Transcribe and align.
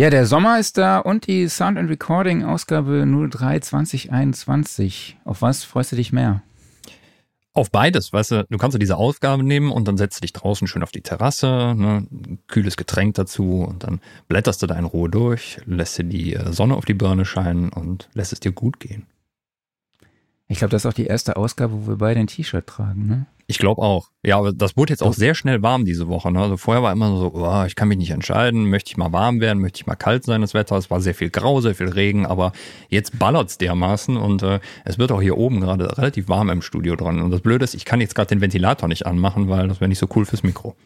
Ja, 0.00 0.08
der 0.08 0.24
Sommer 0.24 0.58
ist 0.58 0.78
da 0.78 0.98
und 0.98 1.26
die 1.26 1.46
Sound 1.46 1.76
and 1.76 1.90
Recording 1.90 2.42
Ausgabe 2.42 3.04
03 3.04 3.60
2021. 3.60 5.18
Auf 5.26 5.42
was 5.42 5.62
freust 5.62 5.92
du 5.92 5.96
dich 5.96 6.10
mehr? 6.10 6.42
Auf 7.52 7.70
beides, 7.70 8.10
weißt 8.10 8.30
du, 8.30 8.46
du 8.48 8.56
kannst 8.56 8.74
ja 8.74 8.78
diese 8.78 8.96
Aufgabe 8.96 9.42
nehmen 9.42 9.70
und 9.70 9.86
dann 9.86 9.98
setzt 9.98 10.16
du 10.16 10.20
dich 10.22 10.32
draußen 10.32 10.66
schön 10.66 10.82
auf 10.82 10.90
die 10.90 11.02
Terrasse, 11.02 11.74
ne, 11.76 12.06
ein 12.10 12.38
kühles 12.46 12.78
Getränk 12.78 13.16
dazu 13.16 13.62
und 13.62 13.84
dann 13.84 14.00
blätterst 14.26 14.62
du 14.62 14.66
da 14.66 14.74
in 14.76 14.86
Ruhe 14.86 15.10
durch, 15.10 15.60
lässt 15.66 15.98
dir 15.98 16.04
die 16.04 16.32
äh, 16.32 16.50
Sonne 16.50 16.76
auf 16.76 16.86
die 16.86 16.94
Birne 16.94 17.26
scheinen 17.26 17.68
und 17.68 18.08
lässt 18.14 18.32
es 18.32 18.40
dir 18.40 18.52
gut 18.52 18.80
gehen. 18.80 19.04
Ich 20.48 20.60
glaube, 20.60 20.70
das 20.70 20.86
ist 20.86 20.90
auch 20.90 20.94
die 20.94 21.08
erste 21.08 21.36
Ausgabe, 21.36 21.74
wo 21.74 21.88
wir 21.88 21.98
beide 21.98 22.20
ein 22.20 22.26
T-Shirt 22.26 22.66
tragen, 22.66 23.06
ne? 23.06 23.26
Ich 23.50 23.58
glaube 23.58 23.82
auch. 23.82 24.10
Ja, 24.24 24.38
aber 24.38 24.52
das 24.52 24.76
wurde 24.76 24.92
jetzt 24.92 25.02
auch 25.02 25.12
sehr 25.12 25.34
schnell 25.34 25.60
warm 25.60 25.84
diese 25.84 26.06
Woche. 26.06 26.30
Ne? 26.30 26.40
Also 26.40 26.56
vorher 26.56 26.84
war 26.84 26.92
immer 26.92 27.16
so, 27.16 27.32
oh, 27.34 27.64
ich 27.66 27.74
kann 27.74 27.88
mich 27.88 27.98
nicht 27.98 28.10
entscheiden, 28.10 28.70
möchte 28.70 28.92
ich 28.92 28.96
mal 28.96 29.12
warm 29.12 29.40
werden, 29.40 29.60
möchte 29.60 29.80
ich 29.80 29.86
mal 29.88 29.96
kalt 29.96 30.22
sein, 30.24 30.40
das 30.40 30.54
Wetter. 30.54 30.76
Es 30.76 30.88
war 30.88 31.00
sehr 31.00 31.16
viel 31.16 31.30
Grau, 31.30 31.60
sehr 31.60 31.74
viel 31.74 31.88
Regen, 31.88 32.26
aber 32.26 32.52
jetzt 32.90 33.18
ballert's 33.18 33.58
dermaßen 33.58 34.16
und 34.16 34.44
äh, 34.44 34.60
es 34.84 34.98
wird 34.98 35.10
auch 35.10 35.20
hier 35.20 35.36
oben 35.36 35.60
gerade 35.60 35.98
relativ 35.98 36.28
warm 36.28 36.48
im 36.48 36.62
Studio 36.62 36.94
dran. 36.94 37.20
Und 37.20 37.32
das 37.32 37.40
Blöde 37.40 37.64
ist, 37.64 37.74
ich 37.74 37.84
kann 37.84 38.00
jetzt 38.00 38.14
gerade 38.14 38.28
den 38.28 38.40
Ventilator 38.40 38.88
nicht 38.88 39.04
anmachen, 39.04 39.48
weil 39.48 39.66
das 39.66 39.80
wäre 39.80 39.88
nicht 39.88 39.98
so 39.98 40.06
cool 40.14 40.24
fürs 40.26 40.44
Mikro. 40.44 40.76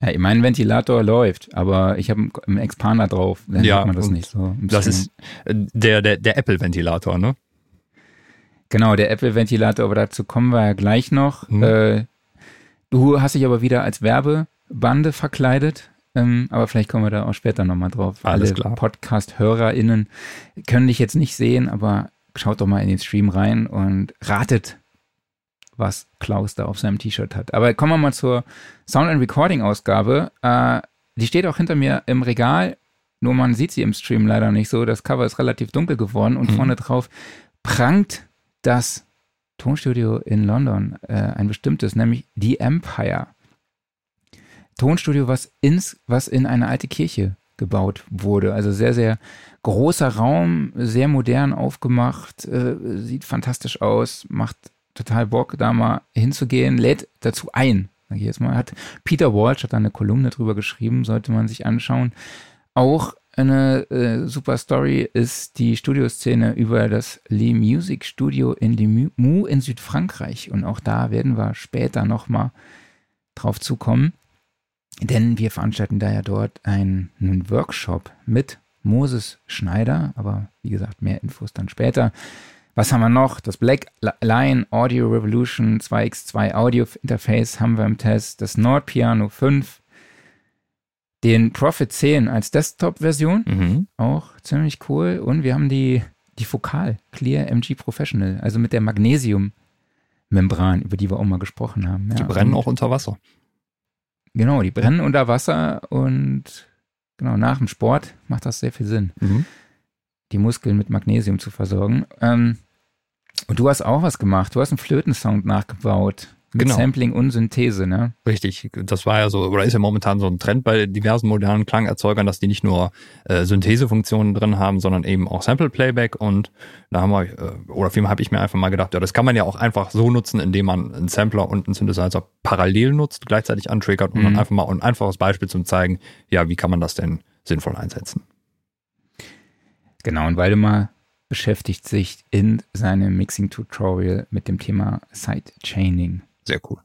Ja, 0.00 0.18
mein 0.18 0.42
Ventilator 0.42 1.02
läuft, 1.02 1.54
aber 1.54 1.98
ich 1.98 2.08
habe 2.08 2.30
einen 2.46 2.56
Expander 2.58 3.08
drauf. 3.08 3.42
Dann 3.46 3.62
ja, 3.62 3.84
man 3.84 3.94
das 3.94 4.08
nicht 4.08 4.30
so. 4.30 4.56
Das 4.62 4.86
ist 4.86 5.10
äh, 5.44 5.54
der, 5.54 6.00
der, 6.00 6.16
der 6.16 6.38
Apple-Ventilator, 6.38 7.18
ne? 7.18 7.34
Genau, 8.74 8.96
der 8.96 9.08
Apple-Ventilator, 9.12 9.84
aber 9.84 9.94
dazu 9.94 10.24
kommen 10.24 10.48
wir 10.48 10.66
ja 10.66 10.72
gleich 10.72 11.12
noch. 11.12 11.48
Mhm. 11.48 11.62
Äh, 11.62 12.06
du 12.90 13.20
hast 13.20 13.36
dich 13.36 13.44
aber 13.44 13.62
wieder 13.62 13.84
als 13.84 14.02
Werbebande 14.02 15.12
verkleidet. 15.12 15.92
Ähm, 16.16 16.48
aber 16.50 16.66
vielleicht 16.66 16.88
kommen 16.88 17.04
wir 17.04 17.10
da 17.10 17.22
auch 17.22 17.34
später 17.34 17.64
nochmal 17.64 17.92
drauf. 17.92 18.16
Alles 18.24 18.60
Alle 18.60 18.74
Podcast-HörerInnen 18.74 20.08
können 20.66 20.88
dich 20.88 20.98
jetzt 20.98 21.14
nicht 21.14 21.36
sehen, 21.36 21.68
aber 21.68 22.10
schaut 22.34 22.60
doch 22.60 22.66
mal 22.66 22.80
in 22.80 22.88
den 22.88 22.98
Stream 22.98 23.28
rein 23.28 23.68
und 23.68 24.12
ratet, 24.20 24.76
was 25.76 26.08
Klaus 26.18 26.56
da 26.56 26.64
auf 26.64 26.80
seinem 26.80 26.98
T-Shirt 26.98 27.36
hat. 27.36 27.54
Aber 27.54 27.74
kommen 27.74 27.92
wir 27.92 27.98
mal 27.98 28.12
zur 28.12 28.42
Sound 28.90 29.08
and 29.08 29.20
Recording 29.20 29.62
Ausgabe. 29.62 30.32
Äh, 30.42 30.80
die 31.14 31.28
steht 31.28 31.46
auch 31.46 31.58
hinter 31.58 31.76
mir 31.76 32.02
im 32.06 32.22
Regal, 32.22 32.76
nur 33.20 33.34
man 33.34 33.54
sieht 33.54 33.70
sie 33.70 33.82
im 33.82 33.92
Stream 33.92 34.26
leider 34.26 34.50
nicht 34.50 34.68
so. 34.68 34.84
Das 34.84 35.04
Cover 35.04 35.24
ist 35.24 35.38
relativ 35.38 35.70
dunkel 35.70 35.96
geworden 35.96 36.36
und 36.36 36.50
mhm. 36.50 36.56
vorne 36.56 36.74
drauf 36.74 37.08
prangt 37.62 38.26
das 38.66 39.06
Tonstudio 39.58 40.18
in 40.18 40.44
London, 40.44 40.96
äh, 41.02 41.14
ein 41.14 41.48
bestimmtes, 41.48 41.94
nämlich 41.94 42.26
The 42.34 42.58
Empire. 42.60 43.28
Tonstudio, 44.76 45.28
was, 45.28 45.52
ins, 45.60 46.00
was 46.06 46.26
in 46.26 46.46
eine 46.46 46.66
alte 46.66 46.88
Kirche 46.88 47.36
gebaut 47.56 48.04
wurde. 48.10 48.52
Also 48.52 48.72
sehr, 48.72 48.94
sehr 48.94 49.18
großer 49.62 50.08
Raum, 50.08 50.72
sehr 50.74 51.06
modern 51.06 51.52
aufgemacht, 51.52 52.44
äh, 52.46 52.76
sieht 52.98 53.24
fantastisch 53.24 53.80
aus, 53.80 54.26
macht 54.28 54.56
total 54.94 55.26
Bock, 55.26 55.54
da 55.56 55.72
mal 55.72 56.02
hinzugehen, 56.12 56.78
lädt 56.78 57.08
dazu 57.20 57.48
ein. 57.52 57.88
Jetzt 58.10 58.40
mal 58.40 58.54
hat 58.54 58.72
Peter 59.02 59.34
Walsh 59.34 59.64
hat 59.64 59.72
da 59.72 59.76
eine 59.76 59.90
Kolumne 59.90 60.30
drüber 60.30 60.54
geschrieben, 60.54 61.04
sollte 61.04 61.32
man 61.32 61.48
sich 61.48 61.66
anschauen. 61.66 62.12
Auch 62.74 63.14
eine 63.36 63.90
äh, 63.90 64.26
super 64.26 64.56
Story 64.58 65.08
ist 65.12 65.58
die 65.58 65.76
Studioszene 65.76 66.54
über 66.54 66.88
das 66.88 67.20
Le 67.28 67.54
Music 67.54 68.04
Studio 68.04 68.52
in 68.52 68.74
Limoux 68.74 69.46
in 69.46 69.60
Südfrankreich. 69.60 70.50
Und 70.50 70.64
auch 70.64 70.80
da 70.80 71.10
werden 71.10 71.36
wir 71.36 71.54
später 71.54 72.04
nochmal 72.04 72.52
drauf 73.34 73.60
zukommen. 73.60 74.12
Denn 75.00 75.38
wir 75.38 75.50
veranstalten 75.50 75.98
da 75.98 76.12
ja 76.12 76.22
dort 76.22 76.60
einen, 76.64 77.10
einen 77.20 77.50
Workshop 77.50 78.12
mit 78.26 78.60
Moses 78.82 79.38
Schneider. 79.46 80.12
Aber 80.16 80.48
wie 80.62 80.70
gesagt, 80.70 81.02
mehr 81.02 81.22
Infos 81.22 81.52
dann 81.52 81.68
später. 81.68 82.12
Was 82.76 82.92
haben 82.92 83.00
wir 83.00 83.08
noch? 83.08 83.40
Das 83.40 83.56
Black 83.56 83.86
Line 84.20 84.66
Audio 84.70 85.08
Revolution 85.08 85.80
2x2 85.80 86.54
Audio 86.54 86.86
Interface 87.02 87.60
haben 87.60 87.78
wir 87.78 87.84
im 87.84 87.98
Test. 87.98 88.40
Das 88.40 88.56
Nord 88.56 88.86
Piano 88.86 89.28
5 89.28 89.80
den 91.24 91.52
Prophet 91.52 91.90
10 91.90 92.28
als 92.28 92.50
Desktop-Version. 92.50 93.44
Mhm. 93.46 93.88
Auch 93.96 94.38
ziemlich 94.42 94.78
cool. 94.88 95.18
Und 95.18 95.42
wir 95.42 95.54
haben 95.54 95.68
die, 95.68 96.02
die 96.38 96.44
Fokal 96.44 96.98
Clear 97.10 97.48
MG 97.48 97.74
Professional, 97.74 98.38
also 98.40 98.58
mit 98.58 98.74
der 98.74 98.82
Magnesium-Membran, 98.82 100.82
über 100.82 100.96
die 100.96 101.10
wir 101.10 101.18
auch 101.18 101.24
mal 101.24 101.38
gesprochen 101.38 101.88
haben. 101.88 102.10
Ja, 102.10 102.16
die 102.16 102.24
brennen 102.24 102.54
auch 102.54 102.66
unter 102.66 102.90
Wasser. 102.90 103.18
Genau, 104.34 104.62
die 104.62 104.70
brennen 104.70 105.00
unter 105.00 105.28
Wasser 105.28 105.90
und 105.90 106.68
genau, 107.16 107.36
nach 107.36 107.58
dem 107.58 107.68
Sport 107.68 108.14
macht 108.28 108.46
das 108.46 108.60
sehr 108.60 108.72
viel 108.72 108.86
Sinn, 108.86 109.12
mhm. 109.20 109.44
die 110.32 110.38
Muskeln 110.38 110.76
mit 110.76 110.90
Magnesium 110.90 111.38
zu 111.38 111.50
versorgen. 111.50 112.04
Ähm, 112.20 112.58
und 113.46 113.58
du 113.58 113.68
hast 113.68 113.82
auch 113.82 114.02
was 114.02 114.18
gemacht. 114.18 114.54
Du 114.54 114.60
hast 114.60 114.72
einen 114.72 114.78
Flötensound 114.78 115.44
nachgebaut. 115.44 116.34
Mit 116.54 116.66
genau. 116.66 116.76
Sampling 116.76 117.12
und 117.12 117.32
Synthese, 117.32 117.84
ne? 117.84 118.14
Richtig. 118.26 118.70
Das 118.72 119.06
war 119.06 119.18
ja 119.18 119.28
so, 119.28 119.40
oder 119.48 119.64
ist 119.64 119.72
ja 119.72 119.80
momentan 119.80 120.20
so 120.20 120.28
ein 120.28 120.38
Trend 120.38 120.62
bei 120.62 120.86
diversen 120.86 121.26
modernen 121.26 121.66
Klangerzeugern, 121.66 122.26
dass 122.26 122.38
die 122.38 122.46
nicht 122.46 122.62
nur 122.62 122.92
äh, 123.24 123.44
Synthesefunktionen 123.44 124.34
drin 124.34 124.56
haben, 124.56 124.78
sondern 124.78 125.02
eben 125.02 125.26
auch 125.26 125.42
Sample 125.42 125.68
Playback. 125.68 126.14
Und 126.20 126.52
da 126.90 127.00
haben 127.00 127.10
wir, 127.10 127.24
äh, 127.24 127.70
oder 127.72 127.90
vielmehr 127.90 128.10
habe 128.10 128.22
ich 128.22 128.30
mir 128.30 128.40
einfach 128.40 128.56
mal 128.56 128.68
gedacht, 128.68 128.94
ja, 128.94 129.00
das 129.00 129.12
kann 129.12 129.24
man 129.24 129.34
ja 129.34 129.42
auch 129.42 129.56
einfach 129.56 129.90
so 129.90 130.10
nutzen, 130.10 130.38
indem 130.38 130.66
man 130.66 130.94
einen 130.94 131.08
Sampler 131.08 131.48
und 131.50 131.66
einen 131.66 131.74
Synthesizer 131.74 132.28
parallel 132.44 132.92
nutzt, 132.92 133.26
gleichzeitig 133.26 133.68
antriggert 133.68 134.14
und 134.14 134.20
mhm. 134.20 134.24
dann 134.24 134.38
einfach 134.38 134.52
mal 134.52 134.68
ein 134.68 134.80
einfaches 134.80 135.18
Beispiel 135.18 135.48
zum 135.48 135.64
zeigen, 135.64 135.98
ja, 136.30 136.48
wie 136.48 136.56
kann 136.56 136.70
man 136.70 136.80
das 136.80 136.94
denn 136.94 137.18
sinnvoll 137.42 137.74
einsetzen. 137.74 138.22
Genau, 140.04 140.28
und 140.28 140.36
mal 140.36 140.90
beschäftigt 141.28 141.88
sich 141.88 142.24
in 142.30 142.62
seinem 142.74 143.16
Mixing-Tutorial 143.16 144.28
mit 144.30 144.46
dem 144.46 144.58
Thema 144.58 145.00
Sidechaining. 145.10 146.22
Sehr 146.44 146.60
cool. 146.70 146.78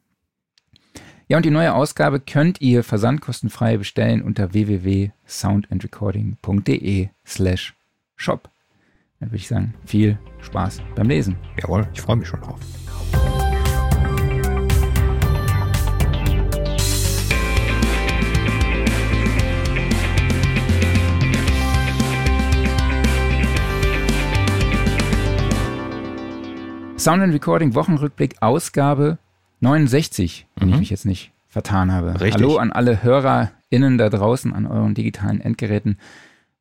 Ja, 1.28 1.38
und 1.38 1.46
die 1.46 1.52
neue 1.52 1.75
Ausgabe 1.75 2.20
könnt 2.20 2.59
ihr 2.59 2.84
versandkostenfrei 2.84 3.78
bestellen 3.78 4.24
unter 4.24 4.52
www.soundandrecording.de 4.53 7.09
slash 7.25 7.75
shop. 8.16 8.50
Dann 9.20 9.30
würde 9.30 9.38
ich 9.38 9.47
sagen, 9.47 9.75
viel 9.86 10.18
Spaß 10.42 10.81
beim 10.96 11.08
Lesen. 11.08 11.38
Jawohl, 11.62 11.88
ich 11.94 12.02
freue 12.02 12.16
mich 12.16 12.28
schon 12.28 12.42
drauf. 12.42 12.59
Sound 26.97 27.22
and 27.22 27.34
Recording 27.34 27.76
Wochenrückblick 27.76 28.41
Ausgabe 28.41 29.20
69, 29.62 30.47
wenn 30.56 30.68
mhm. 30.68 30.74
ich 30.74 30.80
mich 30.80 30.90
jetzt 30.90 31.06
nicht 31.06 31.31
vertan 31.47 31.92
habe. 31.92 32.20
Richtig. 32.22 32.34
Hallo 32.36 32.58
an 32.58 32.72
alle 32.72 33.03
HörerInnen 33.03 33.97
da 33.97 34.09
draußen 34.09 34.53
an 34.53 34.66
euren 34.66 34.94
digitalen 34.94 35.42
Endgeräten. 35.42 35.97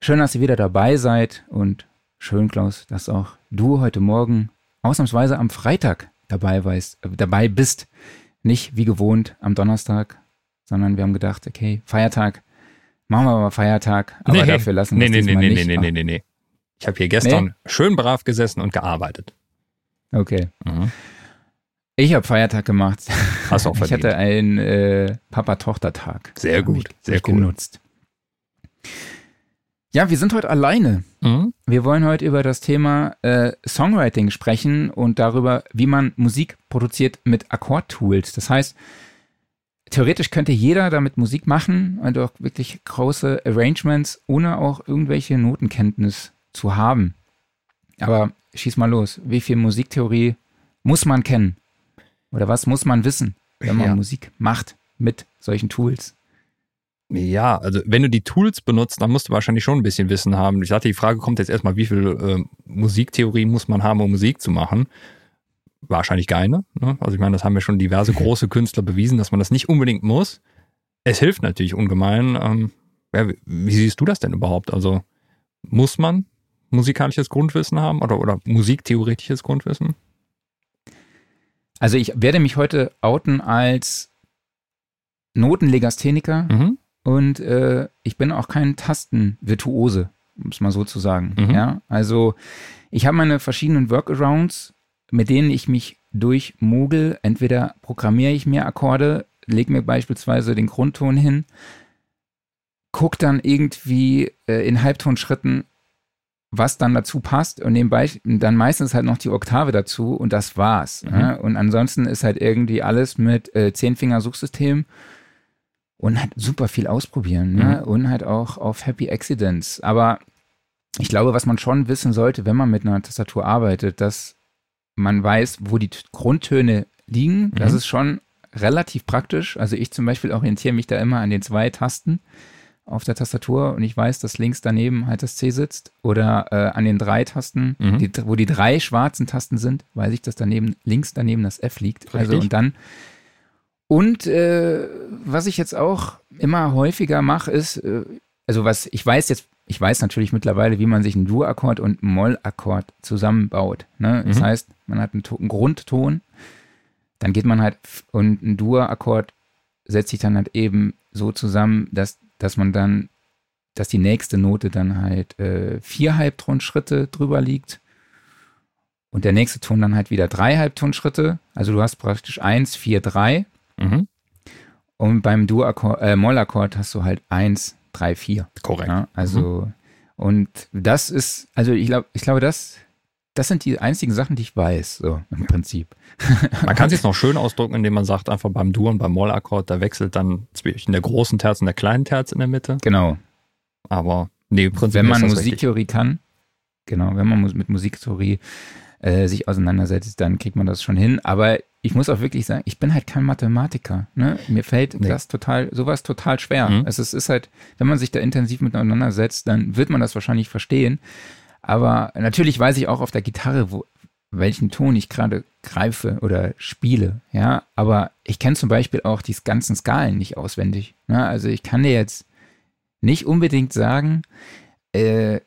Schön, 0.01 0.19
dass 0.19 0.35
ihr 0.35 0.41
wieder 0.41 0.57
dabei 0.57 0.97
seid 0.97 1.45
und 1.49 1.87
schön, 2.19 2.49
Klaus, 2.49 2.87
dass 2.87 3.09
auch 3.09 3.37
du 3.51 3.81
heute 3.81 4.01
Morgen 4.01 4.51
ausnahmsweise 4.83 5.39
am 5.39 5.51
Freitag 5.51 6.11
dabei, 6.29 6.65
weißt, 6.65 6.99
äh, 7.05 7.09
dabei 7.17 7.49
bist. 7.49 7.89
Nicht 8.43 8.77
wie 8.77 8.85
gewohnt 8.85 9.37
am 9.41 9.55
Donnerstag, 9.55 10.21
sondern 10.65 10.97
wir 10.97 11.03
haben 11.03 11.13
gedacht, 11.13 11.47
okay, 11.47 11.83
Feiertag, 11.85 12.43
machen 13.09 13.27
wir 13.27 13.41
mal 13.41 13.51
Feiertag, 13.51 14.15
aber 14.25 14.45
nee, 14.45 14.47
dafür 14.47 14.73
lassen 14.73 14.99
wir 14.99 15.11
nee, 15.11 15.19
es 15.19 15.27
nee, 15.27 15.35
nee, 15.35 15.49
nicht. 15.49 15.67
Nee, 15.67 15.77
nee, 15.77 15.79
nee, 15.79 15.91
nee, 15.91 16.05
nee. 16.05 16.23
Ich 16.81 16.87
habe 16.87 16.97
hier 16.97 17.09
gestern 17.09 17.45
nee? 17.47 17.53
schön 17.67 17.97
brav 17.97 18.23
gesessen 18.23 18.61
und 18.61 18.73
gearbeitet. 18.73 19.35
Okay. 20.13 20.49
Mhm. 20.65 20.93
Ich 22.01 22.15
habe 22.15 22.25
Feiertag 22.25 22.65
gemacht. 22.65 23.01
Hast 23.51 23.67
auch 23.67 23.77
verdient. 23.77 24.05
Ich 24.05 24.05
hatte 24.05 24.17
einen 24.17 24.59
äh, 24.59 25.17
Papa-Tochter-Tag. 25.33 26.33
Sehr 26.37 26.63
gut, 26.63 26.89
sehr 27.03 27.21
cool. 27.27 27.35
genutzt. 27.35 27.81
Ja, 29.93 30.09
wir 30.09 30.17
sind 30.17 30.33
heute 30.33 30.49
alleine. 30.49 31.03
Mhm. 31.23 31.53
Wir 31.67 31.83
wollen 31.83 32.05
heute 32.05 32.25
über 32.25 32.45
das 32.45 32.61
Thema 32.61 33.17
äh, 33.23 33.51
Songwriting 33.67 34.31
sprechen 34.31 34.91
und 34.91 35.19
darüber, 35.19 35.65
wie 35.73 35.87
man 35.87 36.13
Musik 36.15 36.57
produziert 36.69 37.19
mit 37.25 37.51
Akkordtools. 37.51 38.33
Das 38.33 38.49
heißt, 38.49 38.77
theoretisch 39.91 40.31
könnte 40.31 40.53
jeder 40.53 40.91
damit 40.91 41.17
Musik 41.17 41.49
machen 41.49 41.99
und 42.01 42.17
auch 42.17 42.31
wirklich 42.39 42.85
große 42.85 43.43
Arrangements, 43.45 44.23
ohne 44.29 44.59
auch 44.59 44.87
irgendwelche 44.87 45.37
Notenkenntnis 45.37 46.33
zu 46.53 46.77
haben. 46.77 47.17
Aber 47.99 48.31
schieß 48.55 48.77
mal 48.77 48.89
los. 48.89 49.21
Wie 49.25 49.41
viel 49.41 49.57
Musiktheorie 49.57 50.37
muss 50.85 51.05
man 51.05 51.25
kennen? 51.25 51.57
Oder 52.31 52.49
was 52.49 52.67
muss 52.67 52.85
man 52.85 53.05
wissen, 53.05 53.37
wenn 53.61 53.77
man 53.77 53.87
ja. 53.87 53.95
Musik 53.95 54.31
macht 54.39 54.77
mit 54.99 55.27
solchen 55.39 55.69
Tools? 55.69 56.15
Ja, 57.11 57.57
also 57.57 57.81
wenn 57.87 58.03
du 58.03 58.11
die 58.11 58.21
Tools 58.21 58.61
benutzt, 58.61 59.01
dann 59.01 59.11
musst 59.11 59.29
du 59.29 59.33
wahrscheinlich 59.33 59.65
schon 59.65 59.79
ein 59.79 59.83
bisschen 59.83 60.11
Wissen 60.11 60.37
haben. 60.37 60.63
Ich 60.63 60.69
dachte, 60.69 60.89
die 60.89 60.95
Frage 60.95 61.19
kommt 61.19 61.39
jetzt 61.39 61.49
erstmal, 61.49 61.77
wie 61.77 61.87
viel 61.87 62.07
äh, 62.07 62.45
Musiktheorie 62.67 63.47
muss 63.47 63.67
man 63.67 63.83
haben, 63.83 64.01
um 64.01 64.11
Musik 64.11 64.43
zu 64.43 64.51
machen? 64.51 64.89
Wahrscheinlich 65.81 66.27
keine. 66.27 66.65
Ne? 66.79 66.99
Also 67.01 67.15
ich 67.15 67.21
meine, 67.21 67.33
das 67.33 67.45
haben 67.45 67.55
ja 67.55 67.63
schon 67.63 67.79
diverse 67.79 68.13
große 68.15 68.49
Künstler 68.49 68.83
bewiesen, 68.83 69.17
dass 69.17 69.33
man 69.33 69.39
das 69.39 69.51
nicht 69.51 69.71
unbedingt 69.71 70.03
muss. 70.03 70.43
Es 71.05 71.19
hilft 71.19 71.43
natürlich 71.43 71.75
ungemein. 71.75 72.37
Ähm, 72.41 72.73
Ja, 73.15 73.27
wie 73.47 73.75
siehst 73.75 73.99
du 74.01 74.05
das 74.05 74.19
denn 74.19 74.35
überhaupt? 74.35 74.75
Also 74.75 75.03
muss 75.63 75.97
man 75.97 76.27
musikalisches 76.69 77.31
Grundwissen 77.31 77.81
haben 77.81 78.03
oder, 78.03 78.21
oder 78.21 78.39
musiktheoretisches 78.45 79.43
Grundwissen? 79.43 79.95
Also 81.79 81.97
ich 81.97 82.13
werde 82.17 82.41
mich 82.41 82.57
heute 82.57 82.93
outen 83.01 83.41
als 83.41 84.13
Notenlegastheniker 85.35 86.49
mhm. 86.51 86.79
und 87.05 87.41
äh, 87.41 87.89
ich 88.03 88.19
bin 88.19 88.33
auch 88.33 88.49
kein 88.49 88.77
Tastenvirtuose, 88.77 90.11
um 90.37 90.51
es 90.51 90.61
mal 90.61 90.73
so 90.73 90.85
zu 90.85 90.99
sagen. 90.99 91.35
Mhm. 91.39 91.51
Ja, 91.51 91.83
also 91.89 92.35
ich 92.91 93.07
habe 93.07 93.17
meine 93.17 93.39
verschiedenen 93.39 93.91
Workarounds, 93.91 94.75
mit 95.11 95.29
denen 95.29 95.51
ich 95.51 95.69
mich 95.69 95.99
durchmogel. 96.13 97.19
Entweder 97.23 97.75
programmiere 97.83 98.33
ich 98.33 98.47
mir 98.47 98.67
Akkorde, 98.67 99.27
lege 99.47 99.73
mir 99.73 99.83
beispielsweise 99.83 100.55
den 100.55 100.67
Grundton 100.67 101.17
hin, 101.17 101.45
guck 102.93 103.19
dann 103.19 103.41
irgendwie 103.41 104.33
äh, 104.49 104.67
in 104.67 104.83
Halbtonschritten, 104.83 105.65
was 106.51 106.79
dann 106.79 106.95
dazu 106.95 107.21
passt 107.21 107.61
und 107.61 107.75
nebenbei 107.75 108.11
dann 108.25 108.57
meistens 108.57 108.95
halt 108.95 109.05
noch 109.05 109.19
die 109.19 109.29
Oktave 109.29 109.71
dazu 109.73 110.15
und 110.15 110.33
das 110.33 110.57
war's. 110.57 111.05
Mhm. 111.05 111.21
Ja? 111.21 111.35
Und 111.35 111.57
ansonsten 111.57 112.07
ist 112.07 112.25
halt 112.25 112.41
irgendwie 112.41 112.83
alles 112.83 113.19
mit 113.19 113.55
äh, 113.55 113.73
Zehnfinger-Suchsystem 113.73 114.87
und 115.99 116.21
halt 116.21 116.33
super 116.37 116.69
viel 116.69 116.87
ausprobieren 116.87 117.55
ne? 117.55 117.65
mhm. 117.65 117.71
ne? 117.71 117.85
und 117.85 118.09
halt 118.09 118.25
auch 118.25 118.57
auf 118.57 118.87
Happy 118.87 119.11
Accidents. 119.11 119.81
Aber 119.81 120.21
ich 120.99 121.09
glaube, 121.09 121.35
was 121.35 121.45
man 121.45 121.59
schon 121.59 121.89
wissen 121.89 122.13
sollte, 122.13 122.47
wenn 122.47 122.57
man 122.57 122.71
mit 122.71 122.87
einer 122.87 123.03
Tastatur 123.03 123.45
arbeitet, 123.45 124.01
dass 124.01 124.37
man 124.97 125.23
weiß, 125.23 125.59
wo 125.61 125.79
die 125.79 125.91
Grundtöne 126.13 126.87
liegen. 127.07 127.43
Mhm. 127.43 127.55
Das 127.57 127.73
ist 127.73 127.87
schon 127.87 128.21
relativ 128.55 129.07
praktisch. 129.07 129.57
Also 129.59 129.77
ich 129.77 129.91
zum 129.91 130.07
Beispiel 130.07 130.33
orientiere 130.33 130.75
mich 130.75 130.87
da 130.87 130.99
immer 130.99 131.21
an 131.21 131.31
den 131.31 131.43
zwei 131.43 131.69
Tasten 131.71 132.21
auf 132.89 133.05
der 133.05 133.15
Tastatur 133.15 133.75
und 133.75 133.83
ich 133.83 133.97
weiß, 133.97 134.19
dass 134.19 134.39
links 134.39 134.61
daneben 134.61 135.07
halt 135.07 135.23
das 135.23 135.37
C 135.37 135.51
sitzt 135.51 135.93
oder 136.03 136.47
äh, 136.51 136.77
an 136.77 136.85
den 136.85 136.99
drei 136.99 137.25
Tasten, 137.25 137.77
mhm. 137.79 137.99
die, 137.99 138.11
wo 138.25 138.35
die 138.35 138.47
drei 138.47 138.81
schwarzen 138.81 139.27
Tasten 139.27 139.59
sind, 139.59 139.85
weiß 139.95 140.13
ich, 140.13 140.23
dass 140.23 140.35
daneben 140.35 140.77
links 140.85 141.15
daneben 141.15 141.43
das 141.43 141.59
F 141.63 141.81
liegt. 141.81 142.07
Richtig. 142.07 142.21
Also 142.21 142.39
und 142.39 142.53
dann 142.53 142.75
und 143.87 144.27
äh, 144.27 144.89
was 145.25 145.47
ich 145.47 145.57
jetzt 145.57 145.75
auch 145.75 146.15
immer 146.39 146.73
häufiger 146.73 147.23
mache, 147.23 147.51
ist, 147.51 147.79
äh, 147.79 148.05
also 148.47 148.65
was 148.65 148.89
ich 148.91 149.05
weiß 149.05 149.29
jetzt 149.29 149.49
ich 149.69 149.81
weiß 149.81 150.01
natürlich 150.01 150.33
mittlerweile, 150.33 150.79
wie 150.79 150.87
man 150.87 151.03
sich 151.03 151.15
einen 151.15 151.27
Dur-Akkord 151.27 151.79
und 151.79 152.03
einen 152.03 152.13
Moll-Akkord 152.13 152.87
zusammenbaut. 153.03 153.85
Ne? 153.99 154.25
Das 154.27 154.39
mhm. 154.39 154.45
heißt, 154.45 154.69
man 154.87 154.99
hat 154.99 155.13
einen, 155.13 155.23
einen, 155.27 155.49
Grundton, 155.49 156.23
dann 157.19 157.35
geht 157.35 157.45
man 157.45 157.61
halt 157.61 157.77
und 158.11 158.43
ein 158.43 158.57
Dur-Akkord 158.57 159.35
setzt 159.85 160.11
sich 160.11 160.21
dann 160.21 160.37
halt 160.37 160.51
eben 160.55 160.95
so 161.13 161.33
zusammen, 161.33 161.89
dass, 161.93 162.19
dass 162.39 162.57
man 162.57 162.73
dann, 162.73 163.09
dass 163.75 163.89
die 163.89 163.99
nächste 163.99 164.39
Note 164.39 164.71
dann 164.71 165.01
halt 165.01 165.39
äh, 165.39 165.81
vier 165.81 166.17
Halbtonschritte 166.17 167.09
drüber 167.09 167.41
liegt 167.41 167.81
und 169.11 169.25
der 169.25 169.33
nächste 169.33 169.61
Ton 169.61 169.81
dann 169.81 169.95
halt 169.95 170.11
wieder 170.11 170.29
drei 170.29 170.57
Halbtonschritte. 170.57 171.39
Also 171.55 171.73
du 171.73 171.83
hast 171.83 171.97
praktisch 171.97 172.41
eins, 172.41 172.77
vier, 172.77 173.01
drei. 173.01 173.47
Mhm. 173.79 174.09
Und 174.97 175.23
beim 175.23 175.47
Dur-Akkord, 175.47 176.01
äh, 176.03 176.17
Moll-Akkord 176.17 176.77
hast 176.77 176.95
du 176.95 177.05
halt 177.05 177.23
eins, 177.29 177.77
drei, 177.93 178.15
vier. 178.17 178.49
Korrekt. 178.63 178.89
Ja, 178.89 179.09
also, 179.15 179.67
mhm. 179.67 179.73
und 180.17 180.69
das 180.73 181.11
ist, 181.11 181.49
also 181.55 181.73
ich 181.73 181.87
glaube, 181.87 182.09
ich 182.13 182.23
glaube, 182.23 182.41
das, 182.41 182.77
das 183.39 183.47
sind 183.47 183.65
die 183.65 183.79
einzigen 183.79 184.13
Sachen, 184.13 184.35
die 184.35 184.43
ich 184.43 184.57
weiß, 184.57 184.97
so 184.97 185.23
im 185.31 185.47
Prinzip. 185.47 185.95
Man 186.67 186.75
kann 186.75 186.89
es 186.89 186.93
jetzt 186.93 187.05
noch 187.05 187.15
schön 187.15 187.37
ausdrücken, 187.37 187.75
indem 187.75 187.95
man 187.95 188.05
sagt, 188.05 188.29
einfach 188.29 188.51
beim 188.51 188.73
Dur 188.73 188.91
und 188.91 188.99
beim 188.99 189.13
Mollakkord, 189.13 189.71
da 189.71 189.81
wechselt 189.81 190.17
dann 190.17 190.49
zwischen 190.55 190.91
der 190.91 191.01
großen 191.01 191.39
Terz 191.39 191.61
und 191.61 191.67
der 191.67 191.75
kleinen 191.75 192.05
Terz 192.05 192.33
in 192.33 192.41
der 192.41 192.49
Mitte. 192.49 192.79
Genau. 192.83 193.17
Aber 193.89 194.29
nee, 194.51 194.65
im 194.65 194.73
Prinzip 194.73 194.95
Wenn 194.95 195.07
man 195.07 195.21
Musiktheorie 195.21 195.83
richtig. 195.83 195.95
kann, 195.95 196.19
genau, 196.87 197.15
wenn 197.15 197.29
man 197.29 197.43
mit 197.43 197.69
Musiktheorie 197.69 198.41
äh, 199.01 199.29
sich 199.29 199.47
auseinandersetzt, 199.47 200.21
dann 200.21 200.39
kriegt 200.39 200.57
man 200.57 200.67
das 200.67 200.83
schon 200.83 200.97
hin. 200.97 201.21
Aber 201.23 201.61
ich 201.81 201.95
muss 201.95 202.09
auch 202.09 202.19
wirklich 202.19 202.45
sagen, 202.45 202.63
ich 202.65 202.81
bin 202.81 202.93
halt 202.93 203.07
kein 203.07 203.23
Mathematiker. 203.23 204.09
Ne? 204.17 204.41
Mir 204.49 204.65
fällt 204.65 205.01
nee. 205.01 205.07
das 205.07 205.29
total, 205.29 205.69
sowas 205.71 206.03
total 206.03 206.41
schwer. 206.41 206.69
Mhm. 206.69 206.87
Also 206.87 207.03
es 207.03 207.15
ist 207.15 207.29
halt, 207.29 207.51
wenn 207.77 207.87
man 207.87 207.99
sich 207.99 208.11
da 208.11 208.19
intensiv 208.19 208.63
miteinander 208.63 209.13
setzt, 209.13 209.47
dann 209.47 209.77
wird 209.77 209.91
man 209.91 210.01
das 210.01 210.17
wahrscheinlich 210.17 210.49
verstehen. 210.49 210.99
Aber 211.69 212.13
natürlich 212.15 212.59
weiß 212.59 212.79
ich 212.79 212.89
auch 212.89 213.03
auf 213.03 213.11
der 213.11 213.21
Gitarre, 213.21 213.71
wo, 213.71 213.85
welchen 214.31 214.71
Ton 214.71 214.97
ich 214.97 215.11
gerade 215.11 215.45
greife 215.63 216.19
oder 216.23 216.55
spiele. 216.57 217.21
Ja, 217.31 217.65
aber 217.77 218.13
ich 218.25 218.39
kenne 218.39 218.57
zum 218.57 218.71
Beispiel 218.71 219.03
auch 219.05 219.21
die 219.21 219.37
ganzen 219.45 219.77
Skalen 219.77 220.17
nicht 220.17 220.39
auswendig. 220.39 220.95
Ne? 221.09 221.25
Also 221.25 221.49
ich 221.49 221.63
kann 221.63 221.83
dir 221.83 221.93
jetzt 221.93 222.25
nicht 223.03 223.27
unbedingt 223.27 223.75
sagen, 223.75 224.23
äh, 224.93 225.41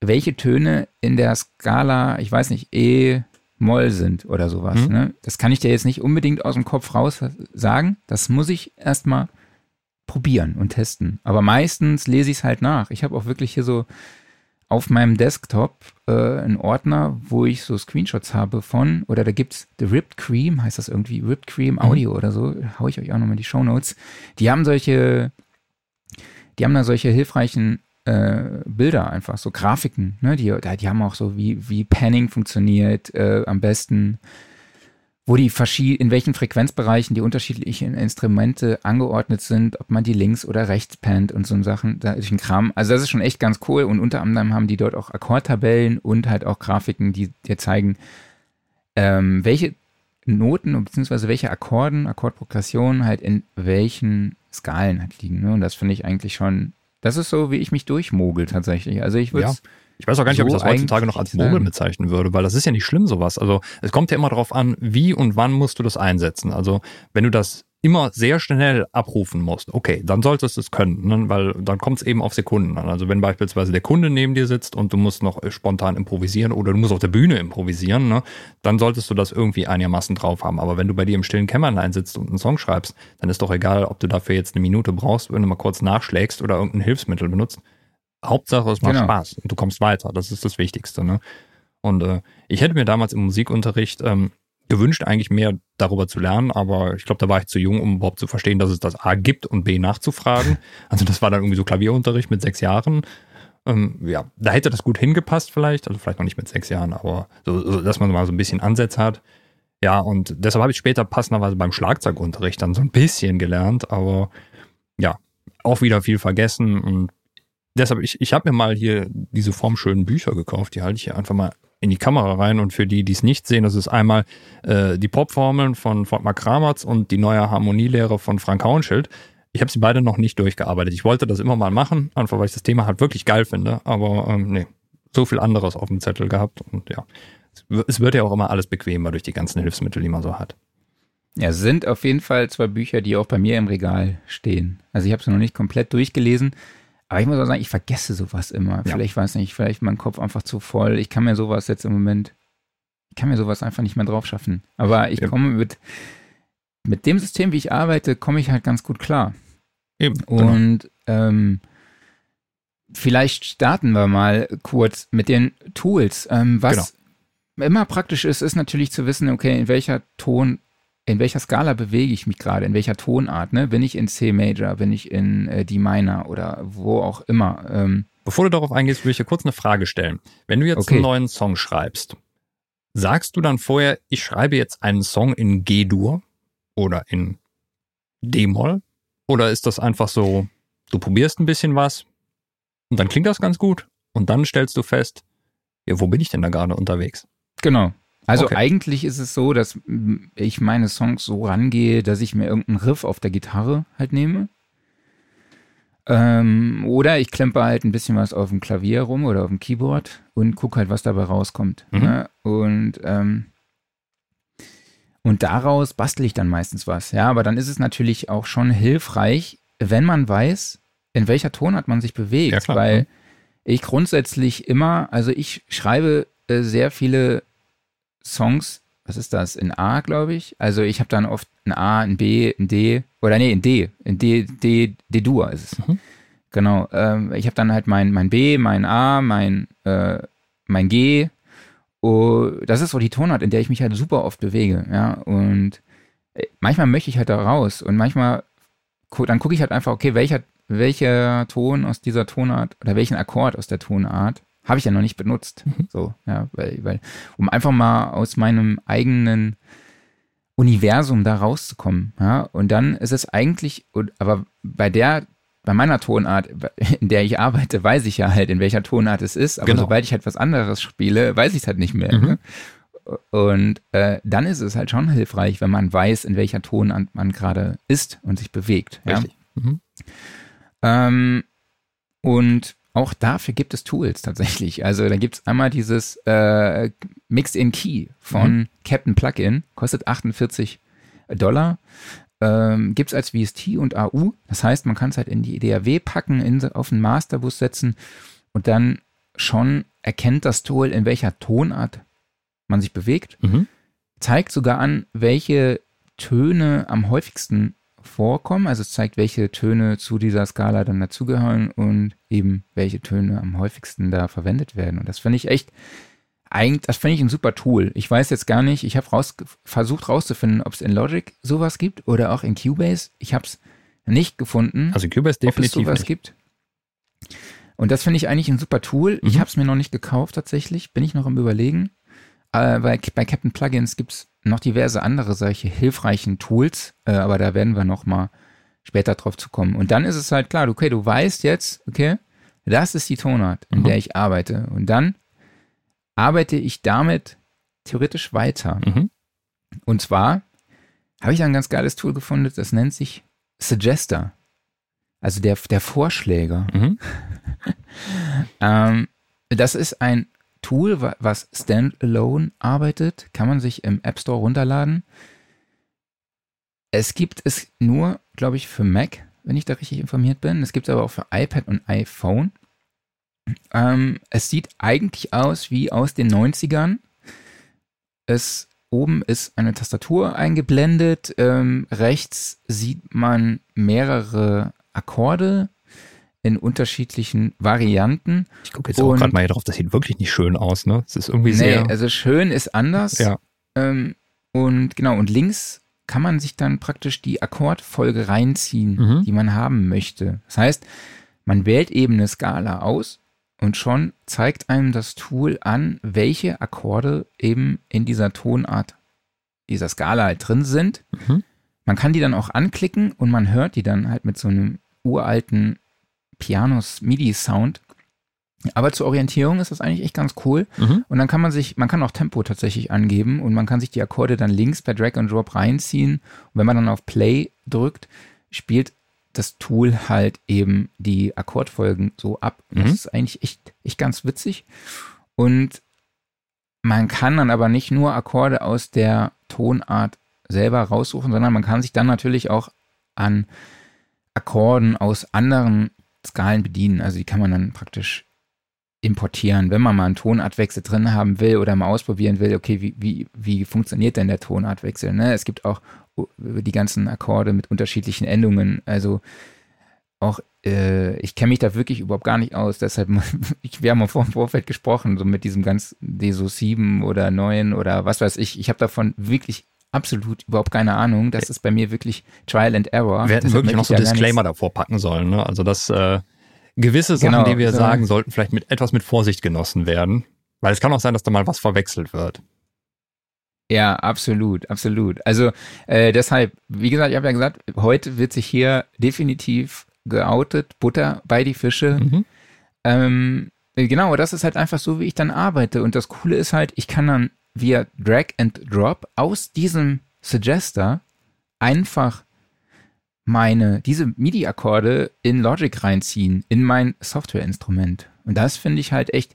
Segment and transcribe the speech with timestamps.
[0.00, 3.22] welche Töne in der Skala, ich weiß nicht, E,
[3.58, 4.80] Moll sind oder sowas.
[4.80, 4.92] Mhm.
[4.92, 5.14] Ne?
[5.22, 7.96] Das kann ich dir jetzt nicht unbedingt aus dem Kopf raus sagen.
[8.06, 9.28] Das muss ich erstmal
[10.06, 11.18] probieren und testen.
[11.24, 12.92] Aber meistens lese ich es halt nach.
[12.92, 13.86] Ich habe auch wirklich hier so
[14.74, 19.54] auf meinem Desktop äh, einen Ordner, wo ich so Screenshots habe von, oder da gibt
[19.54, 22.16] es The Ripped Cream, heißt das irgendwie, Ripped Cream Audio mhm.
[22.16, 23.94] oder so, hau ich euch auch nochmal die Show Notes.
[24.40, 25.30] Die haben solche,
[26.58, 30.34] die haben da solche hilfreichen äh, Bilder einfach, so Grafiken, ne?
[30.34, 34.18] Die, die haben auch so, wie, wie Panning funktioniert äh, am besten,
[35.26, 35.50] wo die
[35.94, 41.32] in welchen Frequenzbereichen die unterschiedlichen Instrumente angeordnet sind, ob man die links oder rechts pannt
[41.32, 42.72] und so Sachen, da ist ein Kram.
[42.74, 45.98] Also das ist schon echt ganz cool und unter anderem haben die dort auch Akkordtabellen
[45.98, 47.96] und halt auch Grafiken, die dir zeigen,
[48.96, 49.74] ähm, welche
[50.26, 55.40] Noten beziehungsweise welche Akkorden, Akkordprogressionen halt in welchen Skalen halt liegen.
[55.40, 55.54] Ne?
[55.54, 56.74] Und das finde ich eigentlich schon
[57.04, 59.02] das ist so, wie ich mich durchmogel tatsächlich.
[59.02, 59.54] Also ich würde ja.
[59.98, 62.32] Ich weiß auch gar nicht, so ob ich das heutzutage noch als Mogeln bezeichnen würde,
[62.32, 63.38] weil das ist ja nicht schlimm sowas.
[63.38, 66.52] Also es kommt ja immer darauf an, wie und wann musst du das einsetzen.
[66.52, 66.80] Also
[67.12, 71.28] wenn du das immer sehr schnell abrufen musst, okay, dann solltest du es können, ne?
[71.28, 72.88] weil dann kommt es eben auf Sekunden an.
[72.88, 76.72] Also wenn beispielsweise der Kunde neben dir sitzt und du musst noch spontan improvisieren oder
[76.72, 78.22] du musst auf der Bühne improvisieren, ne?
[78.62, 80.60] dann solltest du das irgendwie einigermaßen drauf haben.
[80.60, 83.42] Aber wenn du bei dir im stillen Kämmerlein sitzt und einen Song schreibst, dann ist
[83.42, 86.54] doch egal, ob du dafür jetzt eine Minute brauchst, wenn du mal kurz nachschlägst oder
[86.54, 87.60] irgendein Hilfsmittel benutzt.
[88.24, 89.04] Hauptsache, es macht genau.
[89.04, 90.10] Spaß und du kommst weiter.
[90.12, 91.04] Das ist das Wichtigste.
[91.04, 91.20] Ne?
[91.80, 94.32] Und äh, ich hätte mir damals im Musikunterricht ähm,
[94.68, 97.96] gewünscht, eigentlich mehr darüber zu lernen, aber ich glaube, da war ich zu jung, um
[97.96, 100.58] überhaupt zu verstehen, dass es das A gibt und B nachzufragen.
[100.88, 103.02] Also das war dann irgendwie so Klavierunterricht mit sechs Jahren.
[103.66, 106.92] Ähm, ja, da hätte das gut hingepasst vielleicht, also vielleicht noch nicht mit sechs Jahren,
[106.92, 109.22] aber so, so dass man mal so ein bisschen Ansätze hat.
[109.82, 114.30] Ja, und deshalb habe ich später passenderweise beim Schlagzeugunterricht dann so ein bisschen gelernt, aber
[114.98, 115.18] ja,
[115.62, 117.10] auch wieder viel vergessen und
[117.74, 121.16] deshalb, ich, ich habe mir mal hier diese formschönen Bücher gekauft, die halte ich hier
[121.16, 122.60] einfach mal in die Kamera rein.
[122.60, 124.24] Und für die, die es nicht sehen, das ist einmal
[124.62, 129.08] äh, die Popformeln von Volkmar Kramertz und die neue Harmonielehre von Frank Hauenschild.
[129.52, 130.94] Ich habe sie beide noch nicht durchgearbeitet.
[130.94, 133.80] Ich wollte das immer mal machen, einfach weil ich das Thema halt wirklich geil finde.
[133.84, 134.66] Aber ähm, nee,
[135.14, 136.60] so viel anderes auf dem Zettel gehabt.
[136.72, 137.06] Und ja,
[137.86, 140.56] es wird ja auch immer alles bequemer durch die ganzen Hilfsmittel, die man so hat.
[141.36, 144.82] Ja, es sind auf jeden Fall zwei Bücher, die auch bei mir im Regal stehen.
[144.92, 146.54] Also ich habe sie noch nicht komplett durchgelesen,
[147.08, 148.76] Aber ich muss auch sagen, ich vergesse sowas immer.
[148.78, 148.82] Ja.
[148.92, 150.98] Vielleicht weiß nicht, vielleicht mein Kopf einfach zu voll.
[150.98, 152.34] Ich kann mir sowas jetzt im Moment,
[153.10, 154.62] ich kann mir sowas einfach nicht mehr drauf schaffen.
[154.76, 155.28] Aber ich Ja.
[155.28, 155.78] komme mit,
[156.86, 159.34] mit dem System, wie ich arbeite, komme ich halt ganz gut klar.
[159.98, 160.18] Eben.
[160.26, 160.52] genau.
[160.52, 161.60] Und ähm,
[162.92, 166.26] vielleicht starten wir mal kurz mit den Tools.
[166.30, 166.94] Ähm, was
[167.56, 170.58] immer praktisch ist, ist natürlich zu wissen, okay, in welcher Ton,
[171.06, 173.66] in welcher Skala bewege ich mich gerade, in welcher Tonart, ne?
[173.68, 177.64] Bin ich in C Major, bin ich in äh, D Minor oder wo auch immer.
[177.70, 180.20] Ähm, Bevor du darauf eingehst, will ich dir kurz eine Frage stellen.
[180.46, 180.94] Wenn du jetzt Okay.
[180.94, 182.16] einen neuen Song schreibst,
[182.94, 186.22] sagst du dann vorher, ich schreibe jetzt einen Song in G-Dur
[186.74, 187.38] oder in
[188.22, 188.80] D-Moll?
[189.28, 190.46] Oder ist das einfach so,
[190.90, 192.06] du probierst ein bisschen was
[192.90, 195.22] und dann klingt das ganz gut und dann stellst du fest,
[195.86, 197.26] ja, wo bin ich denn da gerade unterwegs?
[197.60, 197.92] Genau.
[198.26, 198.56] Also Okay.
[198.56, 199.78] eigentlich ist es so, dass
[200.34, 204.48] ich meine Songs so rangehe, dass ich mir irgendeinen Riff auf der Gitarre halt nehme.
[206.06, 209.58] Ähm, oder ich klemper halt ein bisschen was auf dem Klavier rum oder auf dem
[209.60, 211.86] Keyboard und gucke halt, was dabei rauskommt.
[211.92, 212.00] Mhm.
[212.00, 212.30] Ne?
[212.42, 213.46] Und, ähm,
[215.22, 217.12] und daraus bastel ich dann meistens was.
[217.12, 220.78] Ja, aber dann ist es natürlich auch schon hilfreich, wenn man weiß,
[221.14, 222.52] in welcher Tonart man sich bewegt.
[222.52, 222.76] Ja, klar.
[222.76, 223.06] Weil Mhm.
[223.64, 227.42] ich grundsätzlich immer, also ich schreibe äh, sehr viele
[228.26, 230.56] Songs, was ist das, in A, glaube ich.
[230.58, 233.90] Also ich habe dann oft ein A, ein B, ein D, oder nee, ein D,
[234.04, 235.86] ein D, D, D-Dur ist es.
[235.86, 235.98] Mhm.
[236.50, 236.88] Genau.
[236.92, 240.18] Ähm, ich habe dann halt mein, mein B, mein A, mein, äh,
[240.66, 241.28] mein G.
[242.00, 245.14] Oh, das ist so die Tonart, in der ich mich halt super oft bewege, ja.
[245.14, 245.82] Und
[246.34, 248.44] äh, manchmal möchte ich halt da raus und manchmal,
[249.26, 253.56] dann gucke ich halt einfach, okay, welcher, welcher Ton aus dieser Tonart oder welchen Akkord
[253.58, 255.64] aus der Tonart habe ich ja noch nicht benutzt.
[255.90, 257.00] So, ja, weil, weil,
[257.36, 259.56] um einfach mal aus meinem eigenen
[260.56, 262.42] Universum da rauszukommen, ja.
[262.42, 263.86] Und dann ist es eigentlich,
[264.18, 265.26] aber bei der,
[265.64, 266.48] bei meiner Tonart,
[267.00, 269.58] in der ich arbeite, weiß ich ja halt, in welcher Tonart es ist.
[269.58, 269.82] Aber Genau.
[269.82, 272.14] sobald ich halt was anderes spiele, weiß ich es halt nicht mehr.
[272.14, 272.24] Mhm.
[272.24, 272.38] Ne?
[273.30, 277.32] Und äh, dann ist es halt schon hilfreich, wenn man weiß, in welcher Tonart man
[277.32, 279.02] gerade ist und sich bewegt.
[279.04, 279.18] Ja?
[279.18, 279.36] Richtig.
[279.54, 279.80] Mhm.
[280.82, 281.44] Ähm,
[282.22, 284.84] und auch dafür gibt es Tools tatsächlich.
[284.84, 286.90] Also da gibt es einmal dieses äh,
[287.28, 290.80] Mixed in Key von Captain Plugin, kostet 48
[291.28, 291.78] Dollar.
[292.40, 294.32] Ähm, gibt es als VST und AU.
[294.48, 297.96] Das heißt, man kann es halt in die DAW packen, in, auf den Masterbus setzen
[298.52, 299.00] und dann
[299.36, 302.00] schon erkennt das Tool, in welcher Tonart
[302.68, 303.66] man sich bewegt Mhm.
[304.20, 305.80] zeigt sogar an, welche
[306.16, 308.66] Töne am häufigsten vorkommen.
[308.66, 313.58] Also es zeigt, welche Töne zu dieser Skala dann dazugehören und eben welche Töne am
[313.58, 314.98] häufigsten da verwendet werden.
[314.98, 315.72] Und das finde ich echt,
[316.50, 317.90] eigentlich, das finde ich ein super Tool.
[317.94, 319.34] Ich weiß jetzt gar nicht, ich habe raus,
[319.64, 323.10] versucht rauszufinden, ob es in Logic sowas gibt oder auch in Cubase.
[323.18, 323.58] Ich habe es
[324.06, 326.06] nicht gefunden Also Cubase ob es definitiv sowas nicht.
[326.06, 326.34] gibt.
[327.76, 329.18] Und das finde ich eigentlich ein super Tool.
[329.22, 329.40] Ich Mhm.
[329.40, 331.90] habe es mir noch nicht gekauft tatsächlich, bin ich noch im Überlegen.
[332.52, 337.38] Äh, bei, bei Captain Plugins gibt es noch diverse andere solche hilfreichen Tools, äh, aber
[337.38, 338.30] da werden wir noch mal
[338.82, 339.76] später drauf zu kommen.
[339.76, 342.18] Und dann ist es halt klar, okay, du weißt jetzt, okay,
[342.66, 343.84] das ist die Tonart, in Mhm.
[343.84, 344.66] der ich arbeite.
[344.70, 345.16] Und dann
[346.16, 347.38] arbeite ich damit
[347.84, 348.80] theoretisch weiter.
[348.84, 349.10] Mhm.
[349.84, 350.42] Und zwar
[351.22, 353.24] habe ich ein ganz geiles Tool gefunden, das nennt sich
[353.60, 354.32] Suggester.
[355.20, 356.66] Also der, der Vorschläger.
[356.72, 356.98] Mhm.
[358.60, 359.08] Ähm,
[359.48, 360.26] das ist ein
[360.64, 365.04] Tool, wa- was standalone arbeitet, kann man sich im App Store runterladen.
[366.90, 370.62] Es gibt es nur, glaube ich, für Mac, wenn ich da richtig informiert bin.
[370.62, 372.52] Es gibt es aber auch für iPad und iPhone.
[373.72, 376.98] Ähm, es sieht eigentlich aus wie aus den 90ern.
[378.26, 381.34] Es oben ist eine Tastatur eingeblendet.
[381.36, 385.68] Ähm, rechts sieht man mehrere Akkorde
[386.44, 388.46] in unterschiedlichen Varianten.
[388.64, 391.02] Ich gucke jetzt auch gerade mal hier drauf, das sieht wirklich nicht schön aus, ne?
[391.06, 391.90] Es ist irgendwie Nee, sehr.
[391.90, 393.18] also schön ist anders.
[393.18, 393.38] ja.
[393.74, 394.14] Ähm,
[394.52, 399.24] und genau, und links kann man sich dann praktisch die Akkordfolge reinziehen, Mhm.
[399.24, 400.40] die man haben möchte.
[400.46, 400.86] Das heißt,
[401.46, 403.20] man wählt eben eine Skala aus
[403.60, 408.96] und schon zeigt einem das Tool an, welche Akkorde eben in dieser Tonart
[409.70, 411.04] dieser Skala halt drin sind.
[411.26, 411.42] Mhm.
[411.86, 414.78] Man kann die dann auch anklicken und man hört die dann halt mit so einem
[415.04, 415.78] uralten
[416.38, 417.80] Pianos-MIDI-Sound.
[418.72, 420.66] Aber zur Orientierung ist das eigentlich echt ganz cool.
[420.78, 421.04] Mhm.
[421.08, 423.90] Und dann kann man sich, man kann auch Tempo tatsächlich angeben und man kann sich
[423.90, 426.14] die Akkorde dann links per Drag and Drop reinziehen.
[426.14, 426.20] Und
[426.54, 428.08] wenn man dann auf Play drückt,
[428.50, 428.92] spielt
[429.34, 432.62] das Tool halt eben die Akkordfolgen so ab.
[432.70, 432.94] Und Das Mhm.
[432.94, 434.64] ist eigentlich echt, echt ganz witzig.
[435.36, 435.82] Und
[436.82, 440.16] man kann dann aber nicht nur Akkorde aus der Tonart
[440.48, 442.68] selber raussuchen, sondern man kann sich dann natürlich auch
[443.14, 443.46] an
[444.34, 445.90] Akkorden aus anderen
[446.26, 447.00] Skalen bedienen.
[447.00, 448.26] Also die kann man dann praktisch
[449.04, 452.94] importieren, wenn man mal einen Tonartwechsel drin haben will oder mal ausprobieren will, okay, wie,
[452.96, 455.12] wie, wie funktioniert denn der Tonartwechsel?
[455.12, 455.34] Ne?
[455.34, 455.82] Es gibt auch
[456.38, 458.80] die ganzen Akkorde mit unterschiedlichen Endungen.
[458.86, 459.20] Also
[460.20, 463.10] auch, äh, ich kenne mich da wirklich überhaupt gar nicht aus, deshalb,
[463.62, 467.30] ich, wir haben mal vor dem Vorfeld gesprochen, so mit diesem ganz DSO 7 oder
[467.30, 468.58] 9 oder was weiß ich.
[468.58, 471.30] Ich habe davon wirklich absolut überhaupt keine Ahnung.
[471.30, 473.28] Das ist bei mir wirklich Trial and Error.
[473.28, 475.30] Wir hätten wirklich noch so Disclaimer davor packen sollen.
[475.30, 475.46] Ne?
[475.46, 476.20] Also das äh,
[476.76, 480.24] gewisse Sachen, genau, die wir so sagen, sollten vielleicht mit etwas mit Vorsicht genossen werden.
[480.60, 482.42] Weil es kann auch sein, dass da mal was verwechselt wird.
[483.70, 485.26] Ja, absolut, absolut.
[485.26, 485.50] Also
[485.86, 491.22] äh, deshalb, wie gesagt, ich habe ja gesagt, heute wird sich hier definitiv geoutet, Butter
[491.26, 491.98] bei die Fische.
[492.00, 492.24] Mhm.
[492.84, 495.82] Ähm, genau, das ist halt einfach so, wie ich dann arbeite.
[495.82, 501.00] Und das Coole ist halt, ich kann dann via Drag and Drop aus diesem Suggester
[501.58, 502.24] einfach
[503.24, 508.10] meine, diese MIDI-Akkorde in Logic reinziehen, in mein Softwareinstrument.
[508.24, 509.34] Und das finde ich halt echt,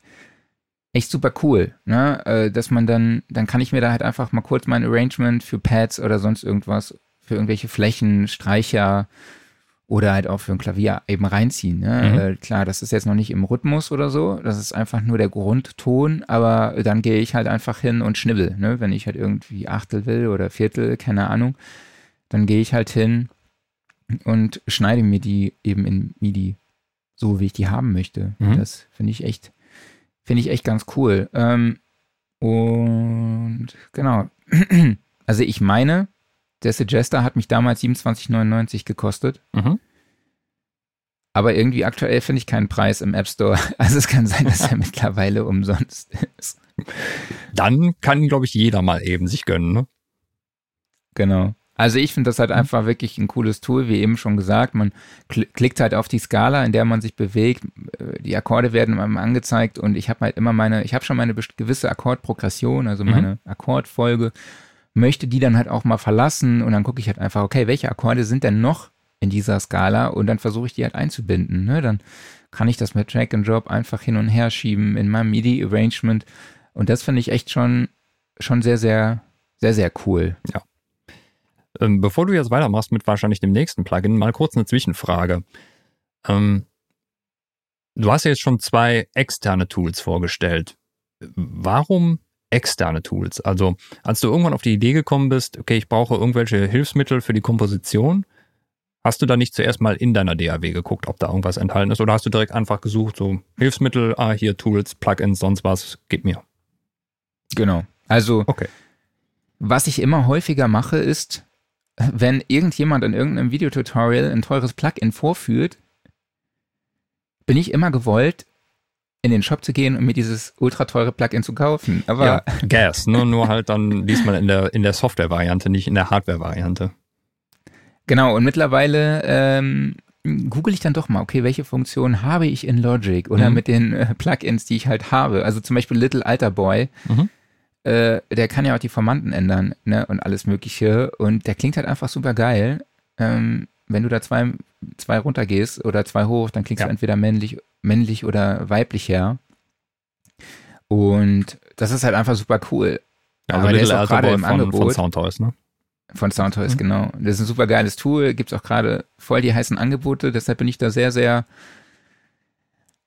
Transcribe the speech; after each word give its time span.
echt 0.93 1.09
super 1.09 1.33
cool, 1.43 1.73
ne? 1.85 2.23
Äh, 2.25 2.51
dass 2.51 2.71
man 2.71 2.85
dann, 2.85 3.23
dann 3.29 3.47
kann 3.47 3.61
ich 3.61 3.71
mir 3.71 3.81
da 3.81 3.91
halt 3.91 4.03
einfach 4.03 4.31
mal 4.31 4.41
kurz 4.41 4.67
mein 4.67 4.83
Arrangement 4.83 5.43
für 5.43 5.59
Pads 5.59 5.99
oder 5.99 6.19
sonst 6.19 6.43
irgendwas, 6.43 6.99
für 7.21 7.35
irgendwelche 7.35 7.67
Flächen, 7.67 8.27
Streicher 8.27 9.07
oder 9.89 10.13
halt 10.13 10.27
auch 10.27 10.37
für 10.37 10.51
ein 10.51 10.59
Klavier 10.59 11.01
eben 11.07 11.25
reinziehen. 11.25 11.79
Ne? 11.79 12.11
Mhm. 12.11 12.19
Äh, 12.19 12.35
klar, 12.35 12.63
das 12.63 12.83
ist 12.83 12.91
jetzt 12.91 13.07
noch 13.07 13.15
nicht 13.15 13.31
im 13.31 13.43
Rhythmus 13.43 13.91
oder 13.91 14.11
so, 14.11 14.35
das 14.35 14.59
ist 14.59 14.71
einfach 14.71 15.01
nur 15.01 15.17
der 15.17 15.29
Grundton, 15.29 16.23
aber 16.27 16.81
dann 16.83 17.01
gehe 17.01 17.19
ich 17.19 17.33
halt 17.33 17.47
einfach 17.47 17.79
hin 17.79 18.03
und 18.03 18.17
schnibbel, 18.17 18.55
ne? 18.57 18.79
wenn 18.79 18.91
ich 18.91 19.07
halt 19.07 19.15
irgendwie 19.15 19.67
Achtel 19.67 20.05
will 20.05 20.27
oder 20.27 20.51
Viertel, 20.51 20.95
keine 20.95 21.29
Ahnung, 21.29 21.55
dann 22.29 22.45
gehe 22.45 22.61
ich 22.61 22.73
halt 22.75 22.91
hin 22.91 23.29
und 24.25 24.61
schneide 24.67 25.01
mir 25.01 25.19
die 25.19 25.55
eben 25.63 25.85
in 25.85 26.13
MIDI, 26.19 26.55
so 27.15 27.39
wie 27.39 27.47
ich 27.47 27.53
die 27.53 27.67
haben 27.67 27.91
möchte. 27.91 28.35
Mhm. 28.37 28.57
Das 28.57 28.85
finde 28.91 29.11
ich 29.11 29.23
echt, 29.23 29.51
finde 30.23 30.41
ich 30.41 30.51
echt 30.51 30.63
ganz 30.63 30.85
cool. 30.95 31.31
Ähm, 31.33 31.79
und 32.37 33.69
genau, 33.91 34.29
also 35.25 35.41
ich 35.41 35.61
meine, 35.61 36.09
der 36.63 36.73
Suggester 36.73 37.23
hat 37.23 37.35
mich 37.35 37.47
damals 37.47 37.81
27,99 37.83 38.85
gekostet. 38.85 39.41
Mhm. 39.53 39.79
Aber 41.33 41.53
irgendwie 41.53 41.85
aktuell 41.85 42.21
finde 42.21 42.39
ich 42.39 42.47
keinen 42.47 42.69
Preis 42.69 43.01
im 43.01 43.13
App 43.13 43.27
Store. 43.27 43.57
Also 43.77 43.97
es 43.97 44.07
kann 44.07 44.27
sein, 44.27 44.45
dass 44.45 44.71
er 44.71 44.77
mittlerweile 44.77 45.45
umsonst 45.45 46.11
ist. 46.37 46.59
Dann 47.53 47.95
kann, 48.01 48.27
glaube 48.27 48.45
ich, 48.45 48.53
jeder 48.53 48.81
mal 48.81 49.01
eben 49.03 49.27
sich 49.27 49.45
gönnen, 49.45 49.73
ne? 49.73 49.87
Genau. 51.15 51.53
Also 51.79 51.97
ich 51.97 52.13
finde 52.13 52.27
das 52.27 52.39
halt 52.39 52.51
einfach 52.51 52.85
wirklich 52.85 53.17
ein 53.17 53.29
cooles 53.29 53.61
Tool, 53.61 53.87
wie 53.87 54.01
eben 54.01 54.17
schon 54.17 54.35
gesagt. 54.35 54.75
Man 54.75 54.91
klickt 55.29 55.79
halt 55.79 55.93
auf 55.93 56.09
die 56.09 56.19
Skala, 56.19 56.65
in 56.65 56.73
der 56.73 56.83
man 56.83 56.99
sich 56.99 57.15
bewegt. 57.15 57.63
Äh, 57.97 58.21
die 58.21 58.35
Akkorde 58.35 58.73
werden 58.73 58.99
einem 58.99 59.15
angezeigt 59.17 59.79
und 59.79 59.95
ich 59.95 60.09
habe 60.09 60.25
halt 60.25 60.35
immer 60.35 60.51
meine, 60.51 60.83
ich 60.83 60.93
habe 60.93 61.05
schon 61.05 61.15
meine 61.15 61.33
gewisse 61.33 61.89
Akkordprogression, 61.89 62.87
also 62.87 63.05
mhm. 63.05 63.11
meine 63.11 63.39
Akkordfolge 63.45 64.33
möchte 64.93 65.27
die 65.27 65.39
dann 65.39 65.57
halt 65.57 65.67
auch 65.67 65.83
mal 65.83 65.97
verlassen 65.97 66.61
und 66.61 66.71
dann 66.71 66.83
gucke 66.83 66.99
ich 66.99 67.07
halt 67.07 67.19
einfach, 67.19 67.43
okay, 67.43 67.67
welche 67.67 67.89
Akkorde 67.89 68.23
sind 68.23 68.43
denn 68.43 68.61
noch 68.61 68.91
in 69.19 69.29
dieser 69.29 69.59
Skala 69.59 70.07
und 70.07 70.27
dann 70.27 70.39
versuche 70.39 70.67
ich 70.67 70.73
die 70.73 70.83
halt 70.83 70.95
einzubinden. 70.95 71.65
Ne? 71.65 71.81
Dann 71.81 71.99
kann 72.51 72.67
ich 72.67 72.77
das 72.77 72.95
mit 72.95 73.09
Track 73.09 73.33
and 73.33 73.47
Drop 73.47 73.67
einfach 73.67 74.01
hin 74.01 74.17
und 74.17 74.29
her 74.29 74.49
schieben 74.49 74.97
in 74.97 75.09
meinem 75.09 75.29
MIDI-Arrangement 75.31 76.25
und 76.73 76.89
das 76.89 77.03
finde 77.03 77.19
ich 77.19 77.29
echt 77.29 77.49
schon, 77.49 77.89
schon 78.39 78.61
sehr, 78.61 78.77
sehr, 78.77 79.23
sehr, 79.57 79.73
sehr 79.73 79.91
cool. 80.05 80.37
Ja. 80.53 80.63
Ähm, 81.79 82.01
bevor 82.01 82.25
du 82.25 82.33
jetzt 82.33 82.51
weitermachst 82.51 82.91
mit 82.91 83.05
wahrscheinlich 83.05 83.39
dem 83.39 83.51
nächsten 83.51 83.83
Plugin, 83.83 84.17
mal 84.17 84.31
kurz 84.31 84.55
eine 84.55 84.65
Zwischenfrage. 84.65 85.43
Ähm, 86.27 86.65
du 87.95 88.11
hast 88.11 88.23
ja 88.25 88.29
jetzt 88.29 88.41
schon 88.41 88.59
zwei 88.59 89.07
externe 89.13 89.67
Tools 89.67 89.99
vorgestellt. 89.99 90.77
Warum 91.35 92.19
externe 92.49 93.03
Tools. 93.03 93.41
Also 93.41 93.75
als 94.03 94.19
du 94.19 94.27
irgendwann 94.27 94.53
auf 94.53 94.61
die 94.61 94.73
Idee 94.73 94.93
gekommen 94.93 95.29
bist, 95.29 95.57
okay, 95.57 95.77
ich 95.77 95.89
brauche 95.89 96.15
irgendwelche 96.15 96.65
Hilfsmittel 96.65 97.21
für 97.21 97.33
die 97.33 97.41
Komposition, 97.41 98.25
hast 99.03 99.21
du 99.21 99.25
da 99.25 99.37
nicht 99.37 99.53
zuerst 99.53 99.81
mal 99.81 99.95
in 99.95 100.13
deiner 100.13 100.35
DAW 100.35 100.71
geguckt, 100.71 101.07
ob 101.07 101.19
da 101.19 101.27
irgendwas 101.27 101.57
enthalten 101.57 101.91
ist, 101.91 102.01
oder 102.01 102.13
hast 102.13 102.25
du 102.25 102.29
direkt 102.29 102.51
einfach 102.51 102.81
gesucht, 102.81 103.17
so 103.17 103.39
Hilfsmittel, 103.57 104.15
ah, 104.17 104.31
hier 104.31 104.57
Tools, 104.57 104.95
Plugins, 104.95 105.39
sonst 105.39 105.63
was, 105.63 105.99
gib 106.09 106.25
mir. 106.25 106.43
Genau. 107.55 107.83
Also, 108.07 108.43
okay. 108.47 108.67
was 109.59 109.87
ich 109.87 110.01
immer 110.01 110.27
häufiger 110.27 110.67
mache, 110.67 110.97
ist, 110.97 111.45
wenn 111.97 112.43
irgendjemand 112.47 113.03
in 113.03 113.13
irgendeinem 113.13 113.51
Videotutorial 113.51 114.31
ein 114.31 114.41
teures 114.41 114.73
Plugin 114.73 115.11
vorführt, 115.11 115.77
bin 117.45 117.57
ich 117.57 117.73
immer 117.73 117.91
gewollt, 117.91 118.45
in 119.21 119.31
den 119.31 119.43
Shop 119.43 119.63
zu 119.63 119.73
gehen 119.73 119.97
und 119.97 120.05
mir 120.05 120.13
dieses 120.13 120.53
ultra 120.59 120.85
teure 120.85 121.11
Plugin 121.11 121.43
zu 121.43 121.53
kaufen. 121.53 122.03
Aber 122.07 122.25
ja, 122.25 122.43
Gas, 122.67 123.05
nur, 123.05 123.25
nur 123.25 123.47
halt 123.47 123.69
dann 123.69 124.07
diesmal 124.07 124.35
in 124.35 124.47
der, 124.47 124.73
in 124.73 124.83
der 124.83 124.93
Software-Variante, 124.93 125.69
nicht 125.69 125.87
in 125.87 125.95
der 125.95 126.09
Hardware-Variante. 126.09 126.91
Genau, 128.07 128.35
und 128.35 128.43
mittlerweile 128.43 129.21
ähm, 129.25 129.95
google 130.49 130.73
ich 130.73 130.79
dann 130.79 130.93
doch 130.93 131.09
mal, 131.09 131.21
okay, 131.21 131.43
welche 131.43 131.63
Funktionen 131.63 132.21
habe 132.21 132.47
ich 132.47 132.65
in 132.65 132.77
Logic 132.77 133.29
oder 133.29 133.49
mhm. 133.49 133.55
mit 133.55 133.67
den 133.67 133.93
äh, 133.93 134.15
Plugins, 134.15 134.65
die 134.65 134.75
ich 134.75 134.87
halt 134.87 135.11
habe. 135.11 135.43
Also 135.43 135.59
zum 135.59 135.75
Beispiel 135.75 135.97
Little 135.97 136.25
Alter 136.25 136.51
Boy, 136.51 136.89
mhm. 137.07 137.29
äh, 137.83 138.21
der 138.31 138.47
kann 138.47 138.65
ja 138.65 138.75
auch 138.75 138.79
die 138.79 138.89
Formanten 138.89 139.33
ändern 139.33 139.75
ne, 139.83 140.05
und 140.05 140.21
alles 140.21 140.47
Mögliche. 140.47 141.11
Und 141.17 141.45
der 141.45 141.55
klingt 141.55 141.77
halt 141.77 141.87
einfach 141.87 142.09
super 142.09 142.33
geil. 142.33 142.85
Ähm, 143.17 143.67
wenn 143.89 144.03
du 144.03 144.09
da 144.09 144.21
zwei, 144.21 144.53
zwei 144.97 145.19
runtergehst 145.19 145.83
oder 145.83 146.05
zwei 146.05 146.25
hoch, 146.25 146.49
dann 146.49 146.63
klingst 146.63 146.81
ja. 146.81 146.87
du 146.87 146.91
entweder 146.91 147.15
männlich 147.15 147.57
männlich 147.81 148.23
oder 148.23 148.69
weiblich 148.69 149.09
her. 149.09 149.37
Und 150.87 151.59
das 151.75 151.91
ist 151.91 152.03
halt 152.03 152.15
einfach 152.15 152.35
super 152.35 152.59
cool. 152.71 153.01
Ja, 153.49 153.55
also 153.55 153.67
Aber 153.67 153.73
der 153.73 153.83
ist 153.83 153.91
auch 153.91 154.07
gerade 154.07 154.29
im 154.29 154.41
von, 154.41 154.49
Angebot. 154.49 154.81
Von 154.81 154.91
Soundtoys, 154.93 155.39
ne? 155.39 155.53
Von 156.13 156.31
Soundtoys, 156.31 156.73
mhm. 156.73 156.77
genau. 156.77 157.11
Das 157.19 157.35
ist 157.35 157.41
ein 157.41 157.45
super 157.45 157.67
geiles 157.67 157.95
Tool. 157.95 158.33
Gibt 158.33 158.51
es 158.51 158.57
auch 158.57 158.63
gerade 158.63 159.05
voll 159.17 159.41
die 159.41 159.53
heißen 159.53 159.77
Angebote. 159.77 160.31
Deshalb 160.31 160.57
bin 160.57 160.67
ich 160.67 160.77
da 160.77 160.89
sehr, 160.89 161.11
sehr 161.11 161.45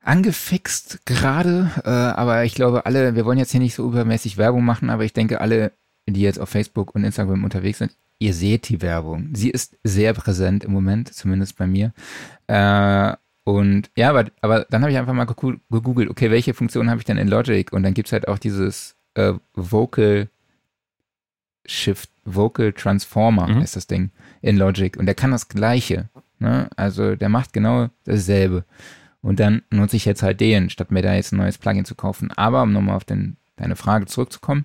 angefixt 0.02 1.04
gerade. 1.06 1.70
Äh, 1.84 1.90
aber 1.90 2.44
ich 2.44 2.54
glaube, 2.54 2.86
alle, 2.86 3.14
wir 3.14 3.24
wollen 3.24 3.38
jetzt 3.38 3.50
hier 3.50 3.60
nicht 3.60 3.74
so 3.74 3.86
übermäßig 3.86 4.36
Werbung 4.36 4.64
machen, 4.64 4.90
aber 4.90 5.04
ich 5.04 5.12
denke, 5.12 5.40
alle, 5.40 5.72
die 6.06 6.22
jetzt 6.22 6.40
auf 6.40 6.48
Facebook 6.48 6.94
und 6.94 7.04
Instagram 7.04 7.44
unterwegs 7.44 7.78
sind, 7.78 7.92
ihr 8.22 8.34
seht 8.34 8.68
die 8.68 8.80
Werbung. 8.80 9.30
Sie 9.32 9.50
ist 9.50 9.76
sehr 9.82 10.14
präsent 10.14 10.64
im 10.64 10.72
Moment, 10.72 11.12
zumindest 11.12 11.56
bei 11.56 11.66
mir. 11.66 11.92
Äh, 12.46 13.14
und 13.44 13.90
ja, 13.96 14.10
aber, 14.10 14.26
aber 14.40 14.66
dann 14.70 14.82
habe 14.82 14.92
ich 14.92 14.98
einfach 14.98 15.12
mal 15.12 15.24
gegoogelt, 15.24 16.08
okay, 16.08 16.30
welche 16.30 16.54
Funktionen 16.54 16.88
habe 16.88 17.00
ich 17.00 17.04
denn 17.04 17.18
in 17.18 17.28
Logic? 17.28 17.72
Und 17.72 17.82
dann 17.82 17.94
gibt 17.94 18.08
es 18.08 18.12
halt 18.12 18.28
auch 18.28 18.38
dieses 18.38 18.96
äh, 19.14 19.34
Vocal 19.54 20.28
Shift, 21.66 22.10
Vocal 22.24 22.72
Transformer 22.72 23.48
mhm. 23.48 23.62
ist 23.62 23.76
das 23.76 23.86
Ding 23.86 24.10
in 24.40 24.56
Logic. 24.56 24.96
Und 24.96 25.06
der 25.06 25.14
kann 25.14 25.32
das 25.32 25.48
Gleiche. 25.48 26.08
Ne? 26.38 26.68
Also 26.76 27.16
der 27.16 27.28
macht 27.28 27.52
genau 27.52 27.88
dasselbe. 28.04 28.64
Und 29.20 29.40
dann 29.40 29.62
nutze 29.70 29.96
ich 29.96 30.04
jetzt 30.04 30.22
halt 30.22 30.40
den, 30.40 30.70
statt 30.70 30.90
mir 30.90 31.02
da 31.02 31.14
jetzt 31.14 31.32
ein 31.32 31.38
neues 31.38 31.58
Plugin 31.58 31.84
zu 31.84 31.94
kaufen. 31.94 32.30
Aber 32.32 32.62
um 32.62 32.72
nochmal 32.72 32.96
auf 32.96 33.04
den, 33.04 33.36
deine 33.56 33.76
Frage 33.76 34.06
zurückzukommen, 34.06 34.64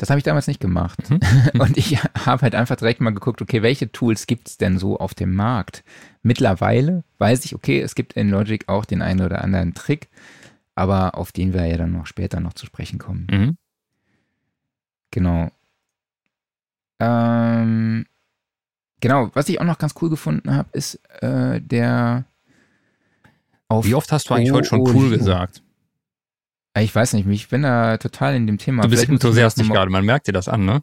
das 0.00 0.08
habe 0.08 0.16
ich 0.16 0.24
damals 0.24 0.46
nicht 0.46 0.60
gemacht. 0.60 1.10
Mhm. 1.10 1.20
Und 1.60 1.76
ich 1.76 2.02
habe 2.02 2.40
halt 2.40 2.54
einfach 2.54 2.76
direkt 2.76 3.02
mal 3.02 3.12
geguckt, 3.12 3.42
okay, 3.42 3.62
welche 3.62 3.92
Tools 3.92 4.26
gibt 4.26 4.48
es 4.48 4.56
denn 4.56 4.78
so 4.78 4.98
auf 4.98 5.12
dem 5.12 5.34
Markt? 5.34 5.84
Mittlerweile 6.22 7.04
weiß 7.18 7.44
ich, 7.44 7.54
okay, 7.54 7.82
es 7.82 7.94
gibt 7.94 8.14
in 8.14 8.30
Logic 8.30 8.66
auch 8.66 8.86
den 8.86 9.02
einen 9.02 9.20
oder 9.20 9.44
anderen 9.44 9.74
Trick, 9.74 10.08
aber 10.74 11.18
auf 11.18 11.32
den 11.32 11.52
wir 11.52 11.66
ja 11.66 11.76
dann 11.76 11.92
noch 11.92 12.06
später 12.06 12.40
noch 12.40 12.54
zu 12.54 12.64
sprechen 12.64 12.98
kommen. 12.98 13.26
Mhm. 13.30 13.56
Genau. 15.10 15.50
Ähm, 16.98 18.06
genau, 19.00 19.30
was 19.34 19.50
ich 19.50 19.60
auch 19.60 19.66
noch 19.66 19.78
ganz 19.78 19.94
cool 20.00 20.08
gefunden 20.08 20.54
habe, 20.54 20.70
ist 20.72 20.94
äh, 21.20 21.60
der 21.60 22.24
Wie 23.82 23.94
oft 23.94 24.10
hast 24.12 24.30
du 24.30 24.34
eigentlich 24.34 24.52
heute 24.52 24.68
schon 24.68 24.80
cool 24.80 25.10
gesagt? 25.10 25.62
Ich 26.80 26.94
weiß 26.94 27.14
nicht, 27.14 27.26
ich 27.26 27.48
bin 27.48 27.62
da 27.62 27.96
total 27.98 28.34
in 28.34 28.46
dem 28.46 28.58
Thema. 28.58 28.82
Du 28.82 28.88
bist 28.90 29.08
enthusiastisch 29.08 29.68
gerade, 29.68 29.90
man 29.90 30.04
merkt 30.04 30.26
dir 30.26 30.32
das 30.32 30.48
an, 30.48 30.64
ne? 30.64 30.82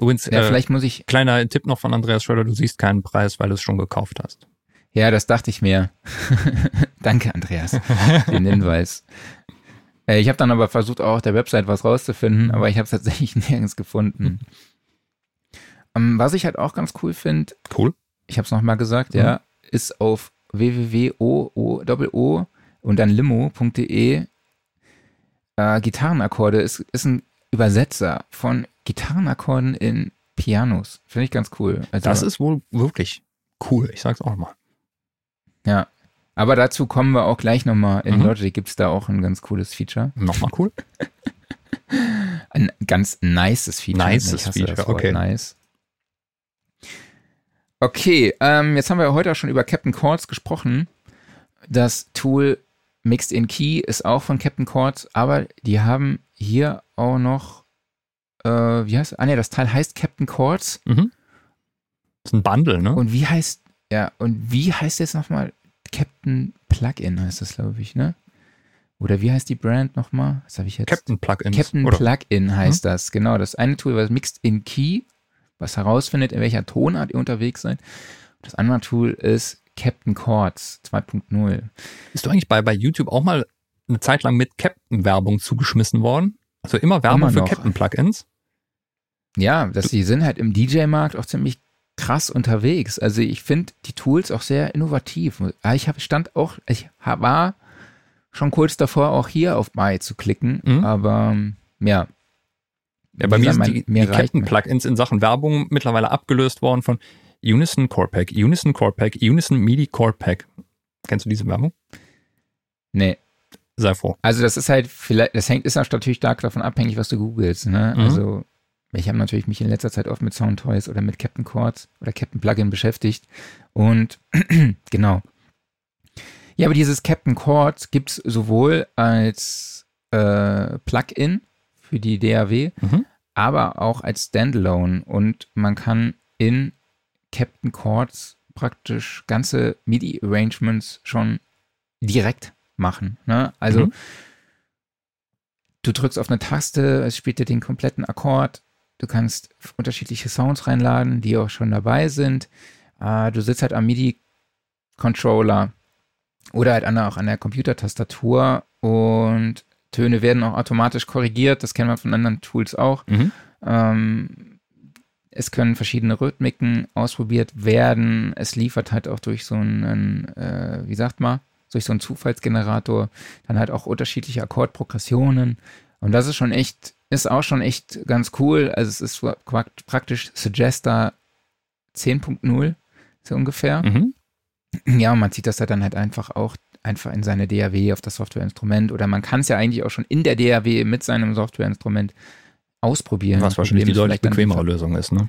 Übrigens, 0.00 0.26
ja, 0.26 0.40
äh, 0.40 0.44
vielleicht 0.44 0.70
muss 0.70 0.82
ich. 0.84 1.06
Kleiner 1.06 1.48
Tipp 1.48 1.66
noch 1.66 1.78
von 1.78 1.92
Andreas 1.92 2.22
Schröder, 2.22 2.44
du 2.44 2.52
siehst 2.52 2.78
keinen 2.78 3.02
Preis, 3.02 3.40
weil 3.40 3.48
du 3.48 3.54
es 3.54 3.62
schon 3.62 3.78
gekauft 3.78 4.20
hast. 4.22 4.46
Ja, 4.92 5.10
das 5.10 5.26
dachte 5.26 5.50
ich 5.50 5.60
mir. 5.60 5.90
Danke, 7.02 7.34
Andreas, 7.34 7.78
den 8.30 8.46
Hinweis. 8.46 9.04
Äh, 10.06 10.20
ich 10.20 10.28
habe 10.28 10.36
dann 10.38 10.50
aber 10.50 10.68
versucht, 10.68 11.00
auch 11.00 11.16
auf 11.16 11.22
der 11.22 11.34
Website 11.34 11.66
was 11.66 11.84
rauszufinden, 11.84 12.50
aber 12.50 12.68
ich 12.68 12.76
habe 12.76 12.84
es 12.84 12.90
tatsächlich 12.90 13.36
nirgends 13.48 13.76
gefunden. 13.76 14.40
Ähm, 15.94 16.18
was 16.18 16.34
ich 16.34 16.44
halt 16.44 16.58
auch 16.58 16.74
ganz 16.74 16.94
cool 17.02 17.12
finde, 17.12 17.54
Cool. 17.76 17.92
ich 18.26 18.38
habe 18.38 18.46
es 18.46 18.50
nochmal 18.50 18.76
gesagt, 18.76 19.14
ja, 19.14 19.40
ist 19.62 20.00
auf 20.00 20.32
www.o 20.52 21.82
und 22.80 22.98
dann 22.98 23.10
limo.de 23.10 24.26
äh, 25.58 25.80
Gitarrenakkorde 25.80 26.60
ist, 26.60 26.80
ist 26.92 27.04
ein 27.04 27.22
Übersetzer 27.50 28.24
von 28.30 28.66
Gitarrenakkorden 28.84 29.74
in 29.74 30.12
Pianos. 30.36 31.00
Finde 31.06 31.24
ich 31.24 31.30
ganz 31.30 31.50
cool. 31.58 31.82
Also, 31.90 32.04
Das 32.08 32.22
ist 32.22 32.38
wohl 32.38 32.62
wirklich 32.70 33.22
cool. 33.70 33.90
Ich 33.92 34.00
sag's 34.00 34.20
auch 34.20 34.36
mal. 34.36 34.54
ja. 35.66 35.88
Aber 36.34 36.54
dazu 36.54 36.86
kommen 36.86 37.10
wir 37.10 37.24
auch 37.24 37.36
gleich 37.36 37.66
nochmal. 37.66 38.02
In 38.06 38.20
Mhm. 38.20 38.26
Logic 38.26 38.54
gibt's 38.54 38.76
da 38.76 38.86
auch 38.86 39.08
ein 39.08 39.20
ganz 39.22 39.42
cooles 39.42 39.74
Feature. 39.74 40.12
Nochmal 40.14 40.52
cool. 40.56 40.70
Ein 42.50 42.70
ganz 42.86 43.18
nices 43.22 43.80
Feature. 43.80 44.08
Nices 44.08 44.46
hasse 44.46 44.64
Feature, 44.64 44.88
okay. 44.88 45.10
Nice. 45.10 45.56
Okay, 47.80 48.34
ähm, 48.40 48.76
jetzt 48.76 48.90
haben 48.90 48.98
wir 48.98 49.12
heute 49.12 49.32
auch 49.32 49.36
schon 49.36 49.50
über 49.50 49.64
Captain 49.64 49.90
Chords 49.92 50.28
gesprochen. 50.28 50.86
Das 51.68 52.10
Tool 52.12 52.58
Mixed 53.08 53.32
in 53.32 53.46
Key 53.46 53.80
ist 53.80 54.04
auch 54.04 54.22
von 54.22 54.38
Captain 54.38 54.66
Chords, 54.66 55.08
aber 55.14 55.46
die 55.62 55.80
haben 55.80 56.20
hier 56.34 56.82
auch 56.96 57.18
noch, 57.18 57.64
äh, 58.44 58.50
wie 58.50 58.98
heißt, 58.98 59.18
ah 59.18 59.26
ne, 59.26 59.36
das 59.36 59.50
Teil 59.50 59.72
heißt 59.72 59.94
Captain 59.94 60.26
Chords 60.26 60.80
Mhm. 60.84 61.10
Das 62.24 62.32
ist 62.32 62.38
ein 62.38 62.42
Bundle, 62.42 62.82
ne? 62.82 62.94
und 62.94 63.12
wie 63.12 63.26
heißt, 63.26 63.62
ja, 63.90 64.12
und 64.18 64.52
wie 64.52 64.72
heißt 64.72 65.00
jetzt 65.00 65.14
nochmal? 65.14 65.52
Captain 65.92 66.52
Plugin 66.68 67.20
heißt 67.20 67.40
das, 67.40 67.54
glaube 67.54 67.80
ich, 67.80 67.94
ne? 67.94 68.14
Oder 68.98 69.20
wie 69.20 69.30
heißt 69.30 69.48
die 69.48 69.54
Brand 69.54 69.96
nochmal? 69.96 70.42
Was 70.44 70.58
habe 70.58 70.68
ich 70.68 70.76
jetzt? 70.76 70.88
Captain 70.88 71.18
Plugins. 71.18 71.56
Captain 71.56 71.86
oder? 71.86 71.96
Plugin 71.96 72.54
heißt 72.54 72.84
das, 72.84 73.12
genau. 73.12 73.38
Das 73.38 73.54
eine 73.54 73.76
Tool, 73.76 73.96
was 73.96 74.10
Mixed 74.10 74.38
in 74.42 74.64
Key, 74.64 75.02
was 75.58 75.76
herausfindet, 75.76 76.32
in 76.32 76.40
welcher 76.40 76.66
Tonart 76.66 77.12
ihr 77.12 77.18
unterwegs 77.18 77.62
seid. 77.62 77.78
Das 78.42 78.54
andere 78.56 78.80
Tool 78.80 79.10
ist 79.12 79.62
Captain 79.78 80.14
Chords 80.14 80.80
2.0. 80.90 81.62
Bist 82.12 82.26
du 82.26 82.30
eigentlich 82.30 82.48
bei, 82.48 82.60
bei 82.62 82.72
YouTube 82.74 83.08
auch 83.08 83.22
mal 83.22 83.46
eine 83.88 84.00
Zeit 84.00 84.22
lang 84.24 84.36
mit 84.36 84.58
Captain-Werbung 84.58 85.38
zugeschmissen 85.38 86.02
worden? 86.02 86.36
Also 86.62 86.76
immer 86.78 87.02
Werbung 87.02 87.30
für. 87.30 87.44
Captain-Plugins? 87.44 88.26
Ja, 89.36 89.66
dass 89.68 89.88
die 89.88 90.02
sind 90.02 90.24
halt 90.24 90.38
im 90.38 90.52
DJ-Markt 90.52 91.16
auch 91.16 91.26
ziemlich 91.26 91.60
krass 91.96 92.28
unterwegs. 92.30 92.98
Also 92.98 93.22
ich 93.22 93.42
finde 93.42 93.72
die 93.86 93.92
Tools 93.92 94.30
auch 94.30 94.42
sehr 94.42 94.74
innovativ. 94.74 95.40
Ah, 95.62 95.74
Ich 95.74 95.88
hab, 95.88 96.00
stand 96.00 96.34
auch, 96.36 96.58
ich 96.68 96.90
war 96.98 97.54
schon 98.32 98.50
kurz 98.50 98.76
davor, 98.76 99.10
auch 99.10 99.28
hier 99.28 99.56
auf 99.58 99.72
Buy 99.72 99.98
zu 100.00 100.14
klicken, 100.14 100.60
Mhm. 100.64 100.84
aber 100.84 101.36
ja. 101.80 102.08
Ja, 103.20 103.26
bei 103.26 103.38
mir 103.38 103.52
sind 103.52 103.66
die, 103.66 103.84
die 103.84 104.06
Captain-Plugins 104.06 104.84
in 104.84 104.94
Sachen 104.96 105.20
Werbung 105.20 105.66
mittlerweile 105.70 106.10
abgelöst 106.10 106.62
worden 106.62 106.82
von 106.82 106.98
Unison 107.42 107.88
Core 107.88 108.08
Pack, 108.08 108.30
Unison 108.32 108.72
Core 108.72 108.92
Pack, 108.92 109.16
Unison 109.20 109.58
MIDI 109.58 109.86
Core 109.86 110.12
Pack. 110.12 110.46
Kennst 111.06 111.24
du 111.24 111.30
diese 111.30 111.46
Werbung? 111.46 111.72
Nee, 112.92 113.18
Sei 113.80 113.94
froh. 113.94 114.16
Also 114.22 114.42
das 114.42 114.56
ist 114.56 114.68
halt 114.68 114.88
vielleicht, 114.88 115.36
das 115.36 115.48
hängt, 115.48 115.64
ist 115.64 115.76
natürlich 115.76 116.16
stark 116.16 116.40
davon 116.40 116.62
abhängig, 116.62 116.96
was 116.96 117.08
du 117.08 117.16
googelst. 117.16 117.66
Ne? 117.66 117.94
Mhm. 117.96 118.02
Also 118.02 118.44
ich 118.92 119.06
habe 119.08 119.16
natürlich 119.18 119.46
mich 119.46 119.60
in 119.60 119.68
letzter 119.68 119.92
Zeit 119.92 120.08
oft 120.08 120.20
mit 120.20 120.34
Soundtoys 120.34 120.88
oder 120.88 121.00
mit 121.00 121.20
Captain 121.20 121.44
Chords 121.44 121.88
oder 122.00 122.12
Captain 122.12 122.40
Plugin 122.40 122.70
beschäftigt. 122.70 123.28
Und 123.74 124.18
genau. 124.90 125.22
Ja, 126.56 126.66
aber 126.66 126.74
dieses 126.74 127.04
Captain 127.04 127.36
Chords 127.36 127.92
gibt 127.92 128.10
es 128.10 128.16
sowohl 128.16 128.88
als 128.96 129.86
äh, 130.10 130.76
Plugin 130.80 131.42
für 131.80 132.00
die 132.00 132.18
DAW, 132.18 132.72
Mhm. 132.80 133.06
aber 133.34 133.80
auch 133.80 134.00
als 134.00 134.24
Standalone. 134.24 135.04
Und 135.04 135.46
man 135.54 135.76
kann 135.76 136.14
in 136.36 136.72
Captain 137.32 137.72
Chords 137.72 138.36
praktisch 138.54 139.24
ganze 139.26 139.76
MIDI-Arrangements 139.84 141.00
schon 141.04 141.40
direkt 142.00 142.52
machen. 142.76 143.18
Ne? 143.26 143.52
Also 143.60 143.86
Mhm. 143.86 143.92
du 145.82 145.92
drückst 145.92 146.18
auf 146.18 146.28
eine 146.30 146.38
Taste, 146.38 147.02
es 147.04 147.16
spielt 147.16 147.38
dir 147.38 147.44
den 147.44 147.60
kompletten 147.60 148.04
Akkord. 148.04 148.62
Du 148.98 149.06
kannst 149.06 149.54
unterschiedliche 149.76 150.28
Sounds 150.28 150.66
reinladen, 150.66 151.20
die 151.20 151.36
auch 151.36 151.50
schon 151.50 151.70
dabei 151.70 152.08
sind. 152.08 152.48
Äh, 153.00 153.30
du 153.30 153.40
sitzt 153.42 153.62
halt 153.62 153.72
am 153.72 153.86
MIDI-Controller 153.86 155.72
oder 156.52 156.72
halt 156.72 156.84
an, 156.84 156.98
auch 156.98 157.16
an 157.16 157.26
der 157.26 157.38
Computertastatur 157.38 158.64
und 158.80 159.64
Töne 159.92 160.20
werden 160.22 160.42
auch 160.42 160.56
automatisch 160.56 161.06
korrigiert. 161.06 161.62
Das 161.62 161.74
kennen 161.74 161.88
wir 161.90 161.96
von 161.96 162.12
anderen 162.14 162.40
Tools 162.40 162.74
auch. 162.74 163.06
Mhm. 163.06 163.32
Ähm, 163.64 164.57
es 165.30 165.50
können 165.50 165.76
verschiedene 165.76 166.20
Rhythmiken 166.20 166.88
ausprobiert 166.94 167.52
werden. 167.54 168.32
Es 168.36 168.56
liefert 168.56 168.92
halt 168.92 169.08
auch 169.08 169.20
durch 169.20 169.44
so 169.44 169.54
einen, 169.54 170.28
äh, 170.36 170.82
wie 170.86 170.94
sagt 170.94 171.20
man, 171.20 171.40
durch 171.70 171.84
so 171.84 171.92
einen 171.92 172.00
Zufallsgenerator 172.00 173.10
dann 173.46 173.58
halt 173.58 173.70
auch 173.70 173.86
unterschiedliche 173.86 174.42
Akkordprogressionen. 174.42 175.58
Und 176.00 176.12
das 176.12 176.26
ist 176.26 176.36
schon 176.36 176.52
echt, 176.52 176.94
ist 177.10 177.30
auch 177.30 177.42
schon 177.42 177.60
echt 177.60 178.06
ganz 178.06 178.32
cool. 178.38 178.72
Also 178.74 178.88
es 178.88 179.00
ist 179.00 179.20
praktisch 179.86 180.30
Suggester 180.34 181.14
10.0 181.94 182.74
so 183.22 183.34
ungefähr. 183.34 183.82
Mhm. 183.82 184.14
Ja, 184.86 185.12
und 185.12 185.18
man 185.18 185.32
zieht 185.32 185.46
das 185.46 185.56
da 185.56 185.66
dann 185.66 185.82
halt 185.82 185.94
einfach 185.94 186.30
auch 186.30 186.56
einfach 186.82 187.12
in 187.12 187.22
seine 187.22 187.48
DAW 187.48 187.92
auf 187.92 188.00
das 188.00 188.16
Softwareinstrument 188.16 188.92
oder 188.92 189.06
man 189.06 189.22
kann 189.22 189.40
es 189.40 189.48
ja 189.48 189.56
eigentlich 189.56 189.82
auch 189.82 189.90
schon 189.90 190.06
in 190.08 190.22
der 190.22 190.36
DAW 190.36 190.84
mit 190.84 191.02
seinem 191.02 191.34
Softwareinstrument 191.34 192.14
ausprobieren. 192.80 193.40
Was 193.40 193.52
Das 193.54 193.58
wahrscheinlich 193.58 193.86
die 193.86 193.92
deutlich 193.92 194.20
bequemere 194.20 194.62
Lösung 194.62 194.96
ist, 194.96 195.12
ne? 195.12 195.28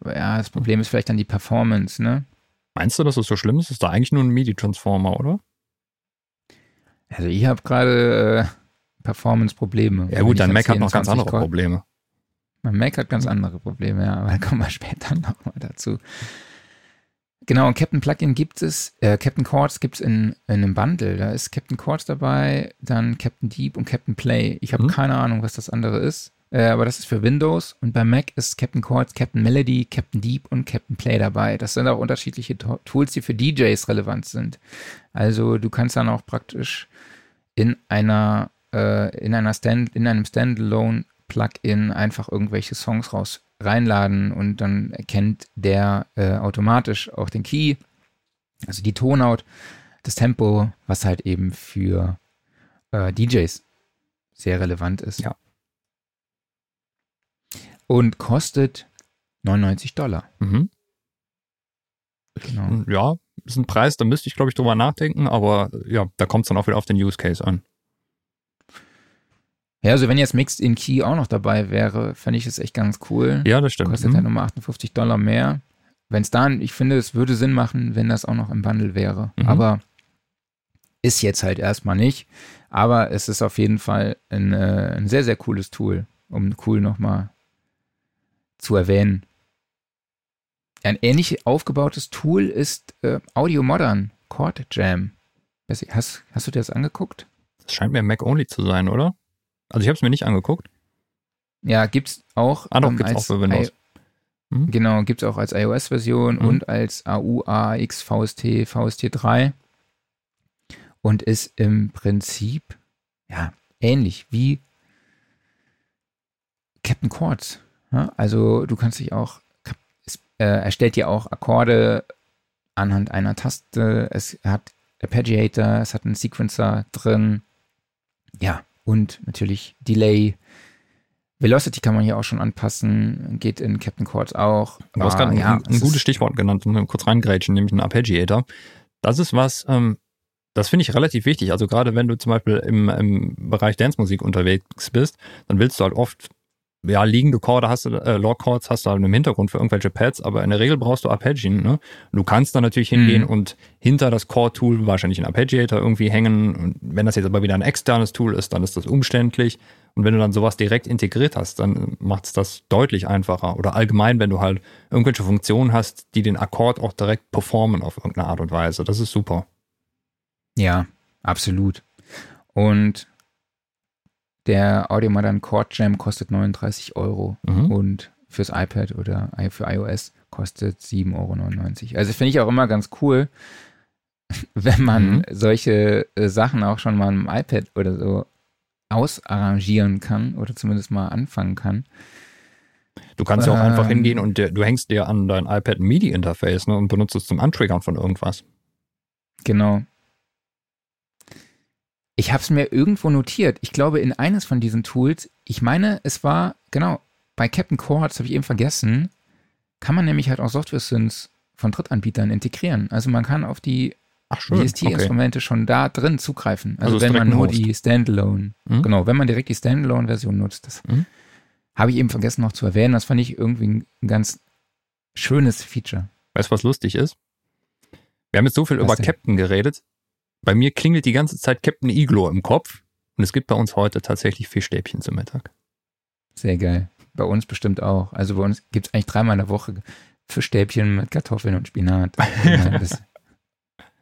aber 0.00 0.16
ja, 0.16 0.36
das 0.38 0.50
Problem 0.50 0.80
ist 0.80 0.88
vielleicht 0.88 1.08
dann 1.08 1.16
die 1.16 1.24
Performance, 1.24 2.02
ne? 2.02 2.24
Meinst 2.74 2.98
du, 2.98 3.04
dass 3.04 3.16
es 3.18 3.26
so 3.26 3.36
schlimm 3.36 3.58
ist? 3.58 3.70
Ist 3.70 3.82
da 3.82 3.90
eigentlich 3.90 4.12
nur 4.12 4.22
ein 4.24 4.30
MIDI-Transformer, 4.30 5.18
oder? 5.20 5.38
Also 7.08 7.28
ich 7.28 7.44
habe 7.44 7.62
gerade 7.62 8.46
äh, 8.48 9.02
Performance-Probleme. 9.02 10.08
Ja 10.10 10.22
gut, 10.22 10.40
dein 10.40 10.52
Mac 10.52 10.68
hat 10.68 10.78
noch 10.78 10.90
ganz 10.90 11.06
24 11.08 11.10
andere 11.12 11.30
Core- 11.30 11.42
Probleme. 11.42 11.84
Mein 12.62 12.76
Mac 12.76 12.96
hat 12.96 13.08
ganz 13.10 13.26
andere 13.26 13.58
Probleme, 13.58 14.04
ja, 14.04 14.14
aber 14.14 14.30
da 14.30 14.38
kommen 14.46 14.60
wir 14.60 14.70
später 14.70 15.14
nochmal 15.14 15.54
dazu. 15.56 15.98
Genau, 17.44 17.66
und 17.66 17.74
Captain 17.76 18.00
Plugin 18.00 18.34
gibt 18.34 18.62
es, 18.62 18.94
äh, 19.00 19.18
Captain 19.18 19.44
Chords 19.44 19.80
gibt 19.80 19.96
es 19.96 20.00
in, 20.00 20.36
in 20.46 20.54
einem 20.54 20.74
Bundle. 20.74 21.16
Da 21.16 21.32
ist 21.32 21.50
Captain 21.50 21.76
Chords 21.76 22.04
dabei, 22.04 22.72
dann 22.80 23.18
Captain 23.18 23.48
Deep 23.48 23.76
und 23.76 23.84
Captain 23.84 24.14
Play. 24.14 24.58
Ich 24.60 24.72
habe 24.72 24.84
Mhm. 24.84 24.88
keine 24.88 25.18
Ahnung, 25.18 25.42
was 25.42 25.54
das 25.54 25.68
andere 25.68 25.98
ist, 25.98 26.32
äh, 26.52 26.66
aber 26.66 26.84
das 26.84 26.98
ist 27.00 27.06
für 27.06 27.22
Windows. 27.22 27.74
Und 27.80 27.92
bei 27.92 28.04
Mac 28.04 28.32
ist 28.36 28.56
Captain 28.58 28.82
Chords, 28.82 29.14
Captain 29.14 29.42
Melody, 29.42 29.86
Captain 29.86 30.20
Deep 30.20 30.46
und 30.50 30.66
Captain 30.66 30.96
Play 30.96 31.18
dabei. 31.18 31.58
Das 31.58 31.74
sind 31.74 31.88
auch 31.88 31.98
unterschiedliche 31.98 32.56
To- 32.58 32.78
Tools, 32.84 33.12
die 33.12 33.22
für 33.22 33.34
DJs 33.34 33.88
relevant 33.88 34.26
sind. 34.26 34.60
Also 35.12 35.58
du 35.58 35.70
kannst 35.70 35.96
dann 35.96 36.08
auch 36.08 36.24
praktisch 36.24 36.88
in 37.54 37.76
einer, 37.88 38.50
äh, 38.74 39.16
in 39.18 39.34
einer 39.34 39.54
Stand, 39.54 39.96
in 39.96 40.06
einem 40.06 40.24
Standalone 40.24 41.04
Plugin 41.28 41.90
einfach 41.90 42.30
irgendwelche 42.30 42.74
Songs 42.74 43.12
raus 43.14 43.42
reinladen 43.60 44.32
und 44.32 44.56
dann 44.56 44.92
erkennt 44.92 45.46
der 45.54 46.06
äh, 46.16 46.32
automatisch 46.36 47.10
auch 47.12 47.30
den 47.30 47.42
Key, 47.42 47.76
also 48.66 48.82
die 48.82 48.92
Tonhaut, 48.92 49.44
das 50.02 50.14
Tempo, 50.16 50.70
was 50.86 51.04
halt 51.04 51.22
eben 51.22 51.52
für 51.52 52.18
äh, 52.90 53.12
DJs 53.12 53.64
sehr 54.34 54.60
relevant 54.60 55.00
ist. 55.00 55.20
Ja. 55.20 55.36
Und 57.92 58.16
kostet 58.16 58.88
99 59.42 59.94
Dollar. 59.94 60.24
Mhm. 60.38 60.70
Genau. 62.40 62.84
Ja, 62.88 63.16
ist 63.44 63.58
ein 63.58 63.66
Preis, 63.66 63.98
da 63.98 64.06
müsste 64.06 64.28
ich, 64.28 64.34
glaube 64.34 64.48
ich, 64.50 64.54
drüber 64.54 64.74
nachdenken, 64.74 65.28
aber 65.28 65.68
ja, 65.86 66.06
da 66.16 66.24
kommt 66.24 66.46
es 66.46 66.48
dann 66.48 66.56
auch 66.56 66.66
wieder 66.66 66.78
auf 66.78 66.86
den 66.86 66.96
Use 66.96 67.18
Case 67.18 67.46
an. 67.46 67.60
Ja, 69.84 69.90
also 69.90 70.08
wenn 70.08 70.16
jetzt 70.16 70.32
Mixed 70.32 70.58
in 70.60 70.74
Key 70.74 71.02
auch 71.02 71.16
noch 71.16 71.26
dabei 71.26 71.68
wäre, 71.68 72.14
fände 72.14 72.38
ich 72.38 72.46
es 72.46 72.58
echt 72.58 72.72
ganz 72.72 72.98
cool. 73.10 73.42
Ja, 73.46 73.60
das 73.60 73.74
stimmt. 73.74 73.90
Kostet 73.90 74.10
Mhm. 74.10 74.14
halt 74.14 74.24
nochmal 74.24 74.44
58 74.46 74.94
Dollar 74.94 75.18
mehr. 75.18 75.60
Wenn 76.08 76.22
es 76.22 76.30
dann, 76.30 76.62
ich 76.62 76.72
finde, 76.72 76.96
es 76.96 77.14
würde 77.14 77.34
Sinn 77.34 77.52
machen, 77.52 77.94
wenn 77.94 78.08
das 78.08 78.24
auch 78.24 78.34
noch 78.34 78.48
im 78.48 78.62
Bundle 78.62 78.94
wäre. 78.94 79.32
Mhm. 79.36 79.48
Aber 79.48 79.80
ist 81.02 81.20
jetzt 81.20 81.42
halt 81.42 81.58
erstmal 81.58 81.96
nicht. 81.96 82.26
Aber 82.70 83.10
es 83.10 83.28
ist 83.28 83.42
auf 83.42 83.58
jeden 83.58 83.78
Fall 83.78 84.16
ein, 84.30 84.54
äh, 84.54 84.94
ein 84.96 85.08
sehr, 85.08 85.24
sehr 85.24 85.36
cooles 85.36 85.70
Tool, 85.70 86.06
um 86.30 86.54
cool 86.66 86.80
nochmal 86.80 87.28
zu 88.62 88.76
erwähnen. 88.76 89.26
Ein 90.82 90.98
ähnlich 91.02 91.46
aufgebautes 91.46 92.10
Tool 92.10 92.46
ist 92.48 92.94
äh, 93.02 93.20
Audio 93.34 93.62
Modern, 93.62 94.10
Chord 94.28 94.66
Jam. 94.72 95.12
Hast, 95.68 96.24
hast 96.32 96.46
du 96.46 96.50
dir 96.50 96.60
das 96.60 96.70
angeguckt? 96.70 97.26
Das 97.62 97.72
scheint 97.74 97.92
mir 97.92 98.02
Mac-only 98.02 98.46
zu 98.46 98.62
sein, 98.64 98.88
oder? 98.88 99.14
Also 99.68 99.82
ich 99.82 99.88
habe 99.88 99.94
es 99.96 100.02
mir 100.02 100.10
nicht 100.10 100.24
angeguckt. 100.26 100.68
Ja, 101.62 101.86
gibt's 101.86 102.24
auch. 102.34 102.66
Ah, 102.70 102.80
doch, 102.80 102.90
ähm, 102.90 102.96
gibt's 102.96 103.14
auch 103.14 103.24
für 103.24 103.40
Windows. 103.40 103.68
I- 103.68 103.72
Mhm. 104.50 104.70
Genau, 104.70 105.02
gibt 105.04 105.22
es 105.22 105.28
auch 105.28 105.38
als 105.38 105.52
iOS-Version 105.52 106.34
Mhm. 106.36 106.44
und 106.46 106.68
als 106.68 107.06
AU, 107.06 107.42
AX, 107.46 108.02
VST, 108.02 108.66
VST3 108.66 109.54
und 111.00 111.22
ist 111.22 111.54
im 111.58 111.88
Prinzip 111.88 112.62
ja 113.30 113.54
ähnlich 113.80 114.26
wie 114.28 114.58
Captain 116.82 117.08
Chords. 117.08 117.60
Ja? 117.92 118.12
Also 118.16 118.66
du 118.66 118.76
kannst 118.76 118.98
dich 118.98 119.12
auch, 119.12 119.40
es 120.04 120.18
äh, 120.38 120.44
erstellt 120.44 120.96
dir 120.96 121.08
auch 121.08 121.26
Akkorde 121.26 122.04
anhand 122.74 123.10
einer 123.10 123.36
Taste. 123.36 124.08
Es 124.10 124.38
hat 124.44 124.72
Arpeggiator, 125.02 125.80
es 125.80 125.94
hat 125.94 126.04
einen 126.04 126.14
Sequencer 126.14 126.86
drin. 126.92 127.42
Ja, 128.40 128.62
und 128.84 129.20
natürlich 129.26 129.76
Delay. 129.80 130.36
Velocity 131.38 131.80
kann 131.80 131.94
man 131.94 132.04
hier 132.04 132.16
auch 132.16 132.22
schon 132.22 132.40
anpassen, 132.40 133.38
geht 133.40 133.60
in 133.60 133.80
Captain 133.80 134.06
Chords 134.06 134.32
auch. 134.32 134.78
Du 134.92 135.02
hast 135.02 135.14
Ah, 135.14 135.24
gerade 135.24 135.36
ja, 135.36 135.54
ein, 135.54 135.66
ein 135.66 135.74
es 135.74 135.80
gutes 135.80 136.00
Stichwort 136.00 136.36
genannt, 136.36 136.64
um 136.66 136.86
kurz 136.86 137.06
reingrätschen, 137.06 137.54
nämlich 137.54 137.72
ein 137.72 137.80
Arpeggiator. 137.80 138.44
Das 139.00 139.18
ist 139.18 139.32
was, 139.32 139.64
ähm, 139.68 139.98
das 140.54 140.68
finde 140.68 140.82
ich 140.82 140.94
relativ 140.94 141.24
wichtig. 141.24 141.50
Also 141.50 141.66
gerade 141.66 141.96
wenn 141.96 142.06
du 142.06 142.16
zum 142.16 142.30
Beispiel 142.30 142.58
im, 142.58 142.88
im 142.88 143.34
Bereich 143.50 143.76
Dance-Musik 143.76 144.22
unterwegs 144.22 144.90
bist, 144.90 145.16
dann 145.48 145.58
willst 145.58 145.80
du 145.80 145.84
halt 145.84 145.94
oft, 145.94 146.28
ja, 146.84 147.04
liegende 147.04 147.38
Chorde 147.38 147.68
hast 147.68 147.84
du, 147.84 147.90
äh, 147.90 148.16
Log 148.16 148.40
Chords 148.40 148.68
hast 148.68 148.86
du 148.86 148.90
halt 148.90 149.02
im 149.02 149.12
Hintergrund 149.12 149.50
für 149.52 149.58
irgendwelche 149.58 149.88
Pads, 149.90 150.20
aber 150.20 150.42
in 150.42 150.50
der 150.50 150.58
Regel 150.58 150.76
brauchst 150.76 151.04
du 151.04 151.10
Arpeggien, 151.10 151.62
ne? 151.62 151.78
Du 152.12 152.24
kannst 152.24 152.54
dann 152.56 152.62
natürlich 152.62 152.88
hingehen 152.88 153.22
Mhm. 153.22 153.28
und 153.28 153.56
hinter 153.78 154.10
das 154.10 154.26
Chord-Tool 154.26 154.86
wahrscheinlich 154.86 155.20
ein 155.20 155.26
Arpeggiator 155.26 155.78
irgendwie 155.78 156.10
hängen. 156.10 156.56
Und 156.56 156.76
wenn 156.80 157.06
das 157.06 157.14
jetzt 157.14 157.26
aber 157.26 157.42
wieder 157.42 157.54
ein 157.54 157.62
externes 157.62 158.12
Tool 158.12 158.34
ist, 158.34 158.52
dann 158.52 158.62
ist 158.64 158.76
das 158.76 158.86
umständlich. 158.86 159.58
Und 159.94 160.04
wenn 160.04 160.14
du 160.14 160.18
dann 160.20 160.32
sowas 160.32 160.56
direkt 160.56 160.86
integriert 160.86 161.36
hast, 161.36 161.60
dann 161.60 161.96
macht 162.00 162.24
es 162.24 162.32
das 162.32 162.62
deutlich 162.68 163.06
einfacher. 163.06 163.56
Oder 163.58 163.76
allgemein, 163.76 164.18
wenn 164.18 164.30
du 164.30 164.40
halt 164.40 164.60
irgendwelche 164.90 165.22
Funktionen 165.22 165.72
hast, 165.72 166.06
die 166.14 166.22
den 166.22 166.36
Akkord 166.36 166.80
auch 166.80 166.92
direkt 166.94 167.30
performen 167.30 167.82
auf 167.82 167.98
irgendeine 167.98 168.26
Art 168.26 168.40
und 168.40 168.50
Weise. 168.50 168.84
Das 168.84 169.00
ist 169.00 169.12
super. 169.12 169.46
Ja, 170.56 170.86
absolut. 171.22 171.82
Und 172.54 173.06
der 174.46 174.90
Audiomadan 174.90 175.40
Chord 175.40 175.76
Jam 175.78 175.98
kostet 175.98 176.30
39 176.30 176.96
Euro 176.96 177.36
Mhm. 177.46 177.70
und 177.70 178.12
fürs 178.28 178.48
iPad 178.48 178.92
oder 178.96 179.30
für 179.50 179.64
iOS 179.64 180.12
kostet 180.30 180.80
7,99 180.80 181.90
Euro. 181.92 181.98
Also 181.98 182.12
finde 182.14 182.30
ich 182.30 182.40
auch 182.40 182.48
immer 182.48 182.66
ganz 182.66 182.88
cool, 183.02 183.28
wenn 184.54 184.82
man 184.82 185.10
Mhm. 185.16 185.22
solche 185.30 186.06
äh, 186.16 186.28
Sachen 186.28 186.64
auch 186.64 186.78
schon 186.78 186.96
mal 186.96 187.12
im 187.12 187.28
iPad 187.30 187.66
oder 187.74 187.96
so 187.98 188.26
ausarrangieren 188.88 190.00
kann 190.00 190.34
oder 190.36 190.54
zumindest 190.56 190.90
mal 190.90 191.08
anfangen 191.08 191.54
kann. 191.54 191.84
Du 193.16 193.24
kannst 193.24 193.46
ja 193.46 193.52
auch 193.54 193.58
einfach 193.58 193.84
Ähm. 193.84 193.88
hingehen 193.96 194.18
und 194.18 194.38
du 194.38 194.64
hängst 194.64 194.90
dir 194.90 195.06
an 195.08 195.28
dein 195.28 195.46
iPad 195.46 195.78
MIDI-Interface 195.80 196.66
ne, 196.66 196.76
und 196.76 196.88
benutzt 196.88 197.14
es 197.14 197.26
zum 197.26 197.40
Antriggern 197.40 197.80
von 197.82 197.96
irgendwas. 197.96 198.44
Genau. 199.44 199.82
Ich 202.16 202.32
habe 202.32 202.42
es 202.42 202.50
mir 202.50 202.72
irgendwo 202.72 203.10
notiert. 203.10 203.58
Ich 203.62 203.72
glaube, 203.72 204.00
in 204.00 204.12
eines 204.12 204.44
von 204.44 204.60
diesen 204.60 204.82
Tools, 204.82 205.30
ich 205.44 205.62
meine, 205.62 206.00
es 206.04 206.22
war, 206.22 206.56
genau, 206.70 207.00
bei 207.36 207.48
Captain 207.48 207.78
Chords, 207.78 208.18
habe 208.18 208.26
ich 208.28 208.34
eben 208.34 208.42
vergessen, 208.44 209.10
kann 209.80 209.94
man 209.94 210.04
nämlich 210.04 210.28
halt 210.28 210.38
auch 210.40 210.50
Software-Synths 210.50 211.30
von 211.56 211.70
Drittanbietern 211.72 212.30
integrieren. 212.30 212.90
Also 212.90 213.08
man 213.10 213.24
kann 213.24 213.44
auf 213.44 213.60
die 213.60 213.96
DST-Instrumente 214.30 215.40
schon 215.40 215.66
da 215.66 215.88
drin 215.88 216.18
zugreifen. 216.18 216.76
Also, 216.80 216.94
Also 216.96 217.06
wenn 217.06 217.12
man 217.14 217.28
nur 217.28 217.48
die 217.48 217.74
Standalone, 217.74 218.52
Mhm. 218.66 218.82
genau, 218.82 219.06
wenn 219.06 219.16
man 219.16 219.26
direkt 219.26 219.48
die 219.48 219.54
Standalone-Version 219.54 220.36
nutzt. 220.36 220.66
Das 220.66 220.82
Mhm. 220.88 221.06
habe 221.74 221.90
ich 221.90 221.96
eben 221.96 222.10
vergessen 222.10 222.42
noch 222.42 222.52
zu 222.52 222.66
erwähnen. 222.66 222.92
Das 222.94 223.04
fand 223.04 223.20
ich 223.20 223.36
irgendwie 223.38 223.66
ein 223.68 223.86
ganz 224.06 224.40
schönes 225.14 225.62
Feature. 225.62 226.08
Weißt 226.34 226.50
du, 226.50 226.54
was 226.54 226.62
lustig 226.62 226.94
ist? 226.94 227.16
Wir 228.30 228.38
haben 228.38 228.46
jetzt 228.46 228.54
so 228.54 228.64
viel 228.64 228.78
Was 228.78 228.84
über 228.84 228.96
denn? 228.96 229.04
Captain 229.04 229.36
geredet. 229.36 229.82
Bei 230.44 230.54
mir 230.54 230.72
klingelt 230.72 231.04
die 231.04 231.12
ganze 231.12 231.38
Zeit 231.38 231.62
Captain 231.62 231.88
Iglo 231.88 232.28
im 232.28 232.42
Kopf. 232.42 232.82
Und 233.16 233.24
es 233.24 233.32
gibt 233.32 233.46
bei 233.46 233.54
uns 233.54 233.76
heute 233.76 234.00
tatsächlich 234.00 234.48
Fischstäbchen 234.48 235.00
zum 235.00 235.14
Mittag. 235.14 235.50
Sehr 236.34 236.56
geil. 236.56 236.88
Bei 237.14 237.24
uns 237.24 237.46
bestimmt 237.46 237.82
auch. 237.82 238.12
Also 238.12 238.36
bei 238.36 238.42
uns 238.42 238.62
gibt 238.70 238.86
es 238.86 238.94
eigentlich 238.94 239.06
dreimal 239.06 239.34
in 239.34 239.38
der 239.38 239.48
Woche 239.48 239.74
Fischstäbchen 240.28 240.96
mit 240.96 241.10
Kartoffeln 241.10 241.54
und 241.54 241.68
Spinat. 241.68 242.16
das 242.44 243.02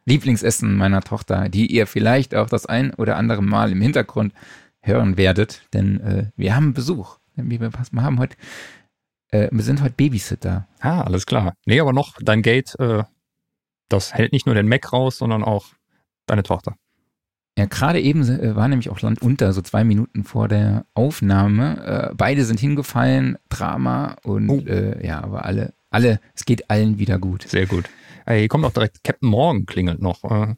Lieblingsessen 0.05 0.75
meiner 0.75 1.01
Tochter, 1.01 1.49
die 1.49 1.67
ihr 1.67 1.85
vielleicht 1.85 2.33
auch 2.33 2.49
das 2.49 2.65
ein 2.65 2.93
oder 2.95 3.17
andere 3.17 3.43
Mal 3.43 3.71
im 3.71 3.81
Hintergrund 3.81 4.33
hören 4.81 5.17
werdet, 5.17 5.61
denn 5.73 5.99
äh, 6.01 6.31
wir 6.35 6.55
haben 6.55 6.73
Besuch. 6.73 7.19
Wir 7.35 7.71
haben 8.03 8.19
heute, 8.19 8.35
äh, 9.29 9.49
wir 9.51 9.63
sind 9.63 9.81
heute 9.81 9.93
Babysitter. 9.93 10.67
Ah, 10.79 11.01
alles 11.01 11.25
klar. 11.25 11.53
Nee, 11.65 11.79
aber 11.79 11.93
noch 11.93 12.17
dein 12.19 12.41
Gate, 12.41 12.75
äh, 12.79 13.03
das 13.89 14.13
hält 14.13 14.31
nicht 14.31 14.47
nur 14.47 14.55
den 14.55 14.67
Mac 14.67 14.91
raus, 14.91 15.17
sondern 15.17 15.43
auch 15.43 15.67
deine 16.31 16.43
Tochter. 16.43 16.75
Ja, 17.57 17.65
gerade 17.65 17.99
eben 17.99 18.23
äh, 18.23 18.55
war 18.55 18.67
nämlich 18.67 18.89
auch 18.89 19.01
Land 19.01 19.21
unter, 19.21 19.51
so 19.53 19.61
zwei 19.61 19.83
Minuten 19.83 20.23
vor 20.23 20.47
der 20.47 20.85
Aufnahme. 20.93 22.09
Äh, 22.11 22.15
beide 22.15 22.45
sind 22.45 22.59
hingefallen, 22.59 23.37
Drama 23.49 24.15
und 24.23 24.49
Oh. 24.49 24.59
äh, 24.65 25.05
ja, 25.05 25.21
aber 25.21 25.45
alle, 25.45 25.73
alle, 25.89 26.19
es 26.33 26.45
geht 26.45 26.69
allen 26.69 26.97
wieder 26.97 27.19
gut. 27.19 27.43
Sehr 27.47 27.65
gut. 27.67 27.89
Äh, 28.25 28.39
hier 28.39 28.47
kommt 28.47 28.63
auch 28.65 28.71
direkt 28.71 29.03
Captain 29.03 29.29
Morgan 29.29 29.65
klingelt 29.65 30.01
noch. 30.01 30.23
Äh, 30.23 30.55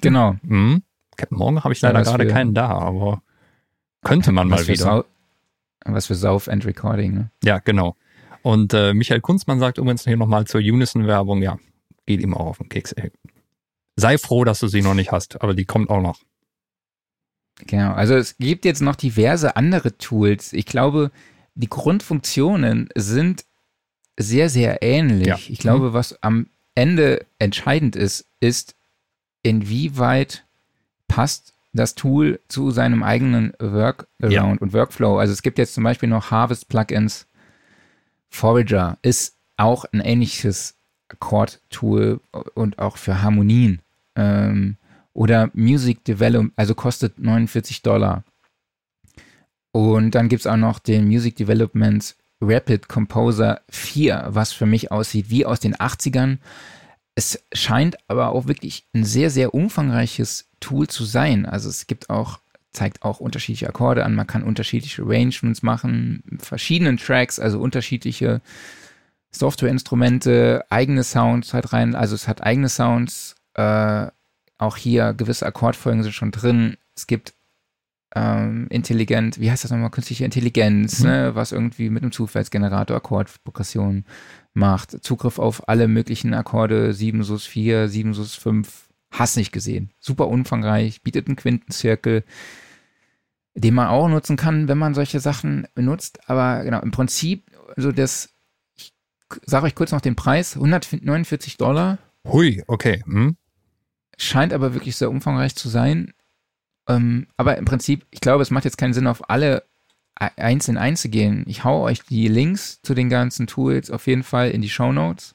Genau. 0.00 0.36
mhm. 0.42 0.82
Captain 1.16 1.38
Morgan 1.38 1.62
habe 1.64 1.72
ich 1.74 1.80
Ja, 1.82 1.90
leider 1.90 2.00
was 2.00 2.08
gerade 2.08 2.24
für- 2.26 2.32
keinen 2.32 2.54
da, 2.54 2.68
aber 2.70 3.22
könnte 4.02 4.32
man 4.32 4.48
mal 4.48 4.66
wieder. 4.66 4.76
Sau 4.76 5.04
was 5.84 6.06
für 6.06 6.14
Sauf 6.16 6.48
and 6.48 6.64
Recording, 6.66 7.14
ne? 7.14 7.30
Ja, 7.44 7.58
genau. 7.58 7.94
Und 8.42 8.74
äh, 8.74 8.92
Michael 8.94 9.20
Kunzmann 9.20 9.60
sagt 9.60 9.78
übrigens 9.78 10.02
hier 10.04 10.16
nochmal 10.16 10.46
zur 10.46 10.60
Unison-Werbung, 10.60 11.42
ja, 11.42 11.58
geht 12.06 12.20
ihm 12.20 12.34
auch 12.34 12.46
auf 12.46 12.58
den 12.58 12.68
Keks. 12.68 12.92
Ey. 12.92 13.12
Sei 13.96 14.18
froh, 14.18 14.44
dass 14.44 14.60
du 14.60 14.68
sie 14.68 14.82
noch 14.82 14.94
nicht 14.94 15.10
hast, 15.12 15.40
aber 15.40 15.54
die 15.54 15.64
kommt 15.64 15.90
auch 15.90 16.02
noch. 16.02 16.20
Genau. 17.66 17.92
Also 17.92 18.14
es 18.14 18.36
gibt 18.36 18.64
jetzt 18.64 18.82
noch 18.82 18.96
diverse 18.96 19.56
andere 19.56 19.96
Tools. 19.96 20.52
Ich 20.52 20.66
glaube, 20.66 21.10
die 21.54 21.70
Grundfunktionen 21.70 22.90
sind 22.94 23.46
sehr, 24.18 24.50
sehr 24.50 24.82
ähnlich. 24.82 25.26
Ja. 25.26 25.38
Ich 25.48 25.58
glaube, 25.58 25.94
was 25.94 26.22
am 26.22 26.48
Ende 26.74 27.24
entscheidend 27.38 27.96
ist, 27.96 28.26
ist, 28.40 28.74
inwieweit 29.42 30.44
passt 31.08 31.54
das 31.72 31.94
Tool 31.94 32.40
zu 32.48 32.70
seinem 32.70 33.02
eigenen 33.02 33.52
Workaround 33.58 34.32
Ja. 34.32 34.44
und 34.44 34.72
Workflow. 34.72 35.18
Also 35.18 35.32
es 35.32 35.42
gibt 35.42 35.58
jetzt 35.58 35.74
zum 35.74 35.84
Beispiel 35.84 36.08
noch 36.08 36.30
Harvest 36.30 36.68
Plugins. 36.68 37.26
Forager 38.28 38.98
ist 39.02 39.36
auch 39.56 39.84
ein 39.92 40.00
ähnliches 40.00 40.74
Chord-Tool 41.20 42.20
und 42.54 42.78
auch 42.78 42.96
für 42.96 43.22
Harmonien. 43.22 43.80
Ähm, 44.16 44.76
oder 45.12 45.50
Music 45.54 46.04
Develop, 46.04 46.52
also 46.56 46.74
kostet 46.74 47.18
49 47.18 47.82
Dollar. 47.82 48.24
Und 49.72 50.14
dann 50.14 50.28
gibt 50.28 50.40
es 50.40 50.46
auch 50.46 50.56
noch 50.56 50.78
den 50.78 51.06
Music 51.06 51.36
Development 51.36 52.14
Rapid 52.40 52.88
Composer 52.88 53.60
4, 53.70 54.26
was 54.28 54.52
für 54.52 54.66
mich 54.66 54.90
aussieht 54.90 55.30
wie 55.30 55.46
aus 55.46 55.60
den 55.60 55.74
80ern. 55.74 56.38
Es 57.14 57.42
scheint 57.52 57.96
aber 58.08 58.30
auch 58.30 58.46
wirklich 58.46 58.86
ein 58.94 59.04
sehr, 59.04 59.30
sehr 59.30 59.54
umfangreiches 59.54 60.50
Tool 60.60 60.86
zu 60.86 61.04
sein. 61.04 61.46
Also 61.46 61.68
es 61.68 61.86
gibt 61.86 62.10
auch, 62.10 62.40
zeigt 62.72 63.02
auch 63.02 63.20
unterschiedliche 63.20 63.68
Akkorde 63.68 64.04
an, 64.04 64.14
man 64.14 64.26
kann 64.26 64.42
unterschiedliche 64.42 65.02
Arrangements 65.02 65.62
machen, 65.62 66.22
verschiedenen 66.38 66.98
Tracks, 66.98 67.38
also 67.38 67.58
unterschiedliche 67.60 68.42
Softwareinstrumente, 69.30 70.64
eigene 70.68 71.04
Sounds 71.04 71.54
halt 71.54 71.72
rein. 71.72 71.94
Also 71.94 72.14
es 72.14 72.28
hat 72.28 72.42
eigene 72.42 72.68
Sounds, 72.68 73.35
äh, 73.56 74.06
auch 74.58 74.76
hier 74.76 75.12
gewisse 75.14 75.44
Akkordfolgen 75.46 76.02
sind 76.02 76.12
schon 76.12 76.30
drin. 76.30 76.76
Es 76.94 77.06
gibt 77.06 77.34
ähm, 78.14 78.66
intelligent, 78.70 79.38
wie 79.40 79.50
heißt 79.50 79.64
das 79.64 79.70
nochmal, 79.70 79.90
künstliche 79.90 80.24
Intelligenz, 80.24 81.00
Mhm. 81.00 81.06
ne, 81.06 81.34
was 81.34 81.52
irgendwie 81.52 81.90
mit 81.90 82.02
einem 82.02 82.12
Zufallsgenerator 82.12 82.96
Akkordprogression 82.96 84.04
macht. 84.54 85.04
Zugriff 85.04 85.38
auf 85.38 85.68
alle 85.68 85.88
möglichen 85.88 86.32
Akkorde, 86.32 86.94
7 86.94 87.22
sus 87.24 87.44
4, 87.44 87.88
7 87.88 88.14
sus 88.14 88.34
5, 88.34 88.88
hast 89.10 89.36
nicht 89.36 89.52
gesehen. 89.52 89.90
Super 89.98 90.28
umfangreich, 90.28 91.02
bietet 91.02 91.26
einen 91.26 91.36
Quintenzirkel, 91.36 92.24
den 93.54 93.74
man 93.74 93.88
auch 93.88 94.08
nutzen 94.08 94.36
kann, 94.36 94.68
wenn 94.68 94.78
man 94.78 94.94
solche 94.94 95.20
Sachen 95.20 95.66
benutzt. 95.74 96.20
Aber 96.28 96.62
genau, 96.64 96.80
im 96.80 96.90
Prinzip, 96.92 97.50
so 97.76 97.92
das, 97.92 98.30
ich 98.76 98.94
sage 99.44 99.66
euch 99.66 99.74
kurz 99.74 99.92
noch 99.92 100.00
den 100.00 100.16
Preis, 100.16 100.54
149 100.56 101.56
Dollar. 101.58 101.98
Hui, 102.26 102.62
okay. 102.66 103.02
Hm? 103.06 103.36
Scheint 104.16 104.52
aber 104.52 104.74
wirklich 104.74 104.96
sehr 104.96 105.10
umfangreich 105.10 105.54
zu 105.54 105.68
sein. 105.68 106.14
Ähm, 106.88 107.26
aber 107.36 107.58
im 107.58 107.64
Prinzip, 107.64 108.06
ich 108.10 108.20
glaube, 108.20 108.42
es 108.42 108.50
macht 108.50 108.64
jetzt 108.64 108.78
keinen 108.78 108.94
Sinn, 108.94 109.06
auf 109.06 109.28
alle 109.28 109.64
einzeln 110.14 110.78
einzugehen. 110.78 111.44
Ich 111.46 111.64
hau 111.64 111.82
euch 111.82 112.02
die 112.02 112.28
Links 112.28 112.80
zu 112.80 112.94
den 112.94 113.10
ganzen 113.10 113.46
Tools 113.46 113.90
auf 113.90 114.06
jeden 114.06 114.22
Fall 114.22 114.50
in 114.50 114.62
die 114.62 114.70
Show 114.70 114.92
Notes. 114.92 115.34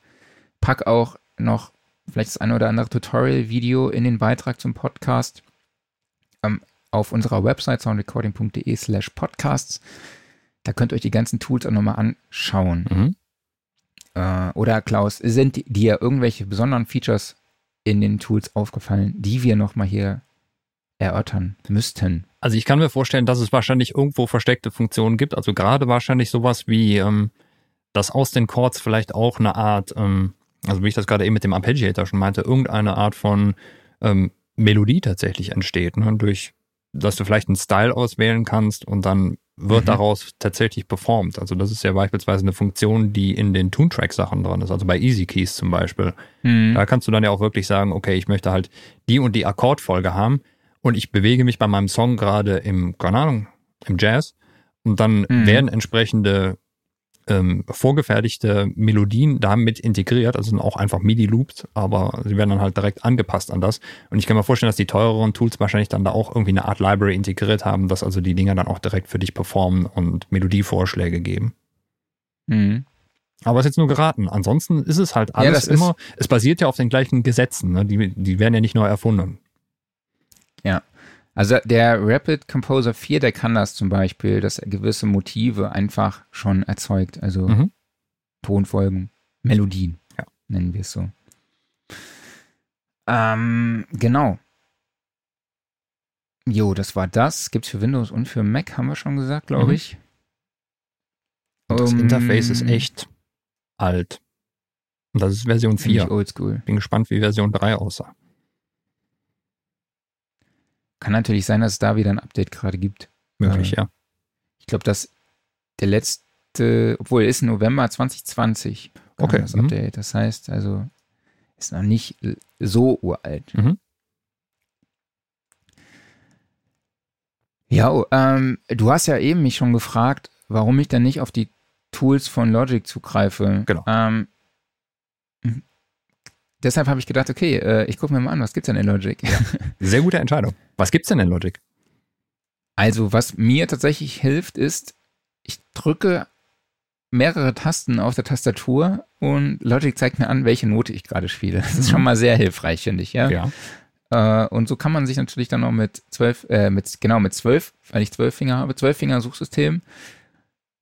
Pack 0.60 0.88
auch 0.88 1.18
noch 1.38 1.72
vielleicht 2.10 2.30
das 2.30 2.38
eine 2.38 2.56
oder 2.56 2.68
andere 2.68 2.90
Tutorial-Video 2.90 3.90
in 3.90 4.04
den 4.04 4.18
Beitrag 4.18 4.60
zum 4.60 4.74
Podcast 4.74 5.44
ähm, 6.44 6.62
auf 6.90 7.12
unserer 7.12 7.44
Website 7.44 7.82
soundrecording.de 7.82 8.76
slash 8.76 9.10
podcasts. 9.12 9.82
Da 10.64 10.74
könnt 10.74 10.92
ihr 10.92 10.96
euch 10.96 11.02
die 11.02 11.12
ganzen 11.12 11.40
Tools 11.40 11.66
auch 11.66 11.72
nochmal 11.72 11.96
anschauen. 11.96 12.86
Mhm. 12.90 13.16
Äh, 14.16 14.52
oder 14.54 14.82
Klaus, 14.82 15.18
sind 15.18 15.64
dir 15.68 16.02
irgendwelche 16.02 16.48
besonderen 16.48 16.88
Features 16.88 17.36
in 17.84 18.02
den 18.02 18.20
Tools 18.20 18.56
aufgefallen, 18.56 19.14
die 19.18 19.44
wir 19.44 19.56
nochmal 19.56 19.88
hier 19.88 20.22
erörtern 21.00 21.58
müssten? 21.68 22.28
Also 22.40 22.58
ich 22.58 22.66
kann 22.66 22.80
mir 22.80 22.90
vorstellen, 22.90 23.26
dass 23.26 23.40
es 23.40 23.52
wahrscheinlich 23.52 23.96
irgendwo 23.96 24.28
versteckte 24.28 24.72
Funktionen 24.72 25.18
gibt. 25.18 25.36
Also 25.36 25.54
gerade 25.54 25.88
wahrscheinlich 25.88 26.30
sowas 26.30 26.68
wie, 26.68 26.98
ähm, 26.98 27.32
dass 27.94 28.12
aus 28.12 28.32
den 28.32 28.48
Chords 28.48 28.80
vielleicht 28.80 29.14
auch 29.14 29.40
eine 29.40 29.56
Art, 29.56 29.94
ähm, 29.96 30.34
also 30.68 30.84
wie 30.84 30.88
ich 30.88 30.94
das 30.94 31.08
gerade 31.08 31.26
eben 31.26 31.34
mit 31.34 31.44
dem 31.44 31.54
Arpeggiator 31.54 32.06
schon 32.06 32.20
meinte, 32.20 32.42
irgendeine 32.42 32.98
Art 32.98 33.16
von 33.16 33.56
ähm, 34.02 34.32
Melodie 34.56 35.02
tatsächlich 35.02 35.52
entsteht. 35.52 35.98
Ne? 35.98 36.16
Durch, 36.18 36.54
dass 36.94 37.16
du 37.16 37.26
vielleicht 37.26 37.48
einen 37.48 37.56
Style 37.56 37.96
auswählen 37.96 38.46
kannst 38.46 38.86
und 38.86 39.06
dann 39.06 39.38
wird 39.58 39.82
mhm. 39.82 39.88
daraus 39.88 40.32
tatsächlich 40.40 40.88
performt. 40.88 41.40
Also 41.40 41.56
das 41.56 41.72
ist 41.72 41.84
ja 41.84 41.92
beispielsweise 41.92 42.44
eine 42.44 42.54
Funktion, 42.54 43.14
die 43.14 43.34
in 43.34 43.54
den 43.54 43.72
Toontrack-Sachen 43.72 44.44
dran 44.44 44.62
ist, 44.62 44.72
also 44.72 44.86
bei 44.86 44.98
Easy 44.98 45.26
Keys 45.26 45.56
zum 45.56 45.72
Beispiel. 45.72 46.14
Mhm. 46.44 46.74
Da 46.76 46.86
kannst 46.86 47.08
du 47.08 47.12
dann 47.12 47.24
ja 47.24 47.30
auch 47.30 47.40
wirklich 47.40 47.68
sagen, 47.68 47.92
okay, 47.92 48.16
ich 48.16 48.28
möchte 48.28 48.52
halt 48.52 48.70
die 49.08 49.20
und 49.20 49.36
die 49.36 49.46
Akkordfolge 49.46 50.14
haben 50.14 50.42
und 50.82 50.98
ich 50.98 51.12
bewege 51.12 51.44
mich 51.44 51.60
bei 51.60 51.68
meinem 51.68 51.88
Song 51.88 52.18
gerade 52.18 52.58
im, 52.58 52.98
keine 52.98 53.20
Ahnung, 53.20 53.48
im 53.86 53.98
Jazz 54.00 54.36
und 54.84 55.00
dann 55.00 55.26
mhm. 55.30 55.46
werden 55.46 55.68
entsprechende 55.68 56.58
ähm, 57.28 57.64
vorgefertigte 57.70 58.72
Melodien 58.76 59.40
damit 59.40 59.80
integriert, 59.80 60.36
also 60.36 60.50
sind 60.50 60.60
auch 60.60 60.76
einfach 60.76 61.00
MIDI-Loops, 61.00 61.68
aber 61.74 62.22
sie 62.26 62.38
werden 62.38 62.50
dann 62.50 62.62
halt 62.62 62.76
direkt 62.78 63.06
angepasst 63.06 63.52
an 63.52 63.62
das. 63.62 63.80
Und 64.10 64.20
ich 64.20 64.26
kann 64.26 64.36
mir 64.36 64.44
vorstellen, 64.44 64.70
dass 64.70 64.76
die 64.76 64.88
teureren 64.88 65.34
Tools 65.34 65.60
wahrscheinlich 65.60 65.90
dann 65.90 66.04
da 66.04 66.12
auch 66.12 66.30
irgendwie 66.36 66.52
eine 66.52 66.66
Art 66.66 66.80
Library 66.80 67.16
integriert 67.16 67.66
haben, 67.66 67.88
dass 67.88 68.04
also 68.04 68.22
die 68.22 68.36
Dinger 68.36 68.56
dann 68.56 68.68
auch 68.68 68.80
direkt 68.80 69.08
für 69.08 69.20
dich 69.20 69.34
performen 69.34 69.86
und 69.86 70.32
Melodievorschläge 70.32 71.22
geben. 71.22 71.54
Mhm. 72.48 72.86
Aber 73.44 73.60
es 73.60 73.66
ist 73.66 73.72
jetzt 73.72 73.78
nur 73.78 73.88
geraten. 73.88 74.30
Ansonsten 74.30 74.84
ist 74.84 74.98
es 74.98 75.16
halt 75.16 75.36
alles 75.36 75.66
ja, 75.66 75.74
immer, 75.74 75.96
es 76.18 76.28
basiert 76.28 76.62
ja 76.62 76.68
auf 76.68 76.76
den 76.76 76.90
gleichen 76.90 77.24
Gesetzen, 77.24 77.72
ne? 77.72 77.86
die, 77.86 78.14
die 78.16 78.40
werden 78.40 78.54
ja 78.54 78.62
nicht 78.62 78.76
neu 78.76 78.86
erfunden. 78.86 79.40
Ja. 80.64 80.84
Also 81.34 81.58
der 81.64 82.00
Rapid 82.02 82.48
Composer 82.48 82.94
4, 82.94 83.20
der 83.20 83.32
kann 83.32 83.56
das 83.56 83.76
zum 83.76 83.90
Beispiel, 83.90 84.42
dass 84.42 84.60
er 84.60 84.70
gewisse 84.70 85.06
Motive 85.06 85.72
einfach 85.72 86.26
schon 86.32 86.64
erzeugt. 86.64 87.24
Also 87.24 87.48
mhm. 87.48 87.72
Tonfolgen, 88.42 89.12
Melodien, 89.44 90.00
ja. 90.18 90.26
nennen 90.48 90.74
wir 90.74 90.82
es 90.82 90.92
so. 90.92 91.10
Ähm, 93.08 93.86
genau. 93.92 94.40
Jo, 96.48 96.74
das 96.74 96.96
war 96.96 97.08
das. 97.08 97.52
Gibt 97.52 97.66
es 97.66 97.72
für 97.72 97.82
Windows 97.82 98.12
und 98.12 98.28
für 98.28 98.44
Mac, 98.44 98.78
haben 98.78 98.88
wir 98.88 98.96
schon 98.96 99.16
gesagt, 99.16 99.48
glaube 99.48 99.68
mhm. 99.68 99.74
ich. 99.74 99.98
Das 101.68 101.94
um, 101.94 102.00
Interface 102.00 102.50
ist 102.50 102.64
echt 102.64 103.08
alt. 103.78 104.22
Und 105.14 105.22
das 105.22 105.34
ist 105.34 105.46
Version 105.46 105.78
4. 105.78 106.12
Oldschool. 106.12 106.62
Bin 106.66 106.76
gespannt, 106.76 107.10
wie 107.10 107.20
Version 107.20 107.52
3 107.52 107.76
aussah. 107.76 108.16
Kann 111.02 111.14
natürlich 111.14 111.46
sein, 111.46 111.62
dass 111.62 111.74
es 111.74 111.80
da 111.80 111.96
wieder 111.96 112.12
ein 112.12 112.20
Update 112.20 112.52
gerade 112.52 112.78
gibt. 112.78 113.10
Möglich, 113.40 113.74
äh, 113.74 113.78
ja. 113.78 113.90
Ich 114.60 114.68
glaube, 114.68 114.84
dass 114.84 115.12
der 115.80 115.88
letzte, 115.88 116.96
obwohl 117.00 117.24
ist 117.24 117.42
November 117.42 117.90
2020 117.90 118.92
okay. 119.18 119.42
das 119.42 119.56
mhm. 119.56 119.64
Update. 119.64 119.96
Mhm. 119.96 120.00
Das 120.00 120.14
heißt, 120.14 120.50
also 120.52 120.88
ist 121.58 121.74
noch 121.74 121.82
nicht 121.82 122.18
so 122.60 123.00
uralt. 123.02 123.52
Mhm. 123.56 123.80
Ja, 127.68 128.04
ähm, 128.12 128.60
du 128.68 128.92
hast 128.92 129.08
ja 129.08 129.18
eben 129.18 129.42
mich 129.42 129.56
schon 129.56 129.74
gefragt, 129.74 130.30
warum 130.50 130.78
ich 130.78 130.88
denn 130.88 131.04
nicht 131.04 131.20
auf 131.20 131.32
die 131.32 131.50
Tools 131.92 132.28
von 132.28 132.52
Logic 132.52 132.86
zugreife. 132.86 133.64
Genau. 133.66 133.84
Ähm, 133.88 134.28
deshalb 136.62 136.88
habe 136.88 137.00
ich 137.00 137.06
gedacht, 137.06 137.30
okay, 137.30 137.58
äh, 137.58 137.86
ich 137.86 137.98
gucke 137.98 138.14
mir 138.14 138.20
mal 138.20 138.32
an, 138.32 138.40
was 138.40 138.54
gibt's 138.54 138.68
denn 138.68 138.76
in 138.76 138.86
Logic? 138.86 139.22
Ja. 139.24 139.40
Sehr 139.80 140.02
gute 140.02 140.20
Entscheidung. 140.20 140.54
Was 140.82 140.92
gibt's 140.92 141.10
denn 141.10 141.20
in 141.20 141.30
Logic? 141.30 141.60
Also, 142.76 143.14
was 143.14 143.38
mir 143.38 143.68
tatsächlich 143.68 144.20
hilft, 144.20 144.58
ist, 144.58 144.96
ich 145.44 145.60
drücke 145.74 146.28
mehrere 147.12 147.54
Tasten 147.54 148.00
auf 148.00 148.16
der 148.16 148.24
Tastatur 148.24 149.06
und 149.20 149.60
Logic 149.62 149.96
zeigt 149.98 150.18
mir 150.18 150.28
an, 150.28 150.46
welche 150.46 150.68
Note 150.68 150.92
ich 150.94 151.04
gerade 151.04 151.30
spiele. 151.30 151.60
Das 151.60 151.78
ist 151.78 151.90
schon 151.92 152.02
mal 152.02 152.16
sehr 152.16 152.36
hilfreich, 152.36 152.82
finde 152.82 153.04
ich, 153.04 153.14
ja. 153.14 153.30
Ja. 153.30 153.52
Äh, 154.10 154.48
und 154.48 154.68
so 154.68 154.76
kann 154.76 154.92
man 154.92 155.06
sich 155.06 155.18
natürlich 155.18 155.50
dann 155.50 155.62
noch 155.62 155.72
mit 155.72 156.02
zwölf, 156.10 156.48
äh, 156.50 156.70
mit, 156.70 157.00
genau, 157.00 157.20
mit 157.20 157.34
zwölf, 157.34 157.74
weil 157.92 158.02
ich 158.02 158.12
zwölf 158.12 158.34
Finger 158.34 158.58
habe, 158.58 158.76
zwölf 158.76 158.98
Finger 158.98 159.22
Suchsystem, 159.22 159.82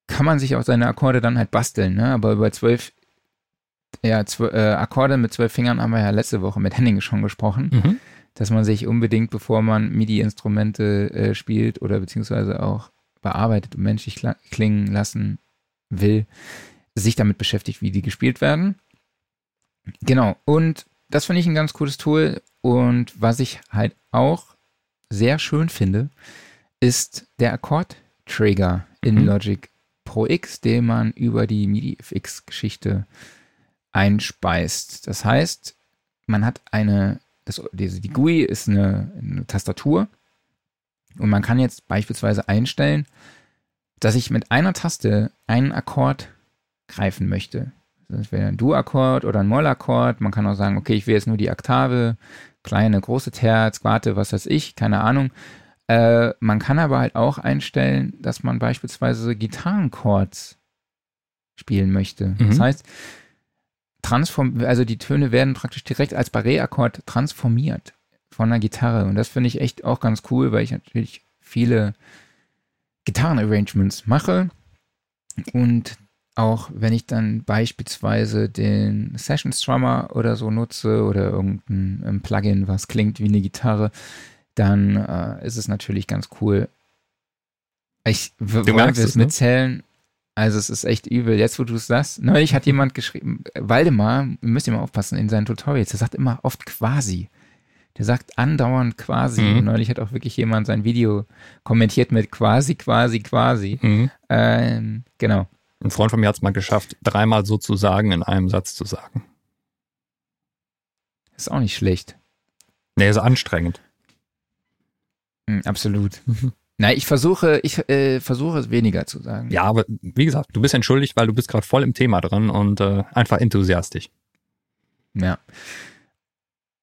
kann 0.07 0.25
man 0.25 0.39
sich 0.39 0.55
auch 0.55 0.63
seine 0.63 0.87
Akkorde 0.87 1.19
dann 1.19 1.37
halt 1.37 1.51
basteln, 1.51 1.95
ne? 1.95 2.13
Aber 2.13 2.31
über 2.31 2.51
zwölf 2.51 2.93
ja, 4.03 4.21
äh, 4.21 4.73
Akkorde 4.73 5.17
mit 5.17 5.33
zwölf 5.33 5.51
Fingern 5.51 5.81
haben 5.81 5.91
wir 5.91 5.99
ja 5.99 6.11
letzte 6.11 6.41
Woche 6.41 6.59
mit 6.59 6.77
Henning 6.77 7.01
schon 7.01 7.21
gesprochen, 7.21 7.69
mhm. 7.73 7.99
Dass 8.33 8.49
man 8.49 8.63
sich 8.63 8.87
unbedingt, 8.87 9.31
bevor 9.31 9.61
man 9.61 9.91
MIDI-Instrumente 9.91 11.11
äh, 11.11 11.35
spielt 11.35 11.81
oder 11.81 11.99
beziehungsweise 11.99 12.63
auch 12.63 12.91
bearbeitet 13.21 13.75
und 13.75 13.83
menschlich 13.83 14.25
klingen 14.51 14.87
lassen 14.87 15.39
will, 15.89 16.25
sich 16.95 17.15
damit 17.15 17.37
beschäftigt, 17.37 17.81
wie 17.81 17.91
die 17.91 18.01
gespielt 18.01 18.41
werden. 18.41 18.75
Genau, 20.01 20.37
und 20.45 20.85
das 21.09 21.25
finde 21.25 21.41
ich 21.41 21.47
ein 21.47 21.55
ganz 21.55 21.73
cooles 21.73 21.97
Tool. 21.97 22.41
Und 22.61 23.19
was 23.19 23.39
ich 23.39 23.59
halt 23.69 23.95
auch 24.11 24.55
sehr 25.09 25.39
schön 25.39 25.69
finde, 25.69 26.09
ist 26.79 27.27
der 27.39 27.53
Akkord-Trigger 27.53 28.85
in 29.01 29.15
mhm. 29.15 29.25
Logic 29.25 29.69
Pro 30.05 30.25
X, 30.25 30.61
den 30.61 30.85
man 30.85 31.11
über 31.11 31.47
die 31.47 31.67
MIDI-FX-Geschichte 31.67 33.05
einspeist. 33.91 35.07
Das 35.07 35.25
heißt, 35.25 35.75
man 36.25 36.45
hat 36.45 36.61
eine, 36.71 37.19
das, 37.49 37.61
die, 37.73 37.99
die 37.99 38.09
GUI 38.09 38.41
ist 38.41 38.69
eine, 38.69 39.11
eine 39.19 39.47
Tastatur 39.47 40.07
und 41.17 41.29
man 41.29 41.41
kann 41.41 41.57
jetzt 41.57 41.87
beispielsweise 41.87 42.47
einstellen, 42.47 43.07
dass 43.99 44.15
ich 44.15 44.29
mit 44.29 44.51
einer 44.51 44.73
Taste 44.73 45.31
einen 45.47 45.71
Akkord 45.71 46.29
greifen 46.87 47.27
möchte. 47.27 47.71
Das 48.07 48.31
wäre 48.31 48.47
ein 48.47 48.57
Du-Akkord 48.57 49.25
oder 49.25 49.39
ein 49.39 49.47
Moll-Akkord. 49.47 50.21
Man 50.21 50.31
kann 50.31 50.45
auch 50.47 50.55
sagen, 50.55 50.77
okay, 50.77 50.93
ich 50.93 51.07
will 51.07 51.15
jetzt 51.15 51.27
nur 51.27 51.37
die 51.37 51.49
Oktave, 51.49 52.17
kleine, 52.63 53.01
große 53.01 53.31
Terz, 53.31 53.81
Quarte, 53.81 54.15
was 54.15 54.31
weiß 54.31 54.45
ich, 54.45 54.75
keine 54.75 55.01
Ahnung. 55.01 55.31
Äh, 55.87 56.33
man 56.39 56.59
kann 56.59 56.77
aber 56.77 56.99
halt 56.99 57.15
auch 57.15 57.39
einstellen, 57.39 58.13
dass 58.19 58.43
man 58.43 58.59
beispielsweise 58.59 59.35
Gitarrenchords 59.35 60.57
spielen 61.55 61.91
möchte. 61.91 62.29
Mhm. 62.29 62.49
Das 62.49 62.59
heißt, 62.59 62.85
transform, 64.09 64.61
also 64.61 64.85
die 64.85 64.97
Töne 64.97 65.31
werden 65.31 65.53
praktisch 65.53 65.83
direkt 65.83 66.13
als 66.13 66.31
Barré-Akkord 66.31 67.05
transformiert 67.05 67.93
von 68.31 68.49
der 68.49 68.59
Gitarre. 68.59 69.05
Und 69.05 69.15
das 69.15 69.27
finde 69.27 69.47
ich 69.47 69.61
echt 69.61 69.83
auch 69.83 69.99
ganz 69.99 70.23
cool, 70.31 70.51
weil 70.51 70.63
ich 70.63 70.71
natürlich 70.71 71.21
viele 71.41 71.93
Gitarrenarrangements 73.05 74.07
mache. 74.07 74.49
Und 75.53 75.97
auch 76.35 76.69
wenn 76.73 76.93
ich 76.93 77.05
dann 77.05 77.43
beispielsweise 77.43 78.49
den 78.49 79.13
Session 79.17 79.51
Strummer 79.51 80.09
oder 80.13 80.35
so 80.35 80.49
nutze 80.51 81.03
oder 81.03 81.29
irgendein 81.29 82.21
Plugin, 82.21 82.67
was 82.67 82.87
klingt 82.87 83.19
wie 83.19 83.27
eine 83.27 83.41
Gitarre, 83.41 83.91
dann 84.55 84.95
äh, 84.95 85.45
ist 85.45 85.57
es 85.57 85.67
natürlich 85.67 86.07
ganz 86.07 86.29
cool. 86.39 86.69
Ich 88.05 88.31
wollte 88.39 89.01
es 89.01 89.15
ne? 89.15 89.23
mitzählen. 89.23 89.83
Also 90.39 90.57
es 90.57 90.69
ist 90.69 90.85
echt 90.85 91.05
übel. 91.05 91.37
Jetzt, 91.37 91.59
wo 91.59 91.65
du 91.65 91.75
es 91.75 91.87
sagst, 91.87 92.23
neulich 92.23 92.53
hat 92.53 92.65
jemand 92.65 92.93
geschrieben, 92.93 93.43
Waldemar, 93.55 94.25
müsst 94.39 94.67
ihr 94.67 94.73
mal 94.73 94.79
aufpassen 94.79 95.17
in 95.17 95.27
seinen 95.27 95.45
Tutorials, 95.45 95.89
der 95.89 95.99
sagt 95.99 96.15
immer 96.15 96.39
oft 96.43 96.65
quasi. 96.65 97.27
Der 97.97 98.05
sagt 98.05 98.37
andauernd 98.37 98.97
quasi. 98.97 99.41
Mhm. 99.41 99.65
neulich 99.65 99.89
hat 99.89 99.99
auch 99.99 100.13
wirklich 100.13 100.37
jemand 100.37 100.65
sein 100.65 100.85
Video 100.85 101.25
kommentiert 101.63 102.13
mit 102.13 102.31
quasi, 102.31 102.75
quasi, 102.75 103.19
quasi. 103.19 103.79
Mhm. 103.81 104.11
Ähm, 104.29 105.03
genau. 105.17 105.49
Ein 105.83 105.91
Freund 105.91 106.11
von 106.11 106.21
mir 106.21 106.29
hat 106.29 106.37
es 106.37 106.41
mal 106.41 106.53
geschafft, 106.53 106.95
dreimal 107.03 107.45
sozusagen 107.45 108.13
in 108.13 108.23
einem 108.23 108.47
Satz 108.47 108.75
zu 108.75 108.85
sagen. 108.85 109.25
Ist 111.35 111.51
auch 111.51 111.59
nicht 111.59 111.75
schlecht. 111.75 112.17
Nee, 112.95 113.09
ist 113.09 113.17
anstrengend. 113.17 113.81
Mhm, 115.47 115.63
absolut. 115.65 116.21
Nein, 116.81 116.95
ich 116.95 117.05
versuche, 117.05 117.59
ich 117.63 117.77
äh, 117.89 118.21
versuche 118.21 118.57
es 118.57 118.69
weniger 118.69 119.05
zu 119.05 119.21
sagen. 119.21 119.51
Ja, 119.51 119.63
aber 119.63 119.83
wie 119.87 120.23
gesagt, 120.23 120.51
du 120.53 120.61
bist 120.61 120.73
entschuldigt, 120.73 121.17
weil 121.17 121.27
du 121.27 121.33
bist 121.33 121.49
gerade 121.49 121.67
voll 121.67 121.83
im 121.83 121.93
Thema 121.93 122.21
drin 122.21 122.49
und 122.49 122.79
äh, 122.79 123.03
einfach 123.11 123.39
enthusiastisch. 123.39 124.09
Ja. 125.13 125.39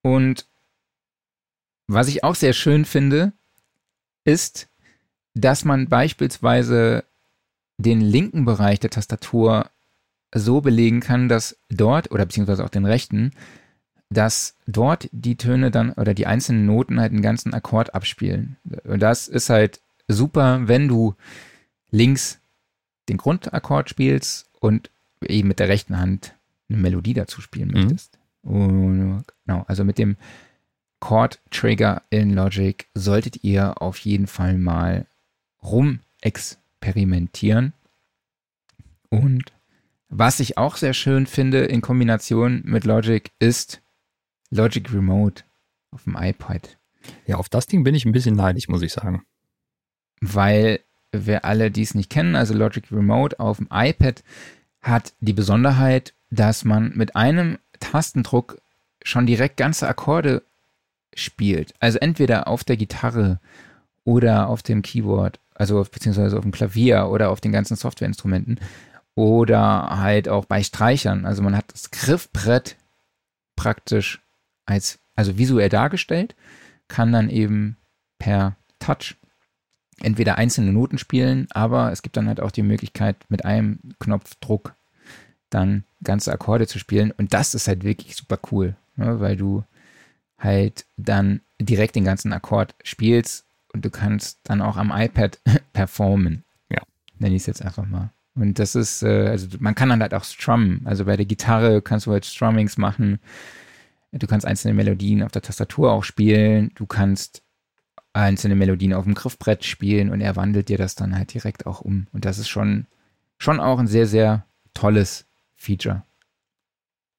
Und 0.02 0.46
was 1.86 2.08
ich 2.08 2.24
auch 2.24 2.34
sehr 2.34 2.52
schön 2.52 2.84
finde, 2.84 3.32
ist, 4.24 4.68
dass 5.32 5.64
man 5.64 5.88
beispielsweise 5.88 7.04
den 7.78 8.02
linken 8.02 8.44
Bereich 8.44 8.80
der 8.80 8.90
Tastatur 8.90 9.70
so 10.34 10.60
belegen 10.60 11.00
kann, 11.00 11.30
dass 11.30 11.56
dort, 11.70 12.10
oder 12.10 12.26
beziehungsweise 12.26 12.66
auch 12.66 12.70
den 12.70 12.84
rechten, 12.84 13.30
dass 14.10 14.56
dort 14.66 15.08
die 15.10 15.36
Töne 15.36 15.70
dann 15.70 15.92
oder 15.92 16.12
die 16.12 16.26
einzelnen 16.26 16.66
Noten 16.66 17.00
halt 17.00 17.12
einen 17.12 17.22
ganzen 17.22 17.54
Akkord 17.54 17.94
abspielen. 17.94 18.58
Und 18.84 19.00
das 19.00 19.26
ist 19.26 19.48
halt 19.48 19.80
super, 20.08 20.68
wenn 20.68 20.88
du 20.88 21.14
links 21.90 22.38
den 23.08 23.16
Grundakkord 23.16 23.88
spielst 23.88 24.50
und 24.60 24.90
eben 25.22 25.48
mit 25.48 25.58
der 25.58 25.68
rechten 25.68 25.98
Hand 25.98 26.34
eine 26.68 26.78
Melodie 26.78 27.14
dazu 27.14 27.40
spielen 27.40 27.72
möchtest. 27.72 28.18
Und, 28.42 29.24
genau, 29.44 29.64
also 29.66 29.84
mit 29.84 29.98
dem 29.98 30.16
Chord 31.00 31.40
Trigger 31.50 32.02
in 32.10 32.34
Logic 32.34 32.86
solltet 32.94 33.42
ihr 33.44 33.80
auf 33.82 33.98
jeden 33.98 34.26
Fall 34.26 34.58
mal 34.58 35.06
rumexperimentieren. 35.62 37.72
Und 39.08 39.52
was 40.08 40.40
ich 40.40 40.58
auch 40.58 40.76
sehr 40.76 40.94
schön 40.94 41.26
finde 41.26 41.64
in 41.64 41.80
Kombination 41.80 42.62
mit 42.64 42.84
Logic 42.84 43.30
ist 43.38 43.80
Logic 44.50 44.92
Remote 44.92 45.44
auf 45.90 46.04
dem 46.04 46.16
iPad. 46.16 46.78
Ja, 47.26 47.36
auf 47.36 47.48
das 47.48 47.66
Ding 47.66 47.84
bin 47.84 47.94
ich 47.94 48.04
ein 48.04 48.12
bisschen 48.12 48.36
neidisch, 48.36 48.68
muss 48.68 48.82
ich 48.82 48.92
sagen. 48.92 49.24
Weil 50.20 50.80
wer 51.12 51.44
alle 51.44 51.70
dies 51.70 51.94
nicht 51.94 52.10
kennen, 52.10 52.36
also 52.36 52.54
Logic 52.54 52.84
Remote 52.90 53.38
auf 53.40 53.58
dem 53.58 53.68
iPad 53.72 54.22
hat 54.82 55.12
die 55.20 55.32
Besonderheit, 55.32 56.14
dass 56.30 56.64
man 56.64 56.92
mit 56.94 57.16
einem 57.16 57.58
Tastendruck 57.80 58.60
schon 59.02 59.26
direkt 59.26 59.56
ganze 59.56 59.88
Akkorde 59.88 60.42
spielt. 61.14 61.74
Also 61.80 61.98
entweder 61.98 62.48
auf 62.48 62.64
der 62.64 62.76
Gitarre 62.76 63.40
oder 64.04 64.48
auf 64.48 64.62
dem 64.62 64.82
Keyboard, 64.82 65.38
also 65.54 65.84
beziehungsweise 65.90 66.36
auf 66.36 66.42
dem 66.42 66.52
Klavier 66.52 67.08
oder 67.08 67.30
auf 67.30 67.40
den 67.40 67.52
ganzen 67.52 67.76
Softwareinstrumenten 67.76 68.60
oder 69.14 69.98
halt 69.98 70.28
auch 70.28 70.44
bei 70.44 70.62
Streichern. 70.62 71.24
Also 71.24 71.42
man 71.42 71.56
hat 71.56 71.64
das 71.72 71.90
Griffbrett 71.90 72.76
praktisch 73.56 74.20
als, 74.66 74.98
also 75.14 75.38
visuell 75.38 75.68
dargestellt, 75.68 76.34
kann 76.88 77.12
dann 77.12 77.30
eben 77.30 77.76
per 78.18 78.56
Touch 78.78 79.16
entweder 80.02 80.36
einzelne 80.38 80.72
Noten 80.72 80.98
spielen, 80.98 81.46
aber 81.50 81.92
es 81.92 82.02
gibt 82.02 82.16
dann 82.16 82.28
halt 82.28 82.40
auch 82.40 82.50
die 82.50 82.62
Möglichkeit, 82.62 83.16
mit 83.28 83.44
einem 83.44 83.78
Knopfdruck 83.98 84.74
dann 85.50 85.84
ganze 86.02 86.32
Akkorde 86.32 86.66
zu 86.66 86.78
spielen. 86.78 87.12
Und 87.12 87.32
das 87.32 87.54
ist 87.54 87.68
halt 87.68 87.84
wirklich 87.84 88.16
super 88.16 88.38
cool, 88.50 88.76
ne? 88.96 89.20
weil 89.20 89.36
du 89.36 89.64
halt 90.38 90.84
dann 90.96 91.40
direkt 91.60 91.96
den 91.96 92.04
ganzen 92.04 92.32
Akkord 92.32 92.74
spielst 92.82 93.44
und 93.72 93.84
du 93.84 93.90
kannst 93.90 94.38
dann 94.44 94.60
auch 94.60 94.76
am 94.76 94.92
iPad 94.94 95.38
performen. 95.72 96.44
Ja. 96.68 96.82
Nenne 97.18 97.34
ich 97.34 97.42
es 97.42 97.46
jetzt 97.46 97.62
einfach 97.62 97.86
mal. 97.86 98.10
Und 98.34 98.58
das 98.58 98.74
ist, 98.74 99.02
äh, 99.02 99.28
also 99.28 99.46
man 99.60 99.74
kann 99.74 99.88
dann 99.88 100.02
halt 100.02 100.12
auch 100.12 100.24
strummen. 100.24 100.82
Also 100.84 101.06
bei 101.06 101.16
der 101.16 101.24
Gitarre 101.24 101.80
kannst 101.80 102.06
du 102.06 102.12
halt 102.12 102.26
Strummings 102.26 102.76
machen. 102.76 103.18
Du 104.12 104.26
kannst 104.26 104.46
einzelne 104.46 104.74
Melodien 104.74 105.22
auf 105.22 105.32
der 105.32 105.42
Tastatur 105.42 105.92
auch 105.92 106.04
spielen. 106.04 106.70
Du 106.74 106.86
kannst 106.86 107.42
einzelne 108.16 108.56
Melodien 108.56 108.94
auf 108.94 109.04
dem 109.04 109.14
Griffbrett 109.14 109.64
spielen 109.64 110.10
und 110.10 110.20
er 110.20 110.36
wandelt 110.36 110.68
dir 110.68 110.78
das 110.78 110.94
dann 110.94 111.16
halt 111.16 111.32
direkt 111.34 111.66
auch 111.66 111.80
um. 111.80 112.06
Und 112.12 112.24
das 112.24 112.38
ist 112.38 112.48
schon, 112.48 112.86
schon 113.38 113.60
auch 113.60 113.78
ein 113.78 113.86
sehr, 113.86 114.06
sehr 114.06 114.44
tolles 114.74 115.26
Feature. 115.56 116.02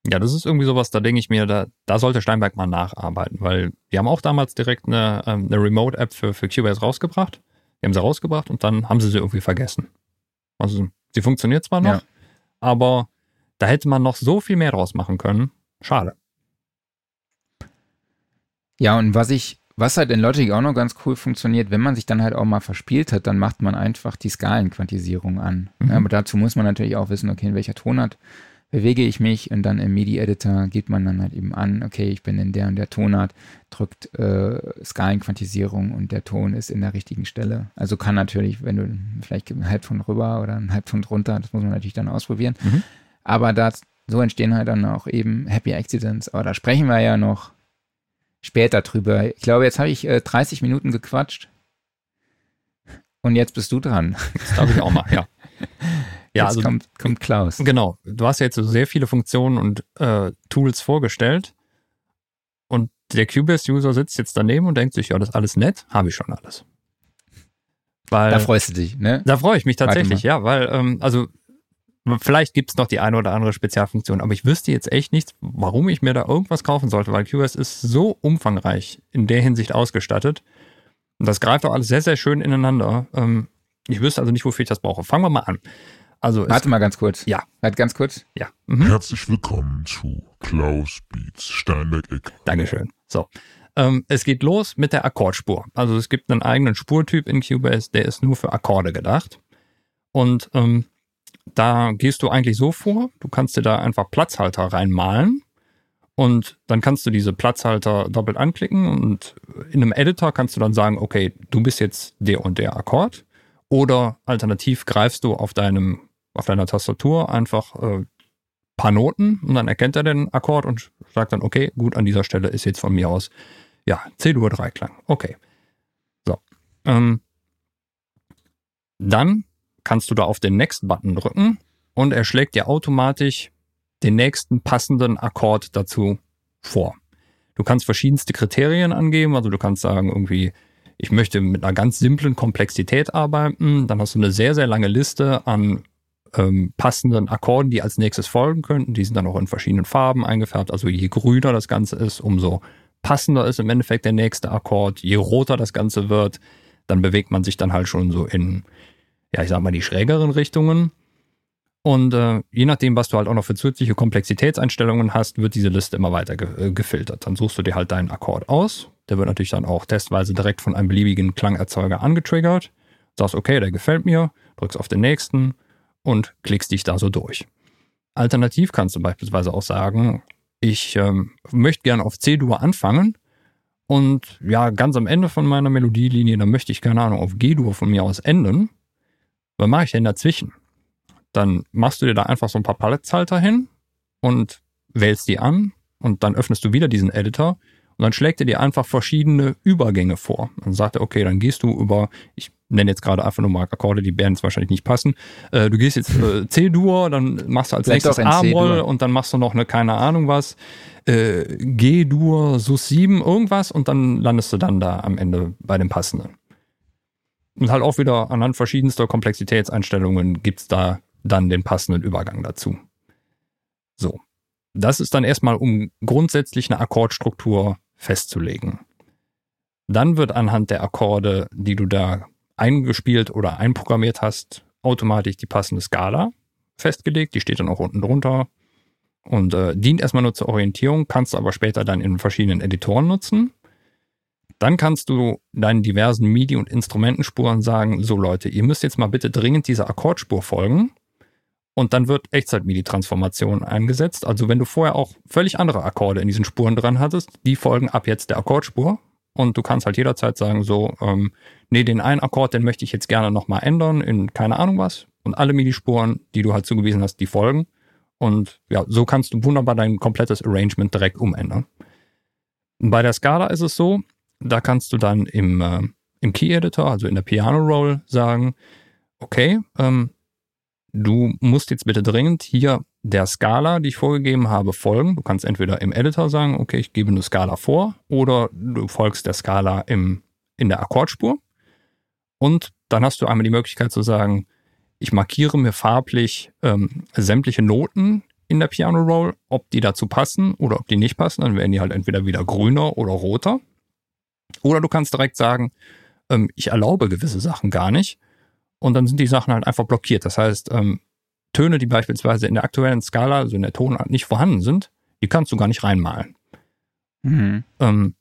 Ja, 0.10 0.20
das 0.20 0.34
ist 0.34 0.46
irgendwie 0.46 0.66
sowas, 0.66 0.90
da 0.90 1.00
denke 1.00 1.20
ich 1.20 1.30
mir, 1.30 1.46
da, 1.46 1.68
da 1.86 2.00
sollte 2.00 2.22
Steinberg 2.22 2.56
mal 2.56 2.68
nacharbeiten, 2.68 3.42
weil 3.42 3.74
die 3.92 3.98
haben 3.98 4.08
auch 4.08 4.22
damals 4.22 4.56
direkt 4.56 4.88
eine, 4.88 5.22
ähm, 5.26 5.48
eine 5.48 5.62
Remote-App 5.62 6.14
für, 6.14 6.34
für 6.34 6.48
Cubase 6.48 6.80
rausgebracht. 6.80 7.42
Die 7.82 7.86
haben 7.86 7.94
sie 7.94 8.00
rausgebracht 8.00 8.50
und 8.50 8.64
dann 8.64 8.88
haben 8.88 9.02
sie 9.02 9.10
sie 9.10 9.18
irgendwie 9.18 9.42
vergessen. 9.42 9.88
Also 10.58 10.88
sie 11.14 11.22
funktioniert 11.22 11.66
zwar 11.66 11.82
noch, 11.82 12.02
ja. 12.02 12.02
aber 12.62 13.10
da 13.60 13.68
hätte 13.68 13.90
man 13.90 14.02
noch 14.02 14.16
so 14.16 14.40
viel 14.40 14.56
mehr 14.56 14.72
draus 14.72 14.94
machen 14.94 15.18
können. 15.18 15.52
Schade. 15.82 16.16
Ja, 18.80 18.98
und 18.98 19.14
was 19.14 19.30
ich 19.30 19.60
was 19.78 19.96
halt 19.96 20.10
in 20.10 20.20
Logic 20.20 20.52
auch 20.52 20.62
noch 20.62 20.74
ganz 20.74 20.96
cool 21.06 21.16
funktioniert, 21.16 21.70
wenn 21.70 21.82
man 21.82 21.96
sich 21.96 22.08
dann 22.08 22.22
halt 22.22 22.34
auch 22.34 22.46
mal 22.46 22.60
verspielt 22.60 23.14
hat, 23.14 23.28
dann 23.28 23.38
macht 23.38 23.62
man 23.62 23.76
einfach 23.76 24.16
die 24.16 24.30
Skalenquantisierung 24.30 25.40
an. 25.40 25.70
Mhm. 25.80 25.90
Ja, 25.90 25.98
aber 25.98 26.10
dazu 26.10 26.36
muss 26.36 26.56
man 26.56 26.66
natürlich 26.66 26.96
auch 26.96 27.10
wissen, 27.10 27.30
okay, 27.30 27.48
in 27.48 27.56
welcher 27.56 27.76
Tonart 27.76 28.18
bewege 28.72 29.04
ich 29.04 29.20
mich 29.20 29.52
und 29.52 29.64
dann 29.64 29.80
im 29.80 29.94
MIDI-Editor 29.94 30.68
geht 30.68 30.90
man 30.90 31.06
dann 31.06 31.22
halt 31.22 31.34
eben 31.34 31.54
an, 31.54 31.84
okay, 31.84 32.10
ich 32.10 32.24
bin 32.24 32.38
in 32.38 32.52
der 32.52 32.68
und 32.68 32.76
der 32.76 32.90
Tonart, 32.90 33.34
drückt 33.70 34.14
äh, 34.16 34.60
Skalenquantisierung 34.84 35.92
und 35.92 36.12
der 36.12 36.24
Ton 36.24 36.54
ist 36.54 36.70
in 36.70 36.82
der 36.82 36.94
richtigen 36.94 37.26
Stelle. 37.26 37.68
Also 37.76 37.96
kann 37.98 38.16
natürlich, 38.16 38.64
wenn 38.64 38.76
du 38.76 38.98
vielleicht 39.22 39.52
einen 39.52 39.70
Halbton 39.70 40.02
rüber 40.02 40.42
oder 40.42 40.58
einen 40.58 40.74
Halbton 40.74 41.04
runter, 41.04 41.40
das 41.40 41.54
muss 41.54 41.64
man 41.64 41.72
natürlich 41.72 41.94
dann 41.94 42.10
ausprobieren. 42.10 42.56
Mhm. 42.62 42.84
Aber 43.24 43.54
das, 43.54 43.82
so 44.08 44.22
entstehen 44.22 44.54
halt 44.54 44.68
dann 44.68 44.84
auch 44.86 45.08
eben 45.08 45.48
Happy 45.48 45.74
Accidents. 45.74 46.30
Aber 46.30 46.44
da 46.44 46.54
sprechen 46.54 46.88
wir 46.88 47.00
ja 47.00 47.16
noch 47.16 47.52
später 48.42 48.82
drüber. 48.82 49.36
Ich 49.36 49.42
glaube, 49.42 49.66
jetzt 49.66 49.80
habe 49.80 49.90
ich 49.90 50.08
äh, 50.08 50.22
30 50.22 50.62
Minuten 50.62 50.92
gequatscht. 50.92 51.50
Und 53.22 53.36
jetzt 53.36 53.54
bist 53.54 53.72
du 53.72 53.80
dran. 53.80 54.16
Das 54.34 54.56
darf 54.56 54.70
ich 54.70 54.82
auch 54.82 54.92
mal, 54.92 55.06
ja. 55.12 55.28
Ja, 56.36 56.44
jetzt 56.44 56.58
also, 56.58 56.62
kommt, 56.62 56.90
kommt 57.00 57.20
Klaus. 57.20 57.58
Genau. 57.58 57.98
Du 58.04 58.28
hast 58.28 58.40
ja 58.40 58.46
jetzt 58.46 58.56
so 58.56 58.64
sehr 58.64 58.86
viele 58.86 59.08
Funktionen 59.08 59.58
und 59.58 59.84
äh, 60.00 60.32
Tools 60.50 60.82
vorgestellt. 60.82 61.56
Und 62.68 62.92
der 63.12 63.26
Cubase-User 63.26 63.92
sitzt 63.94 64.20
jetzt 64.20 64.38
daneben 64.38 64.68
und 64.68 64.78
denkt 64.78 64.94
sich, 64.94 65.10
ja, 65.10 65.18
das 65.18 65.30
ist 65.30 65.36
alles 65.36 65.56
nett, 65.56 65.88
habe 65.90 66.10
ich 66.10 66.16
schon 66.16 66.32
alles. 66.32 66.64
Weil, 68.10 68.32
da 68.32 68.40
freust 68.40 68.70
du 68.70 68.74
dich, 68.74 68.98
ne? 68.98 69.24
Da 69.26 69.38
freue 69.38 69.58
ich 69.58 69.66
mich 69.66 69.78
tatsächlich, 69.78 70.22
ja, 70.22 70.44
weil, 70.44 70.70
ähm, 70.72 70.98
also 71.02 71.28
Vielleicht 72.22 72.54
gibt 72.54 72.72
es 72.72 72.78
noch 72.78 72.88
die 72.88 73.00
eine 73.00 73.18
oder 73.18 73.34
andere 73.34 73.54
Spezialfunktion, 73.54 74.22
aber 74.22 74.34
ich 74.34 74.46
wüsste 74.46 74.72
jetzt 74.72 74.92
echt 74.92 75.12
nicht, 75.12 75.36
warum 75.42 75.90
ich 75.90 76.02
mir 76.02 76.14
da 76.14 76.26
irgendwas 76.26 76.64
kaufen 76.64 76.90
sollte, 76.90 77.12
weil 77.12 77.26
QS 77.26 77.56
ist 77.56 77.82
so 77.82 78.18
umfangreich 78.22 79.02
in 79.12 79.28
der 79.28 79.42
Hinsicht 79.42 79.74
ausgestattet. 79.74 80.44
Und 81.20 81.28
das 81.28 81.40
greift 81.40 81.66
auch 81.66 81.74
alles 81.74 81.88
sehr, 81.88 82.02
sehr 82.02 82.16
schön 82.16 82.42
ineinander. 82.42 83.08
Ähm, 83.14 83.48
ich 83.88 84.02
wüsste 84.02 84.22
also 84.22 84.32
nicht, 84.32 84.46
wofür 84.46 84.64
ich 84.64 84.70
das 84.70 84.80
brauche. 84.80 85.04
Fangen 85.04 85.24
wir 85.24 85.30
mal 85.30 85.42
an. 85.42 85.60
Also 86.20 86.48
Warte 86.50 86.70
mal 86.70 86.80
ganz 86.80 86.98
kurz. 86.98 87.26
Ja. 87.26 87.44
Warte 87.62 87.76
ganz 87.76 87.94
kurz. 87.94 88.26
Ja. 88.36 88.50
Mhm. 88.66 88.88
Herzlich 88.88 89.28
willkommen 89.30 89.86
zu 89.86 90.24
Klaus 90.40 91.00
Beats 91.10 91.48
Steinberg-Eck. 91.48 92.34
Dankeschön. 92.46 92.90
So. 93.08 93.28
Ähm, 93.76 94.06
es 94.08 94.24
geht 94.24 94.42
los 94.44 94.78
mit 94.78 94.94
der 94.94 95.06
Akkordspur. 95.06 95.66
Also 95.74 95.96
es 95.98 96.10
gibt 96.10 96.32
einen 96.32 96.42
eigenen 96.42 96.76
Spurtyp 96.76 97.30
in 97.30 97.42
Cubase, 97.42 97.92
der 97.92 98.06
ist 98.06 98.24
nur 98.24 98.36
für 98.36 98.52
Akkorde 98.52 98.92
gedacht. 98.92 99.40
Und 100.12 100.50
ähm, 100.54 100.86
da 101.58 101.92
gehst 101.94 102.24
du 102.24 102.30
eigentlich 102.30 102.58
so 102.58 102.72
vor, 102.72 103.10
du 103.20 103.28
kannst 103.28 103.58
dir 103.58 103.62
da 103.62 103.78
einfach 103.78 104.12
Platzhalter 104.12 104.64
reinmalen 104.66 105.44
und 106.16 106.60
dann 106.68 106.82
kannst 106.82 107.06
du 107.06 107.10
diese 107.10 107.34
Platzhalter 107.34 108.10
doppelt 108.10 108.38
anklicken 108.38 108.88
und 108.88 109.36
in 109.72 109.82
einem 109.82 109.94
Editor 109.94 110.32
kannst 110.32 110.56
du 110.56 110.60
dann 110.60 110.74
sagen, 110.74 110.98
okay, 110.98 111.34
du 111.50 111.62
bist 111.62 111.80
jetzt 111.80 112.16
der 112.20 112.46
und 112.46 112.58
der 112.58 112.78
Akkord 112.78 113.26
oder 113.70 114.20
alternativ 114.26 114.86
greifst 114.86 115.24
du 115.24 115.34
auf 115.34 115.54
deinem 115.54 116.02
auf 116.34 116.46
deiner 116.46 116.68
Tastatur 116.68 117.32
einfach 117.32 117.76
äh, 117.82 118.06
paar 118.76 118.92
Noten 118.92 119.40
und 119.44 119.56
dann 119.56 119.68
erkennt 119.68 119.96
er 119.96 120.04
den 120.04 120.32
Akkord 120.34 120.68
und 120.68 120.92
sagt 121.14 121.34
dann, 121.34 121.42
okay, 121.42 121.72
gut, 121.76 121.98
an 121.98 122.06
dieser 122.06 122.24
Stelle 122.24 122.50
ist 122.50 122.66
jetzt 122.66 122.80
von 122.80 122.94
mir 122.94 123.10
aus 123.10 123.32
ja 123.88 124.04
C-Dur 124.18 124.52
Dreiklang. 124.52 124.92
Okay. 125.08 125.38
So. 126.28 126.38
Ähm, 126.86 127.22
dann 129.00 129.46
kannst 129.88 130.12
du 130.12 130.16
da 130.16 130.24
auf 130.24 130.42
den 130.42 130.58
Next-Button 130.58 131.16
drücken 131.16 131.60
und 131.94 132.12
er 132.12 132.26
schlägt 132.26 132.56
dir 132.56 132.68
automatisch 132.68 133.52
den 134.04 134.16
nächsten 134.16 134.60
passenden 134.60 135.18
Akkord 135.18 135.78
dazu 135.78 136.20
vor. 136.60 136.94
Du 137.56 137.64
kannst 137.64 137.86
verschiedenste 137.86 138.34
Kriterien 138.34 138.92
angeben, 138.92 139.34
also 139.34 139.50
du 139.50 139.58
kannst 139.58 139.82
sagen 139.82 140.10
irgendwie, 140.10 140.52
ich 140.98 141.10
möchte 141.12 141.40
mit 141.40 141.64
einer 141.64 141.72
ganz 141.74 142.00
simplen 142.00 142.36
Komplexität 142.36 143.16
arbeiten, 143.16 143.88
dann 143.88 144.02
hast 144.02 144.14
du 144.16 144.20
eine 144.20 144.34
sehr, 144.34 144.54
sehr 144.56 144.68
lange 144.68 144.90
Liste 144.90 145.48
an 145.48 145.84
ähm, 146.36 146.74
passenden 146.76 147.30
Akkorden, 147.30 147.72
die 147.72 147.82
als 147.82 147.98
nächstes 147.98 148.28
folgen 148.28 148.64
könnten. 148.64 148.94
Die 148.94 149.06
sind 149.06 149.16
dann 149.16 149.26
auch 149.26 149.40
in 149.40 149.48
verschiedenen 149.48 149.86
Farben 149.86 150.26
eingefärbt. 150.26 150.70
Also 150.70 150.90
je 150.90 151.08
grüner 151.08 151.54
das 151.54 151.70
Ganze 151.70 151.96
ist, 151.96 152.20
umso 152.20 152.62
passender 153.04 153.48
ist 153.48 153.62
im 153.62 153.70
Endeffekt 153.70 154.04
der 154.04 154.12
nächste 154.12 154.52
Akkord. 154.52 155.00
Je 155.00 155.16
roter 155.16 155.56
das 155.56 155.72
Ganze 155.72 156.10
wird, 156.10 156.42
dann 156.88 157.02
bewegt 157.02 157.32
man 157.32 157.46
sich 157.46 157.56
dann 157.56 157.72
halt 157.72 157.88
schon 157.88 158.12
so 158.12 158.26
in 158.26 158.66
ja, 159.38 159.44
ich 159.44 159.50
sag 159.50 159.62
mal, 159.62 159.72
die 159.72 159.82
schrägeren 159.82 160.32
Richtungen. 160.32 160.92
Und 161.84 162.14
äh, 162.14 162.42
je 162.52 162.66
nachdem, 162.66 162.96
was 162.96 163.08
du 163.08 163.18
halt 163.18 163.28
auch 163.28 163.34
noch 163.34 163.46
für 163.46 163.56
zusätzliche 163.56 163.96
Komplexitätseinstellungen 163.96 165.14
hast, 165.14 165.38
wird 165.38 165.56
diese 165.56 165.70
Liste 165.70 165.96
immer 165.96 166.12
weiter 166.12 166.36
ge 166.36 166.48
äh, 166.58 166.72
gefiltert. 166.72 167.26
Dann 167.26 167.36
suchst 167.36 167.58
du 167.58 167.62
dir 167.62 167.76
halt 167.76 167.92
deinen 167.92 168.12
Akkord 168.12 168.50
aus. 168.50 168.90
Der 169.08 169.18
wird 169.18 169.28
natürlich 169.28 169.52
dann 169.52 169.64
auch 169.64 169.86
testweise 169.86 170.34
direkt 170.34 170.60
von 170.60 170.76
einem 170.76 170.90
beliebigen 170.90 171.36
Klangerzeuger 171.36 172.02
angetriggert. 172.02 172.72
Sagst, 173.18 173.36
okay, 173.36 173.60
der 173.60 173.72
gefällt 173.72 174.06
mir, 174.06 174.32
drückst 174.58 174.78
auf 174.78 174.90
den 174.90 175.00
nächsten 175.00 175.54
und 176.04 176.34
klickst 176.44 176.72
dich 176.72 176.84
da 176.84 177.00
so 177.00 177.10
durch. 177.10 177.48
Alternativ 178.16 178.72
kannst 178.72 178.96
du 178.96 179.00
beispielsweise 179.00 179.54
auch 179.54 179.62
sagen, 179.62 180.24
ich 180.60 180.96
ähm, 180.96 181.32
möchte 181.52 181.84
gerne 181.84 182.04
auf 182.04 182.18
C-Dur 182.18 182.62
anfangen 182.62 183.18
und 183.86 184.40
ja, 184.44 184.72
ganz 184.72 184.98
am 184.98 185.08
Ende 185.08 185.30
von 185.30 185.46
meiner 185.46 185.70
Melodielinie, 185.70 186.38
dann 186.38 186.50
möchte 186.50 186.72
ich, 186.72 186.82
keine 186.82 187.02
Ahnung, 187.02 187.20
auf 187.20 187.38
G-Dur 187.38 187.74
von 187.76 187.90
mir 187.90 188.04
aus 188.04 188.20
enden 188.20 188.72
was 189.58 189.68
mache 189.68 189.86
ich 189.86 189.92
denn 189.92 190.04
dazwischen? 190.04 190.54
Dann 191.34 191.64
machst 191.72 192.02
du 192.02 192.06
dir 192.06 192.14
da 192.14 192.24
einfach 192.24 192.50
so 192.50 192.60
ein 192.60 192.64
paar 192.64 192.78
Paletthalter 192.78 193.40
hin 193.40 193.68
und 194.22 194.62
wählst 194.94 195.28
die 195.28 195.40
an 195.40 195.74
und 196.00 196.24
dann 196.24 196.36
öffnest 196.36 196.64
du 196.66 196.74
wieder 196.74 196.88
diesen 196.88 197.12
Editor 197.12 197.58
und 197.98 198.04
dann 198.04 198.14
schlägt 198.14 198.40
er 198.40 198.46
dir 198.46 198.60
einfach 198.60 198.86
verschiedene 198.86 199.56
Übergänge 199.64 200.18
vor. 200.18 200.52
Dann 200.64 200.74
sagt 200.74 200.96
er, 200.96 201.02
okay, 201.02 201.24
dann 201.24 201.40
gehst 201.40 201.64
du 201.64 201.72
über, 201.72 202.10
ich 202.36 202.52
nenne 202.70 202.92
jetzt 202.92 203.02
gerade 203.02 203.26
einfach 203.26 203.42
nur 203.42 203.50
mal 203.50 203.64
Akkorde, 203.64 204.04
die 204.04 204.18
werden 204.18 204.34
jetzt 204.34 204.44
wahrscheinlich 204.44 204.70
nicht 204.70 204.84
passen. 204.84 205.16
Äh, 205.52 205.70
du 205.70 205.78
gehst 205.78 205.96
jetzt 205.96 206.16
äh, 206.16 206.48
C-Dur, 206.48 207.10
dann 207.10 207.42
machst 207.48 207.72
du 207.72 207.78
als 207.78 207.88
Vielleicht 207.88 208.06
nächstes 208.06 208.26
A-Moll 208.26 208.82
und 208.82 209.02
dann 209.02 209.12
machst 209.12 209.34
du 209.34 209.38
noch 209.38 209.54
eine 209.54 209.66
keine 209.66 209.96
Ahnung 209.96 210.28
was, 210.28 210.58
äh, 211.06 211.44
G-Dur, 211.58 212.60
Sus 212.60 212.88
7, 212.90 213.22
irgendwas 213.22 213.72
und 213.72 213.88
dann 213.88 214.22
landest 214.22 214.54
du 214.54 214.58
dann 214.58 214.80
da 214.80 215.00
am 215.00 215.18
Ende 215.18 215.54
bei 215.60 215.78
dem 215.78 215.90
passenden. 215.90 216.30
Und 217.60 217.72
halt 217.72 217.82
auch 217.82 217.98
wieder 217.98 218.30
anhand 218.32 218.56
verschiedenster 218.56 219.08
Komplexitätseinstellungen 219.08 220.44
gibt's 220.44 220.68
da 220.68 221.00
dann 221.24 221.50
den 221.50 221.64
passenden 221.64 222.04
Übergang 222.04 222.44
dazu. 222.44 222.78
So. 223.98 224.20
Das 224.74 225.00
ist 225.00 225.16
dann 225.16 225.24
erstmal, 225.24 225.56
um 225.56 225.92
grundsätzlich 226.06 226.70
eine 226.70 226.80
Akkordstruktur 226.80 227.78
festzulegen. 227.96 228.80
Dann 229.88 230.18
wird 230.18 230.32
anhand 230.32 230.70
der 230.70 230.84
Akkorde, 230.84 231.48
die 231.52 231.76
du 231.76 231.88
da 231.88 232.28
eingespielt 232.58 233.32
oder 233.32 233.60
einprogrammiert 233.60 234.22
hast, 234.22 234.64
automatisch 234.84 235.38
die 235.38 235.46
passende 235.48 235.82
Skala 235.82 236.30
festgelegt. 236.78 237.34
Die 237.34 237.42
steht 237.42 237.60
dann 237.60 237.70
auch 237.70 237.80
unten 237.80 238.02
drunter 238.02 238.48
und 239.24 239.54
äh, 239.54 239.76
dient 239.76 240.02
erstmal 240.02 240.24
nur 240.24 240.34
zur 240.34 240.50
Orientierung, 240.50 241.08
kannst 241.08 241.34
du 241.34 241.38
aber 241.38 241.52
später 241.52 241.84
dann 241.84 242.02
in 242.02 242.20
verschiedenen 242.20 242.62
Editoren 242.62 243.08
nutzen. 243.08 243.52
Dann 244.60 244.78
kannst 244.78 245.10
du 245.10 245.40
deinen 245.54 245.84
diversen 245.84 246.28
MIDI- 246.28 246.56
und 246.56 246.70
Instrumentenspuren 246.70 247.62
sagen, 247.62 248.04
so 248.04 248.18
Leute, 248.18 248.50
ihr 248.50 248.64
müsst 248.64 248.84
jetzt 248.84 248.98
mal 248.98 249.08
bitte 249.08 249.30
dringend 249.30 249.68
dieser 249.68 249.90
Akkordspur 249.90 250.42
folgen. 250.42 250.92
Und 251.76 251.94
dann 251.94 252.08
wird 252.08 252.26
Echtzeit-MIDI-Transformation 252.32 253.64
eingesetzt. 253.64 254.26
Also 254.26 254.50
wenn 254.50 254.58
du 254.58 254.66
vorher 254.66 254.96
auch 254.96 255.12
völlig 255.28 255.60
andere 255.60 255.84
Akkorde 255.84 256.22
in 256.22 256.28
diesen 256.28 256.44
Spuren 256.44 256.76
dran 256.76 256.98
hattest, 256.98 257.30
die 257.46 257.56
folgen 257.56 257.88
ab 257.90 258.08
jetzt 258.08 258.32
der 258.32 258.38
Akkordspur. 258.38 258.98
Und 259.34 259.56
du 259.56 259.62
kannst 259.62 259.86
halt 259.86 259.98
jederzeit 259.98 260.36
sagen, 260.38 260.64
so, 260.64 260.96
ähm, 261.00 261.32
nee, 261.70 261.84
den 261.84 262.02
einen 262.02 262.22
Akkord, 262.22 262.56
den 262.56 262.64
möchte 262.64 262.84
ich 262.84 262.92
jetzt 262.92 263.08
gerne 263.08 263.30
nochmal 263.30 263.62
ändern 263.62 264.02
in 264.02 264.34
keine 264.34 264.58
Ahnung 264.58 264.80
was. 264.80 265.06
Und 265.24 265.36
alle 265.36 265.54
MIDI-Spuren, 265.54 266.22
die 266.34 266.42
du 266.42 266.54
halt 266.54 266.66
zugewiesen 266.66 267.04
hast, 267.04 267.18
die 267.18 267.28
folgen. 267.28 267.68
Und 268.18 268.60
ja, 268.70 268.84
so 268.88 269.06
kannst 269.06 269.36
du 269.36 269.44
wunderbar 269.44 269.76
dein 269.76 269.98
komplettes 269.98 270.42
Arrangement 270.42 270.92
direkt 270.92 271.18
umändern. 271.18 271.68
Bei 272.80 273.04
der 273.04 273.14
Skala 273.14 273.48
ist 273.48 273.62
es 273.62 273.76
so, 273.76 274.02
da 274.40 274.62
kannst 274.62 274.94
du 274.94 274.98
dann 274.98 275.26
im, 275.26 275.62
äh, 275.62 275.82
im 276.22 276.34
Key-Editor, 276.34 276.90
also 276.90 277.08
in 277.08 277.16
der 277.16 277.22
Piano-Roll, 277.22 278.02
sagen, 278.06 278.56
okay, 279.20 279.60
ähm, 279.78 280.12
du 280.94 281.34
musst 281.40 281.72
jetzt 281.72 281.86
bitte 281.86 282.04
dringend 282.04 282.44
hier 282.44 282.82
der 283.04 283.26
Skala, 283.26 283.80
die 283.80 283.90
ich 283.90 283.96
vorgegeben 283.96 284.50
habe, 284.50 284.74
folgen. 284.74 285.16
Du 285.16 285.22
kannst 285.22 285.46
entweder 285.46 285.82
im 285.82 285.92
Editor 285.92 286.30
sagen, 286.30 286.60
okay, 286.60 286.78
ich 286.78 286.94
gebe 286.94 287.10
eine 287.10 287.22
Skala 287.22 287.56
vor, 287.56 287.96
oder 288.08 288.50
du 288.52 288.88
folgst 288.88 289.26
der 289.26 289.34
Skala 289.34 289.82
im, 289.82 290.24
in 290.58 290.70
der 290.70 290.82
Akkordspur. 290.82 291.38
Und 292.40 292.72
dann 292.90 293.04
hast 293.04 293.22
du 293.22 293.26
einmal 293.26 293.44
die 293.44 293.50
Möglichkeit 293.50 293.92
zu 293.92 294.02
sagen, 294.02 294.46
ich 295.00 295.14
markiere 295.14 295.58
mir 295.58 295.74
farblich 295.74 296.52
ähm, 296.64 297.04
sämtliche 297.14 297.62
Noten 297.62 298.24
in 298.48 298.60
der 298.60 298.68
Piano 298.68 299.04
Roll, 299.04 299.36
ob 299.50 299.70
die 299.70 299.80
dazu 299.80 300.08
passen 300.08 300.54
oder 300.56 300.80
ob 300.80 300.88
die 300.88 300.98
nicht 300.98 301.18
passen. 301.18 301.42
Dann 301.42 301.56
werden 301.56 301.72
die 301.72 301.80
halt 301.80 301.92
entweder 301.92 302.26
wieder 302.26 302.44
grüner 302.44 302.98
oder 302.98 303.12
roter. 303.12 303.60
Oder 304.62 304.82
du 304.82 304.88
kannst 304.88 305.14
direkt 305.14 305.36
sagen, 305.36 305.72
ähm, 306.30 306.50
ich 306.56 306.68
erlaube 306.68 307.10
gewisse 307.10 307.40
Sachen 307.40 307.70
gar 307.70 307.92
nicht. 307.92 308.20
Und 308.80 308.94
dann 308.94 309.08
sind 309.08 309.20
die 309.20 309.28
Sachen 309.28 309.54
halt 309.54 309.66
einfach 309.66 309.86
blockiert. 309.86 310.26
Das 310.26 310.38
heißt, 310.38 310.70
ähm, 310.72 311.00
Töne, 311.54 311.80
die 311.80 311.88
beispielsweise 311.88 312.48
in 312.48 312.54
der 312.54 312.64
aktuellen 312.64 313.02
Skala, 313.02 313.40
also 313.40 313.56
in 313.56 313.64
der 313.64 313.74
Tonart 313.74 314.10
nicht 314.10 314.26
vorhanden 314.26 314.62
sind, 314.62 314.92
die 315.24 315.28
kannst 315.28 315.52
du 315.52 315.58
gar 315.58 315.68
nicht 315.68 315.84
reinmalen. 315.84 316.36
Mhm. 317.24 317.64
Ähm, 317.80 318.14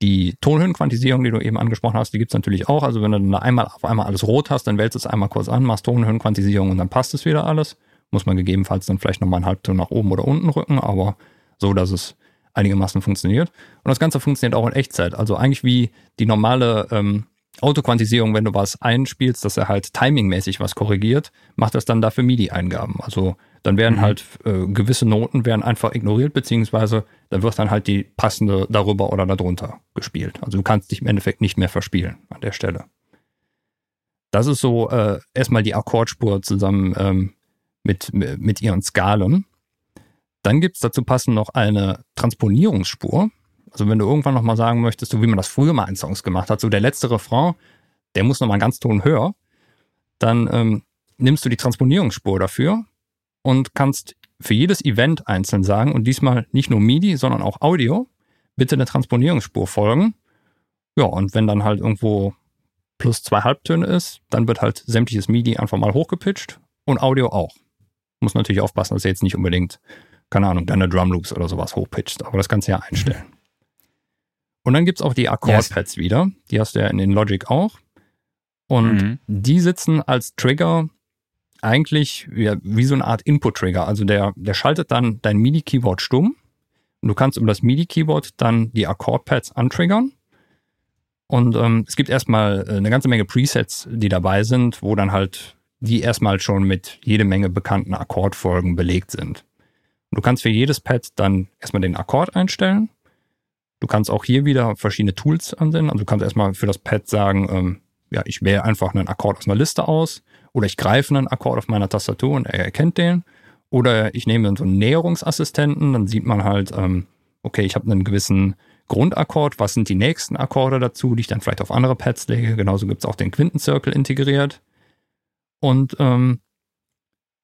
die 0.00 0.36
Tonhöhenquantisierung, 0.40 1.24
die 1.24 1.30
du 1.30 1.40
eben 1.40 1.58
angesprochen 1.58 1.98
hast, 1.98 2.14
die 2.14 2.18
gibt's 2.18 2.34
natürlich 2.34 2.68
auch. 2.68 2.84
Also 2.84 3.02
wenn 3.02 3.10
du 3.10 3.18
dann 3.18 3.34
einmal 3.34 3.66
auf 3.66 3.84
einmal 3.84 4.06
alles 4.06 4.26
rot 4.26 4.50
hast, 4.50 4.64
dann 4.68 4.78
wählst 4.78 4.94
du 4.94 4.98
es 4.98 5.06
einmal 5.06 5.28
kurz 5.28 5.48
an, 5.48 5.64
machst 5.64 5.86
Tonhöhenquantisierung 5.86 6.70
und 6.70 6.78
dann 6.78 6.88
passt 6.88 7.14
es 7.14 7.24
wieder 7.24 7.46
alles. 7.46 7.76
Muss 8.12 8.24
man 8.24 8.36
gegebenenfalls 8.36 8.86
dann 8.86 8.98
vielleicht 8.98 9.20
nochmal 9.20 9.38
einen 9.38 9.46
Halbton 9.46 9.76
nach 9.76 9.90
oben 9.90 10.12
oder 10.12 10.26
unten 10.26 10.48
rücken, 10.48 10.78
aber 10.78 11.16
so, 11.58 11.74
dass 11.74 11.90
es 11.90 12.16
einigermaßen 12.58 13.00
funktioniert. 13.00 13.50
Und 13.82 13.88
das 13.88 13.98
Ganze 13.98 14.20
funktioniert 14.20 14.54
auch 14.54 14.66
in 14.66 14.74
Echtzeit. 14.74 15.14
Also 15.14 15.36
eigentlich 15.36 15.64
wie 15.64 15.90
die 16.18 16.26
normale 16.26 16.88
ähm, 16.90 17.24
Autoquantisierung, 17.60 18.34
wenn 18.34 18.44
du 18.44 18.54
was 18.54 18.80
einspielst, 18.80 19.44
dass 19.44 19.56
er 19.56 19.68
halt 19.68 19.92
timingmäßig 19.92 20.60
was 20.60 20.74
korrigiert, 20.74 21.32
macht 21.56 21.74
das 21.74 21.84
dann 21.84 22.00
dafür 22.00 22.22
MIDI-Eingaben. 22.22 22.96
Also 23.00 23.36
dann 23.64 23.76
werden 23.76 23.96
Mhm. 23.96 24.00
halt 24.00 24.24
äh, 24.44 24.66
gewisse 24.66 25.06
Noten 25.06 25.44
werden 25.44 25.62
einfach 25.62 25.92
ignoriert, 25.94 26.34
beziehungsweise 26.34 27.04
dann 27.30 27.42
wird 27.42 27.58
dann 27.58 27.70
halt 27.70 27.86
die 27.88 28.04
passende 28.04 28.66
darüber 28.70 29.12
oder 29.12 29.26
darunter 29.26 29.80
gespielt. 29.94 30.38
Also 30.42 30.58
du 30.58 30.62
kannst 30.62 30.90
dich 30.92 31.00
im 31.00 31.08
Endeffekt 31.08 31.40
nicht 31.40 31.56
mehr 31.58 31.68
verspielen 31.68 32.18
an 32.30 32.40
der 32.40 32.52
Stelle. 32.52 32.84
Das 34.30 34.46
ist 34.46 34.60
so 34.60 34.90
äh, 34.90 35.18
erstmal 35.34 35.62
die 35.62 35.74
Akkordspur 35.74 36.42
zusammen 36.42 36.94
ähm, 36.96 37.34
mit, 37.82 38.12
mit 38.12 38.62
ihren 38.62 38.82
Skalen. 38.82 39.46
Dann 40.48 40.62
gibt's 40.62 40.80
dazu 40.80 41.02
passend 41.02 41.34
noch 41.34 41.50
eine 41.50 42.06
Transponierungsspur. 42.14 43.28
Also 43.70 43.86
wenn 43.86 43.98
du 43.98 44.06
irgendwann 44.06 44.32
nochmal 44.32 44.56
sagen 44.56 44.80
möchtest, 44.80 45.12
so 45.12 45.20
wie 45.20 45.26
man 45.26 45.36
das 45.36 45.46
früher 45.46 45.74
mal 45.74 45.86
in 45.90 45.94
Songs 45.94 46.22
gemacht 46.22 46.48
hat, 46.48 46.58
so 46.58 46.70
der 46.70 46.80
letzte 46.80 47.10
Refrain, 47.10 47.52
der 48.14 48.24
muss 48.24 48.40
nochmal 48.40 48.54
einen 48.54 48.62
ganz 48.62 48.80
Ton 48.80 49.04
höher, 49.04 49.34
dann 50.18 50.48
ähm, 50.50 50.84
nimmst 51.18 51.44
du 51.44 51.50
die 51.50 51.58
Transponierungsspur 51.58 52.38
dafür 52.38 52.86
und 53.42 53.74
kannst 53.74 54.16
für 54.40 54.54
jedes 54.54 54.82
Event 54.82 55.28
einzeln 55.28 55.64
sagen 55.64 55.92
und 55.92 56.04
diesmal 56.04 56.46
nicht 56.50 56.70
nur 56.70 56.80
MIDI, 56.80 57.18
sondern 57.18 57.42
auch 57.42 57.60
Audio, 57.60 58.08
bitte 58.56 58.74
eine 58.74 58.86
Transponierungsspur 58.86 59.66
folgen. 59.66 60.14
Ja, 60.96 61.04
und 61.04 61.34
wenn 61.34 61.46
dann 61.46 61.62
halt 61.62 61.80
irgendwo 61.80 62.32
plus 62.96 63.22
zwei 63.22 63.42
Halbtöne 63.42 63.84
ist, 63.84 64.22
dann 64.30 64.48
wird 64.48 64.62
halt 64.62 64.82
sämtliches 64.86 65.28
MIDI 65.28 65.58
einfach 65.58 65.76
mal 65.76 65.92
hochgepitcht 65.92 66.58
und 66.86 67.02
Audio 67.02 67.28
auch. 67.28 67.54
Muss 68.20 68.32
natürlich 68.32 68.62
aufpassen, 68.62 68.94
dass 68.94 69.04
er 69.04 69.10
jetzt 69.10 69.22
nicht 69.22 69.36
unbedingt, 69.36 69.78
keine 70.30 70.48
Ahnung, 70.48 70.66
deine 70.66 70.88
Drumloops 70.88 71.32
oder 71.32 71.48
sowas 71.48 71.74
hochpitcht, 71.76 72.24
aber 72.24 72.36
das 72.38 72.48
kannst 72.48 72.68
du 72.68 72.72
ja 72.72 72.78
einstellen. 72.80 73.24
Und 74.64 74.74
dann 74.74 74.84
gibt's 74.84 75.00
auch 75.02 75.14
die 75.14 75.28
Akkordpads 75.28 75.96
wieder, 75.96 76.30
die 76.50 76.60
hast 76.60 76.74
du 76.74 76.80
ja 76.80 76.88
in 76.88 76.98
den 76.98 77.12
Logic 77.12 77.50
auch. 77.50 77.78
Und 78.68 79.02
Mhm. 79.02 79.18
die 79.26 79.60
sitzen 79.60 80.02
als 80.02 80.34
Trigger 80.36 80.88
eigentlich 81.62 82.28
ja, 82.34 82.56
wie 82.62 82.84
so 82.84 82.94
eine 82.94 83.04
Art 83.04 83.22
Input-Trigger. 83.22 83.88
Also 83.88 84.04
der, 84.04 84.32
der 84.36 84.54
schaltet 84.54 84.90
dann 84.90 85.20
dein 85.22 85.38
MIDI-Keyboard 85.38 86.02
stumm. 86.02 86.36
Und 87.00 87.08
du 87.08 87.14
kannst 87.14 87.38
über 87.38 87.46
das 87.46 87.62
MIDI-Keyboard 87.62 88.40
dann 88.40 88.70
die 88.72 88.86
Akkordpads 88.86 89.52
antriggern. 89.52 90.12
Und 91.28 91.56
ähm, 91.56 91.84
es 91.88 91.96
gibt 91.96 92.10
erstmal 92.10 92.64
äh, 92.68 92.72
eine 92.76 92.90
ganze 92.90 93.08
Menge 93.08 93.24
Presets, 93.24 93.88
die 93.90 94.08
dabei 94.08 94.44
sind, 94.44 94.82
wo 94.82 94.94
dann 94.94 95.12
halt 95.12 95.56
die 95.80 96.00
erstmal 96.00 96.40
schon 96.40 96.64
mit 96.64 96.98
jede 97.04 97.24
Menge 97.24 97.48
bekannten 97.48 97.94
Akkordfolgen 97.94 98.76
belegt 98.76 99.12
sind. 99.12 99.44
Du 100.10 100.20
kannst 100.20 100.42
für 100.42 100.48
jedes 100.48 100.80
Pad 100.80 101.08
dann 101.16 101.48
erstmal 101.60 101.82
den 101.82 101.96
Akkord 101.96 102.34
einstellen. 102.34 102.88
Du 103.80 103.86
kannst 103.86 104.10
auch 104.10 104.24
hier 104.24 104.44
wieder 104.44 104.74
verschiedene 104.76 105.14
Tools 105.14 105.54
ansehen. 105.54 105.90
Also 105.90 106.00
du 106.00 106.04
kannst 106.04 106.24
erstmal 106.24 106.54
für 106.54 106.66
das 106.66 106.78
Pad 106.78 107.06
sagen, 107.08 107.48
ähm, 107.50 107.80
ja, 108.10 108.22
ich 108.24 108.42
wähle 108.42 108.64
einfach 108.64 108.94
einen 108.94 109.08
Akkord 109.08 109.38
aus 109.38 109.46
einer 109.46 109.54
Liste 109.54 109.86
aus 109.86 110.22
oder 110.52 110.66
ich 110.66 110.76
greife 110.76 111.14
einen 111.14 111.28
Akkord 111.28 111.58
auf 111.58 111.68
meiner 111.68 111.88
Tastatur 111.88 112.36
und 112.36 112.46
er 112.46 112.64
erkennt 112.64 112.98
den. 112.98 113.24
Oder 113.70 114.14
ich 114.14 114.26
nehme 114.26 114.54
so 114.56 114.64
einen 114.64 114.78
Näherungsassistenten, 114.78 115.92
dann 115.92 116.06
sieht 116.06 116.24
man 116.24 116.42
halt, 116.42 116.72
ähm, 116.72 117.06
okay, 117.42 117.62
ich 117.62 117.74
habe 117.74 117.90
einen 117.90 118.02
gewissen 118.02 118.56
Grundakkord, 118.88 119.60
was 119.60 119.74
sind 119.74 119.90
die 119.90 119.94
nächsten 119.94 120.36
Akkorde 120.36 120.80
dazu, 120.80 121.14
die 121.14 121.20
ich 121.20 121.26
dann 121.26 121.42
vielleicht 121.42 121.60
auf 121.60 121.70
andere 121.70 121.94
Pads 121.94 122.28
lege. 122.28 122.56
Genauso 122.56 122.86
gibt's 122.86 123.04
auch 123.04 123.14
den 123.14 123.30
Quintenzirkel 123.30 123.92
integriert. 123.92 124.62
Und 125.60 125.96
ähm, 125.98 126.40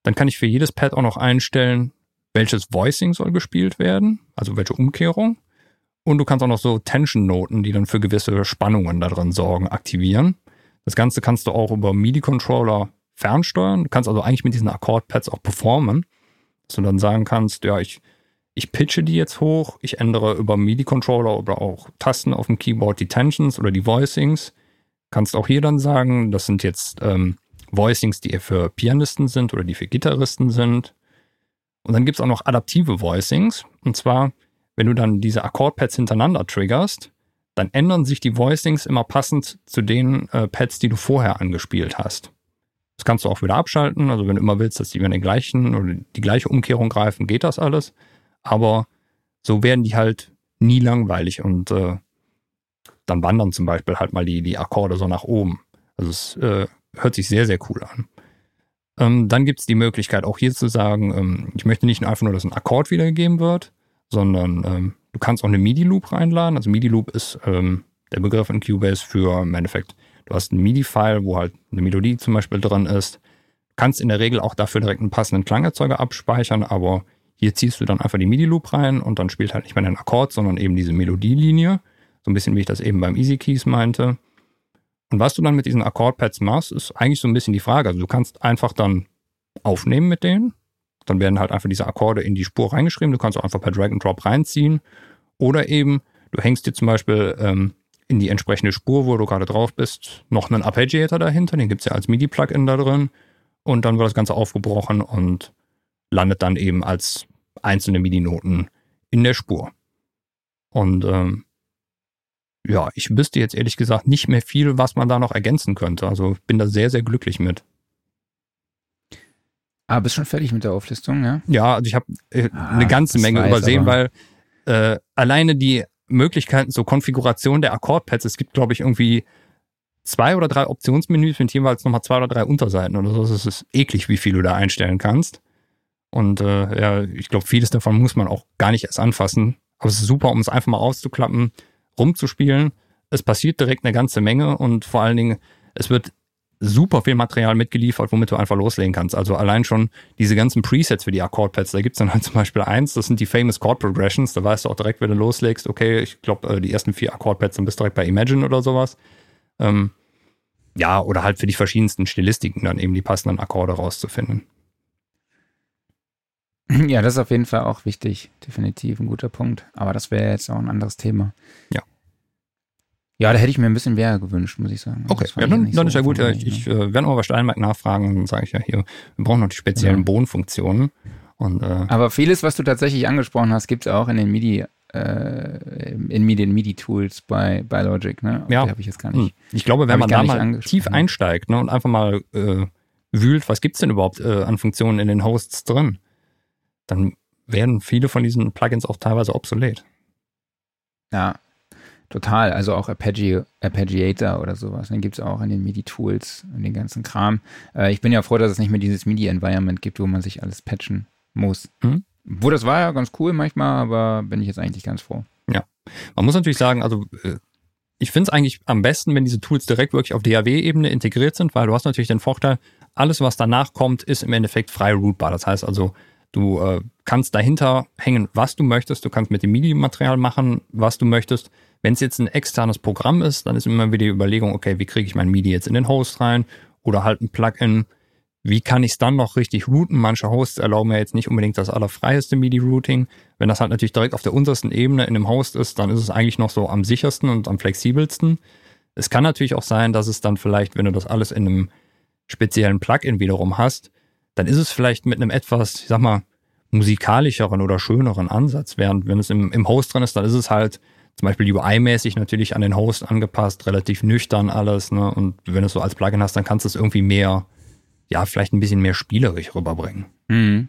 dann 0.02 0.14
kann 0.14 0.28
ich 0.28 0.38
für 0.38 0.46
jedes 0.46 0.72
Pad 0.72 0.94
auch 0.94 1.02
noch 1.02 1.18
einstellen, 1.18 1.92
welches 2.34 2.66
Voicing 2.72 3.14
soll 3.14 3.32
gespielt 3.32 3.78
werden, 3.78 4.20
also 4.36 4.56
welche 4.56 4.74
Umkehrung. 4.74 5.38
Und 6.04 6.18
du 6.18 6.24
kannst 6.24 6.42
auch 6.42 6.48
noch 6.48 6.58
so 6.58 6.78
Tension-Noten, 6.78 7.62
die 7.62 7.72
dann 7.72 7.86
für 7.86 8.00
gewisse 8.00 8.44
Spannungen 8.44 9.00
da 9.00 9.08
drin 9.08 9.32
sorgen, 9.32 9.68
aktivieren. 9.68 10.36
Das 10.84 10.96
Ganze 10.96 11.22
kannst 11.22 11.46
du 11.46 11.52
auch 11.52 11.70
über 11.70 11.94
MIDI-Controller 11.94 12.90
fernsteuern. 13.14 13.84
Du 13.84 13.88
kannst 13.88 14.08
also 14.08 14.20
eigentlich 14.20 14.44
mit 14.44 14.52
diesen 14.52 14.68
Akkordpads 14.68 15.30
auch 15.30 15.42
performen, 15.42 16.04
dass 16.66 16.76
du 16.76 16.82
dann 16.82 16.98
sagen 16.98 17.24
kannst, 17.24 17.64
ja, 17.64 17.78
ich, 17.78 18.00
ich 18.54 18.70
pitche 18.72 19.02
die 19.02 19.14
jetzt 19.14 19.40
hoch, 19.40 19.78
ich 19.80 20.00
ändere 20.00 20.34
über 20.34 20.58
MIDI-Controller 20.58 21.38
oder 21.38 21.62
auch 21.62 21.88
Tasten 21.98 22.34
auf 22.34 22.48
dem 22.48 22.58
Keyboard 22.58 23.00
die 23.00 23.08
Tensions 23.08 23.58
oder 23.58 23.70
die 23.70 23.86
Voicings. 23.86 24.52
Kannst 25.10 25.36
auch 25.36 25.46
hier 25.46 25.60
dann 25.60 25.78
sagen, 25.78 26.32
das 26.32 26.44
sind 26.44 26.62
jetzt 26.64 26.98
ähm, 27.00 27.36
Voicings, 27.70 28.20
die 28.20 28.30
eher 28.30 28.40
für 28.40 28.68
Pianisten 28.68 29.28
sind 29.28 29.54
oder 29.54 29.64
die 29.64 29.74
für 29.74 29.86
Gitarristen 29.86 30.50
sind. 30.50 30.94
Und 31.84 31.92
dann 31.94 32.04
gibt's 32.04 32.20
auch 32.20 32.26
noch 32.26 32.44
adaptive 32.44 33.00
Voicings. 33.00 33.64
Und 33.84 33.96
zwar, 33.96 34.32
wenn 34.76 34.86
du 34.86 34.94
dann 34.94 35.20
diese 35.20 35.44
Akkordpads 35.44 35.96
hintereinander 35.96 36.46
triggerst, 36.46 37.12
dann 37.54 37.68
ändern 37.72 38.04
sich 38.04 38.20
die 38.20 38.36
Voicings 38.36 38.86
immer 38.86 39.04
passend 39.04 39.58
zu 39.66 39.82
den 39.82 40.28
äh, 40.30 40.48
Pads, 40.48 40.80
die 40.80 40.88
du 40.88 40.96
vorher 40.96 41.40
angespielt 41.40 41.98
hast. 41.98 42.32
Das 42.96 43.04
kannst 43.04 43.24
du 43.24 43.28
auch 43.28 43.42
wieder 43.42 43.54
abschalten. 43.54 44.10
Also 44.10 44.26
wenn 44.26 44.36
du 44.36 44.42
immer 44.42 44.58
willst, 44.58 44.80
dass 44.80 44.90
die 44.90 44.98
über 44.98 45.08
den 45.08 45.20
gleichen 45.20 45.74
oder 45.74 45.94
die 45.94 46.20
gleiche 46.20 46.48
Umkehrung 46.48 46.88
greifen, 46.88 47.26
geht 47.26 47.44
das 47.44 47.58
alles. 47.58 47.92
Aber 48.42 48.86
so 49.42 49.62
werden 49.62 49.84
die 49.84 49.94
halt 49.94 50.32
nie 50.58 50.80
langweilig 50.80 51.44
und 51.44 51.70
äh, 51.70 51.96
dann 53.06 53.22
wandern 53.22 53.52
zum 53.52 53.66
Beispiel 53.66 53.96
halt 53.96 54.12
mal 54.12 54.24
die, 54.24 54.42
die 54.42 54.58
Akkorde 54.58 54.96
so 54.96 55.06
nach 55.06 55.24
oben. 55.24 55.60
Also 55.96 56.10
es 56.10 56.36
äh, 56.36 56.66
hört 56.96 57.14
sich 57.14 57.28
sehr, 57.28 57.46
sehr 57.46 57.58
cool 57.68 57.84
an. 57.84 58.08
Ähm, 58.98 59.28
dann 59.28 59.44
gibt 59.44 59.60
es 59.60 59.66
die 59.66 59.74
Möglichkeit, 59.74 60.24
auch 60.24 60.38
hier 60.38 60.52
zu 60.54 60.68
sagen, 60.68 61.12
ähm, 61.16 61.52
ich 61.56 61.64
möchte 61.64 61.86
nicht 61.86 62.04
einfach 62.04 62.22
nur, 62.22 62.32
dass 62.32 62.44
ein 62.44 62.52
Akkord 62.52 62.90
wiedergegeben 62.90 63.40
wird, 63.40 63.72
sondern 64.08 64.64
ähm, 64.64 64.94
du 65.12 65.18
kannst 65.18 65.42
auch 65.42 65.48
eine 65.48 65.58
MIDI-Loop 65.58 66.12
reinladen. 66.12 66.56
Also 66.56 66.70
MIDI-Loop 66.70 67.10
ist 67.10 67.38
ähm, 67.44 67.84
der 68.12 68.20
Begriff 68.20 68.50
in 68.50 68.60
Cubase 68.60 69.04
für 69.04 69.42
im 69.42 69.54
Endeffekt, 69.54 69.96
du 70.26 70.34
hast 70.34 70.52
ein 70.52 70.58
MIDI-File, 70.58 71.24
wo 71.24 71.36
halt 71.36 71.54
eine 71.72 71.82
Melodie 71.82 72.16
zum 72.16 72.34
Beispiel 72.34 72.60
drin 72.60 72.86
ist. 72.86 73.20
Kannst 73.76 74.00
in 74.00 74.08
der 74.08 74.20
Regel 74.20 74.38
auch 74.38 74.54
dafür 74.54 74.80
direkt 74.80 75.00
einen 75.00 75.10
passenden 75.10 75.44
Klangerzeuger 75.44 75.98
abspeichern, 75.98 76.62
aber 76.62 77.04
hier 77.34 77.54
ziehst 77.54 77.80
du 77.80 77.84
dann 77.84 78.00
einfach 78.00 78.18
die 78.18 78.26
MIDI-Loop 78.26 78.72
rein 78.72 79.00
und 79.00 79.18
dann 79.18 79.28
spielt 79.28 79.54
halt 79.54 79.64
nicht 79.64 79.74
mehr 79.74 79.84
ein 79.84 79.96
Akkord, 79.96 80.32
sondern 80.32 80.56
eben 80.56 80.76
diese 80.76 80.92
Melodielinie. 80.92 81.80
So 82.22 82.30
ein 82.30 82.34
bisschen 82.34 82.54
wie 82.54 82.60
ich 82.60 82.66
das 82.66 82.80
eben 82.80 83.00
beim 83.00 83.16
Easy 83.16 83.36
Keys 83.36 83.66
meinte. 83.66 84.18
Und 85.14 85.20
was 85.20 85.34
du 85.34 85.42
dann 85.42 85.54
mit 85.54 85.64
diesen 85.64 85.80
Akkordpads 85.80 86.40
machst, 86.40 86.72
ist 86.72 86.90
eigentlich 86.90 87.20
so 87.20 87.28
ein 87.28 87.34
bisschen 87.34 87.52
die 87.52 87.60
Frage. 87.60 87.88
Also 87.88 88.00
du 88.00 88.06
kannst 88.08 88.42
einfach 88.42 88.72
dann 88.72 89.06
aufnehmen 89.62 90.08
mit 90.08 90.24
denen. 90.24 90.54
Dann 91.06 91.20
werden 91.20 91.38
halt 91.38 91.52
einfach 91.52 91.68
diese 91.68 91.86
Akkorde 91.86 92.20
in 92.20 92.34
die 92.34 92.42
Spur 92.42 92.72
reingeschrieben. 92.72 93.12
Du 93.12 93.18
kannst 93.18 93.38
auch 93.38 93.44
einfach 93.44 93.60
per 93.60 93.70
Drag 93.70 93.92
and 93.92 94.02
Drop 94.02 94.24
reinziehen. 94.24 94.80
Oder 95.38 95.68
eben, 95.68 96.02
du 96.32 96.42
hängst 96.42 96.66
dir 96.66 96.72
zum 96.72 96.86
Beispiel 96.86 97.36
ähm, 97.38 97.74
in 98.08 98.18
die 98.18 98.28
entsprechende 98.28 98.72
Spur, 98.72 99.06
wo 99.06 99.16
du 99.16 99.24
gerade 99.24 99.44
drauf 99.44 99.72
bist, 99.72 100.24
noch 100.30 100.50
einen 100.50 100.64
Arpeggiator 100.64 101.20
dahinter. 101.20 101.56
Den 101.56 101.68
gibt 101.68 101.82
es 101.82 101.84
ja 101.84 101.92
als 101.92 102.08
MIDI-Plugin 102.08 102.66
da 102.66 102.76
drin. 102.76 103.10
Und 103.62 103.84
dann 103.84 103.96
wird 103.98 104.06
das 104.06 104.14
Ganze 104.14 104.34
aufgebrochen 104.34 105.00
und 105.00 105.52
landet 106.10 106.42
dann 106.42 106.56
eben 106.56 106.82
als 106.82 107.28
einzelne 107.62 108.00
MIDI-Noten 108.00 108.66
in 109.12 109.22
der 109.22 109.34
Spur. 109.34 109.70
Und 110.70 111.04
ähm, 111.04 111.43
ja, 112.66 112.88
ich 112.94 113.10
wüsste 113.10 113.40
jetzt 113.40 113.54
ehrlich 113.54 113.76
gesagt 113.76 114.06
nicht 114.06 114.28
mehr 114.28 114.42
viel, 114.42 114.78
was 114.78 114.96
man 114.96 115.08
da 115.08 115.18
noch 115.18 115.32
ergänzen 115.32 115.74
könnte. 115.74 116.08
Also 116.08 116.32
ich 116.32 116.42
bin 116.42 116.58
da 116.58 116.66
sehr, 116.66 116.90
sehr 116.90 117.02
glücklich 117.02 117.38
mit. 117.38 117.64
Ah, 119.86 120.00
bist 120.00 120.14
schon 120.14 120.24
fertig 120.24 120.52
mit 120.52 120.64
der 120.64 120.72
Auflistung, 120.72 121.24
ja? 121.24 121.42
Ja, 121.46 121.74
also 121.74 121.86
ich 121.86 121.94
habe 121.94 122.06
äh, 122.30 122.48
Ah, 122.52 122.70
eine 122.70 122.86
ganze 122.86 123.18
Menge 123.18 123.40
weiß 123.40 123.48
übersehen, 123.48 123.84
weil 123.84 124.10
äh, 124.64 124.98
alleine 125.14 125.56
die 125.56 125.84
Möglichkeiten 126.06 126.70
zur 126.70 126.86
Konfiguration 126.86 127.60
der 127.60 127.74
Akkordpads, 127.74 128.24
es 128.24 128.36
gibt, 128.36 128.54
glaube 128.54 128.72
ich, 128.72 128.80
irgendwie 128.80 129.24
zwei 130.04 130.36
oder 130.36 130.48
drei 130.48 130.66
Optionsmenüs 130.66 131.38
mit 131.38 131.52
jeweils 131.52 131.84
nochmal 131.84 132.02
zwei 132.02 132.16
oder 132.18 132.28
drei 132.28 132.44
Unterseiten 132.44 132.96
oder 132.96 133.10
so. 133.10 133.22
Das 133.26 133.44
ist 133.44 133.66
eklig, 133.72 134.08
wie 134.08 134.16
viel 134.16 134.32
du 134.32 134.42
da 134.42 134.54
einstellen 134.54 134.98
kannst. 134.98 135.42
Und 136.10 136.40
äh, 136.40 136.80
ja, 136.80 137.02
ich 137.02 137.28
glaube, 137.28 137.46
vieles 137.46 137.70
davon 137.70 137.98
muss 138.00 138.16
man 138.16 138.28
auch 138.28 138.46
gar 138.56 138.70
nicht 138.70 138.84
erst 138.84 139.00
anfassen. 139.00 139.56
Aber 139.78 139.88
es 139.88 140.00
ist 140.00 140.06
super, 140.06 140.30
um 140.30 140.40
es 140.40 140.48
einfach 140.48 140.68
mal 140.68 140.78
auszuklappen, 140.78 141.52
rumzuspielen. 141.98 142.72
Es 143.10 143.22
passiert 143.22 143.60
direkt 143.60 143.84
eine 143.84 143.92
ganze 143.92 144.20
Menge 144.20 144.58
und 144.58 144.84
vor 144.84 145.02
allen 145.02 145.16
Dingen, 145.16 145.38
es 145.74 145.90
wird 145.90 146.12
super 146.60 147.02
viel 147.02 147.14
Material 147.14 147.54
mitgeliefert, 147.54 148.12
womit 148.12 148.30
du 148.30 148.36
einfach 148.36 148.56
loslegen 148.56 148.92
kannst. 148.92 149.14
Also 149.14 149.36
allein 149.36 149.64
schon 149.64 149.90
diese 150.18 150.36
ganzen 150.36 150.62
Presets 150.62 151.04
für 151.04 151.10
die 151.10 151.22
Akkordpads, 151.22 151.72
da 151.72 151.80
gibt's 151.80 151.98
dann 151.98 152.12
halt 152.12 152.24
zum 152.24 152.34
Beispiel 152.34 152.62
eins, 152.62 152.94
das 152.94 153.06
sind 153.06 153.20
die 153.20 153.26
Famous 153.26 153.60
Chord 153.60 153.80
Progressions, 153.80 154.32
da 154.32 154.42
weißt 154.42 154.64
du 154.64 154.70
auch 154.70 154.76
direkt, 154.76 155.00
wenn 155.00 155.10
du 155.10 155.16
loslegst, 155.16 155.68
okay, 155.68 156.00
ich 156.00 156.22
glaube, 156.22 156.60
die 156.60 156.72
ersten 156.72 156.92
vier 156.92 157.12
Akkordpads 157.12 157.56
sind 157.56 157.64
bis 157.64 157.76
direkt 157.76 157.94
bei 157.94 158.06
Imagine 158.06 158.44
oder 158.44 158.62
sowas. 158.62 158.96
Ähm, 159.58 159.90
ja, 160.76 161.00
oder 161.00 161.22
halt 161.22 161.38
für 161.38 161.46
die 161.46 161.52
verschiedensten 161.52 162.06
Stilistiken 162.06 162.64
dann 162.64 162.78
eben 162.78 162.94
die 162.94 163.02
passenden 163.02 163.38
Akkorde 163.38 163.74
rauszufinden. 163.74 164.46
Ja, 166.88 167.02
das 167.02 167.14
ist 167.14 167.18
auf 167.18 167.30
jeden 167.30 167.46
Fall 167.46 167.60
auch 167.64 167.84
wichtig. 167.84 168.30
Definitiv 168.46 168.98
ein 169.00 169.06
guter 169.06 169.28
Punkt. 169.28 169.66
Aber 169.74 169.92
das 169.92 170.10
wäre 170.10 170.30
jetzt 170.30 170.50
auch 170.50 170.58
ein 170.58 170.68
anderes 170.70 170.96
Thema. 170.96 171.34
Ja. 171.72 171.82
Ja, 173.18 173.32
da 173.32 173.38
hätte 173.38 173.50
ich 173.50 173.58
mir 173.58 173.66
ein 173.66 173.74
bisschen 173.74 173.94
mehr 173.94 174.18
gewünscht, 174.18 174.58
muss 174.58 174.72
ich 174.72 174.80
sagen. 174.80 175.04
Okay, 175.08 175.24
Das 175.24 175.30
fand 175.32 175.42
ja, 175.42 175.48
dann, 175.48 175.64
dann 175.66 175.72
so 175.72 175.82
ist 175.82 175.94
ja 175.94 176.00
gut. 176.00 176.18
Ja, 176.18 176.30
ich 176.30 176.36
umfangreich, 176.36 176.58
ich 176.58 176.66
ne? 176.66 176.72
äh, 176.74 176.92
werde 176.94 177.06
mal 177.06 177.14
bei 177.14 177.22
Steinberg 177.22 177.58
nachfragen, 177.58 178.14
dann 178.14 178.26
sage 178.26 178.44
ich 178.44 178.52
ja 178.52 178.60
hier, 178.60 178.84
wir 179.16 179.24
brauchen 179.24 179.40
noch 179.40 179.48
die 179.48 179.56
speziellen 179.56 179.98
Ja. 179.98 180.02
Bodenfunktionen. 180.04 180.90
Und 181.36 181.62
äh, 181.62 181.66
Aber 181.88 182.10
vieles, 182.10 182.42
was 182.42 182.56
du 182.56 182.62
tatsächlich 182.64 183.06
angesprochen 183.06 183.52
hast, 183.52 183.66
gibt 183.66 183.86
es 183.86 183.92
auch 183.92 184.08
in 184.08 184.16
den 184.16 184.30
MIDI, 184.30 184.64
äh, 184.92 185.92
in 186.08 186.26
den 186.26 186.52
MIDI-Tools 186.52 187.22
bei, 187.22 187.62
bei 187.68 187.82
Logic, 187.82 188.20
ne? 188.22 188.46
Ja. 188.48 188.64
Die 188.64 188.70
habe 188.70 188.80
ich 188.80 188.86
jetzt 188.86 188.98
gar 188.98 189.12
Hm. 189.12 189.24
nicht. 189.24 189.34
Ich 189.52 189.64
glaube, 189.64 189.86
wenn 189.86 189.98
man 189.98 190.08
da 190.08 190.22
nicht 190.22 190.34
mal 190.34 190.60
tief 190.60 190.88
einsteigt 190.88 191.50
ne, 191.50 191.58
und 191.58 191.68
einfach 191.68 191.90
mal 191.90 192.20
äh, 192.32 192.66
wühlt, 193.12 193.48
was 193.48 193.60
gibt's 193.60 193.78
denn 193.80 193.90
überhaupt 193.90 194.18
äh, 194.20 194.42
an 194.42 194.58
Funktionen 194.58 194.98
in 194.98 195.06
den 195.08 195.22
Hosts 195.24 195.64
drin, 195.64 195.98
dann 196.86 197.14
werden 197.46 197.80
viele 197.80 198.08
von 198.08 198.22
diesen 198.22 198.52
Plugins 198.52 198.86
auch 198.86 198.96
teilweise 198.96 199.34
obsolet. 199.34 199.84
Ja, 201.12 201.34
total. 202.08 202.52
Also 202.52 202.74
auch 202.74 202.88
Arpeggi 202.88 203.42
Arpeggiator 203.60 204.40
oder 204.40 204.56
sowas. 204.56 204.88
Den 204.88 205.00
gibt 205.00 205.16
es 205.16 205.20
auch 205.20 205.40
in 205.40 205.50
den 205.50 205.62
MIDI-Tools 205.62 206.46
und 206.54 206.62
den 206.62 206.72
ganzen 206.72 207.02
Kram. 207.02 207.40
Äh, 207.74 207.92
ich 207.92 208.00
bin 208.00 208.12
ja 208.12 208.22
froh, 208.22 208.38
dass 208.38 208.50
es 208.50 208.58
nicht 208.58 208.70
mehr 208.70 208.80
dieses 208.80 209.06
MIDI-Environment 209.06 209.82
gibt, 209.82 210.00
wo 210.00 210.06
man 210.06 210.22
sich 210.22 210.42
alles 210.42 210.62
patchen 210.62 211.06
muss. 211.34 211.68
Mhm. 211.82 212.04
Wo 212.24 212.50
das 212.50 212.64
war 212.64 212.80
ja 212.80 212.90
ganz 212.92 213.12
cool 213.18 213.32
manchmal, 213.32 213.82
aber 213.82 214.22
bin 214.22 214.40
ich 214.40 214.46
jetzt 214.46 214.58
eigentlich 214.58 214.82
ganz 214.82 215.02
froh. 215.02 215.24
Man 216.16 216.24
muss 216.24 216.34
natürlich 216.34 216.58
sagen, 216.58 216.82
also 216.82 217.04
äh, 217.22 217.36
ich 217.98 218.10
finde 218.10 218.28
es 218.28 218.28
eigentlich 218.30 218.60
am 218.66 218.82
besten, 218.82 219.14
wenn 219.14 219.24
diese 219.24 219.40
Tools 219.40 219.66
direkt 219.66 219.92
wirklich 219.92 220.14
auf 220.14 220.22
DAW-Ebene 220.22 220.88
integriert 220.90 221.36
sind, 221.36 221.54
weil 221.54 221.66
du 221.66 221.74
hast 221.74 221.84
natürlich 221.84 222.08
den 222.08 222.20
Vorteil, 222.20 222.58
alles, 222.94 223.20
was 223.20 223.36
danach 223.36 223.72
kommt, 223.72 224.02
ist 224.02 224.22
im 224.22 224.32
Endeffekt 224.32 224.70
frei 224.70 224.94
rootbar. 224.94 225.30
Das 225.30 225.46
heißt 225.46 225.64
also, 225.64 225.94
du 226.34 226.60
äh, 226.60 226.80
kannst 227.04 227.34
dahinter 227.34 227.86
hängen, 227.98 228.28
was 228.34 228.56
du 228.56 228.64
möchtest. 228.64 229.04
Du 229.04 229.10
kannst 229.10 229.30
mit 229.30 229.42
dem 229.42 229.52
MIDI-Material 229.52 230.16
machen, 230.16 230.62
was 230.70 230.98
du 230.98 231.04
möchtest. 231.04 231.50
Wenn 231.82 231.94
es 231.94 232.00
jetzt 232.00 232.18
ein 232.18 232.28
externes 232.28 232.78
Programm 232.78 233.22
ist, 233.22 233.46
dann 233.46 233.56
ist 233.56 233.66
immer 233.66 233.88
wieder 233.88 234.06
die 234.06 234.08
Überlegung, 234.08 234.54
okay, 234.54 234.78
wie 234.78 234.86
kriege 234.86 235.06
ich 235.06 235.14
mein 235.14 235.28
MIDI 235.28 235.50
jetzt 235.50 235.66
in 235.66 235.74
den 235.74 235.88
Host 235.88 236.20
rein? 236.20 236.44
Oder 236.82 237.04
halt 237.04 237.20
ein 237.20 237.28
Plugin. 237.28 237.86
Wie 238.42 238.60
kann 238.60 238.82
ich 238.82 238.92
es 238.92 238.98
dann 238.98 239.16
noch 239.16 239.36
richtig 239.36 239.68
routen? 239.68 239.98
Manche 239.98 240.28
Hosts 240.28 240.58
erlauben 240.58 240.92
ja 240.92 240.98
jetzt 240.98 241.14
nicht 241.14 241.28
unbedingt 241.28 241.56
das 241.56 241.70
allerfreieste 241.70 242.36
MIDI-Routing. 242.36 243.06
Wenn 243.38 243.48
das 243.48 243.60
halt 243.60 243.70
natürlich 243.70 243.92
direkt 243.92 244.14
auf 244.14 244.22
der 244.22 244.34
untersten 244.34 244.70
Ebene 244.70 245.04
in 245.04 245.16
einem 245.16 245.28
Host 245.28 245.56
ist, 245.56 245.78
dann 245.78 245.90
ist 245.90 246.00
es 246.00 246.10
eigentlich 246.10 246.38
noch 246.38 246.50
so 246.50 246.68
am 246.68 246.84
sichersten 246.84 247.28
und 247.28 247.48
am 247.48 247.58
flexibelsten. 247.58 248.38
Es 248.94 249.08
kann 249.10 249.22
natürlich 249.22 249.54
auch 249.54 249.62
sein, 249.62 249.92
dass 249.92 250.08
es 250.08 250.20
dann 250.20 250.36
vielleicht, 250.36 250.76
wenn 250.76 250.84
du 250.84 250.92
das 250.92 251.06
alles 251.06 251.32
in 251.32 251.48
einem 251.48 251.70
speziellen 252.26 252.80
Plugin 252.80 253.20
wiederum 253.20 253.58
hast, 253.58 253.90
dann 254.34 254.46
ist 254.46 254.56
es 254.56 254.70
vielleicht 254.70 255.06
mit 255.06 255.20
einem 255.20 255.30
etwas, 255.30 255.76
ich 255.76 255.86
sag 255.86 256.00
mal, 256.00 256.22
musikalischeren 256.70 257.60
oder 257.60 257.78
schöneren 257.78 258.28
Ansatz. 258.28 258.76
Während 258.76 259.06
wenn 259.06 259.18
es 259.18 259.30
im, 259.30 259.52
im 259.52 259.68
Host 259.68 259.94
drin 259.94 260.02
ist, 260.02 260.16
dann 260.16 260.24
ist 260.24 260.32
es 260.32 260.50
halt 260.50 260.80
zum 261.16 261.26
Beispiel 261.26 261.52
UI-mäßig 261.52 262.16
natürlich 262.16 262.56
an 262.56 262.62
den 262.62 262.74
Host 262.74 263.08
angepasst, 263.08 263.66
relativ 263.66 264.02
nüchtern 264.02 264.50
alles. 264.50 264.90
Ne? 264.90 265.12
Und 265.14 265.36
wenn 265.46 265.60
du 265.62 265.66
es 265.66 265.72
so 265.72 265.80
als 265.80 265.94
Plugin 265.94 266.22
hast, 266.22 266.34
dann 266.34 266.44
kannst 266.44 266.64
du 266.64 266.68
es 266.68 266.74
irgendwie 266.74 267.02
mehr, 267.02 267.46
ja, 268.08 268.26
vielleicht 268.26 268.52
ein 268.52 268.60
bisschen 268.60 268.80
mehr 268.80 268.94
spielerisch 268.94 269.54
rüberbringen. 269.54 270.06
Mhm. 270.28 270.68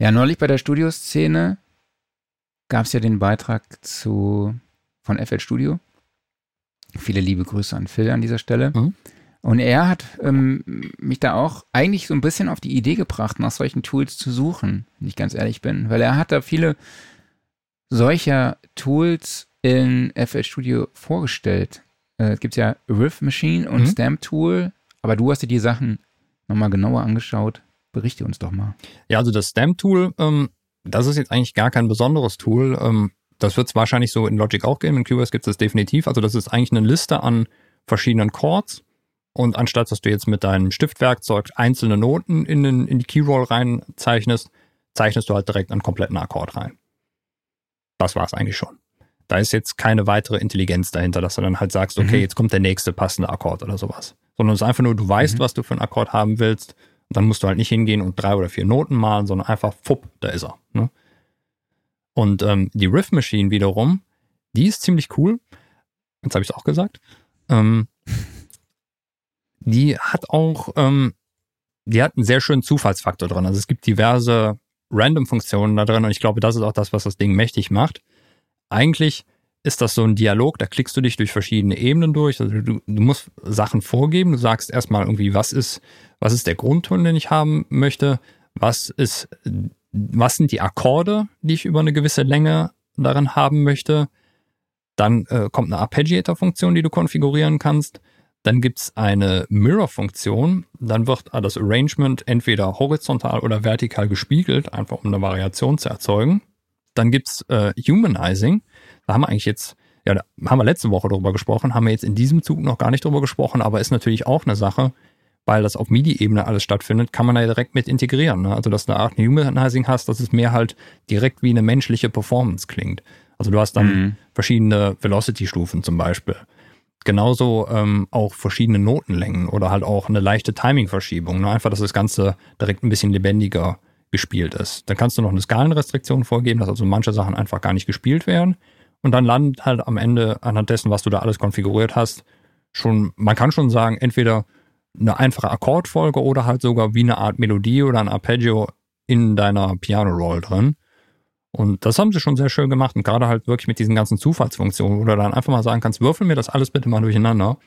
Ja, 0.00 0.10
neulich 0.10 0.38
bei 0.38 0.48
der 0.48 0.58
Studioszene 0.58 1.58
gab 2.68 2.86
es 2.86 2.92
ja 2.92 2.98
den 2.98 3.20
Beitrag 3.20 3.84
zu 3.84 4.54
von 5.00 5.24
FL 5.24 5.38
Studio. 5.38 5.78
Viele 6.98 7.20
liebe 7.20 7.44
Grüße 7.44 7.76
an 7.76 7.86
Phil 7.86 8.10
an 8.10 8.20
dieser 8.20 8.38
Stelle. 8.38 8.72
Mhm. 8.74 8.94
Und 9.42 9.58
er 9.58 9.88
hat 9.88 10.04
ähm, 10.20 10.62
mich 10.98 11.18
da 11.20 11.34
auch 11.34 11.64
eigentlich 11.72 12.06
so 12.06 12.14
ein 12.14 12.20
bisschen 12.20 12.48
auf 12.48 12.60
die 12.60 12.76
Idee 12.76 12.94
gebracht, 12.94 13.40
nach 13.40 13.50
solchen 13.50 13.82
Tools 13.82 14.16
zu 14.16 14.30
suchen, 14.30 14.86
wenn 14.98 15.08
ich 15.08 15.16
ganz 15.16 15.34
ehrlich 15.34 15.60
bin. 15.60 15.90
Weil 15.90 16.00
er 16.00 16.16
hat 16.16 16.30
da 16.30 16.40
viele 16.42 16.76
solcher 17.90 18.58
Tools 18.74 19.48
in 19.62 20.12
FL 20.16 20.42
Studio 20.44 20.88
vorgestellt. 20.92 21.82
Äh, 22.18 22.32
es 22.32 22.40
gibt 22.40 22.56
ja 22.56 22.76
Riff 22.88 23.20
Machine 23.20 23.68
und 23.70 23.82
Mhm. 23.82 23.86
Stamp 23.86 24.20
Tool, 24.22 24.72
aber 25.02 25.16
du 25.16 25.30
hast 25.30 25.42
dir 25.42 25.48
die 25.48 25.58
Sachen 25.58 25.98
nochmal 26.48 26.70
genauer 26.70 27.02
angeschaut. 27.02 27.62
Berichte 27.92 28.24
uns 28.24 28.38
doch 28.38 28.50
mal. 28.52 28.74
Ja, 29.08 29.18
also 29.18 29.30
das 29.30 29.48
Stamp-Tool, 29.50 30.14
ähm, 30.18 30.48
das 30.84 31.06
ist 31.06 31.16
jetzt 31.18 31.30
eigentlich 31.30 31.52
gar 31.54 31.70
kein 31.70 31.88
besonderes 31.88 32.38
Tool. 32.38 32.78
Ähm, 32.80 33.10
das 33.38 33.56
wird 33.56 33.68
es 33.68 33.74
wahrscheinlich 33.74 34.12
so 34.12 34.26
in 34.26 34.36
Logic 34.38 34.64
auch 34.64 34.78
geben. 34.78 34.96
In 34.96 35.04
Cubase 35.04 35.30
gibt 35.30 35.46
es 35.46 35.50
das 35.50 35.56
definitiv. 35.58 36.08
Also 36.08 36.20
das 36.20 36.34
ist 36.34 36.48
eigentlich 36.48 36.72
eine 36.72 36.86
Liste 36.86 37.22
an 37.22 37.46
verschiedenen 37.86 38.32
Chords. 38.32 38.82
Und 39.34 39.56
anstatt, 39.56 39.90
dass 39.90 40.00
du 40.00 40.10
jetzt 40.10 40.26
mit 40.28 40.44
deinem 40.44 40.70
Stiftwerkzeug 40.70 41.50
einzelne 41.56 41.96
Noten 41.96 42.44
in, 42.44 42.62
den, 42.62 42.86
in 42.86 42.98
die 42.98 43.04
Keyroll 43.06 43.44
reinzeichnest, 43.44 44.50
zeichnest 44.94 45.28
du 45.30 45.34
halt 45.34 45.48
direkt 45.48 45.70
einen 45.72 45.82
kompletten 45.82 46.16
Akkord 46.18 46.54
rein. 46.56 46.78
Das 47.98 48.14
war's 48.14 48.34
eigentlich 48.34 48.56
schon. 48.56 48.78
Da 49.28 49.38
ist 49.38 49.52
jetzt 49.52 49.78
keine 49.78 50.06
weitere 50.06 50.36
Intelligenz 50.36 50.90
dahinter, 50.90 51.22
dass 51.22 51.36
du 51.36 51.40
dann 51.40 51.60
halt 51.60 51.72
sagst, 51.72 51.98
okay, 51.98 52.16
Mhm. 52.16 52.20
jetzt 52.20 52.34
kommt 52.34 52.52
der 52.52 52.60
nächste 52.60 52.92
passende 52.92 53.30
Akkord 53.30 53.62
oder 53.62 53.78
sowas. 53.78 54.16
Sondern 54.36 54.54
es 54.54 54.60
ist 54.60 54.66
einfach 54.66 54.82
nur, 54.82 54.94
du 54.94 55.08
weißt, 55.08 55.36
Mhm. 55.36 55.38
was 55.38 55.54
du 55.54 55.62
für 55.62 55.72
einen 55.72 55.80
Akkord 55.80 56.12
haben 56.12 56.38
willst. 56.38 56.74
Und 57.08 57.16
dann 57.16 57.24
musst 57.24 57.42
du 57.42 57.46
halt 57.48 57.56
nicht 57.56 57.68
hingehen 57.68 58.02
und 58.02 58.16
drei 58.16 58.34
oder 58.34 58.50
vier 58.50 58.66
Noten 58.66 58.94
malen, 58.96 59.26
sondern 59.26 59.46
einfach, 59.46 59.72
fupp, 59.82 60.08
da 60.20 60.28
ist 60.28 60.44
er. 60.44 60.58
Ne? 60.72 60.90
Und 62.14 62.42
ähm, 62.42 62.70
die 62.74 62.86
Riff 62.86 63.12
Machine 63.12 63.50
wiederum, 63.50 64.02
die 64.52 64.66
ist 64.66 64.82
ziemlich 64.82 65.16
cool. 65.16 65.40
Jetzt 66.22 66.34
habe 66.34 66.42
ich 66.42 66.50
es 66.50 66.54
auch 66.54 66.64
gesagt. 66.64 67.00
Ähm, 67.48 67.88
die 69.64 69.98
hat 69.98 70.30
auch, 70.30 70.70
ähm, 70.76 71.14
die 71.84 72.02
hat 72.02 72.16
einen 72.16 72.24
sehr 72.24 72.40
schönen 72.40 72.62
Zufallsfaktor 72.62 73.28
drin. 73.28 73.46
Also 73.46 73.58
es 73.58 73.66
gibt 73.66 73.86
diverse 73.86 74.58
Random-Funktionen 74.90 75.76
da 75.76 75.84
drin 75.84 76.04
und 76.04 76.10
ich 76.10 76.20
glaube, 76.20 76.40
das 76.40 76.56
ist 76.56 76.62
auch 76.62 76.72
das, 76.72 76.92
was 76.92 77.04
das 77.04 77.16
Ding 77.16 77.32
mächtig 77.32 77.70
macht. 77.70 78.02
Eigentlich 78.68 79.24
ist 79.64 79.80
das 79.80 79.94
so 79.94 80.04
ein 80.04 80.16
Dialog, 80.16 80.58
da 80.58 80.66
klickst 80.66 80.96
du 80.96 81.00
dich 81.00 81.16
durch 81.16 81.32
verschiedene 81.32 81.78
Ebenen 81.78 82.12
durch. 82.12 82.40
Also 82.40 82.60
du, 82.60 82.80
du 82.84 83.02
musst 83.02 83.30
Sachen 83.42 83.80
vorgeben. 83.80 84.32
Du 84.32 84.38
sagst 84.38 84.70
erstmal 84.70 85.02
irgendwie, 85.02 85.34
was 85.34 85.52
ist, 85.52 85.80
was 86.18 86.32
ist 86.32 86.46
der 86.46 86.56
Grundton, 86.56 87.04
den 87.04 87.16
ich 87.16 87.30
haben 87.30 87.66
möchte? 87.68 88.18
Was 88.54 88.90
ist, 88.90 89.28
was 89.92 90.36
sind 90.36 90.52
die 90.52 90.60
Akkorde, 90.60 91.28
die 91.42 91.54
ich 91.54 91.64
über 91.64 91.80
eine 91.80 91.92
gewisse 91.92 92.22
Länge 92.22 92.72
darin 92.96 93.36
haben 93.36 93.62
möchte? 93.62 94.08
Dann 94.96 95.26
äh, 95.26 95.48
kommt 95.50 95.72
eine 95.72 95.80
Arpeggiator-Funktion, 95.80 96.74
die 96.74 96.82
du 96.82 96.90
konfigurieren 96.90 97.58
kannst. 97.58 98.00
Dann 98.42 98.60
gibt's 98.60 98.92
eine 98.96 99.46
Mirror-Funktion. 99.48 100.66
Dann 100.80 101.06
wird 101.06 101.24
das 101.32 101.56
Arrangement 101.56 102.26
entweder 102.26 102.78
horizontal 102.78 103.40
oder 103.40 103.64
vertikal 103.64 104.08
gespiegelt, 104.08 104.72
einfach 104.72 105.04
um 105.04 105.12
eine 105.12 105.22
Variation 105.22 105.78
zu 105.78 105.88
erzeugen. 105.88 106.42
Dann 106.94 107.10
gibt's 107.10 107.44
äh, 107.48 107.72
Humanizing. 107.88 108.62
Da 109.06 109.14
haben 109.14 109.22
wir 109.22 109.28
eigentlich 109.28 109.44
jetzt, 109.44 109.76
ja, 110.04 110.14
da 110.14 110.22
haben 110.46 110.58
wir 110.58 110.64
letzte 110.64 110.90
Woche 110.90 111.08
drüber 111.08 111.32
gesprochen, 111.32 111.74
haben 111.74 111.84
wir 111.84 111.92
jetzt 111.92 112.04
in 112.04 112.14
diesem 112.14 112.42
Zug 112.42 112.60
noch 112.60 112.78
gar 112.78 112.90
nicht 112.90 113.04
drüber 113.04 113.20
gesprochen, 113.20 113.62
aber 113.62 113.80
ist 113.80 113.92
natürlich 113.92 114.26
auch 114.26 114.44
eine 114.44 114.56
Sache, 114.56 114.92
weil 115.44 115.62
das 115.62 115.76
auf 115.76 115.90
MIDI-Ebene 115.90 116.46
alles 116.46 116.62
stattfindet, 116.62 117.12
kann 117.12 117.26
man 117.26 117.34
da 117.34 117.42
direkt 117.42 117.74
mit 117.74 117.88
integrieren. 117.88 118.42
Ne? 118.42 118.54
Also, 118.54 118.70
dass 118.70 118.86
du 118.86 118.92
eine 118.92 119.00
Art 119.00 119.16
Humanizing 119.16 119.86
hast, 119.88 120.08
dass 120.08 120.20
es 120.20 120.32
mehr 120.32 120.52
halt 120.52 120.76
direkt 121.10 121.42
wie 121.42 121.50
eine 121.50 121.62
menschliche 121.62 122.10
Performance 122.10 122.66
klingt. 122.66 123.02
Also, 123.38 123.50
du 123.50 123.58
hast 123.58 123.72
dann 123.72 123.86
mhm. 123.86 124.16
verschiedene 124.34 124.96
Velocity-Stufen 125.00 125.82
zum 125.82 125.96
Beispiel. 125.98 126.36
Genauso 127.04 127.66
ähm, 127.68 128.06
auch 128.10 128.34
verschiedene 128.34 128.78
Notenlängen 128.78 129.48
oder 129.48 129.70
halt 129.70 129.82
auch 129.82 130.08
eine 130.08 130.20
leichte 130.20 130.54
Timing-Verschiebung. 130.54 131.40
Ne? 131.40 131.50
Einfach, 131.50 131.70
dass 131.70 131.80
das 131.80 131.92
Ganze 131.92 132.36
direkt 132.60 132.82
ein 132.82 132.88
bisschen 132.88 133.12
lebendiger 133.12 133.78
gespielt 134.10 134.54
ist. 134.54 134.88
Dann 134.88 134.96
kannst 134.96 135.18
du 135.18 135.22
noch 135.22 135.30
eine 135.30 135.40
Skalenrestriktion 135.40 136.24
vorgeben, 136.24 136.60
dass 136.60 136.68
also 136.68 136.84
manche 136.84 137.12
Sachen 137.12 137.34
einfach 137.34 137.60
gar 137.60 137.72
nicht 137.72 137.86
gespielt 137.86 138.26
werden. 138.26 138.56
Und 139.02 139.12
dann 139.12 139.24
landet 139.24 139.64
halt 139.66 139.86
am 139.86 139.96
Ende 139.96 140.42
anhand 140.42 140.70
dessen, 140.70 140.90
was 140.90 141.02
du 141.02 141.10
da 141.10 141.20
alles 141.20 141.38
konfiguriert 141.38 141.96
hast, 141.96 142.24
schon, 142.72 143.12
man 143.16 143.34
kann 143.34 143.52
schon 143.52 143.70
sagen, 143.70 143.96
entweder 143.98 144.44
eine 144.98 145.18
einfache 145.18 145.50
Akkordfolge 145.50 146.22
oder 146.22 146.44
halt 146.44 146.62
sogar 146.62 146.94
wie 146.94 147.00
eine 147.00 147.18
Art 147.18 147.38
Melodie 147.38 147.82
oder 147.82 148.00
ein 148.00 148.08
Arpeggio 148.08 148.68
in 149.06 149.36
deiner 149.36 149.76
Piano-Roll 149.76 150.40
drin. 150.40 150.76
Und 151.52 151.84
das 151.84 151.98
haben 151.98 152.12
sie 152.12 152.20
schon 152.20 152.36
sehr 152.36 152.48
schön 152.48 152.70
gemacht 152.70 152.96
und 152.96 153.02
gerade 153.02 153.28
halt 153.28 153.46
wirklich 153.46 153.68
mit 153.68 153.78
diesen 153.78 153.94
ganzen 153.94 154.16
Zufallsfunktionen, 154.16 154.98
wo 154.98 155.04
du 155.04 155.14
dann 155.14 155.34
einfach 155.34 155.52
mal 155.52 155.62
sagen 155.62 155.82
kannst, 155.82 156.00
würfel 156.00 156.26
mir 156.26 156.34
das 156.34 156.48
alles 156.48 156.70
bitte 156.70 156.88
mal 156.88 157.02
durcheinander. 157.02 157.58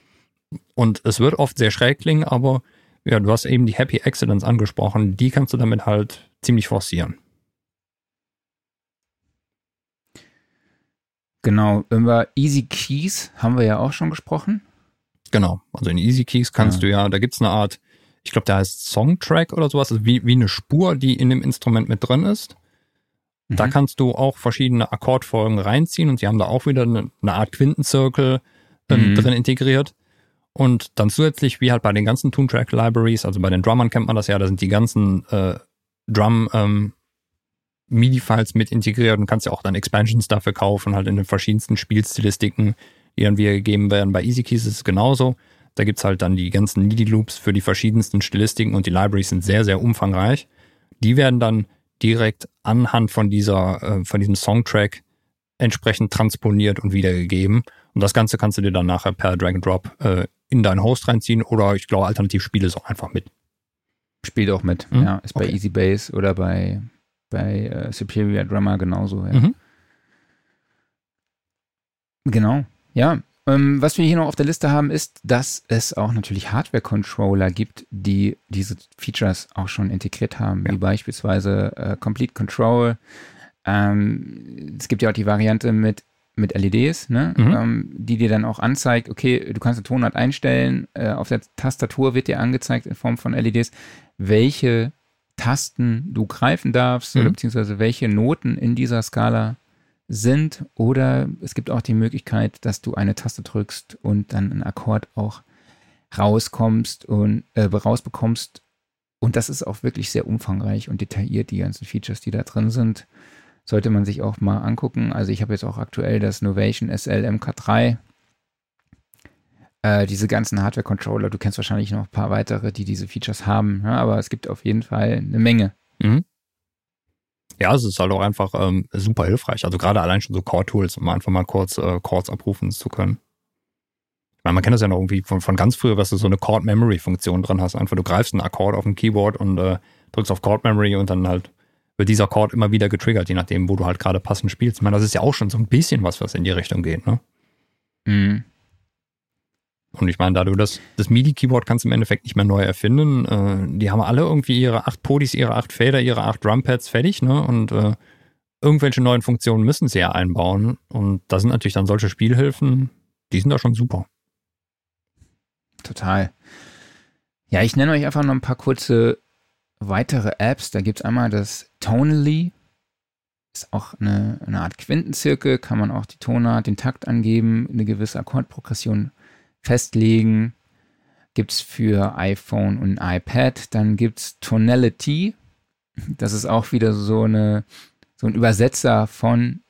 Und 0.74 1.02
es 1.06 1.20
wird 1.20 1.36
oft 1.36 1.58
sehr 1.58 1.70
schräg 1.70 2.00
klingen, 2.00 2.24
aber 2.24 2.64
ja, 3.04 3.20
du 3.20 3.32
hast 3.32 3.46
eben 3.46 3.68
die 3.68 3.76
Happy 3.76 4.02
Accidents 4.04 4.44
angesprochen, 4.44 5.16
die 5.16 5.30
kannst 5.30 5.54
du 5.54 5.58
damit 5.58 5.86
halt 5.86 6.28
ziemlich 6.42 6.68
forcieren. 6.68 7.20
Genau, 11.44 11.84
über 11.92 12.30
Easy 12.36 12.64
Keys 12.64 13.32
haben 13.36 13.56
wir 13.56 13.66
ja 13.66 13.78
auch 13.78 13.94
schon 13.94 14.10
gesprochen. 14.10 14.62
Genau, 15.30 15.62
also 15.74 15.92
in 15.92 16.00
Easy 16.00 16.26
Keys 16.26 16.52
kannst 16.52 16.78
ja. 16.78 16.82
du 16.82 16.90
ja, 16.90 17.10
da 17.10 17.20
gibt's 17.20 17.40
eine 17.40 17.52
Art, 17.52 17.80
ich 18.24 18.32
glaube, 18.32 18.46
da 18.46 18.58
heißt 18.58 18.88
Songtrack 18.88 19.54
oder 19.54 19.70
sowas, 19.70 19.92
also 19.92 20.04
wie, 20.04 20.26
wie 20.26 20.32
eine 20.32 20.48
Spur, 20.48 20.96
die 20.96 21.14
in 21.14 21.30
dem 21.30 21.44
Instrument 21.44 21.88
mit 21.88 22.08
drin 22.08 22.24
ist. 22.24 22.56
Mhm. 23.48 23.56
Da 23.56 23.68
kannst 23.68 24.00
du 24.00 24.12
auch 24.12 24.38
verschiedene 24.38 24.92
Akkordfolgen 24.92 25.60
reinziehen 25.60 26.10
und 26.10 26.20
sie 26.20 26.28
haben 26.28 26.40
da 26.40 26.46
auch 26.46 26.66
wieder 26.66 26.84
eine, 26.84 27.12
eine 27.22 27.34
Art 27.34 27.52
Quintenzirkel 27.52 28.42
ähm, 28.90 29.12
mhm. 29.12 29.16
drin 29.16 29.34
integriert. 29.34 29.96
Und 30.54 30.98
dann 30.98 31.10
zusätzlich, 31.10 31.60
wie 31.60 31.72
halt 31.72 31.82
bei 31.82 31.92
den 31.92 32.06
ganzen 32.06 32.32
Toontrack 32.32 32.72
Libraries, 32.72 33.26
also 33.26 33.42
bei 33.42 33.50
den 33.50 33.62
Drummern 33.62 33.90
kennt 33.90 34.08
man 34.08 34.16
das 34.16 34.28
ja, 34.28 34.40
da 34.40 34.48
sind 34.48 34.62
die 34.62 34.70
ganzen 34.70 35.26
äh, 35.30 35.56
Drum 36.08 36.50
ähm, 36.54 36.94
MIDI-Files 37.88 38.56
mit 38.56 38.72
integriert 38.72 39.20
und 39.20 39.26
kannst 39.26 39.46
ja 39.46 39.52
auch 39.52 39.62
dann 39.62 39.76
Expansions 39.76 40.28
dafür 40.28 40.54
kaufen, 40.54 40.96
halt 40.96 41.08
in 41.08 41.18
den 41.18 41.26
verschiedensten 41.26 41.78
Spielstilistiken, 41.78 42.76
die 43.18 43.24
dann 43.24 43.38
wieder 43.38 43.52
gegeben 43.52 43.92
werden. 43.92 44.14
Bei 44.14 44.24
EasyKeys 44.24 44.66
ist 44.66 44.76
es 44.76 44.84
genauso. 44.84 45.36
Da 45.76 45.84
gibt's 45.84 46.04
halt 46.04 46.22
dann 46.22 46.38
die 46.38 46.50
ganzen 46.52 46.88
MIDI-Loops 46.88 47.38
für 47.38 47.52
die 47.52 47.62
verschiedensten 47.62 48.22
Stilistiken 48.22 48.76
und 48.76 48.86
die 48.86 48.92
Libraries 48.92 49.30
sind 49.30 49.44
sehr, 49.44 49.66
sehr 49.66 49.82
umfangreich. 49.82 50.48
Die 51.02 51.18
werden 51.18 51.40
dann 51.40 51.66
direkt 52.02 52.48
anhand 52.64 53.12
von 53.12 53.30
dieser, 53.30 53.82
äh, 53.82 54.06
von 54.06 54.20
diesem 54.20 54.36
Songtrack 54.36 55.04
entsprechend 55.58 56.12
transponiert 56.12 56.80
und 56.80 56.94
wiedergegeben. 56.94 57.64
Und 57.94 58.02
das 58.02 58.14
Ganze 58.14 58.38
kannst 58.38 58.58
du 58.58 58.62
dir 58.62 58.72
dann 58.72 58.86
nachher 58.86 59.14
per 59.14 59.38
Drag 59.38 59.56
and 59.56 59.66
Drop 59.66 59.92
äh, 60.00 60.28
in 60.50 60.64
deinen 60.64 60.84
Host 60.84 61.08
reinziehen 61.08 61.42
oder 61.42 61.76
ich 61.76 61.88
glaube, 61.88 62.08
alternativ 62.08 62.44
spiele 62.44 62.68
es 62.68 62.76
auch 62.76 62.86
einfach 62.86 63.14
mit. 63.14 63.32
Spielt 64.26 64.50
auch 64.50 64.64
mit, 64.64 64.92
mhm. 64.92 65.04
ja. 65.04 65.18
Ist 65.20 65.36
okay. 65.36 65.48
bei 65.48 65.52
Easy 65.54 65.70
Bass 65.70 66.12
oder 66.12 66.34
bei, 66.34 66.82
bei 67.30 67.68
äh, 67.68 67.94
Superior 67.94 68.44
Drummer 68.44 68.78
genauso, 68.78 69.26
ja. 69.26 69.34
Mhm. 69.34 69.56
Genau, 72.26 72.66
ja. 72.94 73.22
Ähm, 73.48 73.82
was 73.82 73.98
wir 73.98 74.06
hier 74.06 74.16
noch 74.18 74.28
auf 74.28 74.36
der 74.36 74.46
Liste 74.46 74.72
haben, 74.72 74.90
ist, 74.90 75.20
dass 75.24 75.64
es 75.68 75.94
auch 75.94 76.12
natürlich 76.12 76.52
Hardware-Controller 76.52 77.52
gibt, 77.52 77.86
die 77.92 78.38
diese 78.48 78.76
Features 78.98 79.48
auch 79.54 79.68
schon 79.68 79.92
integriert 79.92 80.40
haben, 80.40 80.66
ja. 80.66 80.74
wie 80.74 80.78
beispielsweise 80.78 81.74
äh, 81.76 81.98
Complete 81.98 82.34
Control. 82.34 82.98
Ähm, 83.66 84.78
es 84.80 84.88
gibt 84.88 85.02
ja 85.02 85.10
auch 85.10 85.14
die 85.14 85.26
Variante 85.26 85.72
mit 85.72 86.04
mit 86.38 86.54
LEDs, 86.54 87.10
ne? 87.10 87.34
Mhm. 87.38 87.54
Ähm, 87.54 87.90
die 87.94 88.18
dir 88.18 88.30
dann 88.30 88.44
auch 88.46 88.60
anzeigt, 88.60 89.10
okay, 89.10 89.54
du 89.54 89.60
kannst 89.60 89.78
eine 89.78 89.84
Tonart 89.84 90.16
einstellen, 90.16 90.88
äh, 90.94 91.12
auf 91.12 91.30
der 91.30 91.42
Tastatur 91.56 92.14
wird 92.14 92.28
dir 92.28 92.40
angezeigt 92.40 92.86
in 92.86 92.96
Form 92.96 93.18
von 93.18 93.34
LEDs, 93.34 93.72
welche 94.18 94.92
Tasten 95.38 96.14
du 96.14 96.26
greifen 96.26 96.74
darfst 96.74 97.16
mhm. 97.16 97.22
oder 97.22 97.30
beziehungsweise 97.32 97.80
welche 97.80 98.08
Noten 98.10 98.58
in 98.58 98.76
dieser 98.76 99.02
Skala 99.02 99.56
sind. 100.08 100.66
Oder 100.76 101.30
es 101.42 101.56
gibt 101.56 101.70
auch 101.70 101.82
die 101.82 101.94
Möglichkeit, 101.94 102.66
dass 102.66 102.82
du 102.82 102.94
eine 102.94 103.16
Taste 103.16 103.42
drückst 103.42 103.98
und 104.02 104.34
dann 104.34 104.52
ein 104.52 104.64
Akkord 104.64 105.08
auch 105.16 105.44
rauskommst 106.18 107.06
und 107.06 107.44
äh, 107.54 107.64
rausbekommst. 107.64 108.64
Und 109.20 109.36
das 109.36 109.50
ist 109.50 109.64
auch 109.64 109.84
wirklich 109.84 110.12
sehr 110.12 110.28
umfangreich 110.28 110.90
und 110.90 111.02
detailliert, 111.02 111.52
die 111.52 111.58
ganzen 111.58 111.86
Features, 111.86 112.22
die 112.22 112.32
da 112.32 112.44
drin 112.44 112.70
sind. 112.70 113.08
Sollte 113.64 113.90
man 113.90 114.06
sich 114.06 114.22
auch 114.22 114.40
mal 114.40 114.60
angucken. 114.60 115.12
Also 115.12 115.32
ich 115.32 115.42
habe 115.42 115.54
jetzt 115.54 115.64
auch 115.64 115.78
aktuell 115.78 116.20
das 116.20 116.42
Novation 116.42 116.90
SL 116.90 117.26
MK3 117.26 117.98
äh, 119.86 120.08
diese 120.08 120.28
ganzen 120.28 120.64
Hardware-Controller, 120.64 121.30
du 121.30 121.38
kennst 121.38 121.60
wahrscheinlich 121.60 121.92
noch 121.92 122.06
ein 122.06 122.10
paar 122.10 122.32
weitere, 122.32 122.72
die 122.72 122.86
diese 122.86 123.08
Features 123.08 123.46
haben, 123.46 123.82
ja, 123.84 123.98
aber 123.98 124.18
es 124.18 124.30
gibt 124.30 124.48
auf 124.48 124.66
jeden 124.66 124.82
Fall 124.82 125.12
eine 125.12 125.38
Menge. 125.38 125.74
Mhm. 126.02 126.26
Ja, 127.60 127.74
es 127.74 127.84
ist 127.84 128.00
halt 128.00 128.12
auch 128.12 128.22
einfach 128.22 128.52
ähm, 128.54 128.86
super 128.92 129.26
hilfreich. 129.26 129.66
Also 129.66 129.78
gerade 129.78 130.02
allein 130.02 130.22
schon 130.22 130.36
so 130.36 130.42
Core-Tools, 130.42 130.98
um 130.98 131.08
einfach 131.10 131.32
mal 131.32 131.46
kurz 131.46 131.78
äh, 131.78 132.00
Chords 132.02 132.30
abrufen 132.30 132.72
zu 132.72 132.90
können. 132.90 133.20
Ich 134.38 134.44
meine, 134.44 134.56
man 134.56 134.64
kennt 134.64 134.74
das 134.74 134.82
ja 134.82 134.88
noch 134.88 134.98
irgendwie 134.98 135.24
von, 135.24 135.42
von 135.42 135.56
ganz 135.56 135.76
früher, 135.76 135.96
dass 135.96 136.10
du 136.10 136.18
so 136.18 136.28
eine 136.28 136.38
Chord-Memory-Funktion 136.38 137.42
drin 137.42 137.62
hast. 137.62 137.76
Einfach 137.76 137.96
du 137.96 138.04
greifst 138.04 138.34
einen 138.34 138.42
Akkord 138.42 138.76
auf 138.76 138.84
dem 138.84 138.96
Keyboard 138.96 139.38
und 139.38 139.58
äh, 139.58 139.80
drückst 140.12 140.32
auf 140.32 140.42
Chord-Memory 140.42 140.96
und 140.96 141.10
dann 141.10 141.28
halt 141.28 141.52
wird 141.98 142.10
dieser 142.10 142.28
Chord 142.28 142.54
immer 142.54 142.72
wieder 142.72 142.90
getriggert, 142.90 143.30
je 143.30 143.36
nachdem, 143.36 143.70
wo 143.70 143.76
du 143.76 143.86
halt 143.86 144.00
gerade 144.00 144.20
passend 144.20 144.52
spielst. 144.52 144.78
Ich 144.78 144.82
meine, 144.82 144.98
das 144.98 145.04
ist 145.04 145.14
ja 145.14 145.22
auch 145.22 145.34
schon 145.34 145.50
so 145.50 145.58
ein 145.58 145.68
bisschen 145.68 146.04
was, 146.04 146.20
was 146.22 146.36
in 146.36 146.44
die 146.44 146.52
Richtung 146.52 146.84
geht, 146.84 147.08
ne? 147.08 147.20
Mhm. 148.06 148.44
Und 150.02 150.08
ich 150.08 150.20
meine, 150.20 150.34
da 150.34 150.44
du 150.44 150.54
das, 150.56 150.80
das 150.98 151.10
MIDI-Keyboard 151.10 151.66
kannst 151.66 151.86
im 151.86 151.92
Endeffekt 151.92 152.24
nicht 152.24 152.36
mehr 152.36 152.46
neu 152.46 152.62
erfinden. 152.62 153.26
Äh, 153.26 153.78
die 153.80 153.92
haben 153.92 154.02
alle 154.02 154.22
irgendwie 154.22 154.60
ihre 154.60 154.88
acht 154.88 155.04
Podis, 155.04 155.34
ihre 155.34 155.56
acht 155.56 155.74
Fader, 155.74 156.02
ihre 156.02 156.24
acht 156.24 156.44
Drumpads 156.44 156.90
fertig, 156.90 157.22
ne? 157.22 157.42
Und 157.42 157.72
äh, 157.72 157.94
irgendwelche 158.62 159.02
neuen 159.02 159.22
Funktionen 159.22 159.64
müssen 159.64 159.88
sie 159.88 160.00
ja 160.00 160.12
einbauen. 160.12 160.78
Und 160.88 161.22
da 161.28 161.40
sind 161.40 161.50
natürlich 161.50 161.74
dann 161.74 161.86
solche 161.86 162.10
Spielhilfen, 162.10 162.90
die 163.32 163.40
sind 163.40 163.52
da 163.52 163.60
schon 163.60 163.74
super. 163.74 164.08
Total. 165.84 166.32
Ja, 167.50 167.62
ich 167.62 167.76
nenne 167.76 167.92
euch 167.92 168.06
einfach 168.06 168.24
noch 168.24 168.34
ein 168.34 168.42
paar 168.42 168.56
kurze 168.56 169.20
weitere 169.80 170.32
Apps. 170.40 170.72
Da 170.72 170.82
gibt 170.82 171.00
es 171.00 171.06
einmal 171.06 171.30
das 171.30 171.70
Tonally. 171.80 172.52
Ist 173.54 173.72
auch 173.72 173.94
eine, 174.00 174.40
eine 174.46 174.62
Art 174.62 174.78
Quintenzirkel, 174.78 175.60
kann 175.60 175.80
man 175.80 175.92
auch 175.92 176.06
die 176.06 176.18
Tonart, 176.18 176.68
den 176.68 176.76
Takt 176.76 177.08
angeben, 177.08 177.70
eine 177.72 177.86
gewisse 177.86 178.20
Akkordprogression 178.20 179.12
festlegen. 179.66 180.54
Gibt 181.34 181.52
es 181.52 181.62
für 181.62 182.18
iPhone 182.18 182.78
und 182.78 183.00
iPad. 183.02 183.74
Dann 183.74 183.98
gibt 183.98 184.20
es 184.20 184.40
Tonality. 184.40 185.36
Das 186.08 186.34
ist 186.34 186.46
auch 186.46 186.72
wieder 186.72 186.94
so, 186.94 187.24
eine, 187.24 187.64
so 188.16 188.28
ein 188.28 188.36
Übersetzer 188.36 189.08
von 189.08 189.62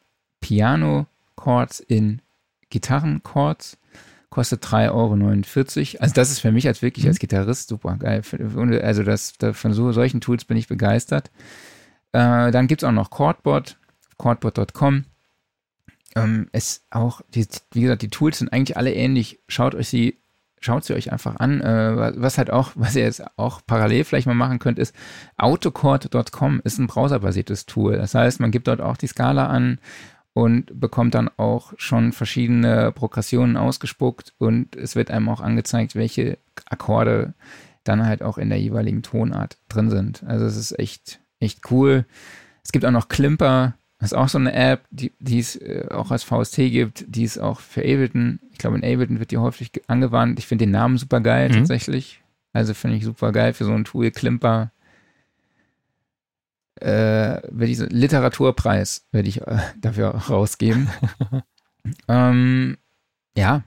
Piano-Chords 0.42 1.80
in 1.80 2.22
Gitarren-Chords. 2.70 3.78
Kostet 4.30 4.66
3,49 4.66 4.92
Euro. 4.92 6.02
Also 6.02 6.14
das 6.14 6.30
ist 6.30 6.40
für 6.40 6.52
mich 6.52 6.68
als 6.68 6.82
wirklich 6.82 7.08
als 7.08 7.18
mhm. 7.18 7.22
Gitarrist 7.22 7.70
super 7.70 7.96
geil. 7.98 8.22
Also 8.82 9.04
das, 9.04 9.34
von 9.54 9.74
so, 9.74 9.92
solchen 9.92 10.20
Tools 10.20 10.46
bin 10.46 10.58
ich 10.58 10.68
begeistert. 10.68 11.32
Äh, 12.12 12.52
dann 12.52 12.68
gibt 12.68 12.84
es 12.84 12.88
auch 12.88 12.92
noch 12.92 13.12
Chordboard, 13.12 13.78
chordboard.com 14.18 15.06
ähm, 16.16 16.48
es 16.52 16.86
auch, 16.90 17.22
die, 17.34 17.46
wie 17.72 17.82
gesagt, 17.82 18.02
die 18.02 18.10
Tools 18.10 18.40
sind 18.40 18.52
eigentlich 18.52 18.78
alle 18.78 18.94
ähnlich. 18.94 19.40
Schaut 19.48 19.76
euch 19.76 19.90
sie, 19.90 20.18
schaut 20.60 20.86
sie 20.86 20.94
euch 20.94 21.12
einfach 21.12 21.36
an. 21.38 21.62
Äh, 21.62 22.16
was 22.18 22.38
halt 22.38 22.52
auch, 22.52 22.72
was 22.76 22.96
ihr 22.96 23.04
jetzt 23.04 23.24
auch 23.38 23.62
parallel 23.66 24.04
vielleicht 24.04 24.28
mal 24.28 24.34
machen 24.34 24.60
könnt, 24.60 24.80
ist 24.80 24.96
autocord.com 25.38 26.62
ist 26.64 26.80
ein 26.80 26.88
browserbasiertes 26.88 27.66
Tool. 27.66 27.98
Das 27.98 28.16
heißt, 28.16 28.40
man 28.40 28.52
gibt 28.52 28.68
dort 28.68 28.82
auch 28.82 28.98
die 28.98 29.08
Skala 29.08 29.48
an 29.48 29.80
und 30.34 30.80
bekommt 30.80 31.16
dann 31.16 31.30
auch 31.38 31.74
schon 31.78 32.12
verschiedene 32.12 32.92
Progressionen 32.92 33.56
ausgespuckt 33.56 34.34
und 34.38 34.76
es 34.76 34.96
wird 34.96 35.10
einem 35.10 35.30
auch 35.30 35.40
angezeigt, 35.40 35.96
welche 35.96 36.38
Akkorde 36.66 37.34
dann 37.86 38.06
halt 38.06 38.22
auch 38.22 38.38
in 38.38 38.50
der 38.50 38.60
jeweiligen 38.60 39.04
Tonart 39.04 39.58
drin 39.70 39.90
sind. 39.90 40.24
Also 40.26 40.46
es 40.46 40.58
ist 40.58 40.78
echt, 40.78 41.22
echt 41.40 41.72
cool. 41.72 42.06
Es 42.64 42.72
gibt 42.72 42.86
auch 42.86 42.92
noch 42.92 43.08
Klimper, 43.08 43.76
das 44.00 44.12
ist 44.12 44.18
auch 44.18 44.28
so 44.28 44.38
eine 44.38 44.54
App, 44.54 44.86
die, 44.92 45.14
die 45.20 45.40
es 45.40 45.56
äh, 45.56 45.88
auch 45.90 46.12
als 46.12 46.24
VST 46.24 46.58
gibt, 46.58 47.06
die 47.08 47.24
es 47.24 47.38
auch 47.38 47.60
für 47.60 47.82
Ableton, 47.82 48.40
ich 48.52 48.58
glaube 48.58 48.78
in 48.78 48.84
Ableton 48.84 49.20
wird 49.20 49.32
die 49.32 49.38
häufig 49.38 49.72
angewandt. 49.88 50.38
Ich 50.40 50.48
finde 50.48 50.66
den 50.66 50.72
Namen 50.72 50.98
super 50.98 51.22
geil 51.22 51.50
mhm. 51.50 51.54
tatsächlich. 51.54 52.22
Also 52.52 52.74
finde 52.74 52.98
ich 52.98 53.06
super 53.06 53.32
geil 53.32 53.54
für 53.54 53.66
so 53.66 53.72
ein 53.72 53.86
Tool, 53.86 54.12
Klimper. 54.12 54.72
Äh, 56.76 57.42
werde 57.50 57.68
ich 57.68 57.78
so, 57.78 57.86
Literaturpreis 57.86 59.08
werde 59.12 59.30
ich 59.30 59.42
äh, 59.42 59.60
dafür 59.82 60.10
rausgeben. 60.10 60.90
ähm, 62.08 62.78
ja. 63.38 63.64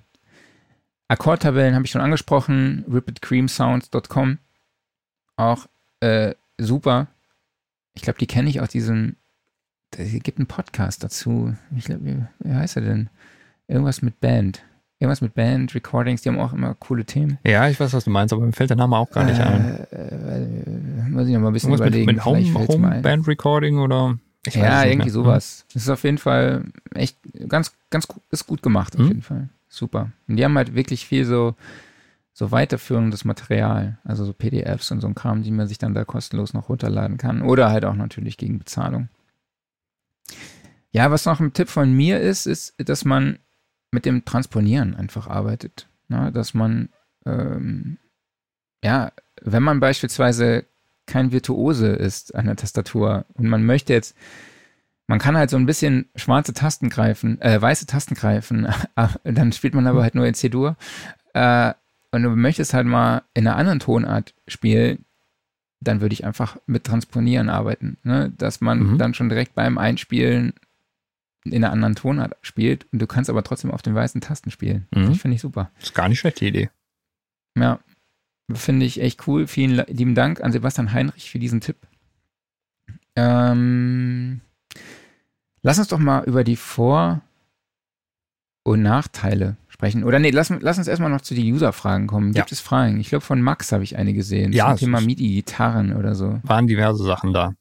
Akkordtabellen 1.08 1.74
habe 1.74 1.86
ich 1.86 1.90
schon 1.90 2.02
angesprochen. 2.02 2.84
RapidCreamSounds.com. 2.90 4.38
Auch 5.36 5.66
äh, 6.00 6.34
super. 6.58 7.06
Ich 7.94 8.02
glaube, 8.02 8.18
die 8.18 8.26
kenne 8.26 8.50
ich 8.50 8.60
aus 8.60 8.68
diesem 8.68 9.16
es 9.96 10.12
gibt 10.22 10.38
einen 10.38 10.46
Podcast 10.46 11.02
dazu. 11.02 11.54
Ich 11.76 11.84
glaube, 11.84 12.04
wie, 12.04 12.16
wie 12.40 12.54
heißt 12.54 12.76
er 12.76 12.82
denn? 12.82 13.10
Irgendwas 13.66 14.02
mit 14.02 14.20
Band. 14.20 14.62
Irgendwas 15.00 15.20
mit 15.20 15.34
Band, 15.34 15.74
Recordings, 15.74 16.22
die 16.22 16.28
haben 16.28 16.40
auch 16.40 16.52
immer 16.52 16.74
coole 16.74 17.04
Themen. 17.04 17.38
Ja, 17.44 17.68
ich 17.68 17.78
weiß, 17.78 17.92
was 17.92 18.04
du 18.04 18.10
meinst, 18.10 18.32
aber 18.32 18.44
mir 18.44 18.52
fällt 18.52 18.70
der 18.70 18.76
Name 18.76 18.96
auch 18.96 19.10
gar 19.10 19.24
nicht 19.24 19.38
äh, 19.38 19.42
ein. 19.42 19.86
Äh, 19.92 21.10
muss 21.10 21.28
ich 21.28 21.34
noch 21.34 21.40
mal 21.40 21.48
ein 21.48 21.52
bisschen 21.52 21.70
Irgendwas 21.70 21.86
überlegen. 21.86 22.06
Mit, 22.06 22.16
mit 22.16 22.24
Home, 22.24 22.68
Home 22.68 23.00
Band 23.00 23.28
Recording 23.28 23.78
oder? 23.78 24.18
ja, 24.54 24.84
irgendwie 24.84 25.06
mehr. 25.06 25.12
sowas. 25.12 25.66
Das 25.72 25.82
ist 25.82 25.88
auf 25.88 26.04
jeden 26.04 26.18
Fall 26.18 26.64
echt 26.94 27.18
ganz, 27.48 27.72
ganz 27.90 28.08
ist 28.30 28.46
gut 28.46 28.62
gemacht, 28.62 28.94
auf 28.94 29.02
mhm. 29.02 29.08
jeden 29.08 29.22
Fall. 29.22 29.48
Super. 29.68 30.10
Und 30.26 30.36
die 30.36 30.44
haben 30.44 30.56
halt 30.56 30.74
wirklich 30.74 31.06
viel 31.06 31.24
so, 31.24 31.54
so 32.32 32.50
weiterführendes 32.50 33.24
Material, 33.24 33.98
also 34.04 34.24
so 34.24 34.32
PDFs 34.32 34.90
und 34.90 35.00
so 35.00 35.06
ein 35.06 35.14
Kram, 35.14 35.42
die 35.42 35.50
man 35.50 35.68
sich 35.68 35.78
dann 35.78 35.94
da 35.94 36.04
kostenlos 36.04 36.54
noch 36.54 36.68
runterladen 36.68 37.18
kann. 37.18 37.42
Oder 37.42 37.70
halt 37.70 37.84
auch 37.84 37.94
natürlich 37.94 38.36
gegen 38.36 38.58
Bezahlung. 38.58 39.08
Ja, 40.98 41.12
was 41.12 41.26
noch 41.26 41.38
ein 41.38 41.52
Tipp 41.52 41.68
von 41.68 41.92
mir 41.92 42.18
ist, 42.18 42.46
ist, 42.46 42.74
dass 42.78 43.04
man 43.04 43.38
mit 43.92 44.04
dem 44.04 44.24
Transponieren 44.24 44.96
einfach 44.96 45.28
arbeitet. 45.28 45.88
Ne? 46.08 46.32
Dass 46.32 46.54
man, 46.54 46.88
ähm, 47.24 47.98
ja, 48.82 49.12
wenn 49.40 49.62
man 49.62 49.78
beispielsweise 49.78 50.64
kein 51.06 51.30
Virtuose 51.30 51.86
ist 51.86 52.34
an 52.34 52.46
der 52.46 52.56
Tastatur 52.56 53.26
und 53.34 53.46
man 53.46 53.64
möchte 53.64 53.92
jetzt, 53.92 54.16
man 55.06 55.20
kann 55.20 55.36
halt 55.36 55.50
so 55.50 55.56
ein 55.56 55.66
bisschen 55.66 56.08
schwarze 56.16 56.52
Tasten 56.52 56.88
greifen, 56.88 57.40
äh, 57.42 57.62
weiße 57.62 57.86
Tasten 57.86 58.16
greifen, 58.16 58.66
dann 59.22 59.52
spielt 59.52 59.74
man 59.74 59.86
aber 59.86 60.02
halt 60.02 60.16
nur 60.16 60.26
in 60.26 60.34
C-Dur. 60.34 60.76
Äh, 61.32 61.74
und 62.10 62.24
du 62.24 62.30
möchtest 62.30 62.74
halt 62.74 62.88
mal 62.88 63.22
in 63.34 63.46
einer 63.46 63.56
anderen 63.56 63.78
Tonart 63.78 64.34
spielen, 64.48 65.04
dann 65.78 66.00
würde 66.00 66.14
ich 66.14 66.24
einfach 66.24 66.56
mit 66.66 66.82
Transponieren 66.82 67.50
arbeiten. 67.50 67.98
Ne? 68.02 68.32
Dass 68.36 68.60
man 68.60 68.80
mhm. 68.80 68.98
dann 68.98 69.14
schon 69.14 69.28
direkt 69.28 69.54
beim 69.54 69.78
Einspielen 69.78 70.54
in 71.44 71.54
einer 71.54 71.72
anderen 71.72 71.94
Tonart 71.94 72.36
spielt 72.42 72.86
und 72.92 73.00
du 73.00 73.06
kannst 73.06 73.30
aber 73.30 73.42
trotzdem 73.42 73.70
auf 73.70 73.82
den 73.82 73.94
weißen 73.94 74.20
Tasten 74.20 74.50
spielen. 74.50 74.86
Mhm. 74.94 75.08
Das 75.08 75.18
finde 75.18 75.34
ich 75.36 75.40
super. 75.40 75.70
Das 75.76 75.84
ist 75.84 75.94
gar 75.94 76.08
nicht 76.08 76.18
schlechte 76.18 76.44
Idee. 76.44 76.70
Ja, 77.56 77.80
finde 78.52 78.86
ich 78.86 79.00
echt 79.00 79.26
cool. 79.26 79.46
Vielen 79.46 79.84
lieben 79.88 80.14
Dank 80.14 80.40
an 80.40 80.52
Sebastian 80.52 80.92
Heinrich 80.92 81.30
für 81.30 81.38
diesen 81.38 81.60
Tipp. 81.60 81.76
Ähm, 83.16 84.40
lass 85.62 85.78
uns 85.78 85.88
doch 85.88 85.98
mal 85.98 86.24
über 86.24 86.44
die 86.44 86.56
Vor- 86.56 87.20
und 88.62 88.82
Nachteile 88.82 89.56
sprechen. 89.68 90.04
Oder 90.04 90.18
nee, 90.18 90.30
lass, 90.30 90.50
lass 90.60 90.78
uns 90.78 90.88
erstmal 90.88 91.10
noch 91.10 91.20
zu 91.20 91.34
den 91.34 91.52
User-Fragen 91.52 92.06
kommen. 92.06 92.32
Gibt 92.32 92.50
ja. 92.50 92.54
es 92.54 92.60
Fragen? 92.60 93.00
Ich 93.00 93.08
glaube, 93.08 93.24
von 93.24 93.40
Max 93.40 93.72
habe 93.72 93.84
ich 93.84 93.96
eine 93.96 94.12
gesehen. 94.12 94.52
Ja. 94.52 94.68
Zum 94.76 94.78
Thema 94.78 95.00
MIDI-Gitarren 95.00 95.96
oder 95.96 96.14
so. 96.14 96.40
Waren 96.42 96.66
diverse 96.66 97.04
Sachen 97.04 97.32
da. 97.32 97.54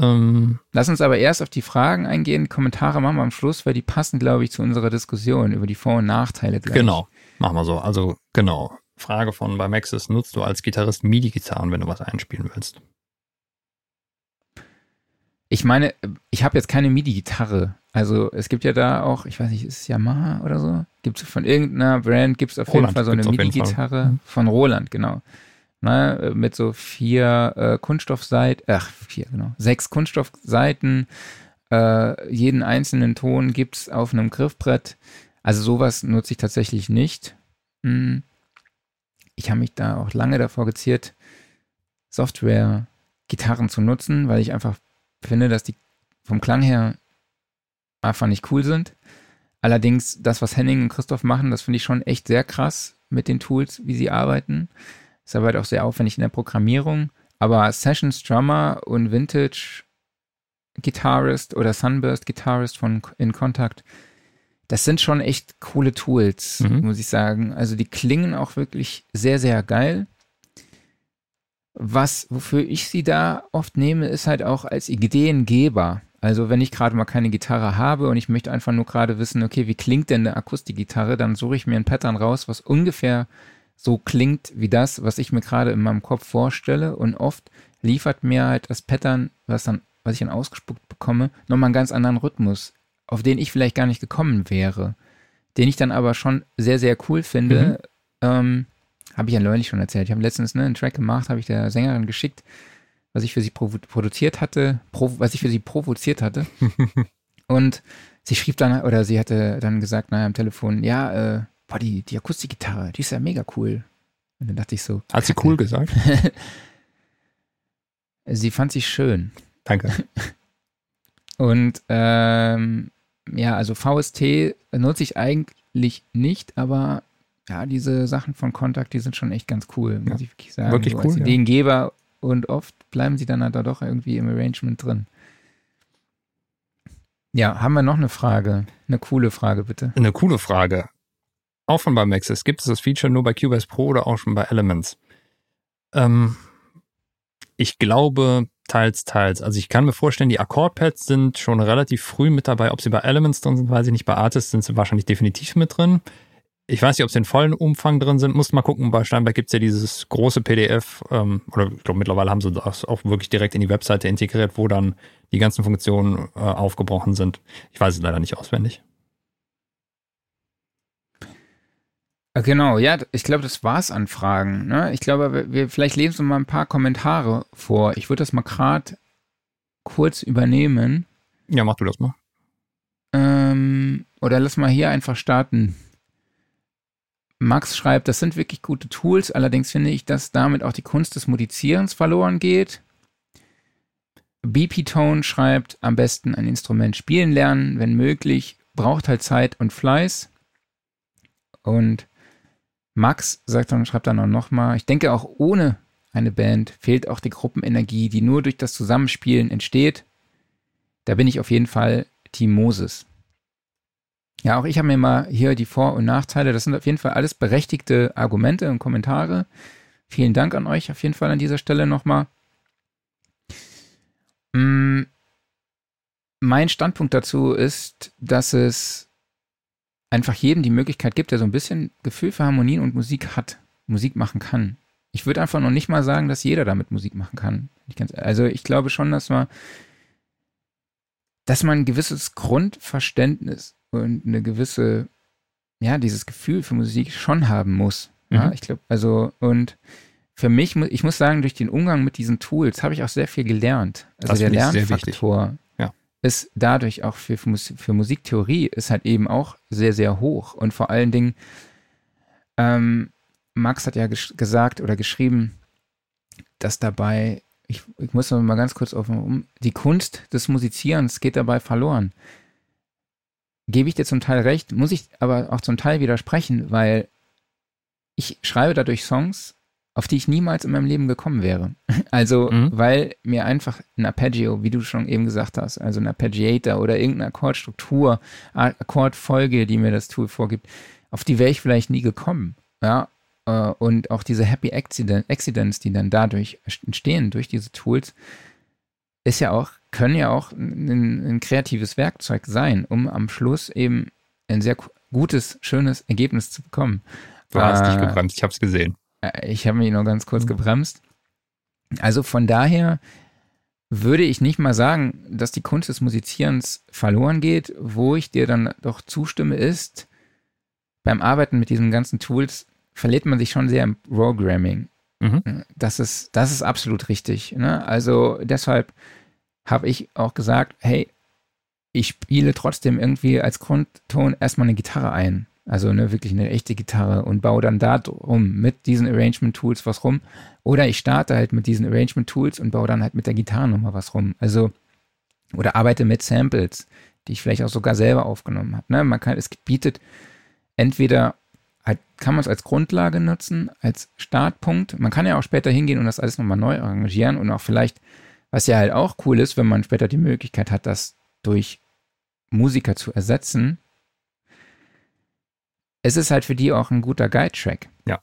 Ähm, 0.00 0.60
Lass 0.72 0.88
uns 0.88 1.00
aber 1.00 1.18
erst 1.18 1.42
auf 1.42 1.48
die 1.48 1.62
Fragen 1.62 2.06
eingehen. 2.06 2.48
Kommentare 2.48 3.00
machen 3.00 3.16
wir 3.16 3.22
am 3.22 3.30
Schluss, 3.30 3.66
weil 3.66 3.74
die 3.74 3.82
passen, 3.82 4.18
glaube 4.18 4.44
ich, 4.44 4.52
zu 4.52 4.62
unserer 4.62 4.90
Diskussion 4.90 5.52
über 5.52 5.66
die 5.66 5.74
Vor- 5.74 5.98
und 5.98 6.06
Nachteile 6.06 6.60
gleich. 6.60 6.76
Genau, 6.76 7.08
machen 7.38 7.56
wir 7.56 7.64
so. 7.64 7.78
Also 7.78 8.16
genau. 8.32 8.72
Frage 8.96 9.32
von 9.32 9.56
bei 9.58 9.68
Maxis, 9.68 10.08
nutzt 10.08 10.34
du 10.34 10.42
als 10.42 10.62
Gitarrist 10.62 11.04
MIDI-Gitarren, 11.04 11.70
wenn 11.70 11.80
du 11.80 11.86
was 11.86 12.00
einspielen 12.00 12.50
willst? 12.52 12.80
Ich 15.48 15.64
meine, 15.64 15.94
ich 16.30 16.44
habe 16.44 16.58
jetzt 16.58 16.68
keine 16.68 16.90
MIDI-Gitarre. 16.90 17.76
Also 17.92 18.30
es 18.32 18.48
gibt 18.48 18.64
ja 18.64 18.72
da 18.72 19.02
auch, 19.02 19.24
ich 19.24 19.38
weiß 19.40 19.50
nicht, 19.50 19.64
ist 19.64 19.80
es 19.80 19.88
Yamaha 19.88 20.44
oder 20.44 20.58
so? 20.58 20.84
Gibt 21.02 21.22
es 21.22 21.28
von 21.28 21.44
irgendeiner 21.44 22.00
Brand, 22.00 22.38
gibt 22.38 22.52
es 22.52 22.58
auf 22.58 22.68
Roland 22.68 22.88
jeden 22.88 22.94
Fall 22.94 23.04
so 23.04 23.12
eine 23.12 23.24
MIDI-Gitarre 23.24 24.04
mhm. 24.06 24.20
von 24.24 24.46
Roland, 24.46 24.90
genau 24.90 25.22
ne, 25.80 26.32
mit 26.34 26.54
so 26.54 26.72
vier 26.72 27.52
äh, 27.56 27.78
Kunststoffseiten, 27.78 28.64
ach, 28.68 28.90
vier, 28.90 29.26
genau, 29.30 29.52
sechs 29.58 29.90
Kunststoffseiten. 29.90 31.06
Äh, 31.70 32.32
jeden 32.32 32.62
einzelnen 32.62 33.14
Ton 33.14 33.52
gibt's 33.52 33.88
auf 33.88 34.12
einem 34.12 34.30
Griffbrett. 34.30 34.96
Also 35.42 35.62
sowas 35.62 36.02
nutze 36.02 36.32
ich 36.32 36.38
tatsächlich 36.38 36.88
nicht. 36.88 37.36
Hm. 37.82 38.22
Ich 39.34 39.50
habe 39.50 39.60
mich 39.60 39.74
da 39.74 39.96
auch 39.98 40.12
lange 40.14 40.38
davor 40.38 40.66
geziert, 40.66 41.14
Software, 42.10 42.86
Gitarren 43.28 43.68
zu 43.68 43.80
nutzen, 43.80 44.28
weil 44.28 44.40
ich 44.40 44.52
einfach 44.52 44.76
finde, 45.22 45.48
dass 45.48 45.62
die 45.62 45.76
vom 46.24 46.40
Klang 46.40 46.62
her 46.62 46.96
einfach 48.02 48.26
nicht 48.26 48.50
cool 48.50 48.64
sind. 48.64 48.94
Allerdings, 49.60 50.22
das, 50.22 50.40
was 50.40 50.56
Henning 50.56 50.82
und 50.82 50.88
Christoph 50.88 51.24
machen, 51.24 51.50
das 51.50 51.62
finde 51.62 51.76
ich 51.76 51.82
schon 51.82 52.02
echt 52.02 52.28
sehr 52.28 52.44
krass 52.44 52.96
mit 53.10 53.28
den 53.28 53.40
Tools, 53.40 53.82
wie 53.84 53.96
sie 53.96 54.10
arbeiten. 54.10 54.68
Ist 55.28 55.36
aber 55.36 55.44
halt 55.48 55.56
auch 55.56 55.66
sehr 55.66 55.84
aufwendig 55.84 56.16
in 56.16 56.22
der 56.22 56.30
Programmierung. 56.30 57.10
Aber 57.38 57.70
Session 57.70 58.14
Drummer 58.26 58.80
und 58.86 59.12
Vintage 59.12 59.82
Guitarist 60.82 61.54
oder 61.54 61.74
Sunburst 61.74 62.24
Guitarist 62.24 62.78
von 62.78 63.02
In 63.18 63.32
Contact, 63.32 63.84
das 64.68 64.86
sind 64.86 65.02
schon 65.02 65.20
echt 65.20 65.60
coole 65.60 65.92
Tools, 65.92 66.60
mhm. 66.60 66.80
muss 66.80 66.98
ich 66.98 67.08
sagen. 67.08 67.52
Also 67.52 67.76
die 67.76 67.84
klingen 67.84 68.32
auch 68.32 68.56
wirklich 68.56 69.04
sehr, 69.12 69.38
sehr 69.38 69.62
geil. 69.62 70.06
Was, 71.74 72.26
wofür 72.30 72.60
ich 72.60 72.88
sie 72.88 73.02
da 73.02 73.44
oft 73.52 73.76
nehme, 73.76 74.08
ist 74.08 74.26
halt 74.26 74.42
auch 74.42 74.64
als 74.64 74.88
Ideengeber. 74.88 76.00
Also 76.22 76.48
wenn 76.48 76.62
ich 76.62 76.70
gerade 76.70 76.96
mal 76.96 77.04
keine 77.04 77.28
Gitarre 77.28 77.76
habe 77.76 78.08
und 78.08 78.16
ich 78.16 78.30
möchte 78.30 78.50
einfach 78.50 78.72
nur 78.72 78.86
gerade 78.86 79.18
wissen, 79.18 79.42
okay, 79.42 79.66
wie 79.66 79.74
klingt 79.74 80.08
denn 80.08 80.26
eine 80.26 80.38
Akustikgitarre, 80.38 81.18
dann 81.18 81.34
suche 81.34 81.56
ich 81.56 81.66
mir 81.66 81.76
ein 81.76 81.84
Pattern 81.84 82.16
raus, 82.16 82.48
was 82.48 82.62
ungefähr 82.62 83.28
so 83.80 83.96
klingt 83.96 84.52
wie 84.56 84.68
das, 84.68 85.04
was 85.04 85.18
ich 85.18 85.32
mir 85.32 85.40
gerade 85.40 85.70
in 85.70 85.80
meinem 85.80 86.02
Kopf 86.02 86.26
vorstelle. 86.26 86.96
Und 86.96 87.14
oft 87.14 87.48
liefert 87.80 88.24
mir 88.24 88.44
halt 88.44 88.68
das 88.68 88.82
Pattern, 88.82 89.30
was 89.46 89.62
dann, 89.62 89.82
was 90.02 90.14
ich 90.14 90.18
dann 90.18 90.30
ausgespuckt 90.30 90.88
bekomme, 90.88 91.30
nochmal 91.46 91.68
einen 91.68 91.74
ganz 91.74 91.92
anderen 91.92 92.16
Rhythmus, 92.16 92.74
auf 93.06 93.22
den 93.22 93.38
ich 93.38 93.52
vielleicht 93.52 93.76
gar 93.76 93.86
nicht 93.86 94.00
gekommen 94.00 94.50
wäre. 94.50 94.96
Den 95.56 95.68
ich 95.68 95.76
dann 95.76 95.92
aber 95.92 96.14
schon 96.14 96.44
sehr, 96.56 96.80
sehr 96.80 96.96
cool 97.08 97.22
finde. 97.22 97.80
Mhm. 98.20 98.28
Ähm, 98.28 98.66
habe 99.14 99.30
ich 99.30 99.34
ja 99.34 99.40
neulich 99.40 99.68
schon 99.68 99.80
erzählt. 99.80 100.08
Ich 100.08 100.10
habe 100.10 100.22
letztens 100.22 100.56
ne, 100.56 100.64
einen 100.64 100.74
Track 100.74 100.94
gemacht, 100.94 101.28
habe 101.28 101.38
ich 101.38 101.46
der 101.46 101.70
Sängerin 101.70 102.06
geschickt, 102.06 102.42
was 103.12 103.22
ich 103.22 103.32
für 103.32 103.40
sie 103.40 103.50
produziert 103.50 104.40
hatte, 104.40 104.80
was 104.92 105.34
ich 105.34 105.40
für 105.40 105.48
sie 105.48 105.60
provoziert 105.60 106.20
hatte. 106.20 106.46
und 107.46 107.82
sie 108.24 108.34
schrieb 108.34 108.56
dann, 108.56 108.82
oder 108.82 109.04
sie 109.04 109.20
hatte 109.20 109.60
dann 109.60 109.78
gesagt, 109.78 110.10
naja, 110.10 110.26
am 110.26 110.34
Telefon, 110.34 110.82
ja, 110.82 111.36
äh, 111.36 111.42
boah, 111.68 111.78
die, 111.78 112.02
die 112.02 112.16
Akustikgitarre, 112.16 112.90
die 112.92 113.02
ist 113.02 113.10
ja 113.10 113.20
mega 113.20 113.44
cool. 113.56 113.84
Und 114.40 114.48
dann 114.48 114.56
dachte 114.56 114.74
ich 114.74 114.82
so. 114.82 115.02
Hat 115.12 115.24
sie 115.24 115.34
cool 115.44 115.56
gesagt? 115.56 115.92
sie 118.26 118.50
fand 118.50 118.72
sich 118.72 118.88
schön. 118.88 119.30
Danke. 119.64 119.92
Und 121.38 121.82
ähm, 121.88 122.90
ja, 123.32 123.56
also 123.56 123.74
VST 123.74 124.54
nutze 124.72 125.02
ich 125.04 125.16
eigentlich 125.16 126.02
nicht, 126.12 126.56
aber 126.58 127.04
ja, 127.48 127.64
diese 127.64 128.08
Sachen 128.08 128.34
von 128.34 128.52
Kontakt, 128.52 128.92
die 128.92 128.98
sind 128.98 129.14
schon 129.14 129.30
echt 129.30 129.46
ganz 129.46 129.68
cool, 129.76 130.00
muss 130.00 130.20
ja, 130.20 130.26
ich 130.26 130.32
wirklich 130.32 130.54
sagen. 130.54 130.72
Wirklich 130.72 130.94
so 130.94 130.98
cool. 130.98 131.06
Als 131.06 131.16
Ideengeber 131.16 131.92
und 132.20 132.48
oft 132.48 132.74
bleiben 132.90 133.18
sie 133.18 133.26
dann 133.26 133.42
halt 133.42 133.54
da 133.54 133.62
doch 133.62 133.82
irgendwie 133.82 134.16
im 134.16 134.28
Arrangement 134.28 134.82
drin. 134.82 135.06
Ja, 137.32 137.60
haben 137.60 137.74
wir 137.74 137.82
noch 137.82 137.96
eine 137.96 138.08
Frage? 138.08 138.66
Eine 138.88 138.98
coole 138.98 139.30
Frage, 139.30 139.64
bitte. 139.64 139.92
Eine 139.94 140.12
coole 140.12 140.38
Frage. 140.38 140.88
Auch 141.68 141.82
von 141.82 141.94
beim 141.94 142.08
Maxis. 142.08 142.44
Gibt 142.44 142.60
es 142.60 142.66
das 142.66 142.80
Feature 142.80 143.12
nur 143.12 143.22
bei 143.22 143.34
Cubase 143.34 143.66
Pro 143.66 143.88
oder 143.88 144.06
auch 144.06 144.16
schon 144.16 144.34
bei 144.34 144.44
Elements? 144.44 144.96
Ähm, 145.92 146.34
ich 147.58 147.78
glaube 147.78 148.48
teils, 148.68 149.04
teils. 149.04 149.42
Also 149.42 149.58
ich 149.58 149.68
kann 149.68 149.84
mir 149.84 149.92
vorstellen, 149.92 150.30
die 150.30 150.40
Akkordpads 150.40 151.04
sind 151.04 151.36
schon 151.36 151.60
relativ 151.60 152.02
früh 152.02 152.30
mit 152.30 152.48
dabei. 152.48 152.72
Ob 152.72 152.80
sie 152.80 152.88
bei 152.88 153.00
Elements 153.00 153.42
drin 153.42 153.58
sind, 153.58 153.68
weiß 153.68 153.86
ich 153.86 153.92
nicht. 153.92 154.06
Bei 154.06 154.14
Artist 154.14 154.50
sind 154.50 154.64
sie 154.64 154.78
wahrscheinlich 154.78 155.04
definitiv 155.04 155.56
mit 155.56 155.76
drin. 155.76 156.00
ich 156.66 156.80
weiß 156.80 156.96
nicht, 156.96 157.04
ob 157.04 157.10
es 157.10 157.16
in 157.16 157.26
vollen 157.26 157.52
Umfang 157.52 158.00
drin 158.00 158.18
sind, 158.18 158.34
muss 158.34 158.52
mal 158.52 158.62
gucken. 158.62 158.90
Bei 158.90 159.04
Steinberg 159.04 159.34
gibt's 159.34 159.52
ja 159.52 159.58
dieses 159.58 160.08
große 160.08 160.40
PDF, 160.40 161.02
ähm, 161.10 161.42
oder 161.52 161.70
ich 161.70 161.84
glaube 161.84 161.98
mittlerweile 161.98 162.30
haben 162.30 162.40
sie 162.40 162.50
das 162.50 162.86
auch 162.86 163.04
wirklich 163.04 163.28
direkt 163.28 163.54
in 163.54 163.60
die 163.60 163.68
Webseite 163.68 164.08
integriert, 164.08 164.52
wo 164.56 164.68
dann 164.68 164.94
die 165.32 165.38
ganzen 165.38 165.64
Funktionen 165.64 166.30
äh, 166.34 166.40
aufgebrochen 166.40 167.12
sind. 167.12 167.40
Ich 167.72 167.80
weiß 167.80 167.96
es 167.96 168.02
leider 168.02 168.20
nicht 168.20 168.38
auswendig. 168.38 168.82
Genau, 172.42 172.78
ja, 172.78 172.98
ich 173.12 173.24
glaube, 173.24 173.42
das 173.42 173.64
war's 173.64 173.90
an 173.90 174.06
Fragen. 174.06 174.66
Ne? 174.66 174.92
Ich 174.92 175.00
glaube, 175.00 175.32
wir, 175.32 175.52
wir 175.52 175.68
vielleicht 175.68 175.96
lesen 175.96 176.18
wir 176.18 176.24
mal 176.24 176.36
ein 176.36 176.46
paar 176.46 176.66
Kommentare 176.66 177.46
vor. 177.52 177.96
Ich 177.96 178.08
würde 178.08 178.20
das 178.20 178.32
mal 178.32 178.42
gerade 178.42 178.98
kurz 179.82 180.22
übernehmen. 180.22 181.06
Ja, 181.48 181.64
mach 181.64 181.76
du 181.76 181.84
das 181.84 181.98
mal. 181.98 182.14
Ähm, 183.12 184.04
oder 184.20 184.40
lass 184.40 184.56
mal 184.56 184.68
hier 184.68 184.90
einfach 184.90 185.16
starten. 185.16 185.74
Max 187.38 187.76
schreibt, 187.76 188.08
das 188.08 188.18
sind 188.18 188.36
wirklich 188.36 188.62
gute 188.62 188.88
Tools, 188.88 189.30
allerdings 189.30 189.70
finde 189.70 189.90
ich, 189.90 190.04
dass 190.04 190.32
damit 190.32 190.62
auch 190.62 190.72
die 190.72 190.82
Kunst 190.82 191.14
des 191.14 191.28
Musizierens 191.28 191.94
verloren 191.94 192.40
geht. 192.40 192.82
BP 194.42 194.84
Tone 194.84 195.22
schreibt, 195.22 195.78
am 195.80 195.96
besten 195.96 196.34
ein 196.34 196.48
Instrument 196.48 196.96
spielen 196.96 197.32
lernen, 197.32 197.78
wenn 197.78 197.94
möglich, 197.94 198.58
braucht 198.74 199.08
halt 199.08 199.22
Zeit 199.22 199.58
und 199.60 199.72
Fleiß. 199.72 200.32
Und 201.62 202.08
Max 202.98 203.42
sagt 203.46 203.72
dann, 203.72 203.86
schreibt 203.86 204.06
dann 204.08 204.18
auch 204.18 204.26
nochmal, 204.26 204.76
ich 204.76 204.84
denke 204.84 205.12
auch 205.12 205.24
ohne 205.24 205.78
eine 206.12 206.32
Band 206.32 206.70
fehlt 206.80 207.08
auch 207.08 207.20
die 207.20 207.30
Gruppenenergie, 207.30 208.08
die 208.08 208.22
nur 208.22 208.42
durch 208.42 208.56
das 208.56 208.72
Zusammenspielen 208.72 209.50
entsteht. 209.50 210.04
Da 211.04 211.14
bin 211.14 211.28
ich 211.28 211.38
auf 211.38 211.50
jeden 211.50 211.66
Fall 211.66 212.06
Team 212.32 212.52
Moses. 212.52 213.06
Ja, 214.42 214.58
auch 214.58 214.64
ich 214.64 214.78
habe 214.78 214.88
mir 214.88 214.96
mal 214.96 215.26
hier 215.28 215.54
die 215.54 215.64
Vor- 215.64 215.94
und 215.94 216.04
Nachteile. 216.04 216.52
Das 216.52 216.64
sind 216.64 216.74
auf 216.74 216.86
jeden 216.86 216.98
Fall 216.98 217.12
alles 217.12 217.34
berechtigte 217.34 218.16
Argumente 218.16 218.70
und 218.70 218.78
Kommentare. 218.78 219.46
Vielen 220.08 220.34
Dank 220.34 220.54
an 220.54 220.66
euch 220.66 220.90
auf 220.90 221.02
jeden 221.02 221.14
Fall 221.14 221.30
an 221.30 221.38
dieser 221.38 221.58
Stelle 221.58 221.86
nochmal. 221.86 222.26
Mm, 224.52 225.02
Mein 226.40 226.68
Standpunkt 226.68 227.14
dazu 227.14 227.52
ist, 227.52 228.12
dass 228.18 228.54
es 228.54 229.07
einfach 230.10 230.34
jedem 230.34 230.62
die 230.62 230.70
Möglichkeit 230.70 231.14
gibt, 231.14 231.30
der 231.30 231.38
so 231.38 231.44
ein 231.44 231.52
bisschen 231.52 231.90
Gefühl 232.02 232.32
für 232.32 232.44
Harmonien 232.44 232.82
und 232.82 232.94
Musik 232.94 233.36
hat, 233.36 233.58
Musik 233.86 234.16
machen 234.16 234.40
kann. 234.40 234.76
Ich 235.12 235.26
würde 235.26 235.40
einfach 235.40 235.60
noch 235.60 235.70
nicht 235.70 235.88
mal 235.88 236.02
sagen, 236.02 236.28
dass 236.28 236.44
jeder 236.44 236.64
damit 236.64 236.90
Musik 236.90 237.14
machen 237.14 237.36
kann. 237.36 237.68
Ich 237.86 237.96
also 238.18 238.44
ich 238.44 238.62
glaube 238.62 238.90
schon, 238.90 239.10
dass 239.10 239.28
man, 239.30 239.46
dass 241.46 241.62
man 241.62 241.78
ein 241.78 241.84
gewisses 241.84 242.34
Grundverständnis 242.34 243.74
und 243.90 244.26
eine 244.26 244.42
gewisse, 244.42 245.08
ja, 245.80 245.98
dieses 245.98 246.26
Gefühl 246.26 246.62
für 246.62 246.74
Musik 246.74 247.12
schon 247.12 247.48
haben 247.48 247.72
muss. 247.74 248.10
Ja, 248.30 248.46
Mhm. 248.48 248.52
ich 248.52 248.60
glaube, 248.60 248.82
also, 248.88 249.32
und 249.38 249.78
für 250.34 250.50
mich, 250.50 250.76
ich 250.76 251.02
muss 251.02 251.16
sagen, 251.18 251.40
durch 251.40 251.54
den 251.54 251.70
Umgang 251.70 252.04
mit 252.04 252.18
diesen 252.18 252.38
Tools 252.38 252.82
habe 252.82 252.92
ich 252.94 253.02
auch 253.02 253.08
sehr 253.08 253.26
viel 253.26 253.44
gelernt. 253.44 254.06
Also 254.18 254.28
Das 254.32 254.38
der. 254.40 254.50
Lernfaktor. 254.50 255.56
Ist 256.28 256.50
dadurch 256.54 257.04
auch 257.04 257.16
für, 257.16 257.38
für, 257.38 257.48
Mus- 257.48 257.72
für 257.74 257.94
Musiktheorie 257.94 258.66
ist 258.66 258.90
halt 258.90 259.06
eben 259.06 259.26
auch 259.26 259.56
sehr, 259.70 259.94
sehr 259.94 260.20
hoch. 260.20 260.52
Und 260.52 260.74
vor 260.74 260.90
allen 260.90 261.10
Dingen, 261.10 261.34
ähm, 262.58 263.10
Max 263.54 263.86
hat 263.86 263.96
ja 263.96 264.06
gesch 264.08 264.34
gesagt 264.36 264.82
oder 264.82 264.94
geschrieben, 264.94 265.58
dass 266.58 266.78
dabei, 266.78 267.42
ich, 267.66 267.82
ich 267.96 268.12
muss 268.12 268.30
noch 268.30 268.42
mal 268.42 268.56
ganz 268.56 268.74
kurz 268.74 268.92
auf, 268.92 269.08
um, 269.08 269.46
die 269.60 269.72
Kunst 269.72 270.22
des 270.32 270.48
Musizierens 270.48 271.20
geht 271.20 271.36
dabei 271.36 271.60
verloren. 271.60 272.12
Gebe 273.66 273.88
ich 273.88 273.94
dir 273.94 274.04
zum 274.04 274.20
Teil 274.20 274.40
recht, 274.40 274.72
muss 274.72 274.92
ich 274.92 275.08
aber 275.20 275.50
auch 275.52 275.62
zum 275.62 275.78
Teil 275.78 276.00
widersprechen, 276.00 276.70
weil 276.70 277.08
ich 278.16 278.38
schreibe 278.42 278.74
dadurch 278.74 279.04
Songs, 279.04 279.54
auf 279.98 280.06
die 280.06 280.16
ich 280.16 280.28
niemals 280.28 280.64
in 280.64 280.70
meinem 280.70 280.86
Leben 280.86 281.08
gekommen 281.08 281.42
wäre. 281.42 281.74
Also, 282.12 282.50
Mhm. 282.52 282.70
weil 282.72 283.14
mir 283.24 283.44
einfach 283.44 283.80
ein 283.96 284.06
Arpeggio, 284.06 284.62
wie 284.62 284.70
du 284.70 284.80
schon 284.80 285.08
eben 285.08 285.24
gesagt 285.24 285.58
hast, 285.58 285.78
also 285.78 285.98
ein 286.00 286.06
Arpeggiator 286.06 286.80
oder 286.80 286.96
irgendeine 286.98 287.26
Akkordstruktur, 287.26 288.20
Akkordfolge, 288.54 289.66
die 289.66 289.76
mir 289.78 289.90
das 289.90 290.06
Tool 290.08 290.28
vorgibt, 290.28 290.66
auf 291.10 291.24
die 291.24 291.38
wäre 291.38 291.50
ich 291.50 291.60
vielleicht 291.60 291.90
nie 291.90 292.02
gekommen. 292.02 292.54
Ja, 292.82 293.08
äh, 293.46 293.50
und 293.78 294.10
auch 294.12 294.22
diese 294.22 294.44
Happy 294.44 294.72
Accident, 294.72 295.26
Accidents, 295.28 295.80
die 295.80 295.92
dann 295.92 296.10
dadurch 296.10 296.58
entstehen, 296.86 297.30
durch 297.30 297.48
diese 297.48 297.72
Tools, 297.72 298.14
ist 299.24 299.40
ja 299.40 299.50
auch, 299.50 299.70
können 299.90 300.14
ja 300.14 300.30
auch 300.30 300.52
ein, 300.52 301.26
ein 301.28 301.40
kreatives 301.40 301.96
Werkzeug 301.96 302.46
sein, 302.46 302.84
um 302.84 303.08
am 303.08 303.28
Schluss 303.28 303.68
eben 303.68 304.06
ein 304.48 304.62
sehr 304.62 304.76
gu- 304.76 304.88
gutes, 305.12 305.58
schönes 305.60 306.02
Ergebnis 306.02 306.50
zu 306.50 306.62
bekommen. 306.62 307.02
Du 307.50 307.60
hast 307.60 307.86
dich 307.86 307.96
Äh, 307.96 308.06
gebremst, 308.06 308.36
ich 308.36 308.42
habe 308.42 308.52
es 308.52 308.60
gesehen. 308.60 308.96
Äh, 309.20 309.50
Ich 309.50 309.66
habe 309.66 309.78
mich 309.78 309.90
noch 309.92 310.04
ganz 310.04 310.26
kurz 310.26 310.44
Mhm. 310.44 310.48
gebremst. 310.48 311.02
Also 312.00 312.22
von 312.22 312.46
daher 312.46 313.00
würde 313.90 314.22
ich 314.22 314.40
nicht 314.42 314.58
mal 314.58 314.74
sagen, 314.74 315.24
dass 315.30 315.50
die 315.52 315.62
Kunst 315.62 315.88
des 315.88 316.00
Musizierens 316.02 316.84
verloren 316.90 317.40
geht. 317.40 317.74
Wo 317.78 318.16
ich 318.16 318.30
dir 318.30 318.46
dann 318.46 318.74
doch 318.82 319.00
zustimme, 319.00 319.56
ist, 319.56 320.08
beim 321.04 321.22
Arbeiten 321.22 321.58
mit 321.58 321.70
diesen 321.70 321.90
ganzen 321.90 322.18
Tools 322.18 322.66
verliert 322.92 323.24
man 323.24 323.38
sich 323.38 323.50
schon 323.50 323.68
sehr 323.68 323.84
im 323.84 323.96
Programming. 323.96 324.88
Mhm. 325.20 325.64
Das 325.74 325.98
ist, 325.98 326.36
das 326.36 326.52
ist 326.52 326.62
absolut 326.62 327.08
richtig. 327.08 327.52
Ne? 327.52 327.84
Also 327.86 328.38
deshalb 328.42 328.92
habe 329.66 329.88
ich 329.88 330.08
auch 330.14 330.34
gesagt, 330.34 330.76
hey, 330.80 331.08
ich 331.92 332.08
spiele 332.08 332.54
trotzdem 332.54 333.00
irgendwie 333.00 333.40
als 333.40 333.58
Grundton 333.58 334.36
erstmal 334.38 334.66
eine 334.66 334.74
Gitarre 334.74 335.10
ein. 335.12 335.47
Also 335.68 335.92
ne, 335.92 336.10
wirklich 336.12 336.32
eine 336.32 336.48
echte 336.48 336.74
Gitarre 336.74 337.24
und 337.24 337.42
baue 337.42 337.60
dann 337.60 337.78
da 337.78 337.98
drum 337.98 338.54
mit 338.54 338.86
diesen 338.86 339.06
Arrangement-Tools 339.06 339.84
was 339.84 340.02
rum. 340.02 340.22
Oder 340.64 340.88
ich 340.88 340.98
starte 340.98 341.36
halt 341.36 341.52
mit 341.52 341.66
diesen 341.66 341.86
Arrangement-Tools 341.86 342.58
und 342.58 342.70
baue 342.70 342.86
dann 342.86 343.02
halt 343.02 343.14
mit 343.14 343.26
der 343.26 343.34
Gitarre 343.34 343.68
nochmal 343.68 343.92
was 343.92 344.14
rum. 344.14 344.34
Also, 344.38 344.72
oder 345.54 345.76
arbeite 345.76 346.06
mit 346.06 346.22
Samples, 346.22 346.86
die 347.26 347.32
ich 347.32 347.42
vielleicht 347.42 347.62
auch 347.62 347.68
sogar 347.68 347.94
selber 347.94 348.24
aufgenommen 348.24 348.76
habe. 348.76 348.86
Ne? 348.88 349.04
Man 349.04 349.20
kann, 349.20 349.36
es 349.36 349.48
bietet 349.48 350.00
entweder 350.76 351.34
halt, 351.84 351.98
kann 352.16 352.34
man 352.34 352.40
es 352.40 352.48
als 352.48 352.64
Grundlage 352.64 353.20
nutzen, 353.20 353.70
als 353.80 354.10
Startpunkt. 354.16 354.98
Man 354.98 355.10
kann 355.10 355.26
ja 355.26 355.38
auch 355.38 355.42
später 355.42 355.70
hingehen 355.70 355.98
und 355.98 356.06
das 356.06 356.20
alles 356.20 356.38
nochmal 356.38 356.56
neu 356.56 356.80
arrangieren 356.80 357.36
und 357.36 357.50
auch 357.50 357.60
vielleicht, 357.60 358.00
was 358.50 358.66
ja 358.66 358.78
halt 358.78 358.92
auch 358.92 359.16
cool 359.26 359.38
ist, 359.38 359.58
wenn 359.58 359.66
man 359.66 359.84
später 359.84 360.08
die 360.08 360.16
Möglichkeit 360.16 360.70
hat, 360.70 360.86
das 360.86 361.16
durch 361.42 361.80
Musiker 362.50 362.96
zu 362.96 363.12
ersetzen. 363.12 363.78
Es 366.02 366.16
ist 366.16 366.30
halt 366.30 366.44
für 366.44 366.54
die 366.54 366.72
auch 366.72 366.90
ein 366.90 367.02
guter 367.02 367.28
Guide-Track. 367.28 367.88
Ja. 368.06 368.20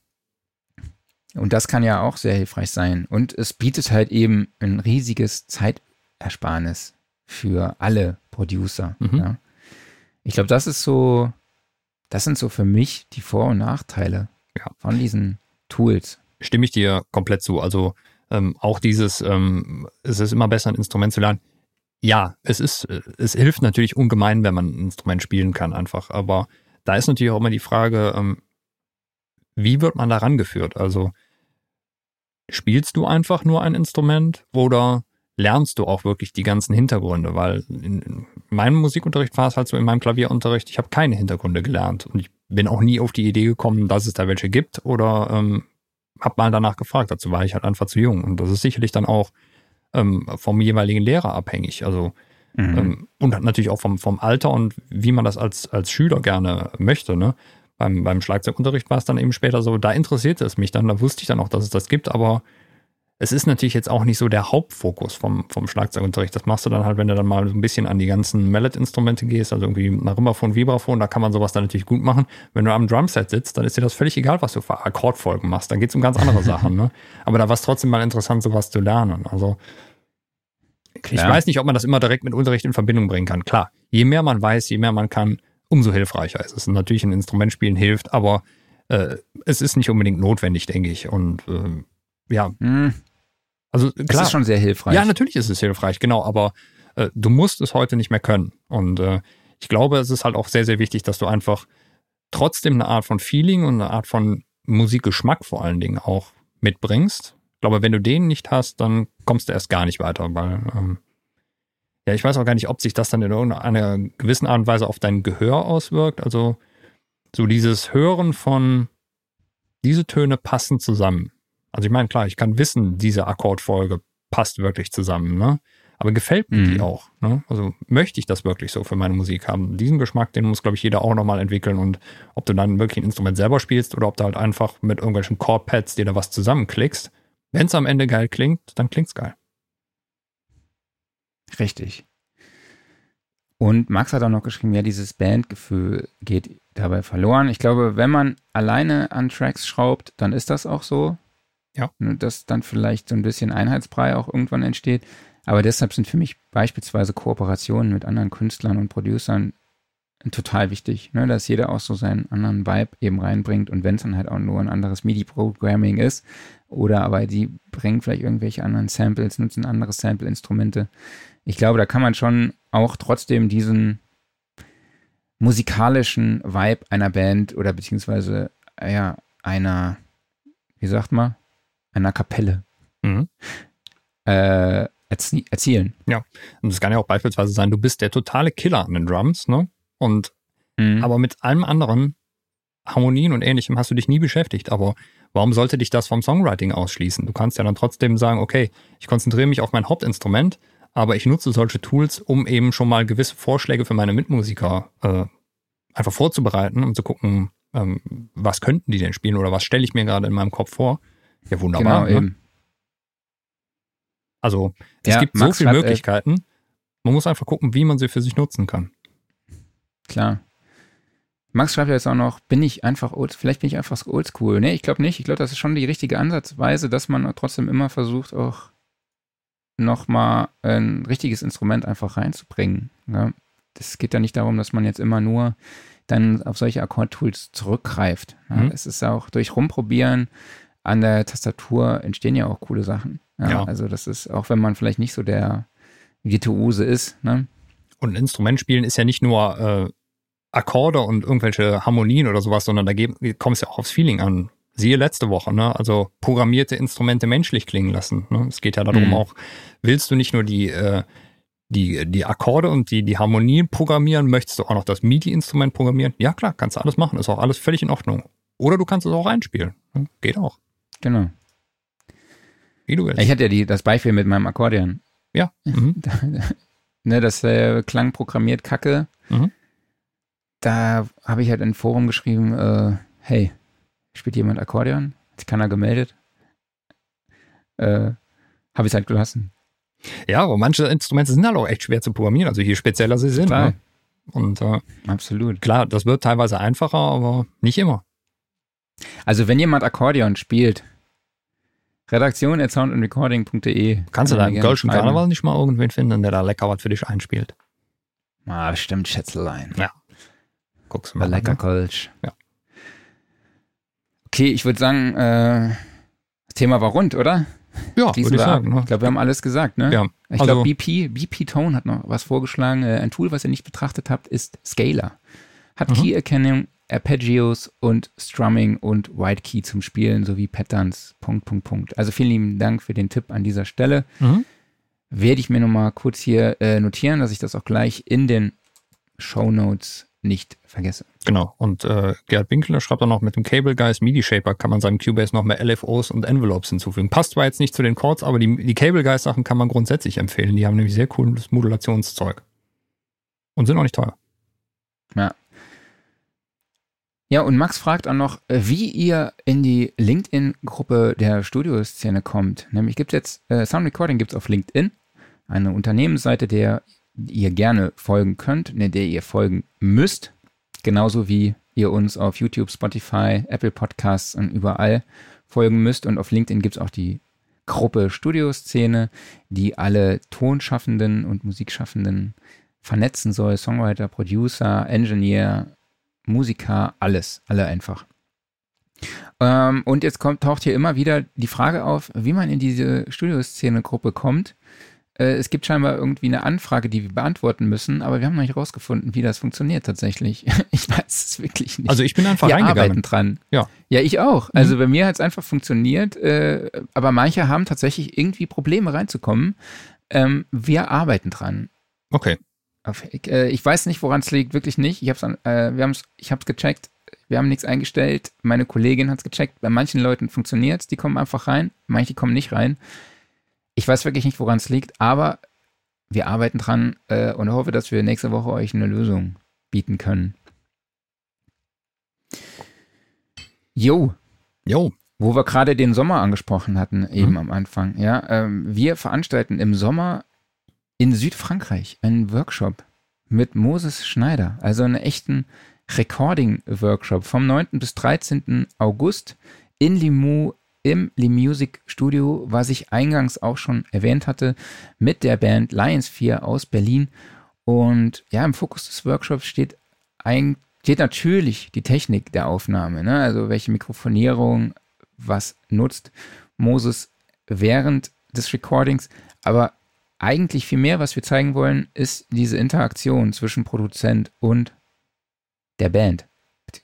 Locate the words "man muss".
217.03-217.27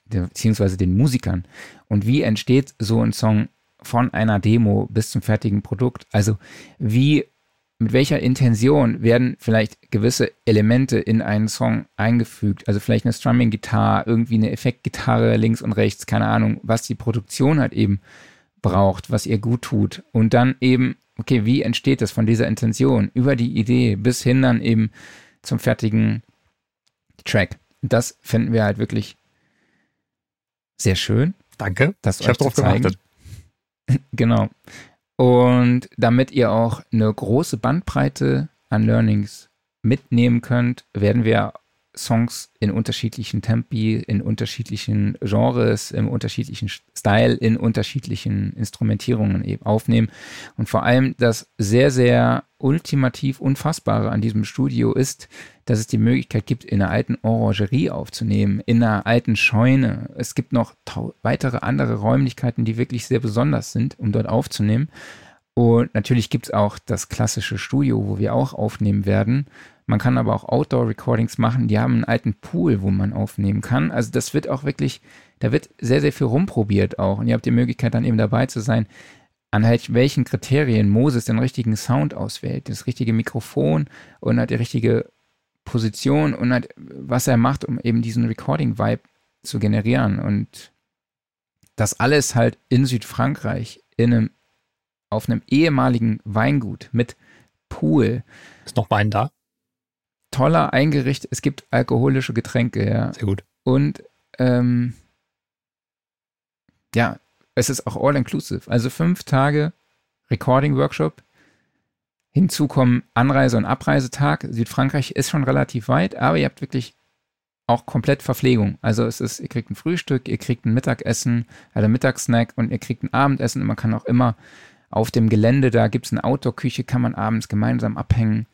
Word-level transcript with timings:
beziehungsweise 0.07 0.75
den 0.75 0.97
Musikern. 0.97 1.45
Und 1.87 2.07
wie 2.07 2.23
entsteht 2.23 2.73
so 2.79 2.99
ein 3.03 3.13
Song 3.13 3.47
von 3.83 4.13
einer 4.13 4.39
Demo 4.39 4.87
bis 4.91 5.11
zum 5.11 5.21
fertigen 5.21 5.61
Produkt? 5.61 6.07
Also 6.11 6.37
wie, 6.79 7.25
mit 7.79 7.93
welcher 7.93 8.19
Intention 8.19 9.01
werden 9.01 9.35
vielleicht 9.39 9.91
gewisse 9.91 10.31
Elemente 10.45 10.99
in 10.99 11.21
einen 11.21 11.47
Song 11.47 11.85
eingefügt? 11.95 12.67
Also 12.67 12.79
vielleicht 12.79 13.05
eine 13.05 13.13
Strumming-Gitarre, 13.13 14.03
irgendwie 14.05 14.35
eine 14.35 14.51
Effektgitarre 14.51 15.35
links 15.37 15.61
und 15.61 15.73
rechts, 15.73 16.05
keine 16.05 16.27
Ahnung, 16.27 16.59
was 16.63 16.83
die 16.83 16.95
Produktion 16.95 17.59
halt 17.59 17.73
eben 17.73 17.99
braucht, 18.61 19.09
was 19.09 19.25
ihr 19.25 19.39
gut 19.39 19.63
tut. 19.63 20.03
Und 20.11 20.33
dann 20.33 20.55
eben, 20.61 20.95
okay, 21.17 21.45
wie 21.45 21.63
entsteht 21.63 22.01
das 22.01 22.11
von 22.11 22.25
dieser 22.25 22.47
Intention 22.47 23.09
über 23.13 23.35
die 23.35 23.57
Idee 23.57 23.95
bis 23.95 24.21
hin 24.21 24.41
dann 24.41 24.61
eben 24.61 24.91
zum 25.41 25.57
fertigen 25.59 26.21
Track? 27.25 27.57
Das 27.81 28.17
finden 28.21 28.53
wir 28.53 28.63
halt 28.63 28.77
wirklich 28.77 29.15
sehr 30.77 30.95
schön, 30.95 31.33
Danke. 31.57 31.95
das 32.01 32.21
Ich 32.21 32.27
habe 32.27 32.37
zeigen. 32.37 32.53
gewartet. 32.55 32.97
Genau. 34.13 34.49
Und 35.17 35.89
damit 35.97 36.31
ihr 36.31 36.51
auch 36.51 36.81
eine 36.91 37.13
große 37.13 37.57
Bandbreite 37.57 38.49
an 38.69 38.83
Learnings 38.83 39.49
mitnehmen 39.83 40.41
könnt, 40.41 40.85
werden 40.93 41.23
wir 41.23 41.53
Songs 41.95 42.51
in 42.59 42.71
unterschiedlichen 42.71 43.41
Tempi, 43.41 43.95
in 43.95 44.21
unterschiedlichen 44.21 45.17
Genres, 45.21 45.91
im 45.91 46.07
unterschiedlichen 46.07 46.69
Style, 46.97 47.33
in 47.33 47.57
unterschiedlichen 47.57 48.53
Instrumentierungen 48.53 49.43
eben 49.43 49.65
aufnehmen. 49.65 50.09
Und 50.57 50.69
vor 50.69 50.83
allem 50.83 51.15
das 51.17 51.51
sehr, 51.57 51.91
sehr 51.91 52.45
ultimativ 52.57 53.41
Unfassbare 53.41 54.09
an 54.09 54.21
diesem 54.21 54.45
Studio 54.45 54.93
ist, 54.93 55.27
dass 55.65 55.79
es 55.79 55.87
die 55.87 55.97
Möglichkeit 55.97 56.45
gibt, 56.45 56.63
in 56.63 56.81
einer 56.81 56.91
alten 56.91 57.17
Orangerie 57.21 57.89
aufzunehmen, 57.89 58.61
in 58.65 58.81
einer 58.81 59.05
alten 59.05 59.35
Scheune. 59.35 60.09
Es 60.15 60.35
gibt 60.35 60.53
noch 60.53 60.75
weitere 61.21 61.57
andere 61.57 61.95
Räumlichkeiten, 61.95 62.65
die 62.65 62.77
wirklich 62.77 63.07
sehr 63.07 63.19
besonders 63.19 63.71
sind, 63.71 63.99
um 63.99 64.11
dort 64.11 64.27
aufzunehmen. 64.29 64.89
Und 65.53 65.93
natürlich 65.93 66.29
gibt 66.29 66.47
es 66.47 66.53
auch 66.53 66.79
das 66.79 67.09
klassische 67.09 67.57
Studio, 67.57 68.07
wo 68.07 68.17
wir 68.17 68.33
auch 68.33 68.53
aufnehmen 68.53 69.05
werden. 69.05 69.47
Man 69.85 69.99
kann 69.99 70.17
aber 70.17 70.33
auch 70.33 70.45
Outdoor-Recordings 70.45 71.37
machen. 71.37 71.67
Die 71.67 71.79
haben 71.79 71.95
einen 71.95 72.03
alten 72.03 72.33
Pool, 72.35 72.81
wo 72.81 72.91
man 72.91 73.13
aufnehmen 73.13 73.61
kann. 73.61 73.91
Also 73.91 74.11
das 74.11 74.33
wird 74.33 74.47
auch 74.47 74.63
wirklich, 74.63 75.01
da 75.39 75.51
wird 75.51 75.69
sehr, 75.79 76.01
sehr 76.01 76.13
viel 76.13 76.27
rumprobiert 76.27 76.99
auch. 76.99 77.19
Und 77.19 77.27
ihr 77.27 77.33
habt 77.33 77.45
die 77.45 77.51
Möglichkeit 77.51 77.93
dann 77.93 78.05
eben 78.05 78.17
dabei 78.17 78.45
zu 78.45 78.59
sein, 78.59 78.87
an 79.51 79.63
welchen 79.63 80.23
Kriterien 80.23 80.89
Moses 80.89 81.25
den 81.25 81.39
richtigen 81.39 81.75
Sound 81.75 82.13
auswählt, 82.13 82.69
das 82.69 82.87
richtige 82.87 83.11
Mikrofon 83.11 83.89
und 84.21 84.39
halt 84.39 84.49
die 84.49 84.55
richtige 84.55 85.11
Position 85.65 86.33
und 86.33 86.53
halt 86.53 86.69
was 86.77 87.27
er 87.27 87.37
macht, 87.37 87.65
um 87.65 87.77
eben 87.79 88.01
diesen 88.01 88.25
Recording-Vibe 88.25 89.01
zu 89.43 89.59
generieren. 89.59 90.19
Und 90.19 90.71
das 91.75 91.99
alles 91.99 92.35
halt 92.35 92.57
in 92.69 92.85
Südfrankreich, 92.85 93.83
in 93.97 94.13
einem, 94.13 94.29
auf 95.09 95.27
einem 95.27 95.41
ehemaligen 95.47 96.19
Weingut 96.23 96.89
mit 96.93 97.17
Pool, 97.67 98.23
Ist 98.65 98.75
noch 98.75 98.89
Wein 98.89 99.09
da? 99.09 99.31
Toller 100.31 100.73
eingerichtet, 100.73 101.29
es 101.31 101.41
gibt 101.41 101.65
alkoholische 101.71 102.33
Getränke, 102.33 102.89
ja. 102.89 103.13
Sehr 103.13 103.25
gut. 103.25 103.43
Und 103.63 104.03
ähm, 104.39 104.93
ja, 106.95 107.19
es 107.55 107.69
ist 107.69 107.85
auch 107.85 107.97
all-inclusive. 107.97 108.69
Also 108.69 108.89
fünf 108.89 109.23
Tage 109.23 109.73
Recording-Workshop. 110.29 111.21
Hinzu 112.33 112.67
kommen 112.67 113.03
Anreise- 113.13 113.57
und 113.57 113.65
Abreisetag. 113.65 114.47
Südfrankreich 114.49 115.11
ist 115.11 115.29
schon 115.29 115.43
relativ 115.43 115.89
weit, 115.89 116.15
aber 116.15 116.37
ihr 116.37 116.45
habt 116.45 116.61
wirklich 116.61 116.95
auch 117.67 117.85
komplett 117.85 118.23
Verpflegung. 118.23 118.77
Also 118.81 119.05
es 119.05 119.21
ist, 119.21 119.39
ihr 119.39 119.47
kriegt 119.47 119.69
ein 119.69 119.75
Frühstück, 119.75 120.27
ihr 120.27 120.37
kriegt 120.37 120.65
ein 120.65 120.73
Mittagessen, 120.73 121.45
also 121.73 121.87
Mittagssnack 121.87 122.53
und 122.55 122.71
ihr 122.71 122.79
kriegt 122.79 123.03
ein 123.03 123.13
Abendessen 123.13 123.61
und 123.61 123.67
man 123.67 123.77
kann 123.77 123.93
auch 123.93 124.05
immer 124.05 124.35
auf 124.89 125.11
dem 125.11 125.29
Gelände, 125.29 125.71
da 125.71 125.87
gibt 125.87 126.07
es 126.07 126.11
eine 126.11 126.23
Outdoor-Küche, 126.23 126.83
kann 126.83 127.01
man 127.01 127.15
abends 127.15 127.47
gemeinsam 127.47 127.97
abhängen, 127.97 128.45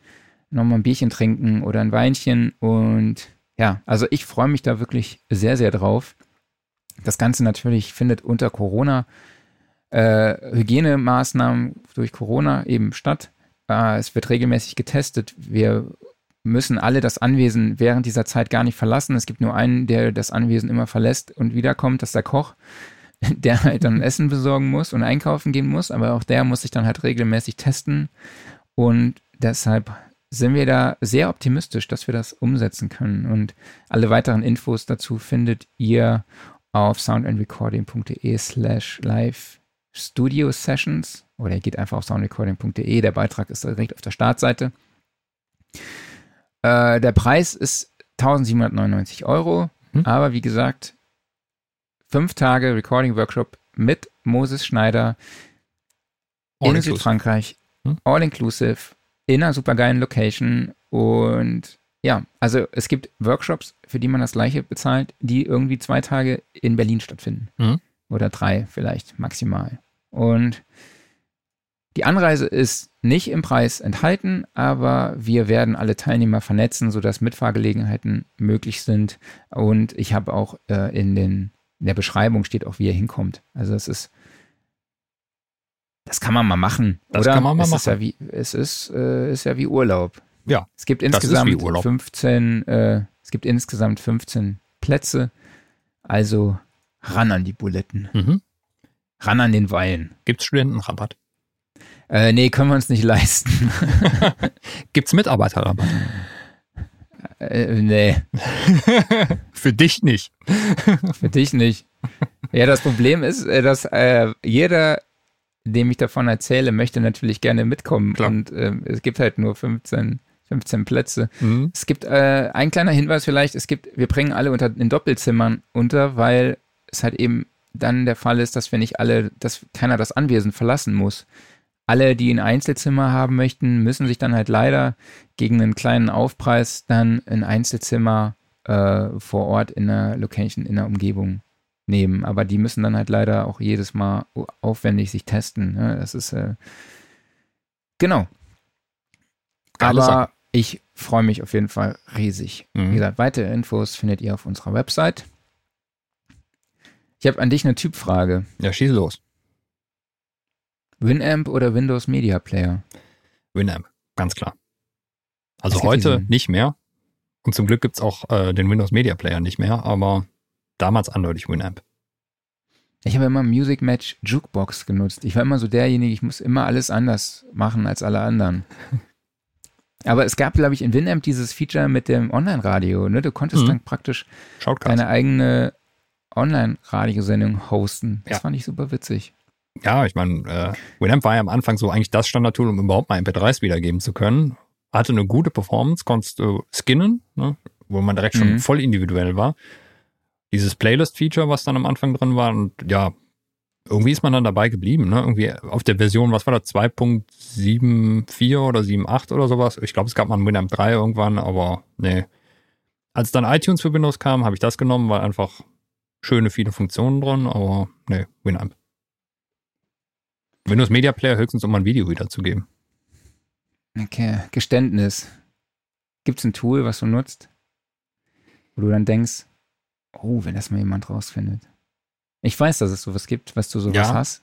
nochmal 0.50 0.78
ein 0.78 0.82
Bierchen 0.82 1.10
trinken 1.10 1.62
oder 1.62 1.80
ein 1.80 1.92
Weinchen 1.92 2.54
und 2.60 3.28
ja, 3.58 3.82
also 3.86 4.06
ich 4.10 4.24
freue 4.24 4.48
mich 4.48 4.62
da 4.62 4.78
wirklich 4.78 5.20
sehr, 5.30 5.56
sehr 5.56 5.70
drauf. 5.70 6.16
Das 7.04 7.18
Ganze 7.18 7.44
natürlich 7.44 7.92
findet 7.92 8.22
unter 8.22 8.50
Corona 8.50 9.06
äh, 9.90 10.36
Hygienemaßnahmen 10.54 11.76
durch 11.94 12.12
Corona 12.12 12.66
eben 12.66 12.92
statt. 12.92 13.32
Äh, 13.68 13.98
es 13.98 14.14
wird 14.14 14.30
regelmäßig 14.30 14.76
getestet. 14.76 15.34
Wir 15.36 15.90
müssen 16.44 16.78
alle 16.78 17.00
das 17.00 17.18
Anwesen 17.18 17.78
während 17.80 18.06
dieser 18.06 18.24
Zeit 18.24 18.50
gar 18.50 18.64
nicht 18.64 18.76
verlassen. 18.76 19.16
Es 19.16 19.26
gibt 19.26 19.40
nur 19.40 19.54
einen, 19.54 19.86
der 19.86 20.12
das 20.12 20.30
Anwesen 20.30 20.70
immer 20.70 20.86
verlässt 20.86 21.36
und 21.36 21.54
wiederkommt, 21.54 22.02
das 22.02 22.10
ist 22.10 22.14
der 22.14 22.22
Koch, 22.22 22.54
der 23.30 23.64
halt 23.64 23.84
dann 23.84 24.02
Essen 24.02 24.28
besorgen 24.28 24.70
muss 24.70 24.92
und 24.92 25.02
einkaufen 25.02 25.52
gehen 25.52 25.66
muss. 25.66 25.90
Aber 25.90 26.12
auch 26.14 26.24
der 26.24 26.44
muss 26.44 26.62
sich 26.62 26.70
dann 26.70 26.86
halt 26.86 27.02
regelmäßig 27.02 27.56
testen. 27.56 28.08
Und 28.74 29.16
deshalb 29.38 29.90
sind 30.30 30.54
wir 30.54 30.66
da 30.66 30.96
sehr 31.00 31.28
optimistisch, 31.30 31.88
dass 31.88 32.06
wir 32.06 32.12
das 32.12 32.32
umsetzen 32.32 32.88
können. 32.88 33.26
Und 33.26 33.54
alle 33.88 34.10
weiteren 34.10 34.42
Infos 34.42 34.86
dazu 34.86 35.18
findet 35.18 35.66
ihr 35.78 36.24
auf 36.72 37.00
soundandrecording.de 37.00 38.36
slash 38.38 39.00
live 39.02 39.60
studio 39.92 40.52
sessions 40.52 41.24
oder 41.38 41.54
ihr 41.54 41.60
geht 41.60 41.78
einfach 41.78 41.98
auf 41.98 42.04
soundrecording.de. 42.04 43.00
Der 43.00 43.12
Beitrag 43.12 43.48
ist 43.50 43.64
direkt 43.64 43.94
auf 43.94 44.02
der 44.02 44.10
Startseite. 44.10 44.72
Äh, 46.62 47.00
der 47.00 47.12
Preis 47.12 47.54
ist 47.54 47.94
1799 48.20 49.24
Euro, 49.24 49.70
Hm. 49.92 50.04
aber 50.04 50.32
wie 50.32 50.40
gesagt, 50.40 50.94
fünf 52.08 52.34
Tage 52.34 52.74
Recording 52.74 53.16
Workshop 53.16 53.58
mit 53.76 54.10
Moses 54.24 54.66
Schneider 54.66 55.16
All 56.60 56.74
in. 56.76 56.82
Südfrankreich, 56.82 57.56
Hm. 57.86 57.98
all 58.04 58.22
inclusive, 58.22 58.94
in 59.28 59.44
einer 59.44 59.52
supergeilen 59.52 60.00
Location 60.00 60.72
und 60.90 61.78
ja, 62.02 62.24
also 62.40 62.66
es 62.72 62.88
gibt 62.88 63.10
Workshops, 63.20 63.76
für 63.86 64.00
die 64.00 64.08
man 64.08 64.20
das 64.20 64.32
gleiche 64.32 64.64
bezahlt, 64.64 65.14
die 65.20 65.44
irgendwie 65.44 65.78
zwei 65.78 66.00
Tage 66.00 66.42
in 66.52 66.74
Berlin 66.74 67.00
stattfinden. 67.00 67.48
Mhm. 67.58 67.80
Oder 68.08 68.30
drei 68.30 68.66
vielleicht 68.66 69.18
maximal. 69.18 69.78
Und 70.10 70.64
Die 71.98 72.04
Anreise 72.04 72.46
ist 72.46 72.92
nicht 73.02 73.28
im 73.28 73.42
Preis 73.42 73.80
enthalten, 73.80 74.44
aber 74.54 75.16
wir 75.18 75.48
werden 75.48 75.74
alle 75.74 75.96
Teilnehmer 75.96 76.40
vernetzen, 76.40 76.92
sodass 76.92 77.20
Mitfahrgelegenheiten 77.20 78.24
möglich 78.36 78.82
sind. 78.82 79.18
Und 79.50 79.98
ich 79.98 80.14
habe 80.14 80.32
auch 80.32 80.60
äh, 80.70 80.96
in, 80.96 81.16
den, 81.16 81.50
in 81.80 81.86
der 81.86 81.94
Beschreibung 81.94 82.44
steht 82.44 82.64
auch, 82.68 82.78
wie 82.78 82.86
ihr 82.86 82.92
hinkommt. 82.92 83.42
Also 83.52 83.74
es 83.74 83.88
ist, 83.88 84.12
das 86.08 86.20
kann 86.20 86.34
man 86.34 86.46
mal 86.46 86.56
machen. 86.56 87.00
Das 87.10 87.22
oder? 87.26 87.34
kann 87.34 87.42
man 87.42 87.56
mal 87.56 87.64
es 87.64 87.70
machen. 87.70 87.78
Ist 87.78 87.86
ja 87.86 88.00
wie, 88.00 88.16
es 88.32 88.54
ist, 88.54 88.90
äh, 88.94 89.30
ist 89.32 89.44
ja 89.44 89.56
wie 89.56 89.66
Urlaub. 89.66 90.20
Ja, 90.46 90.66
Es 90.76 90.86
gibt 90.86 91.02
insgesamt 91.02 91.50
wie 91.50 91.56
Urlaub. 91.56 91.82
15, 91.82 92.66
äh, 92.66 93.04
es 93.22 93.30
gibt 93.30 93.44
insgesamt 93.44 94.00
15 94.00 94.58
Plätze. 94.80 95.30
Also 96.02 96.58
ran 97.02 97.30
an 97.32 97.44
die 97.44 97.52
Buletten. 97.52 98.08
Mhm. 98.14 98.40
Ran 99.20 99.40
an 99.40 99.52
den 99.52 99.70
Wein. 99.70 100.14
Gibt's 100.24 100.44
Studentenrabatt? 100.46 101.16
Äh, 102.08 102.32
nee, 102.32 102.48
können 102.48 102.70
wir 102.70 102.76
uns 102.76 102.88
nicht 102.88 103.02
leisten. 103.04 103.70
Gibt's 104.94 105.12
Mitarbeiterrabatt? 105.12 105.86
äh, 107.40 107.74
nee, 107.82 108.16
Für 109.52 109.72
dich 109.72 110.02
nicht. 110.02 110.32
für 111.14 111.28
dich 111.28 111.52
nicht. 111.52 111.86
Ja, 112.52 112.64
das 112.66 112.80
Problem 112.80 113.22
ist, 113.22 113.44
äh, 113.44 113.60
dass 113.60 113.84
äh, 113.84 114.32
jeder, 114.44 115.02
dem 115.72 115.90
ich 115.90 115.96
davon 115.96 116.28
erzähle, 116.28 116.72
möchte 116.72 117.00
natürlich 117.00 117.40
gerne 117.40 117.64
mitkommen. 117.64 118.14
Klar. 118.14 118.28
Und 118.28 118.52
ähm, 118.52 118.82
es 118.84 119.02
gibt 119.02 119.18
halt 119.20 119.38
nur 119.38 119.54
15, 119.54 120.20
15 120.48 120.84
Plätze. 120.84 121.30
Mhm. 121.40 121.70
Es 121.74 121.86
gibt 121.86 122.04
äh, 122.04 122.50
ein 122.52 122.70
kleiner 122.70 122.92
Hinweis 122.92 123.24
vielleicht, 123.24 123.54
es 123.54 123.66
gibt, 123.66 123.88
wir 123.96 124.06
bringen 124.06 124.32
alle 124.32 124.52
unter 124.52 124.74
in 124.76 124.88
Doppelzimmern 124.88 125.62
unter, 125.72 126.16
weil 126.16 126.58
es 126.86 127.02
halt 127.02 127.14
eben 127.14 127.46
dann 127.72 128.06
der 128.06 128.16
Fall 128.16 128.40
ist, 128.40 128.56
dass 128.56 128.72
wir 128.72 128.78
nicht 128.78 128.98
alle, 128.98 129.30
dass 129.38 129.66
keiner 129.74 129.96
das 129.96 130.12
Anwesen 130.12 130.52
verlassen 130.52 130.94
muss. 130.94 131.26
Alle, 131.86 132.16
die 132.16 132.30
ein 132.32 132.40
Einzelzimmer 132.40 133.12
haben 133.12 133.36
möchten, 133.36 133.82
müssen 133.82 134.06
sich 134.06 134.18
dann 134.18 134.34
halt 134.34 134.48
leider 134.48 134.96
gegen 135.36 135.60
einen 135.60 135.74
kleinen 135.74 136.10
Aufpreis 136.10 136.84
dann 136.86 137.22
ein 137.26 137.44
Einzelzimmer 137.44 138.36
äh, 138.64 139.08
vor 139.18 139.46
Ort 139.46 139.70
in 139.70 139.86
der 139.86 140.16
Location, 140.16 140.66
in 140.66 140.76
der 140.76 140.86
Umgebung 140.86 141.40
nehmen. 141.88 142.24
Aber 142.24 142.44
die 142.44 142.58
müssen 142.58 142.82
dann 142.82 142.96
halt 142.96 143.08
leider 143.08 143.46
auch 143.46 143.60
jedes 143.60 143.94
Mal 143.94 144.26
aufwendig 144.60 145.10
sich 145.10 145.24
testen. 145.24 145.74
Ne? 145.74 145.96
Das 145.98 146.14
ist 146.14 146.32
äh, 146.32 146.54
genau. 147.98 148.26
Geile 149.78 150.02
Aber 150.02 150.06
Sache. 150.12 150.30
ich 150.52 150.82
freue 150.94 151.22
mich 151.22 151.42
auf 151.42 151.52
jeden 151.52 151.68
Fall 151.68 151.98
riesig. 152.16 152.68
Mhm. 152.74 152.90
Wie 152.90 152.94
gesagt, 152.94 153.18
weitere 153.18 153.52
Infos 153.52 153.94
findet 153.96 154.20
ihr 154.20 154.34
auf 154.34 154.46
unserer 154.46 154.72
Website. 154.74 155.24
Ich 157.20 157.26
habe 157.26 157.40
an 157.40 157.50
dich 157.50 157.64
eine 157.64 157.74
Typfrage. 157.74 158.46
Ja, 158.60 158.72
schieß 158.72 158.90
los. 158.92 159.20
Winamp 161.00 161.48
oder 161.48 161.74
Windows 161.74 162.08
Media 162.08 162.38
Player? 162.38 162.82
Winamp, 163.54 163.88
ganz 164.16 164.34
klar. 164.34 164.54
Also 165.60 165.76
Es 165.76 165.80
gibt 165.82 165.90
heute 165.90 166.16
diesen- 166.18 166.28
nicht 166.28 166.48
mehr. 166.48 166.76
Und 167.44 167.54
zum 167.54 167.66
Glück 167.66 167.80
gibt's 167.80 168.00
auch 168.00 168.28
äh, 168.30 168.52
den 168.52 168.68
Windows 168.68 168.90
Media 168.90 169.14
Player 169.14 169.40
nicht 169.40 169.58
mehr, 169.58 169.84
aber 169.84 170.26
damals 170.78 171.08
eindeutig 171.08 171.48
Winamp. 171.48 171.82
Ich 173.04 173.14
habe 173.14 173.26
immer 173.26 173.42
Music 173.44 173.80
Match 173.82 174.16
Jukebox 174.22 174.84
genutzt. 174.86 175.24
Ich 175.24 175.36
war 175.36 175.42
immer 175.42 175.58
so 175.58 175.68
derjenige, 175.68 176.12
ich 176.12 176.22
muss 176.22 176.40
immer 176.40 176.66
alles 176.66 176.90
anders 176.90 177.46
machen 177.52 177.86
als 177.86 178.02
alle 178.02 178.20
anderen. 178.20 178.64
Aber 180.04 180.24
es 180.24 180.36
gab, 180.36 180.54
glaube 180.54 180.74
ich, 180.74 180.82
in 180.82 180.92
Winamp 180.92 181.22
dieses 181.24 181.52
Feature 181.52 181.88
mit 181.88 182.08
dem 182.08 182.30
Online-Radio. 182.32 183.08
Ne? 183.08 183.20
Du 183.22 183.32
konntest 183.32 183.64
Mhm. 183.64 183.66
dann 183.68 183.80
praktisch 183.80 184.26
Shoutcast. 184.60 184.90
deine 184.90 185.08
eigene 185.08 185.74
Online-Radiosendung 186.34 187.70
hosten. 187.70 188.22
Das 188.24 188.38
Ja. 188.38 188.40
fand 188.40 188.56
ich 188.56 188.64
super 188.64 188.90
witzig. 188.90 189.32
Ja, 189.82 190.06
ich 190.06 190.14
meine, 190.14 190.40
äh, 190.48 190.72
Winamp 191.02 191.24
war 191.24 191.34
ja 191.34 191.40
am 191.40 191.48
Anfang 191.48 191.78
so 191.78 191.90
eigentlich 191.90 192.10
das 192.10 192.26
Standardtool, 192.28 192.68
um 192.68 192.78
überhaupt 192.80 193.08
mal 193.08 193.18
MP3s 193.18 193.62
wiedergeben 193.62 194.00
zu 194.00 194.12
können. 194.12 194.56
Hatte 194.92 195.12
eine 195.12 195.26
gute 195.26 195.50
Performance, 195.50 196.04
konntest 196.04 196.38
du 196.40 196.64
skinnen, 196.74 197.22
ne, 197.36 197.56
wo 197.88 198.00
man 198.00 198.16
direkt 198.16 198.36
schon 198.36 198.54
Mhm. 198.54 198.58
voll 198.58 198.80
individuell 198.80 199.36
war. 199.36 199.54
Dieses 200.52 200.74
Playlist-Feature, 200.74 201.48
was 201.48 201.64
dann 201.64 201.76
am 201.76 201.86
Anfang 201.86 202.14
drin 202.14 202.36
war, 202.36 202.50
und 202.50 202.72
ja, 202.90 203.12
irgendwie 203.88 204.12
ist 204.12 204.22
man 204.22 204.32
dann 204.32 204.44
dabei 204.44 204.68
geblieben, 204.68 205.08
ne? 205.08 205.20
Irgendwie 205.20 205.52
auf 205.52 205.82
der 205.82 205.96
Version, 205.96 206.32
was 206.32 206.46
war 206.46 206.58
das, 206.58 206.74
2.74 206.74 208.58
oder 208.58 208.80
7.8 208.80 209.32
oder 209.32 209.48
sowas. 209.48 209.78
Ich 209.78 209.92
glaube, 209.92 210.08
es 210.08 210.14
gab 210.14 210.28
mal 210.28 210.36
ein 210.36 210.46
Winamp 210.46 210.70
3 210.70 210.92
irgendwann, 210.92 211.38
aber 211.38 211.84
nee. 211.96 212.24
Als 213.12 213.32
dann 213.32 213.44
iTunes 213.44 213.80
für 213.80 213.92
Windows 213.92 214.18
kam, 214.18 214.44
habe 214.44 214.54
ich 214.54 214.60
das 214.60 214.78
genommen, 214.78 215.08
weil 215.08 215.20
einfach 215.20 215.60
schöne, 216.20 216.50
viele 216.50 216.72
Funktionen 216.72 217.20
drin, 217.20 217.46
aber 217.46 217.88
nee, 218.08 218.26
Winamp. 218.44 218.76
Windows 220.66 220.90
Media 220.90 221.12
Player 221.12 221.36
höchstens, 221.36 221.64
um 221.64 221.74
ein 221.74 221.84
Video 221.84 222.08
wiederzugeben. 222.08 222.66
Okay, 223.98 224.40
Geständnis. 224.50 225.28
Gibt 226.24 226.40
es 226.40 226.44
ein 226.44 226.52
Tool, 226.52 226.84
was 226.84 227.00
du 227.00 227.06
nutzt, 227.06 227.48
wo 228.76 228.82
du 228.82 228.90
dann 228.90 229.06
denkst, 229.06 229.46
oh, 230.16 230.44
wenn 230.44 230.54
das 230.54 230.70
mal 230.70 230.78
jemand 230.78 231.08
rausfindet. 231.10 231.62
Ich 232.42 232.58
weiß, 232.58 232.78
dass 232.78 232.90
es 232.90 233.02
sowas 233.02 233.26
gibt, 233.26 233.56
was 233.56 233.68
du 233.68 233.80
sowas 233.80 233.96
Ja. 233.96 234.14
hast. 234.14 234.42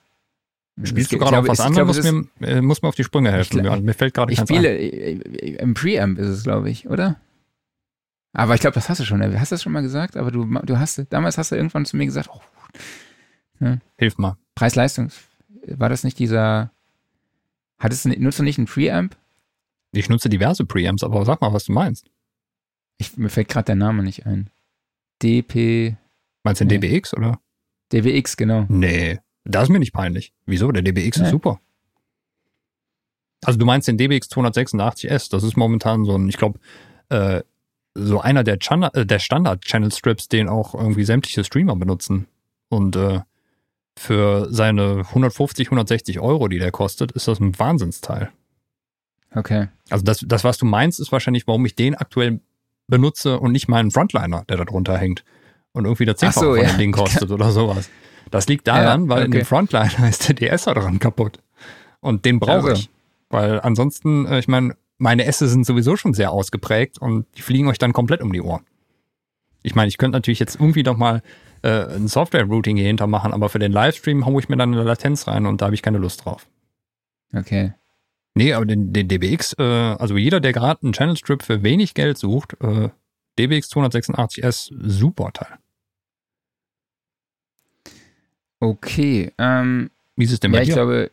Spielst 0.84 1.12
du 1.14 1.18
gerade 1.18 1.38
auf 1.40 1.48
was 1.48 1.62
anderes? 1.62 1.96
Muss 2.04 2.12
mir, 2.40 2.48
äh, 2.48 2.62
muss 2.62 2.82
mir 2.82 2.90
auf 2.90 2.96
die 2.96 3.06
Sprünge 3.06 3.32
helfen. 3.32 3.62
gla- 3.62 3.80
mir, 3.82 3.94
fällt 3.94 4.14
gerade 4.14 4.34
Ich 4.34 4.40
spiele, 4.40 4.70
ein. 4.70 5.22
im 5.22 5.74
Preamp 5.74 6.20
ist 6.20 6.28
es, 6.28 6.44
glaube 6.44 6.70
ich, 6.70 6.90
oder? 6.90 7.18
Aber 8.34 8.56
ich 8.56 8.60
glaube, 8.60 8.74
das 8.74 8.90
hast 8.90 9.00
du 9.00 9.06
schon. 9.06 9.22
Hast 9.40 9.52
du 9.52 9.56
das 9.56 9.64
schon 9.64 9.72
mal 9.72 9.82
gesagt? 9.82 10.18
Aber 10.18 10.32
du, 10.32 10.44
du 10.46 10.78
hast, 10.78 11.02
damals 11.12 11.38
hast 11.38 11.52
du 11.52 11.56
irgendwann 11.56 11.86
zu 11.86 11.96
mir 11.96 12.06
gesagt, 12.06 12.30
oh, 12.34 12.42
Hilf 13.98 14.18
mal. 14.18 14.36
Preis-Leistung, 14.56 15.10
war 15.68 15.88
das 15.88 16.04
nicht 16.04 16.20
dieser, 16.20 16.72
hattest 17.80 18.04
du, 18.04 18.10
nutzt 18.10 18.40
du 18.40 18.44
nicht 18.44 18.58
einen 18.58 18.68
Preamp? 18.68 19.16
Ich 19.94 20.10
nutze 20.10 20.28
diverse 20.28 20.66
Preamps, 20.66 21.04
aber 21.04 21.24
sag 21.24 21.40
mal, 21.40 21.54
was 21.54 21.64
du 21.64 21.72
meinst. 21.72 22.10
Ich, 22.98 23.16
mir 23.16 23.30
fällt 23.30 23.48
gerade 23.48 23.66
der 23.68 23.76
Name 23.76 24.04
nicht 24.04 24.26
ein. 24.26 24.50
DP, 25.24 25.96
Meinst 26.44 26.62
du 26.62 26.66
den 26.66 26.80
Nee. 26.80 26.88
DBX 26.90 27.14
oder? 27.16 27.40
DWX, 27.92 28.38
genau. 28.38 28.66
Nee, 28.70 29.20
das 29.44 29.64
ist 29.64 29.70
mir 29.70 29.80
nicht 29.80 29.94
peinlich. 29.94 30.34
Wieso? 30.46 30.72
Der 30.72 30.82
DBX 30.84 31.18
Nee. 31.18 31.26
ist 31.26 31.32
super. 31.32 31.60
Also 33.44 33.60
du 33.60 33.66
meinst 33.66 33.88
den 33.88 33.98
DBX 33.98 34.28
286S, 34.30 35.30
das 35.30 35.44
ist 35.44 35.56
momentan 35.58 36.04
so 36.06 36.16
ein, 36.18 36.28
ich 36.30 36.38
glaube, 36.38 36.60
äh, 37.10 37.42
so 37.94 38.20
einer 38.20 38.44
der, 38.44 38.60
Chana- 38.60 38.94
äh, 38.96 39.06
der 39.06 39.20
Standard-Channel-Strips, 39.20 40.28
den 40.28 40.50
auch 40.50 40.74
irgendwie 40.74 41.04
sämtliche 41.06 41.44
Streamer 41.44 41.76
benutzen. 41.76 42.28
Und 42.70 42.96
äh, 42.96 43.22
für 43.98 44.48
seine 44.52 45.04
150, 45.08 45.68
160 45.68 46.20
Euro, 46.20 46.48
die 46.48 46.60
der 46.60 46.72
kostet, 46.72 47.12
ist 47.14 47.28
das 47.28 47.40
ein 47.40 47.58
Wahnsinnsteil. 47.58 48.32
Okay. 49.34 49.68
Also 49.90 50.04
das, 50.04 50.26
das, 50.28 50.44
was 50.44 50.58
du 50.58 50.66
meinst, 50.66 51.00
ist 51.00 51.12
wahrscheinlich, 51.12 51.48
warum 51.48 51.66
ich 51.66 51.76
den 51.76 51.96
aktuell 51.96 52.40
benutze 52.88 53.40
und 53.40 53.52
nicht 53.52 53.68
meinen 53.68 53.91
Frontliner, 53.91 54.44
der 54.49 54.57
da 54.57 54.66
drunter 54.66 54.98
hängt 54.98 55.24
und 55.74 55.86
irgendwie 55.86 56.06
der 56.06 56.16
Ach 56.16 56.20
Zehnfache 56.20 56.45
so, 56.45 56.56
von 56.56 56.64
ja. 56.64 56.70
dem 56.70 56.78
Ding 56.78 56.91
kostet 56.91 57.32
oder 57.32 57.52
sowas. 57.52 57.90
Das 58.32 58.48
liegt 58.48 58.68
daran, 58.68 59.03
Ja, 59.03 59.10
weil 59.10 59.26
in 59.26 59.32
okay. 59.32 59.40
dem 59.40 59.45
Frontliner 59.45 60.10
ist 60.10 60.28
der 60.28 60.36
DSer 60.36 60.74
dran 60.74 60.99
kaputt. 60.99 61.40
Und 61.99 62.26
den 62.26 62.40
brauche 62.40 62.74
ich. 62.74 62.90
Weil 63.30 63.60
ansonsten, 63.62 64.26
äh, 64.26 64.40
ich 64.40 64.48
meine, 64.48 64.76
meine 64.98 65.26
Äste 65.26 65.48
sind 65.48 65.66
sowieso 65.66 65.95
schon 65.95 66.14
sehr 66.14 66.32
ausgeprägt 66.32 66.99
und 66.99 67.26
die 67.36 67.41
fliegen 67.41 67.68
euch 67.68 67.78
dann 67.78 67.94
komplett 67.94 68.22
um 68.22 68.32
die 68.32 68.41
Ohren. 68.41 68.64
Ich 69.64 69.76
meine, 69.76 69.88
ich 69.88 69.98
könnte 69.98 70.16
natürlich 70.16 70.40
jetzt 70.40 70.56
irgendwie 70.56 70.84
doch 70.84 70.95
mal 70.95 71.22
äh, 71.64 71.95
ein 71.95 72.07
Software-Routing 72.07 72.78
hier 72.78 72.88
hinter 72.88 73.07
machen, 73.07 73.34
aber 73.34 73.49
für 73.49 73.60
den 73.60 73.72
Livestream 73.72 74.26
haue 74.26 74.40
ich 74.40 74.48
mir 74.48 74.57
dann 74.57 74.74
eine 74.74 74.84
Latenz 74.84 75.28
rein 75.28 75.45
und 75.45 75.62
da 75.62 75.66
habe 75.66 75.76
ich 75.76 75.82
keine 75.82 75.98
Lust 75.98 76.24
drauf. 76.24 76.48
Okay. 77.34 77.74
Nee, 78.36 78.53
aber 78.53 78.66
den, 78.66 78.91
den 78.91 79.07
DBX, 79.07 79.56
äh, 79.57 79.64
also 79.64 80.18
jeder, 80.18 80.41
der 80.41 80.52
gerade 80.52 80.84
einen 80.84 80.94
Channel 80.94 81.16
Strip 81.16 81.41
für 81.41 81.64
wenig 81.64 81.94
Geld 81.94 82.18
sucht, 82.18 82.57
äh, 82.62 82.90
DBX 83.40 83.70
286S, 83.72 84.74
super 84.78 85.32
Teil. 85.32 85.57
Okay. 88.60 89.32
Ähm, 89.38 89.90
Wie 90.18 90.26
ist 90.26 90.34
es 90.34 90.40
denn 90.41 90.52
ja, 90.53 90.60
bei 90.60 90.64
ich 90.64 90.70
dir? 90.70 90.76
glaube, 90.76 91.12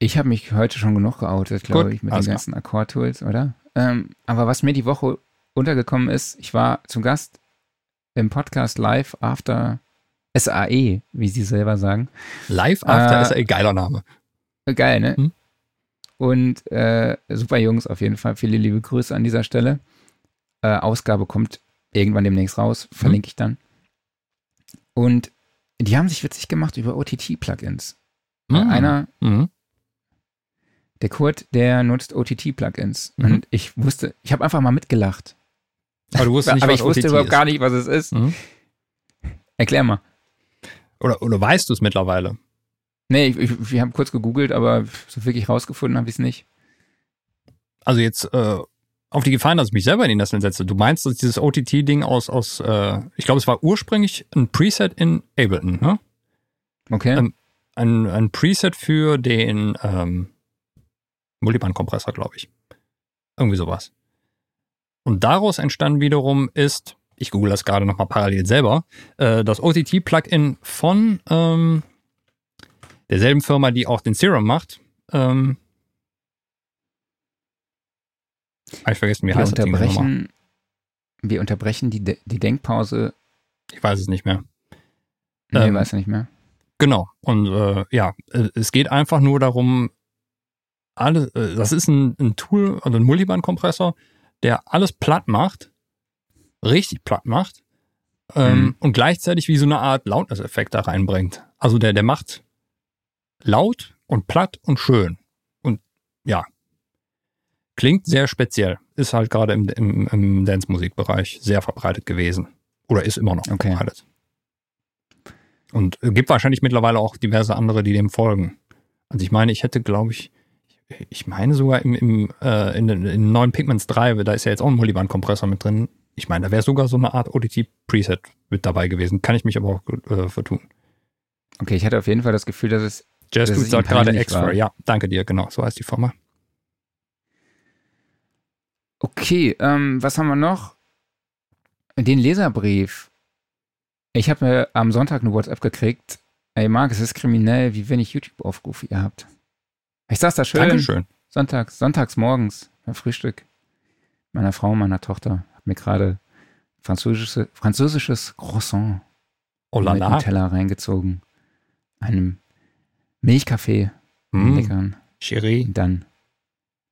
ich 0.00 0.18
habe 0.18 0.28
mich 0.28 0.52
heute 0.52 0.78
schon 0.78 0.94
genug 0.94 1.20
geoutet, 1.20 1.62
glaube 1.62 1.84
Gut, 1.84 1.92
ich, 1.94 2.02
mit 2.02 2.12
den 2.12 2.20
klar. 2.20 2.34
ganzen 2.34 2.54
Akkord-Tools, 2.54 3.22
oder? 3.22 3.54
Ähm, 3.76 4.10
aber 4.26 4.46
was 4.46 4.62
mir 4.62 4.72
die 4.72 4.84
Woche 4.84 5.18
untergekommen 5.54 6.08
ist, 6.08 6.38
ich 6.40 6.54
war 6.54 6.82
zu 6.88 7.00
Gast 7.00 7.40
im 8.14 8.30
Podcast 8.30 8.78
live 8.78 9.16
after 9.20 9.78
SAE, 10.36 11.02
wie 11.12 11.28
sie 11.28 11.44
selber 11.44 11.76
sagen. 11.76 12.08
Live 12.48 12.82
After 12.82 13.34
äh, 13.36 13.40
ein 13.40 13.46
geiler 13.46 13.72
Name. 13.72 14.02
Geil, 14.74 15.00
ne? 15.00 15.16
Hm. 15.16 15.32
Und 16.16 16.70
äh, 16.70 17.16
super 17.28 17.56
Jungs 17.58 17.86
auf 17.86 18.00
jeden 18.00 18.16
Fall. 18.16 18.36
Viele 18.36 18.56
liebe 18.56 18.80
Grüße 18.80 19.14
an 19.14 19.24
dieser 19.24 19.44
Stelle. 19.44 19.80
Äh, 20.62 20.76
Ausgabe 20.76 21.26
kommt 21.26 21.60
irgendwann 21.92 22.24
demnächst 22.24 22.56
raus, 22.58 22.88
verlinke 22.92 23.28
ich 23.28 23.36
dann. 23.36 23.58
Und 24.94 25.32
die 25.80 25.96
haben 25.96 26.08
sich 26.08 26.22
witzig 26.22 26.48
gemacht 26.48 26.76
über 26.76 26.96
OTT-Plugins. 26.96 27.96
Mhm. 28.48 28.56
Einer, 28.56 29.08
Mhm. 29.20 29.48
der 31.02 31.08
Kurt, 31.08 31.46
der 31.52 31.82
nutzt 31.82 32.14
OTT-Plugins. 32.14 33.12
Mhm. 33.16 33.24
Und 33.24 33.46
ich 33.50 33.76
wusste, 33.76 34.14
ich 34.22 34.32
habe 34.32 34.44
einfach 34.44 34.60
mal 34.60 34.70
mitgelacht. 34.70 35.36
Aber 36.14 36.26
du 36.26 36.32
wusstest 36.32 36.54
nicht, 36.54 36.62
Aber 36.62 36.72
was 36.72 36.80
ich 36.80 36.84
wusste 36.86 37.00
OTT 37.00 37.08
überhaupt 37.08 37.26
ist. 37.26 37.30
gar 37.32 37.44
nicht, 37.44 37.60
was 37.60 37.72
es 37.72 37.86
ist. 37.88 38.12
Mhm. 38.12 38.32
Erklär 39.56 39.82
mal. 39.82 40.00
Oder, 41.00 41.20
oder 41.22 41.40
weißt 41.40 41.68
du 41.68 41.72
es 41.72 41.80
mittlerweile? 41.80 42.38
Nee, 43.08 43.28
ich, 43.28 43.38
ich, 43.38 43.70
wir 43.72 43.80
haben 43.80 43.92
kurz 43.92 44.12
gegoogelt, 44.12 44.52
aber 44.52 44.84
so 45.08 45.24
wirklich 45.24 45.48
rausgefunden 45.48 45.98
habe 45.98 46.08
ich 46.08 46.14
es 46.14 46.18
nicht. 46.18 46.46
Also 47.84 48.00
jetzt 48.00 48.32
äh, 48.32 48.58
auf 49.10 49.24
die 49.24 49.30
Gefallen, 49.30 49.58
dass 49.58 49.68
ich 49.68 49.72
mich 49.72 49.84
selber 49.84 50.04
in 50.04 50.08
die 50.08 50.16
Nesseln 50.16 50.40
setze. 50.40 50.64
Du 50.64 50.74
meinst, 50.74 51.06
dass 51.06 51.14
dieses 51.14 51.38
OTT-Ding 51.38 52.02
aus, 52.02 52.28
aus 52.28 52.60
äh, 52.60 53.00
ich 53.16 53.26
glaube, 53.26 53.38
es 53.38 53.46
war 53.46 53.62
ursprünglich 53.62 54.26
ein 54.34 54.48
Preset 54.48 54.94
in 54.94 55.22
Ableton, 55.38 55.78
ne? 55.80 56.00
Okay. 56.90 57.16
Ähm, 57.16 57.34
ein, 57.76 58.06
ein 58.06 58.30
Preset 58.30 58.74
für 58.74 59.18
den 59.18 59.76
ähm, 59.82 60.30
Multiband-Kompressor, 61.40 62.12
glaube 62.12 62.36
ich. 62.36 62.48
Irgendwie 63.38 63.56
sowas. 63.56 63.92
Und 65.04 65.22
daraus 65.24 65.58
entstanden 65.58 66.00
wiederum 66.00 66.50
ist, 66.54 66.96
ich 67.16 67.30
google 67.30 67.50
das 67.50 67.64
gerade 67.64 67.86
nochmal 67.86 68.06
parallel 68.06 68.46
selber, 68.46 68.84
äh, 69.18 69.44
das 69.44 69.62
OTT-Plugin 69.62 70.56
von 70.62 71.20
ähm, 71.28 71.82
derselben 73.10 73.40
Firma, 73.40 73.70
die 73.70 73.86
auch 73.86 74.00
den 74.00 74.14
Serum 74.14 74.44
macht. 74.44 74.80
Ähm, 75.12 75.56
hab 78.84 78.92
ich 78.92 78.98
vergessen, 78.98 79.24
wie 79.26 79.32
wir 79.32 79.36
heißt 79.36 79.56
das 79.56 79.64
unterbrechen, 79.64 80.28
wir 81.22 81.40
unterbrechen 81.40 81.90
die, 81.90 82.02
De- 82.02 82.18
die 82.24 82.38
Denkpause. 82.38 83.14
Ich 83.72 83.82
weiß 83.82 84.00
es 84.00 84.08
nicht 84.08 84.24
mehr. 84.24 84.44
Nee, 85.52 85.68
Ähm, 85.68 85.74
weiß 85.74 85.88
ich 85.88 85.94
nicht 85.94 86.06
mehr. 86.08 86.28
Genau. 86.78 87.08
Und 87.20 87.46
äh, 87.46 87.84
ja, 87.90 88.14
äh, 88.32 88.48
es 88.54 88.72
geht 88.72 88.90
einfach 88.90 89.20
nur 89.20 89.38
darum, 89.40 89.90
alle, 90.96 91.26
äh, 91.34 91.54
das 91.54 91.72
ist 91.72 91.88
ein, 91.88 92.16
ein 92.18 92.36
Tool, 92.36 92.80
also 92.82 92.98
ein 92.98 93.04
Multiband-Kompressor, 93.04 93.94
der 94.42 94.62
alles 94.72 94.92
platt 94.92 95.28
macht, 95.28 95.70
richtig 96.64 97.04
platt 97.04 97.26
macht 97.26 97.62
ähm, 98.34 98.58
Mhm. 98.64 98.76
und 98.80 98.92
gleichzeitig 98.92 99.48
wie 99.48 99.56
so 99.56 99.66
eine 99.66 99.78
Art 99.78 100.06
Loudness-Effekt 100.06 100.74
da 100.74 100.80
reinbringt. 100.80 101.44
Also 101.58 101.78
der, 101.78 101.92
der 101.92 102.02
macht 102.02 102.43
laut 103.44 103.96
und 104.06 104.26
platt 104.26 104.58
und 104.62 104.78
schön. 104.80 105.18
Und 105.62 105.80
ja, 106.24 106.44
klingt 107.76 108.06
sehr 108.06 108.26
speziell. 108.26 108.78
Ist 108.96 109.12
halt 109.14 109.30
gerade 109.30 109.52
im, 109.52 109.68
im, 109.68 110.06
im 110.08 110.44
Dance-Musikbereich 110.44 111.38
sehr 111.40 111.62
verbreitet 111.62 112.06
gewesen. 112.06 112.48
Oder 112.88 113.04
ist 113.04 113.16
immer 113.18 113.34
noch 113.34 113.46
Okay. 113.50 113.68
verbreitet. 113.70 114.04
Und 115.72 115.98
gibt 116.00 116.28
wahrscheinlich 116.28 116.62
mittlerweile 116.62 116.98
auch 116.98 117.16
diverse 117.16 117.56
andere, 117.56 117.82
die 117.82 117.92
dem 117.92 118.10
folgen. 118.10 118.58
Also 119.08 119.24
ich 119.24 119.32
meine, 119.32 119.50
ich 119.50 119.62
hätte, 119.64 119.80
glaube 119.82 120.12
ich, 120.12 120.30
ich 121.08 121.26
meine 121.26 121.54
sogar 121.54 121.84
im, 121.84 121.94
im, 121.94 122.32
äh, 122.40 122.76
in, 122.78 122.86
den- 122.86 123.32
neuen 123.32 123.50
Pigments 123.52 123.86
3, 123.88 124.14
da 124.22 124.32
ist 124.34 124.44
ja 124.44 124.50
jetzt 124.50 124.60
auch 124.62 124.68
ein 124.68 124.74
Multiband-Kompressor 124.76 125.48
mit 125.48 125.64
drin. 125.64 125.88
Ich 126.14 126.28
meine, 126.28 126.46
da 126.46 126.52
wäre 126.52 126.62
sogar 126.62 126.86
so 126.86 126.96
eine 126.96 127.12
Art 127.14 127.34
ODT-Preset 127.34 128.20
mit 128.50 128.64
dabei 128.66 128.86
gewesen. 128.86 129.20
Kann 129.20 129.34
ich 129.34 129.44
mich 129.44 129.56
aber 129.56 129.68
auch 129.68 129.82
äh, 130.10 130.28
vertun. 130.28 130.60
Okay, 131.60 131.74
ich 131.74 131.84
hatte 131.84 131.98
auf 131.98 132.06
jeden 132.06 132.22
Fall 132.22 132.32
das 132.32 132.46
Gefühl, 132.46 132.68
dass 132.70 132.82
es 132.82 133.06
Jazz 133.34 133.48
Dass 133.48 133.56
Dude 133.56 133.64
es 133.64 133.70
sagt 133.70 133.88
gerade 133.88 134.14
war. 134.14 134.52
Ja, 134.52 134.72
danke 134.84 135.08
dir, 135.08 135.24
genau, 135.24 135.48
so 135.50 135.64
heißt 135.64 135.78
die 135.78 135.82
Firma. 135.82 136.14
Okay, 139.00 139.56
ähm, 139.58 140.02
was 140.02 140.16
haben 140.18 140.28
wir 140.28 140.36
noch? 140.36 140.76
Den 141.96 142.18
Leserbrief. 142.18 143.10
Ich 144.12 144.30
habe 144.30 144.44
mir 144.44 144.68
am 144.72 144.92
Sonntag 144.92 145.22
eine 145.22 145.32
WhatsApp 145.32 145.60
gekriegt. 145.60 146.20
Ey, 146.54 146.68
Marc, 146.68 146.92
es 146.92 147.00
ist 147.00 147.14
kriminell, 147.14 147.74
wie 147.74 147.88
wenig 147.88 148.12
YouTube-Aufrufe 148.12 148.86
ihr 148.86 149.02
habt. 149.02 149.26
Ich 150.08 150.20
saß 150.20 150.36
da 150.36 150.44
schön. 150.44 150.60
Dankeschön. 150.60 151.06
Sonntags, 151.28 151.78
sonntags 151.78 152.16
morgens 152.16 152.70
beim 152.84 152.94
Frühstück 152.94 153.44
meiner 154.32 154.52
Frau 154.52 154.72
und 154.72 154.78
meiner 154.78 155.00
Tochter. 155.00 155.44
Hab 155.54 155.66
mir 155.66 155.74
gerade 155.74 156.18
französische, 156.80 157.48
französisches 157.54 158.36
Croissant 158.36 159.00
Oh 159.70 159.80
mit 159.80 159.86
la 159.86 159.92
einem 159.92 160.00
la. 160.00 160.18
Teller 160.18 160.46
reingezogen. 160.46 161.22
Einem 161.98 162.38
Milchkaffee, 163.24 163.90
einem 164.32 164.46
Hm, 164.48 164.56
leckeren. 164.56 164.96
Chérie. 165.20 165.72
Dann 165.72 166.04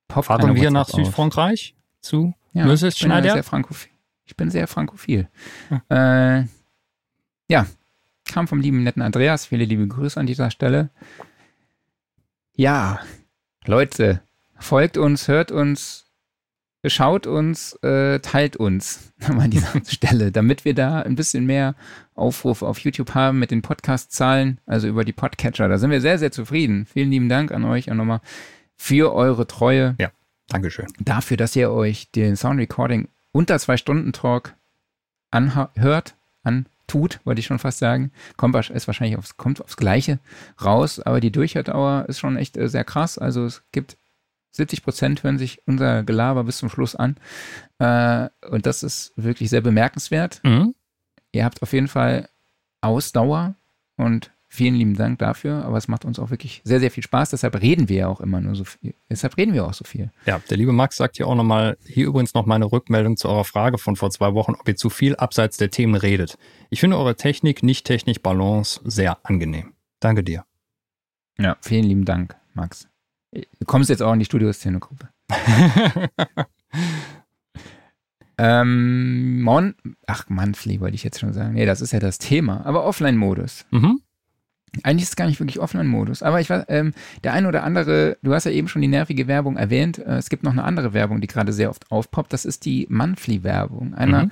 poppt 0.07 0.25
Fahren 0.27 0.55
wir 0.55 0.71
nach 0.71 0.89
auf. 0.89 0.95
Südfrankreich 0.95 1.75
zu 2.01 2.33
Ja, 2.53 2.65
Mrs. 2.65 2.73
ich 2.73 2.79
bin 2.81 2.89
ja 2.89 2.91
Schneider? 3.17 3.33
sehr 3.33 3.43
frankophil. 3.43 3.91
Ich 4.25 4.35
bin 4.37 4.49
sehr 4.49 4.67
frankophil. 4.67 5.27
Äh, 5.89 6.43
ja, 7.49 7.65
kam 8.25 8.47
vom 8.47 8.61
lieben 8.61 8.83
netten 8.83 9.01
Andreas. 9.01 9.45
Viele 9.47 9.65
liebe 9.65 9.87
Grüße 9.87 10.19
an 10.19 10.25
dieser 10.25 10.49
Stelle. 10.49 10.89
Ja, 12.55 12.99
Leute, 13.65 14.21
folgt 14.57 14.97
uns, 14.97 15.27
hört 15.27 15.51
uns, 15.51 16.02
schaut 16.85 17.27
uns, 17.27 17.73
äh, 17.83 18.19
teilt 18.19 18.57
uns 18.57 19.13
an 19.27 19.49
dieser 19.49 19.73
Stelle, 19.87 20.31
damit 20.31 20.65
wir 20.65 20.73
da 20.73 21.01
ein 21.01 21.15
bisschen 21.15 21.45
mehr 21.45 21.75
Aufrufe 22.15 22.67
auf 22.67 22.79
YouTube 22.79 23.13
haben 23.13 23.39
mit 23.39 23.51
den 23.51 23.61
Podcast-Zahlen, 23.61 24.59
also 24.65 24.87
über 24.87 25.03
die 25.03 25.13
Podcatcher. 25.13 25.67
Da 25.67 25.77
sind 25.77 25.91
wir 25.91 26.01
sehr, 26.01 26.19
sehr 26.19 26.31
zufrieden. 26.31 26.85
Vielen 26.85 27.09
lieben 27.09 27.29
Dank 27.29 27.51
an 27.51 27.63
euch 27.65 27.89
auch 27.89 27.95
nochmal 27.95 28.21
für 28.75 29.13
eure 29.13 29.47
Treue 29.47 29.95
Dankeschön. 30.47 30.87
dafür, 30.99 31.37
dass 31.37 31.55
ihr 31.55 31.71
euch 31.71 32.11
den 32.11 32.35
Sound 32.35 32.59
Recording 32.59 33.07
unter 33.31 33.57
zwei 33.59 33.77
Stunden 33.77 34.13
Talk 34.13 34.55
anhört, 35.31 36.15
antut, 36.43 37.19
wollte 37.23 37.39
ich 37.39 37.45
schon 37.45 37.59
fast 37.59 37.79
sagen. 37.79 38.11
Kommt 38.37 38.55
ist 38.69 38.87
wahrscheinlich 38.87 39.17
aufs, 39.17 39.37
kommt 39.37 39.61
aufs 39.61 39.77
Gleiche 39.77 40.19
raus, 40.63 40.99
aber 40.99 41.19
die 41.19 41.31
Durchhördauer 41.31 42.05
ist 42.07 42.19
schon 42.19 42.37
echt 42.37 42.57
äh, 42.57 42.69
sehr 42.69 42.83
krass. 42.83 43.17
Also 43.17 43.45
es 43.45 43.63
gibt 43.71 43.97
70 44.53 44.83
Prozent 44.83 45.23
hören 45.23 45.37
sich 45.37 45.61
unser 45.67 46.03
Gelaber 46.03 46.43
bis 46.43 46.59
zum 46.59 46.69
Schluss 46.69 46.95
an. 46.95 47.17
Äh, 47.79 48.29
und 48.49 48.65
das 48.65 48.83
ist 48.83 49.11
wirklich 49.15 49.49
sehr 49.49 49.61
bemerkenswert. 49.61 50.39
Mhm. 50.43 50.75
Ihr 51.31 51.43
habt 51.43 51.61
auf 51.61 51.73
jeden 51.73 51.87
Fall 51.87 52.29
Ausdauer 52.81 53.55
und 53.97 54.31
vielen 54.47 54.75
lieben 54.75 54.95
Dank 54.95 55.17
dafür. 55.17 55.65
Aber 55.65 55.77
es 55.77 55.87
macht 55.87 56.05
uns 56.05 56.19
auch 56.19 56.29
wirklich 56.29 56.61
sehr, 56.63 56.79
sehr 56.79 56.91
viel 56.91 57.01
Spaß. 57.01 57.31
Deshalb 57.31 57.59
reden 57.61 57.89
wir 57.89 57.97
ja 57.97 58.07
auch 58.07 58.21
immer 58.21 58.39
nur 58.39 58.55
so 58.55 58.63
viel. 58.63 58.93
Deshalb 59.09 59.35
reden 59.37 59.53
wir 59.53 59.65
auch 59.65 59.73
so 59.73 59.83
viel. 59.83 60.11
Ja, 60.27 60.39
der 60.49 60.57
liebe 60.57 60.71
Max 60.71 60.97
sagt 60.97 61.17
hier 61.17 61.27
auch 61.27 61.35
nochmal, 61.35 61.77
hier 61.83 62.05
übrigens 62.05 62.35
noch 62.35 62.45
meine 62.45 62.71
Rückmeldung 62.71 63.17
zu 63.17 63.29
eurer 63.29 63.45
Frage 63.45 63.79
von 63.79 63.95
vor 63.95 64.11
zwei 64.11 64.35
Wochen, 64.35 64.53
ob 64.53 64.67
ihr 64.67 64.75
zu 64.75 64.91
viel 64.91 65.15
abseits 65.15 65.57
der 65.57 65.71
Themen 65.71 65.95
redet. 65.95 66.37
Ich 66.69 66.79
finde 66.79 66.97
eure 66.97 67.15
Technik, 67.15 67.63
nicht 67.63 67.85
Technik, 67.87 68.21
Balance 68.21 68.79
sehr 68.83 69.17
angenehm. 69.23 69.73
Danke 69.99 70.23
dir. 70.23 70.45
Ja, 71.39 71.57
vielen 71.61 71.85
lieben 71.85 72.05
Dank, 72.05 72.35
Max. 72.53 72.87
Du 73.33 73.65
kommst 73.65 73.89
jetzt 73.89 74.01
auch 74.03 74.13
in 74.13 74.19
die 74.19 74.25
Studioszene-Gruppe. 74.25 75.09
Ähm, 78.37 79.41
Mon, 79.43 79.75
ach, 80.07 80.25
Monthly 80.27 80.79
wollte 80.81 80.95
ich 80.95 81.03
jetzt 81.03 81.19
schon 81.19 81.33
sagen. 81.33 81.53
Nee, 81.53 81.67
das 81.67 81.81
ist 81.81 81.93
ja 81.93 81.99
das 81.99 82.17
Thema. 82.17 82.65
Aber 82.65 82.83
Offline-Modus. 82.85 83.65
mhm. 83.71 83.99
Eigentlich 84.81 85.03
ist 85.03 85.09
es 85.09 85.15
gar 85.15 85.27
nicht 85.27 85.39
wirklich 85.39 85.59
Offline-Modus. 85.59 86.23
Aber 86.23 86.41
ich 86.41 86.49
weiß, 86.49 86.65
ähm, 86.67 86.93
der 87.23 87.33
eine 87.33 87.47
oder 87.47 87.63
andere, 87.63 88.17
du 88.23 88.33
hast 88.33 88.45
ja 88.45 88.51
eben 88.51 88.67
schon 88.67 88.81
die 88.81 88.87
nervige 88.87 89.27
Werbung 89.27 89.55
erwähnt. 89.55 89.99
Äh, 89.99 90.15
es 90.17 90.29
gibt 90.29 90.41
noch 90.41 90.51
eine 90.51 90.63
andere 90.63 90.93
Werbung, 90.93 91.21
die 91.21 91.27
gerade 91.27 91.53
sehr 91.53 91.69
oft 91.69 91.91
aufpoppt. 91.91 92.33
Das 92.33 92.43
ist 92.43 92.65
die 92.65 92.87
Monthly-Werbung. 92.89 93.93
Einer 93.93 94.25
Mhm. 94.25 94.31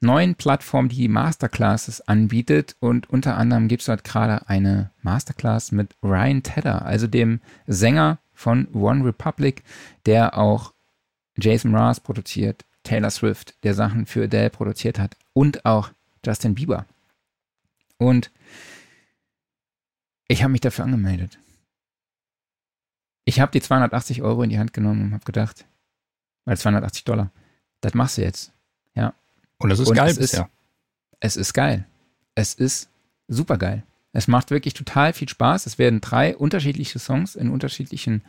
neuen 0.00 0.34
Plattform, 0.36 0.88
die 0.88 1.08
Masterclasses 1.08 2.00
anbietet. 2.06 2.76
Und 2.78 3.10
unter 3.10 3.36
anderem 3.36 3.66
gibt 3.66 3.82
es 3.82 3.86
dort 3.86 4.04
gerade 4.04 4.48
eine 4.48 4.92
Masterclass 5.02 5.72
mit 5.72 5.96
Ryan 6.00 6.44
Tedder, 6.44 6.84
also 6.86 7.08
dem 7.08 7.40
Sänger 7.66 8.18
von 8.34 8.68
One 8.74 9.04
Republic, 9.04 9.62
der 10.06 10.36
auch 10.38 10.72
Jason 11.36 11.70
Mraz 11.70 12.00
produziert, 12.00 12.64
Taylor 12.82 13.10
Swift, 13.10 13.54
der 13.64 13.74
Sachen 13.74 14.06
für 14.06 14.24
Adele 14.24 14.50
produziert 14.50 14.98
hat 14.98 15.16
und 15.32 15.64
auch 15.64 15.90
Justin 16.24 16.54
Bieber. 16.54 16.86
Und 17.98 18.30
ich 20.28 20.42
habe 20.42 20.52
mich 20.52 20.60
dafür 20.60 20.84
angemeldet. 20.84 21.38
Ich 23.24 23.38
habe 23.40 23.52
die 23.52 23.60
280 23.60 24.22
Euro 24.22 24.42
in 24.42 24.50
die 24.50 24.58
Hand 24.58 24.72
genommen 24.72 25.02
und 25.02 25.12
habe 25.12 25.24
gedacht, 25.24 25.64
weil 26.44 26.58
280 26.58 27.04
Dollar, 27.04 27.30
das 27.80 27.94
machst 27.94 28.18
du 28.18 28.22
jetzt. 28.22 28.52
Und 29.58 29.68
das 29.70 29.78
ist 29.78 29.88
Und 29.90 29.94
geil 29.94 30.10
es 30.10 30.16
ist- 30.18 30.32
bisher. 30.32 30.50
Es 31.20 31.36
ist 31.36 31.52
geil. 31.54 31.86
Es 32.34 32.52
ist 32.54 32.88
super 33.28 33.56
geil. 33.58 33.84
Es 34.12 34.28
macht 34.28 34.50
wirklich 34.50 34.74
total 34.74 35.12
viel 35.12 35.28
Spaß. 35.28 35.66
Es 35.66 35.78
werden 35.78 36.00
drei 36.00 36.36
unterschiedliche 36.36 36.98
Songs 36.98 37.34
in 37.34 37.50
unterschiedlichen 37.50 38.22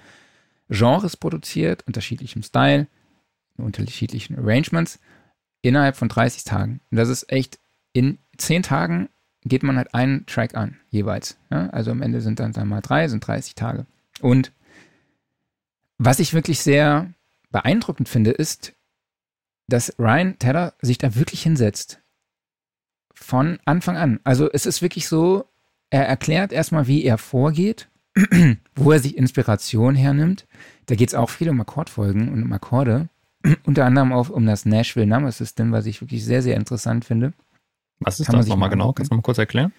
Genres 0.70 1.18
produziert, 1.18 1.86
unterschiedlichem 1.86 2.42
Style, 2.42 2.88
unterschiedlichen 3.58 4.38
Arrangements 4.38 5.00
innerhalb 5.62 5.96
von 5.96 6.10
30 6.10 6.44
Tagen. 6.44 6.82
Und 6.90 6.98
das 6.98 7.10
ist 7.10 7.32
echt, 7.32 7.60
in 7.92 8.20
10 8.38 8.64
Tagen 8.64 9.10
geht 9.44 9.64
man 9.64 9.78
halt 9.78 9.94
einen 9.94 10.26
Track 10.26 10.56
an, 10.56 10.80
jeweils. 10.90 11.38
Ja? 11.52 11.70
Also 11.70 11.92
am 11.92 12.02
Ende 12.02 12.22
sind 12.22 12.40
dann, 12.40 12.54
dann 12.54 12.68
mal 12.68 12.82
drei, 12.82 13.08
sind 13.08 13.26
30 13.26 13.56
Tage. 13.56 13.86
Und 14.22 14.52
was 15.98 16.20
ich 16.20 16.34
wirklich 16.34 16.62
sehr 16.62 17.14
beeindruckend 17.52 18.10
finde, 18.10 18.32
ist, 18.32 18.74
dass 19.68 19.98
Ryan 20.00 20.38
Tedder 20.40 20.74
sich 20.82 20.98
da 20.98 21.16
wirklich 21.16 21.44
hinsetzt. 21.44 22.00
Von 23.14 23.60
Anfang 23.66 23.96
an. 23.96 24.20
Also 24.24 24.52
es 24.52 24.66
ist 24.66 24.82
wirklich 24.82 25.08
so, 25.08 25.50
er 25.94 26.08
erklärt 26.08 26.52
erstmal, 26.52 26.88
wie 26.88 27.04
er 27.04 27.20
vorgeht, 27.20 27.88
wo 28.76 28.92
er 28.92 28.98
sich 28.98 29.16
Inspiration 29.16 29.94
hernimmt. 29.94 30.48
Da 30.88 30.96
geht 30.96 31.10
es 31.10 31.14
auch 31.14 31.30
viel 31.30 31.50
um 31.50 31.62
Akkordfolgen 31.62 32.30
und 32.34 32.42
um 32.42 32.52
Akkorde. 32.52 33.10
Unter 33.64 33.86
anderem 33.86 34.12
auch 34.12 34.32
um 34.32 34.48
das 34.48 34.66
Nashville 34.66 35.06
Number 35.06 35.32
System, 35.32 35.72
was 35.72 35.86
ich 35.86 36.02
wirklich 36.02 36.26
sehr, 36.26 36.42
sehr 36.42 36.56
interessant 36.56 37.06
finde. 37.06 37.34
Was 38.00 38.20
ist 38.20 38.26
kann 38.26 38.34
man 38.34 38.40
das 38.42 38.50
nochmal 38.50 38.70
mal 38.70 38.74
genau? 38.74 38.94
Kannst 38.94 39.12
du 39.12 39.16
mal 39.16 39.22
kurz 39.22 39.38
erklären? 39.38 39.72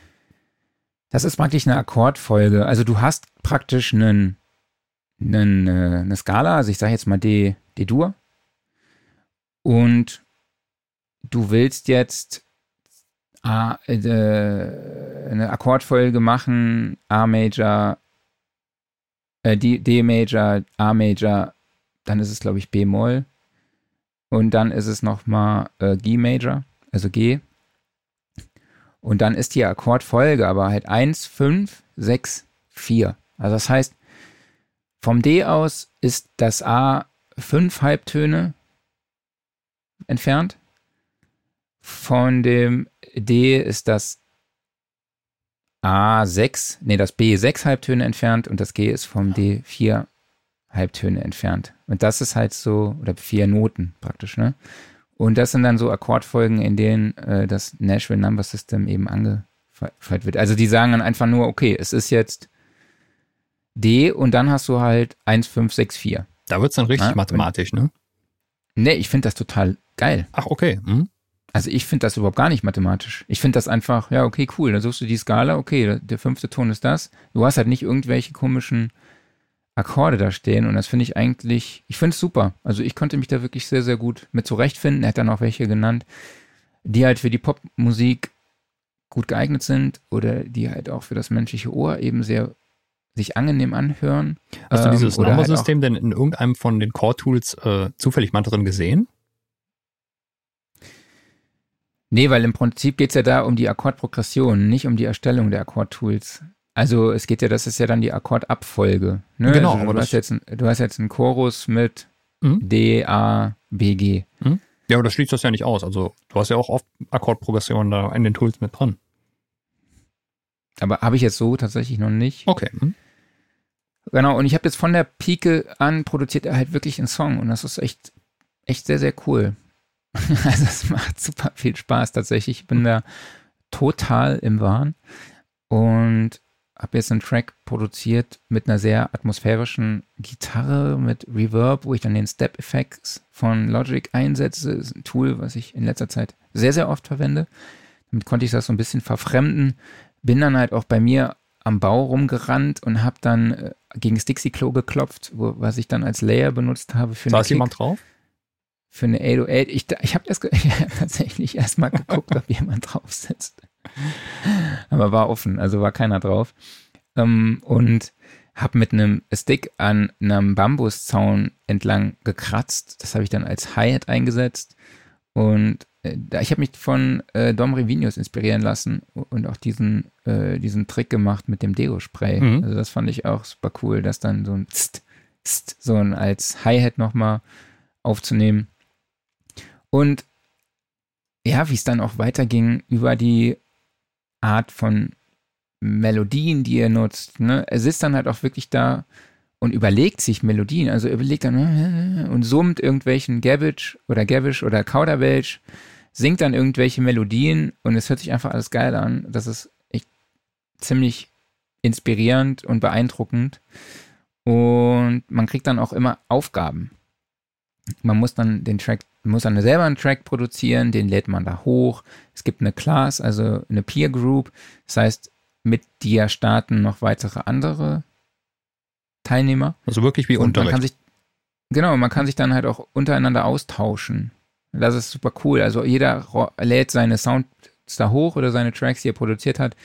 Das 1.11 1.25
ist 1.25 1.37
praktisch 1.37 1.67
eine 1.67 1.77
Akkordfolge. 1.77 2.65
Also 2.65 2.85
du 2.85 3.01
hast 3.01 3.27
praktisch 3.43 3.93
einen, 3.93 4.37
einen, 5.21 5.67
äh, 5.67 5.99
eine 5.99 6.15
Skala, 6.15 6.59
also 6.59 6.71
ich 6.71 6.79
sage 6.79 6.93
jetzt 6.93 7.09
mal 7.09 7.19
D, 7.19 7.57
D-Dur. 7.77 8.15
Und 9.65 10.25
du 11.25 11.51
willst 11.51 11.89
jetzt 11.89 12.45
A, 13.45 13.79
äh, 13.87 13.93
eine 15.31 15.51
Akkordfolge 15.51 16.19
machen, 16.19 16.97
A-Major, 17.09 17.99
äh, 19.43 19.57
D-Major, 19.57 20.63
A-Major, 20.79 21.53
dann 22.05 22.21
ist 22.21 22.31
es, 22.31 22.41
glaube 22.41 22.59
ich, 22.59 22.71
B-Moll. 22.71 23.27
Und 24.31 24.51
dann 24.53 24.71
ist 24.71 24.87
es 24.87 25.03
nochmal 25.03 25.69
äh, 25.79 25.97
G-Major, 25.97 26.65
also 26.91 27.11
G. 27.11 27.41
Und 29.01 29.21
dann 29.21 29.35
ist 29.35 29.55
die 29.55 29.65
Akkordfolge 29.65 30.49
aber 30.49 30.69
halt 30.69 30.89
1, 30.89 31.27
5, 31.27 31.83
6, 31.97 32.47
4. 32.71 33.17
Also 33.37 33.57
das 33.57 33.69
heißt, 33.69 33.95
vom 35.03 35.21
D 35.21 35.45
aus 35.45 35.93
ist 36.01 36.31
das 36.39 36.63
A 36.63 37.05
fünf 37.39 37.83
Halbtöne 37.83 38.55
entfernt. 40.07 40.57
Von 41.83 42.43
dem 42.43 42.89
D 43.15 43.57
ist 43.61 43.89
das 43.89 44.21
A6, 45.85 46.79
nee, 46.81 46.97
das 46.97 47.13
B 47.13 47.37
sechs 47.37 47.65
Halbtöne 47.65 48.05
entfernt 48.05 48.49
und 48.49 48.61
das 48.61 48.75
G 48.75 48.91
ist 48.91 49.05
vom 49.05 49.35
D 49.35 49.63
vier 49.65 50.09
Halbtöne 50.71 51.23
entfernt. 51.23 51.75
Und 51.87 52.03
das 52.03 52.21
ist 52.21 52.37
halt 52.37 52.55
so, 52.55 52.97
oder 53.01 53.15
vier 53.17 53.47
Noten 53.47 53.95
praktisch, 54.01 54.37
ne? 54.37 54.55
Und 55.17 55.39
das 55.39 55.53
sind 55.53 55.63
dann 55.63 55.79
so 55.79 55.91
Akkordfolgen, 55.91 56.61
in 56.61 56.77
denen 56.77 57.17
äh, 57.19 57.47
das 57.47 57.77
Nashville 57.79 58.21
Number 58.21 58.43
System 58.43 58.89
eben 58.89 59.09
angefeilt 59.09 60.25
wird. 60.25 60.37
Also 60.37 60.57
die 60.57 60.67
sagen 60.67 60.93
dann 60.93 61.03
einfach 61.03 61.27
nur, 61.27 61.47
okay, 61.47 61.77
es 61.79 61.93
ist 61.93 62.11
jetzt 62.11 62.49
D 63.75 64.11
und 64.11 64.33
dann 64.33 64.51
hast 64.51 64.69
du 64.69 64.81
halt 64.81 65.17
1, 65.25 65.47
5, 65.47 65.73
6, 65.73 65.97
4. 65.97 66.27
Da 66.49 66.61
wird 66.61 66.73
es 66.73 66.77
dann 66.77 66.87
richtig 66.87 67.11
ja? 67.11 67.15
mathematisch, 67.15 67.73
ne? 67.73 67.91
Nee, 68.75 68.95
ich 68.95 69.09
finde 69.09 69.27
das 69.27 69.35
total 69.35 69.77
geil. 69.97 70.27
Ach, 70.33 70.47
okay. 70.47 70.81
Hm. 70.85 71.09
Also 71.55 71.71
ich 71.71 71.87
finde 71.87 72.05
das 72.05 72.17
überhaupt 72.17 72.35
gar 72.35 72.49
nicht 72.49 72.65
mathematisch. 72.65 73.25
Ich 73.29 73.41
finde 73.41 73.57
das 73.57 73.69
einfach, 73.69 74.11
ja, 74.11 74.25
okay, 74.25 74.49
cool. 74.59 74.73
Dann 74.73 74.81
suchst 74.81 75.01
du 75.01 75.07
die 75.07 75.17
Skala, 75.17 75.57
okay, 75.57 76.01
der 76.03 76.19
fünfte 76.19 76.51
Ton 76.51 76.69
ist 76.69 76.85
das. 76.85 77.13
Du 77.33 77.47
hast 77.47 77.59
halt 77.59 77.69
nicht 77.69 77.83
irgendwelche 77.83 78.33
komischen 78.33 78.91
Akkorde 79.77 80.17
da 80.17 80.33
stehen 80.33 80.67
und 80.67 80.75
das 80.75 80.89
finde 80.89 81.05
ich 81.05 81.17
eigentlich, 81.17 81.85
ich 81.87 81.97
finde 81.97 82.15
es 82.15 82.19
super. 82.19 82.55
Also 82.65 82.83
ich 82.83 82.97
konnte 82.97 83.17
mich 83.17 83.29
da 83.29 83.41
wirklich 83.41 83.69
sehr, 83.69 83.83
sehr 83.83 83.97
gut 83.97 84.27
mit 84.33 84.49
zurechtfinden. 84.49 85.05
Er 85.05 85.11
hat 85.11 85.19
dann 85.19 85.29
auch 85.29 85.41
welche 85.41 85.69
genannt, 85.69 86.05
die 86.83 87.07
halt 87.07 87.21
für 87.21 87.31
die 87.31 87.39
Popmusik 87.39 88.33
gut 89.09 89.29
geeignet 89.29 89.63
sind 89.63 90.01
oder 90.11 90.43
die 90.43 90.69
halt 90.69 90.91
auch 90.91 91.05
für 91.05 91.15
das 91.15 91.31
menschliche 91.31 91.73
Ohr 91.73 92.01
eben 92.01 92.25
sehr 92.25 92.57
sich 93.15 93.37
angenehm 93.37 93.75
anhören. 93.75 94.39
Hast 94.71 94.87
du 94.87 94.91
dieses 94.91 95.19
ähm, 95.19 95.25
Numbersystem 95.27 95.81
halt 95.81 95.85
denn 95.85 95.95
in 95.95 96.11
irgendeinem 96.11 96.57
von 96.57 96.81
den 96.81 96.93
Core-Tools 96.93 97.55
äh, 97.63 97.91
zufällig 97.97 98.33
mal 98.33 98.43
drin 98.43 98.65
gesehen? 98.65 99.07
Nee, 102.15 102.31
weil 102.31 102.45
im 102.45 102.53
Prinzip 102.53 102.97
geht 102.97 103.11
es 103.11 103.17
ja 103.17 103.23
da 103.23 103.41
um 103.41 103.57
die 103.57 103.69
Akkordprogression, 103.69 104.69
nicht 104.69 104.87
um 104.87 104.95
die 104.95 105.05
Erstellung 105.05 105.51
der 105.51 105.61
Akkordtools. 105.63 106.45
Also 106.73 107.11
es 107.11 107.27
geht 107.27 107.43
ja, 107.43 107.49
das 107.49 107.67
ist 107.67 107.79
ja 107.79 107.89
dann 107.89 108.03
die 108.03 108.13
Akkordabfolge. 108.13 109.25
Ne? 109.37 109.51
Genau. 109.51 109.75
Also, 109.75 109.93
du, 109.93 109.99
hast 109.99 110.13
jetzt, 110.13 110.33
du 110.47 110.67
hast 110.67 110.79
jetzt 110.79 111.01
einen 111.01 111.09
Chorus 111.09 111.67
mit 111.67 112.07
mhm. 112.41 112.61
D, 112.69 113.05
A, 113.05 113.57
B, 113.71 113.97
G. 113.97 114.27
Mhm. 114.39 114.61
Ja, 114.87 114.97
aber 114.97 115.03
das 115.03 115.15
schließt 115.15 115.33
das 115.33 115.43
ja 115.43 115.51
nicht 115.51 115.65
aus. 115.65 115.83
Also 115.83 116.15
du 116.29 116.39
hast 116.39 116.51
ja 116.51 116.57
auch 116.57 116.69
oft 116.69 116.87
Akkordprogressionen 117.11 117.91
da 117.91 118.13
in 118.13 118.23
den 118.23 118.33
Tools 118.33 118.61
mit 118.61 118.79
dran. 118.79 118.97
Aber 120.79 121.01
habe 121.01 121.17
ich 121.17 121.23
jetzt 121.23 121.37
so 121.37 121.57
tatsächlich 121.57 121.99
noch 121.99 122.11
nicht. 122.11 122.47
Okay. 122.47 122.71
Mhm. 122.75 122.95
Genau, 124.13 124.39
und 124.39 124.47
ich 124.47 124.55
habe 124.55 124.67
jetzt 124.67 124.77
von 124.77 124.93
der 124.93 125.03
Pike 125.03 125.67
an 125.79 126.05
produziert 126.05 126.47
er 126.47 126.55
halt 126.55 126.73
wirklich 126.73 127.01
einen 127.01 127.09
Song 127.09 127.41
und 127.41 127.49
das 127.49 127.65
ist 127.65 127.79
echt, 127.79 128.13
echt 128.67 128.87
sehr, 128.87 129.01
sehr 129.01 129.15
cool. 129.27 129.57
also 130.45 130.65
es 130.65 130.91
macht 130.91 131.21
super 131.21 131.53
viel 131.55 131.77
Spaß 131.77 132.13
tatsächlich. 132.13 132.61
Ich 132.61 132.67
bin 132.67 132.85
da 132.85 133.03
total 133.71 134.39
im 134.39 134.61
Wahn. 134.61 134.95
Und 135.69 136.41
habe 136.79 136.99
jetzt 136.99 137.11
einen 137.13 137.21
Track 137.21 137.55
produziert 137.65 138.41
mit 138.49 138.69
einer 138.69 138.79
sehr 138.79 139.15
atmosphärischen 139.15 140.05
Gitarre, 140.19 140.99
mit 140.99 141.27
Reverb, 141.33 141.85
wo 141.85 141.95
ich 141.95 142.01
dann 142.01 142.15
den 142.15 142.27
Step 142.27 142.59
Effects 142.59 143.25
von 143.31 143.69
Logic 143.69 144.09
einsetze. 144.13 144.77
Das 144.77 144.89
ist 144.89 144.97
ein 144.97 145.05
Tool, 145.05 145.39
was 145.39 145.57
ich 145.57 145.75
in 145.75 145.85
letzter 145.85 146.09
Zeit 146.09 146.35
sehr, 146.53 146.73
sehr 146.73 146.89
oft 146.89 147.07
verwende. 147.07 147.47
Damit 148.11 148.27
konnte 148.27 148.45
ich 148.45 148.51
das 148.51 148.67
so 148.67 148.73
ein 148.73 148.77
bisschen 148.77 149.01
verfremden. 149.01 149.75
Bin 150.23 150.41
dann 150.41 150.57
halt 150.57 150.73
auch 150.73 150.85
bei 150.85 151.01
mir 151.01 151.37
am 151.65 151.81
Bau 151.81 152.05
rumgerannt 152.05 152.83
und 152.83 153.03
habe 153.03 153.17
dann 153.21 153.53
äh, 153.53 153.71
gegen 153.95 154.17
das 154.17 154.25
Dixie-Klo 154.27 154.73
geklopft, 154.73 155.33
wo, 155.35 155.55
was 155.59 155.79
ich 155.79 155.89
dann 155.89 156.05
als 156.05 156.21
Layer 156.21 156.53
benutzt 156.53 156.95
habe 156.95 157.15
für 157.15 157.31
Saß 157.31 157.49
jemand 157.49 157.79
drauf? 157.79 157.99
Für 158.95 159.07
eine 159.07 159.19
808. 159.19 159.71
Ich, 159.71 159.87
ich 160.03 160.15
habe 160.15 160.25
hab 160.33 160.99
tatsächlich 161.01 161.57
erstmal 161.57 161.91
geguckt, 161.91 162.37
ob 162.37 162.49
jemand 162.49 162.95
drauf 162.95 163.13
sitzt. 163.13 163.61
Aber 164.89 165.11
war 165.11 165.29
offen, 165.29 165.59
also 165.59 165.81
war 165.81 165.91
keiner 165.91 166.21
drauf. 166.21 166.55
Ähm, 167.17 167.59
und 167.65 168.13
habe 168.55 168.79
mit 168.79 168.93
einem 168.93 169.23
Stick 169.33 169.73
an 169.79 170.13
einem 170.21 170.55
Bambuszaun 170.55 171.51
entlang 171.67 172.19
gekratzt. 172.23 173.03
Das 173.03 173.17
habe 173.17 173.25
ich 173.25 173.31
dann 173.31 173.43
als 173.43 173.75
Hi-Hat 173.75 174.09
eingesetzt. 174.09 174.77
Und 175.33 175.89
äh, 176.05 176.17
ich 176.41 176.53
habe 176.53 176.61
mich 176.61 176.71
von 176.75 177.25
äh, 177.33 177.53
Dom 177.53 177.75
Revinius 177.75 178.17
inspirieren 178.17 178.63
lassen 178.63 179.03
und 179.13 179.49
auch 179.49 179.57
diesen, 179.57 180.13
äh, 180.25 180.61
diesen 180.61 180.87
Trick 180.87 181.11
gemacht 181.11 181.49
mit 181.49 181.63
dem 181.63 181.75
Deo-Spray. 181.75 182.41
Mhm. 182.41 182.63
Also 182.63 182.77
das 182.77 182.91
fand 182.91 183.11
ich 183.11 183.25
auch 183.25 183.45
super 183.45 183.73
cool, 183.83 184.03
das 184.03 184.21
dann 184.21 184.45
so 184.45 184.53
ein 184.53 184.69
Tst, 184.69 185.03
Tst, 185.43 185.83
so 185.83 185.97
ein 185.97 186.15
als 186.15 186.65
Hi-Hat 186.65 186.97
nochmal 186.97 187.41
aufzunehmen. 188.05 188.69
Und 189.95 190.25
ja, 191.47 191.71
wie 191.71 191.75
es 191.75 191.85
dann 191.85 192.01
auch 192.01 192.19
weiterging 192.19 192.83
über 192.89 193.15
die 193.15 193.59
Art 194.41 194.73
von 194.73 195.11
Melodien, 195.79 196.65
die 196.65 196.79
er 196.79 196.89
nutzt. 196.89 197.39
Ne? 197.39 197.65
Er 197.69 197.79
sitzt 197.79 198.03
dann 198.03 198.17
halt 198.17 198.27
auch 198.27 198.43
wirklich 198.43 198.71
da 198.71 199.05
und 199.61 199.73
überlegt 199.73 200.21
sich 200.21 200.43
Melodien. 200.43 200.91
Also 200.91 201.07
er 201.07 201.15
überlegt 201.15 201.45
dann 201.45 202.27
und 202.33 202.43
summt 202.43 202.81
irgendwelchen 202.81 203.41
Gabbage 203.41 203.97
oder 204.09 204.25
Gavish 204.25 204.65
oder 204.65 204.83
Kauderwelsch, 204.83 205.61
singt 206.11 206.41
dann 206.41 206.55
irgendwelche 206.55 207.01
Melodien 207.01 207.73
und 207.85 207.95
es 207.95 208.09
hört 208.09 208.19
sich 208.19 208.33
einfach 208.33 208.51
alles 208.51 208.71
geil 208.71 208.97
an. 208.97 209.29
Das 209.29 209.47
ist 209.47 209.71
echt 209.91 210.09
ziemlich 210.79 211.29
inspirierend 211.83 212.65
und 212.65 212.81
beeindruckend. 212.81 213.61
Und 214.43 215.23
man 215.29 215.47
kriegt 215.47 215.69
dann 215.69 215.79
auch 215.79 215.93
immer 215.93 216.19
Aufgaben. 216.27 216.91
Man 218.03 218.17
muss 218.17 218.35
dann 218.35 218.65
den 218.65 218.79
Track 218.79 219.01
muss 219.25 219.45
dann 219.45 219.61
selber 219.61 219.85
einen 219.85 219.97
Track 219.97 220.25
produzieren, 220.25 220.93
den 220.93 221.09
lädt 221.09 221.29
man 221.29 221.45
da 221.45 221.63
hoch. 221.65 222.03
Es 222.35 222.45
gibt 222.45 222.61
eine 222.61 222.73
Class, 222.73 223.21
also 223.21 223.63
eine 223.69 223.83
Peer 223.83 224.11
Group. 224.11 224.53
Das 224.87 224.99
heißt, 224.99 225.33
mit 225.63 225.83
dir 226.03 226.29
starten 226.29 226.83
noch 226.83 227.01
weitere 227.01 227.41
andere 227.47 228.05
Teilnehmer. 229.23 229.77
Also 229.87 230.03
wirklich 230.03 230.29
wie 230.29 230.37
Unterricht. 230.37 230.73
Man 230.73 230.73
kann 230.73 230.83
sich, 230.83 230.95
genau, 231.71 231.97
man 231.97 232.11
kann 232.11 232.27
sich 232.27 232.35
dann 232.35 232.53
halt 232.53 232.67
auch 232.67 232.87
untereinander 232.93 233.47
austauschen. 233.47 234.31
Das 234.73 234.95
ist 234.95 235.11
super 235.11 235.33
cool. 235.45 235.63
Also 235.63 235.85
jeder 235.85 236.27
lädt 236.61 236.91
seine 236.91 237.17
Sounds 237.17 237.49
da 237.97 238.11
hoch 238.11 238.37
oder 238.37 238.51
seine 238.51 238.73
Tracks, 238.73 239.03
die 239.03 239.09
er 239.09 239.15
produziert 239.15 239.59
hat. 239.59 239.77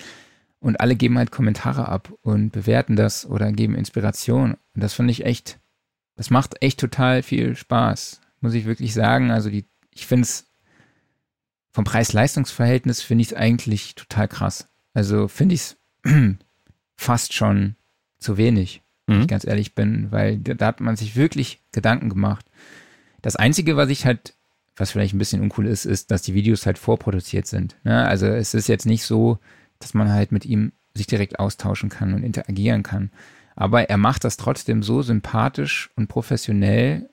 Und 0.60 0.82
alle 0.82 0.96
geben 0.96 1.18
halt 1.18 1.32
Kommentare 1.32 1.88
ab 1.88 2.12
und 2.22 2.52
bewerten 2.52 2.98
das 2.98 3.26
oder 3.26 3.52
geben 3.54 3.76
Inspiration. 3.76 4.58
Und 4.76 4.84
das 4.84 4.94
finde 4.94 5.12
ich 5.12 5.26
echt, 5.26 5.59
das 6.20 6.30
macht 6.30 6.62
echt 6.62 6.80
total 6.80 7.24
viel 7.24 7.56
Spaß 7.56 8.20
muss 8.42 8.54
ich 8.54 8.66
wirklich 8.66 8.94
sagen. 8.94 9.32
Also 9.32 9.50
die, 9.50 9.66
ich 9.94 10.08
finde 10.08 10.24
es 10.24 10.48
vom 11.72 11.84
Preis-Leistungs-Verhältnis 11.84 13.02
finde 13.02 13.22
ich 13.22 13.30
es 13.30 13.38
eigentlich 13.38 13.96
total 13.96 14.28
krass. 14.28 14.68
Also 14.94 15.28
finde 15.28 15.56
ich 15.56 15.62
es 15.62 15.78
fast 16.96 17.34
schon 17.34 17.76
zu 18.18 18.38
wenig, 18.38 18.82
wenn 19.06 19.18
mhm. 19.18 19.22
ich 19.24 19.28
ganz 19.28 19.46
ehrlich 19.46 19.76
bin, 19.76 20.12
weil 20.12 20.38
da, 20.38 20.54
da, 20.54 20.68
hat 20.68 20.82
man 20.82 20.96
sich 20.96 21.16
wirklich 21.16 21.62
Gedanken 21.72 22.10
gemacht. 22.10 22.46
Das 23.22 23.36
Einzige, 23.36 23.78
was 23.78 23.90
ich 23.90 24.06
halt, 24.06 24.34
was 24.76 24.92
vielleicht 24.92 25.14
ein 25.14 25.20
bisschen 25.20 25.42
uncool 25.42 25.68
ist, 25.68 25.86
ist, 25.86 26.12
dass 26.12 26.22
die 26.22 26.34
Videos 26.34 26.66
halt 26.66 26.78
vorproduziert 26.78 27.48
sind. 27.48 27.76
Ne? 27.84 28.06
Also 28.08 28.28
es 28.28 28.54
ist 28.54 28.68
jetzt 28.68 28.86
nicht 28.86 29.04
so, 29.04 29.40
dass 29.78 29.94
man 29.94 30.12
halt 30.12 30.32
mit 30.32 30.46
ihm 30.46 30.72
sich 30.94 31.08
direkt 31.08 31.40
austauschen 31.40 31.90
kann 31.90 32.14
und 32.14 32.24
interagieren 32.24 32.84
kann. 32.84 33.12
Aber 33.60 33.90
er 33.90 33.98
macht 33.98 34.24
das 34.24 34.38
trotzdem 34.38 34.82
so 34.84 35.02
sympathisch 35.02 35.90
und 35.98 36.08
professionell 36.08 37.10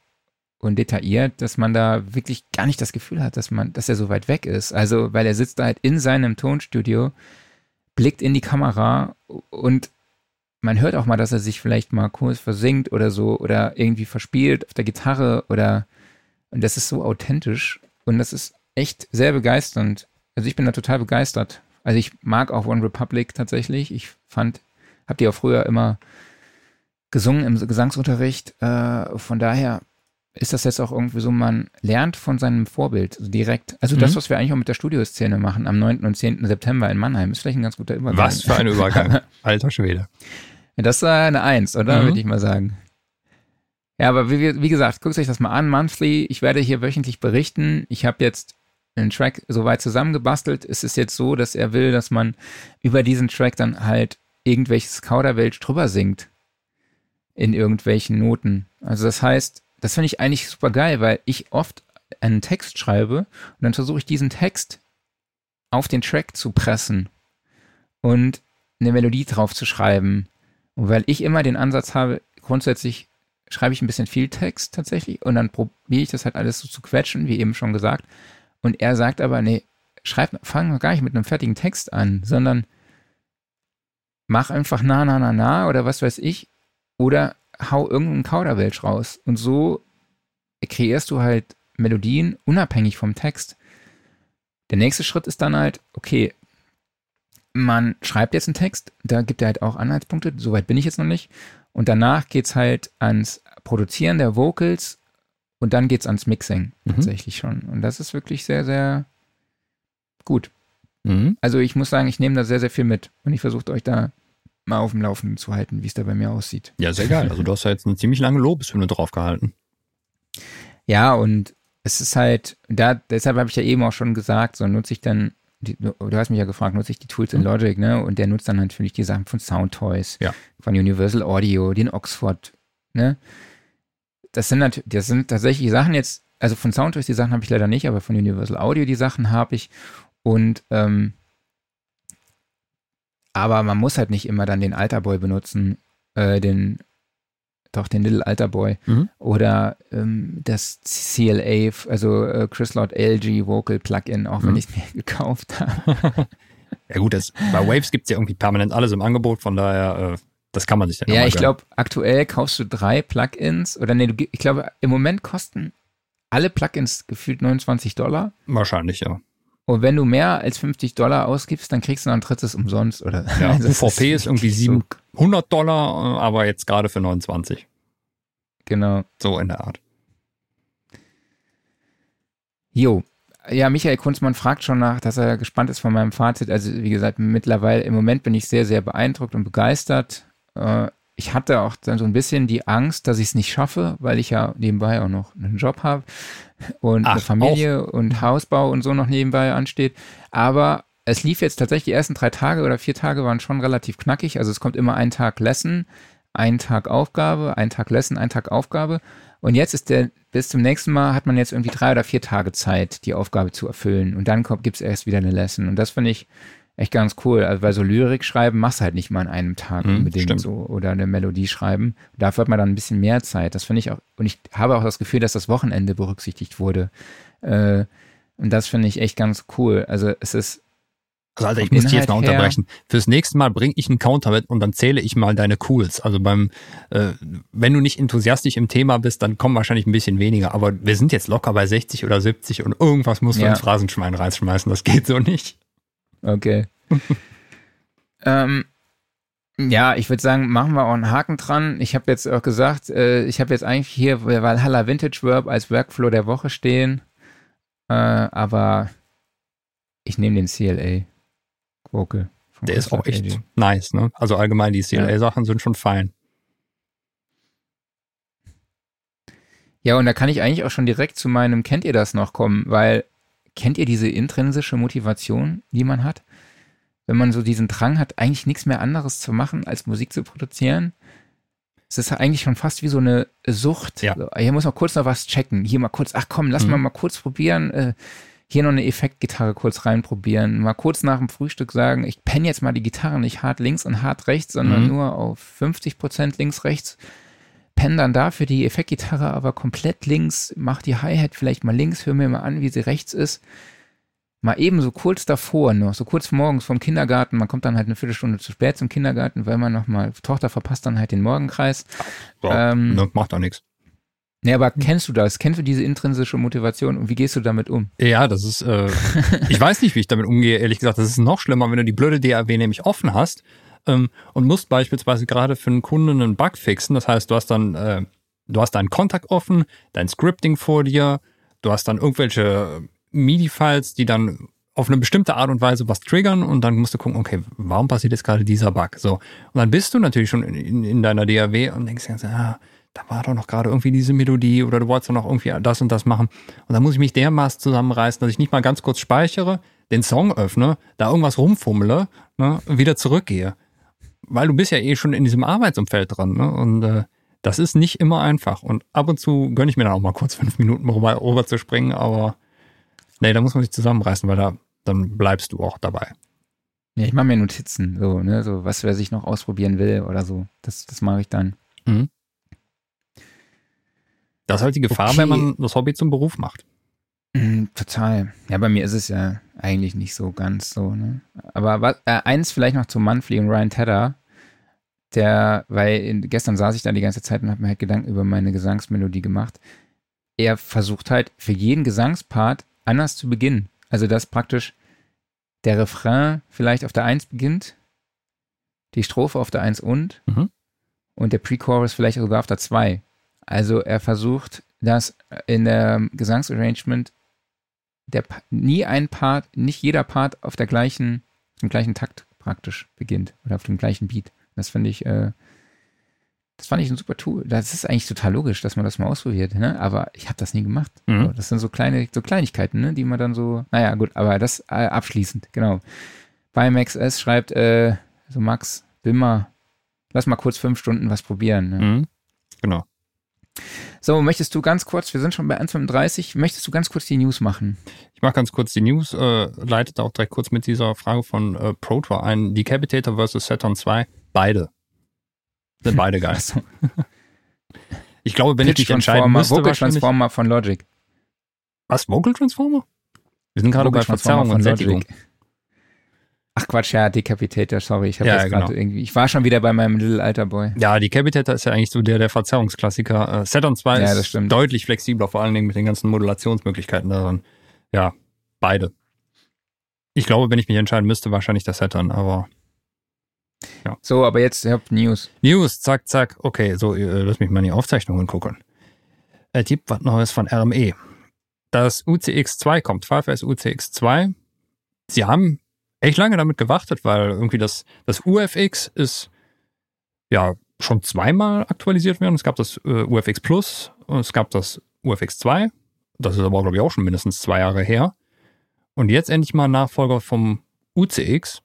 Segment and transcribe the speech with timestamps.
[0.59, 3.97] und detailliert, dass man da wirklich gar nicht das Gefühl hat, dass man, dass er
[3.97, 4.73] so weit weg ist.
[4.73, 7.11] Also, weil er sitzt da halt in seinem Tonstudio,
[7.97, 9.17] blickt in die Kamera
[9.51, 9.91] und
[10.61, 14.05] man hört auch mal, dass er sich vielleicht mal kurz versinkt oder so oder irgendwie
[14.05, 15.89] verspielt auf der Gitarre oder
[16.53, 20.07] und das ist so authentisch und das ist echt sehr begeisternd.
[20.37, 23.93] Also ich bin da total begeistert Also ich mag auch One Republic tatsächlich.
[23.93, 24.61] Ich fand,
[25.09, 25.99] habt ihr auch früher immer
[27.11, 28.55] gesungen im Gesangsunterricht.
[28.61, 29.81] Äh, von daher
[30.35, 33.77] ist das jetzt auch irgendwie so, man lernt von seinem Vorbild also direkt.
[33.81, 34.17] Also das, Mhm.
[34.17, 36.05] was wir eigentlich auch mit der Studioszene machen am 9.
[36.05, 36.45] und 10.
[36.47, 38.19] September in Mannheim, ist vielleicht ein ganz guter Übergang.
[38.19, 39.21] Was für ein Übergang.
[39.43, 40.09] Alter Schwede.
[40.77, 42.03] Das war eine Eins, oder?
[42.03, 42.07] Mhm.
[42.07, 42.77] Würde ich mal sagen.
[43.99, 46.27] Ja, aber wie, wie gesagt, guckt euch das mal an, monthly.
[46.27, 47.87] Ich werde hier wöchentlich berichten.
[47.89, 48.55] Ich habe jetzt
[48.95, 50.67] einen Track soweit zusammengebastelt.
[50.67, 52.35] Es ist jetzt so, dass er will, dass man
[52.83, 56.29] über diesen Track dann halt irgendwelches Kauderwelsch drüber singt.
[57.37, 58.67] In irgendwelchen Noten.
[58.81, 61.85] Also das heißt, das finde ich eigentlich super geil, weil ich oft
[62.21, 64.81] einen Text schreibe und dann versuche ich diesen Text
[65.71, 67.09] auf den Track zu pressen
[68.01, 68.43] und
[68.81, 70.29] eine Melodie drauf zu schreiben.
[70.75, 73.09] Und weil ich immer den Ansatz habe, grundsätzlich
[73.49, 76.69] schreibe ich ein bisschen viel Text tatsächlich und dann probiere ich das halt alles so
[76.69, 78.05] zu quetschen, wie eben schon gesagt.
[78.63, 79.65] Und er sagt aber, nee,
[80.03, 82.67] schreib, fang noch gar nicht mit einem fertigen Text an, sondern
[84.27, 86.49] mach einfach na, na, na, na oder was weiß ich
[86.99, 87.37] oder
[87.71, 89.21] hau irgendeinen Kauderwelsch raus.
[89.25, 89.83] Und so
[90.69, 93.57] kreierst du halt Melodien unabhängig vom Text.
[94.71, 96.35] Der nächste Schritt ist dann halt, okay,
[97.53, 100.99] man schreibt jetzt einen Text, da gibt er halt auch Anhaltspunkte, soweit bin ich jetzt
[100.99, 101.31] noch nicht.
[101.73, 104.99] Und danach geht's halt ans Produzieren der Vocals
[105.59, 106.93] und dann geht's ans Mixing Mhm.
[106.95, 107.61] tatsächlich schon.
[107.63, 109.07] Und das ist wirklich sehr, sehr
[110.25, 110.51] gut.
[111.05, 111.37] Mhm.
[111.41, 113.83] Also ich muss sagen, ich nehme da sehr, sehr viel mit und ich versuche euch
[113.83, 114.13] da
[114.69, 116.75] mal auf dem Laufenden zu halten, wie es da bei mir aussieht.
[116.79, 117.29] Ja, sehr geil.
[117.31, 119.55] Also du hast ja jetzt eine ziemlich lange Lobeshymne draufgehalten.
[120.87, 124.67] Ja, und es ist halt, da, deshalb habe ich ja eben auch schon gesagt, so
[124.67, 127.79] nutze ich dann, die, du hast mich ja gefragt, nutze ich die Tools in Logic,
[127.79, 128.03] ne?
[128.05, 130.35] Und der nutzt dann natürlich die Sachen von Soundtoys, Ja.
[130.61, 132.53] von Universal Audio, den Oxford,
[132.93, 133.17] ne?
[134.33, 137.51] Das sind natürlich, das sind tatsächlich Sachen jetzt, also von Soundtoys die Sachen habe ich
[137.51, 139.71] leider nicht, aber von Universal Audio die Sachen habe ich.
[140.23, 141.15] Und ähm,
[143.37, 145.77] aber man muss halt nicht immer dann den Alterboy benutzen,
[146.15, 146.79] äh, den,
[147.73, 149.11] doch den Little Alterboy Mhm.
[149.19, 154.57] oder ähm, das CLA, also äh, Chryslot LG Vocal Plugin, auch wenn Mhm.
[154.57, 156.27] ich es mir gekauft habe.
[156.89, 160.19] Ja gut, das, bei Waves gibt's ja irgendwie permanent alles im Angebot, von daher, äh,
[160.53, 164.09] das kann man sich Ja, mal ich glaube, aktuell kaufst du drei Plugins oder nee,
[164.33, 165.73] ich glaube, im Moment kosten
[166.31, 168.33] alle Plugins gefühlt 29 Dollar.
[168.47, 169.21] Wahrscheinlich, ja.
[169.69, 173.03] Und wenn du mehr als 50 Dollar ausgibst, dann kriegst du noch ein drittes umsonst,
[173.03, 173.27] oder?
[173.41, 177.67] ja Also UVP ist irgendwie sieben- So, 100 Dollar, äh, aber jetzt gerade für 29.
[178.65, 179.03] genau.
[179.21, 179.81] So in der Art.
[182.73, 183.03] Jo.
[183.49, 186.51] Ja, Michael Kunzmann fragt schon nach, dass er gespannt ist von meinem Fazit.
[186.51, 190.27] Also, wie gesagt, mittlerweile, im Moment bin ich sehr, sehr beeindruckt und begeistert.
[190.55, 193.97] Äh, ich hatte auch dann so ein bisschen die Angst, dass ich es nicht schaffe,
[193.99, 196.05] weil ich ja nebenbei auch noch einen Job habe
[196.81, 199.97] und Ach, eine Familie und Hausbau und so noch nebenbei ansteht.
[200.31, 203.97] Aber es lief jetzt tatsächlich, die ersten drei Tage oder vier Tage waren schon relativ
[203.97, 204.39] knackig.
[204.39, 205.87] Also es kommt immer ein Tag Lesson,
[206.35, 209.01] ein Tag Aufgabe, ein Tag Lesson, ein Tag Aufgabe.
[209.41, 212.21] Und jetzt ist der, bis zum nächsten Mal hat man jetzt irgendwie drei oder vier
[212.21, 214.17] Tage Zeit, die Aufgabe zu erfüllen.
[214.17, 215.69] Und dann gibt es erst wieder eine Lesson.
[215.69, 216.29] Und das finde ich
[216.77, 217.45] echt ganz cool.
[217.45, 220.25] Also weil so Lyrik schreiben machst du halt nicht mal an einem Tag Mhm, unbedingt
[220.25, 220.41] stimmt.
[220.41, 220.51] so.
[220.69, 221.95] Oder eine Melodie schreiben.
[222.19, 223.55] Dafür hat man dann ein bisschen mehr Zeit.
[223.55, 223.99] Das finde ich auch.
[224.17, 226.91] Und ich habe auch das Gefühl, dass das Wochenende berücksichtigt wurde.
[227.41, 227.85] Äh,
[228.37, 229.87] und das finde ich echt ganz cool.
[229.89, 230.63] Also es ist
[231.37, 232.67] Also Alter, ich muss dich jetzt mal Inhalt her- unterbrechen.
[232.91, 236.01] Fürs nächste Mal bringe ich einen Counter mit und dann zähle ich mal deine Cools.
[236.01, 236.51] Also beim,
[236.91, 237.13] äh,
[237.53, 240.55] wenn du nicht enthusiastisch im Thema bist, dann kommen wahrscheinlich ein bisschen weniger.
[240.55, 243.51] Aber wir sind jetzt locker bei 60 oder 70 und irgendwas musst du Ja.
[243.51, 244.69] ins Phrasenschwein reinschmeißen.
[244.69, 245.59] Das geht so nicht.
[246.23, 246.67] Okay.
[248.25, 248.65] ähm,
[249.59, 251.81] ja, ich würde sagen, machen wir auch einen Haken dran.
[251.81, 255.71] Ich habe jetzt auch gesagt, äh, ich habe jetzt eigentlich hier Valhalla Vintage Verb als
[255.71, 257.01] Workflow der Woche stehen.
[257.89, 258.91] Äh, aber
[260.05, 261.07] ich nehme den CLA
[261.91, 262.29] Vocal.
[262.63, 263.41] Der ist auch echt LG.
[263.55, 264.11] nice, ne?
[264.15, 266.13] Also allgemein, die CLA-Sachen sind schon fein.
[269.83, 272.33] Ja, und da kann ich eigentlich auch schon direkt zu meinem Kennt ihr das noch
[272.33, 273.05] kommen, weil
[273.57, 276.23] kennt ihr diese intrinsische Motivation, die man hat?
[277.07, 280.23] Wenn man so diesen Drang hat, eigentlich nichts mehr anderes zu machen, als Musik zu
[280.23, 280.93] produzieren.
[281.89, 284.03] Es ist eigentlich schon fast wie so eine Sucht.
[284.03, 284.17] Ja.
[284.17, 285.65] So, hier muss man kurz noch was checken.
[285.65, 286.71] Hier mal kurz, ach komm, lass Mhm.
[286.73, 287.71] mal mal kurz probieren.
[287.71, 287.95] Äh,
[288.49, 290.59] hier noch eine Effektgitarre kurz reinprobieren.
[290.61, 293.85] Mal kurz nach dem Frühstück sagen, ich penne jetzt mal die Gitarre nicht hart links
[293.87, 294.89] und hart rechts, sondern Mhm.
[294.89, 296.97] nur auf 50% links, rechts
[297.77, 302.15] penne dann dafür die Effektgitarre aber komplett links, mach die Hi-Hat vielleicht mal links, hör
[302.15, 303.45] mir mal an, wie sie rechts ist.
[304.43, 307.87] Mal eben so kurz davor noch, so kurz morgens vom Kindergarten, man kommt dann halt
[307.87, 311.85] eine Viertelstunde zu spät zum Kindergarten, weil man nochmal, Tochter verpasst dann halt den Morgenkreis.
[312.43, 313.63] So, Ähm, ne, macht auch nichts.
[314.43, 315.39] Nee, aber kennst du das?
[315.39, 317.91] Kennst du diese intrinsische Motivation und wie gehst du damit um?
[317.99, 318.89] Ja, das ist, äh,
[319.49, 320.99] ich weiß nicht, wie ich damit umgehe, ehrlich gesagt.
[320.99, 323.43] Das ist noch schlimmer, wenn du die blöde DAW nämlich offen hast
[323.87, 326.95] ähm, und musst beispielsweise gerade für einen Kunden einen Bug fixen.
[326.95, 328.03] Das heißt, du hast dann, äh,
[328.49, 331.21] du hast deinen Kontakt offen, dein Scripting vor dir,
[331.63, 332.83] du hast dann irgendwelche
[333.13, 336.99] MIDI-Files, die dann auf eine bestimmte Art und Weise was triggern und dann musst du
[336.99, 338.91] gucken, okay, warum passiert jetzt gerade dieser Bug?
[338.99, 339.15] So.
[339.15, 339.21] Und
[339.55, 342.61] dann bist du natürlich schon in, in deiner DAW und denkst dir, ah,
[342.93, 345.81] da war doch noch gerade irgendwie diese Melodie oder du wolltest doch noch irgendwie das
[345.81, 346.29] und das machen.
[346.69, 349.61] Und dann muss ich mich dermaßen zusammenreißen, dass ich nicht mal ganz kurz speichere,
[349.91, 353.55] den Song öffne, da irgendwas rumfummle, ne, wieder zurückgehe.
[354.29, 356.51] Weil du bist ja eh schon in diesem Arbeitsumfeld dran, ne?
[356.51, 357.05] Und äh,
[357.43, 358.63] das ist nicht immer einfach.
[358.63, 361.47] Und ab und zu gönne ich mir dann auch mal kurz fünf Minuten rüber, rüber
[361.47, 362.37] zu springen, aber
[363.21, 366.13] nee, da muss man sich zusammenreißen, weil da dann bleibst du auch dabei.
[366.97, 370.25] Ja, ich mache mir Notizen, so, ne, so was wer sich noch ausprobieren will oder
[370.25, 370.47] so.
[370.63, 371.57] Das, das mache ich dann.
[371.87, 372.09] Mhm.
[374.47, 375.19] Das ist halt die Gefahr, Okay.
[375.19, 376.65] wenn man das Hobby zum Beruf macht.
[377.35, 378.33] Mm, Total.
[378.49, 381.21] Ja, bei mir ist es ja eigentlich nicht so ganz so, ne?
[381.55, 384.15] Aber was, äh, eins vielleicht noch zu Monthly und Ryan Tedder,
[385.15, 388.09] der, weil in, gestern saß ich da die ganze Zeit und habe mir halt Gedanken
[388.09, 389.61] über meine Gesangsmelodie gemacht.
[390.37, 393.69] Er versucht halt für jeden Gesangspart anders zu beginnen.
[393.89, 394.75] Also dass praktisch
[395.65, 397.77] der Refrain vielleicht auf der Eins beginnt,
[398.95, 400.51] die Strophe auf der Eins und Mhm.
[401.15, 403.03] und der Pre-Chorus vielleicht sogar auf der Zwei.
[403.47, 405.17] Also er versucht, dass
[405.47, 407.13] in der Gesangsarrangement
[408.07, 411.23] der, nie ein Part, nicht jeder Part auf der gleichen,
[411.61, 414.33] im gleichen Takt praktisch beginnt oder auf dem gleichen Beat.
[414.55, 415.33] Das finde ich, äh,
[416.57, 417.45] das fand ich ein super Tool.
[417.47, 419.79] Das ist eigentlich total logisch, dass man das mal ausprobiert, ne?
[419.79, 420.91] Aber ich habe das nie gemacht.
[421.07, 421.27] Mhm.
[421.27, 422.95] So, das sind so kleine, so Kleinigkeiten, ne?
[422.95, 425.81] Die man dann so, naja, gut, aber das äh, abschließend, genau.
[426.53, 427.97] Bei Max S schreibt, äh,
[428.29, 429.49] so Max, will mal,
[430.13, 431.71] lass mal kurz fünf Stunden was probieren.
[431.71, 431.79] Ne?
[431.79, 432.05] Mhm.
[432.63, 432.85] Genau.
[434.01, 437.17] So, möchtest du ganz kurz, wir sind schon bei 1,35, möchtest du ganz kurz die
[437.17, 437.77] News machen?
[438.15, 441.57] Ich mache ganz kurz die News, äh, leitet auch direkt kurz mit dieser Frage von
[441.57, 442.55] äh, Protor ein.
[442.55, 443.47] Decapitator vs.
[443.47, 444.71] Saturn 2, beide.
[445.83, 446.37] Sind beide geil.
[446.37, 446.63] Achso,
[448.27, 450.85] Ich glaube, wenn ich Pitch mich entscheiden müsste, Vocal Transformer von Logic.
[451.87, 452.85] Was, Vocal Transformer?
[453.55, 455.05] Wir sind gerade Vocal bei Transformer Verzerrung und Sättigung.
[456.59, 458.79] Ach Quatsch, ja, Decapitator, sorry, ich habe Ja, das gerade genau.
[458.81, 460.73] irgendwie, ich war schon wieder bei meinem Little Alter Boy.
[460.79, 463.43] Ja, Decapitator ist ja eigentlich so der, der Verzerrungsklassiker.
[463.43, 464.51] Äh, Saturn 2 Ja, das ist stimmt.
[464.51, 467.43] deutlich flexibler, vor allen Dingen mit den ganzen Modulationsmöglichkeiten daran.
[467.93, 468.15] Ja,
[468.61, 468.93] beide.
[470.15, 472.49] Ich glaube, wenn ich mich entscheiden müsste, wahrscheinlich der Saturn, aber
[474.01, 475.31] So, aber jetzt, ihr habt News.
[475.43, 476.37] News, zack, zack.
[476.39, 478.57] Okay, so, äh, lass mich mal in die Aufzeichnungen gucken.
[479.53, 480.95] Er tippt was Neues von RME.
[481.71, 484.33] Das UCX2 kommt, Fireface UCX2.
[485.11, 485.61] Sie haben
[486.07, 489.31] echt lange damit gewartet, weil irgendwie das, das UFX ist
[490.31, 492.35] ja schon zweimal aktualisiert worden.
[492.35, 495.69] Es gab das äh, UFX Plus und es gab das UFX 2.
[496.19, 498.15] Das ist aber, glaube ich, auch schon mindestens zwei Jahre her.
[498.95, 500.63] Und jetzt endlich mal Nachfolger vom
[500.95, 501.63] UCX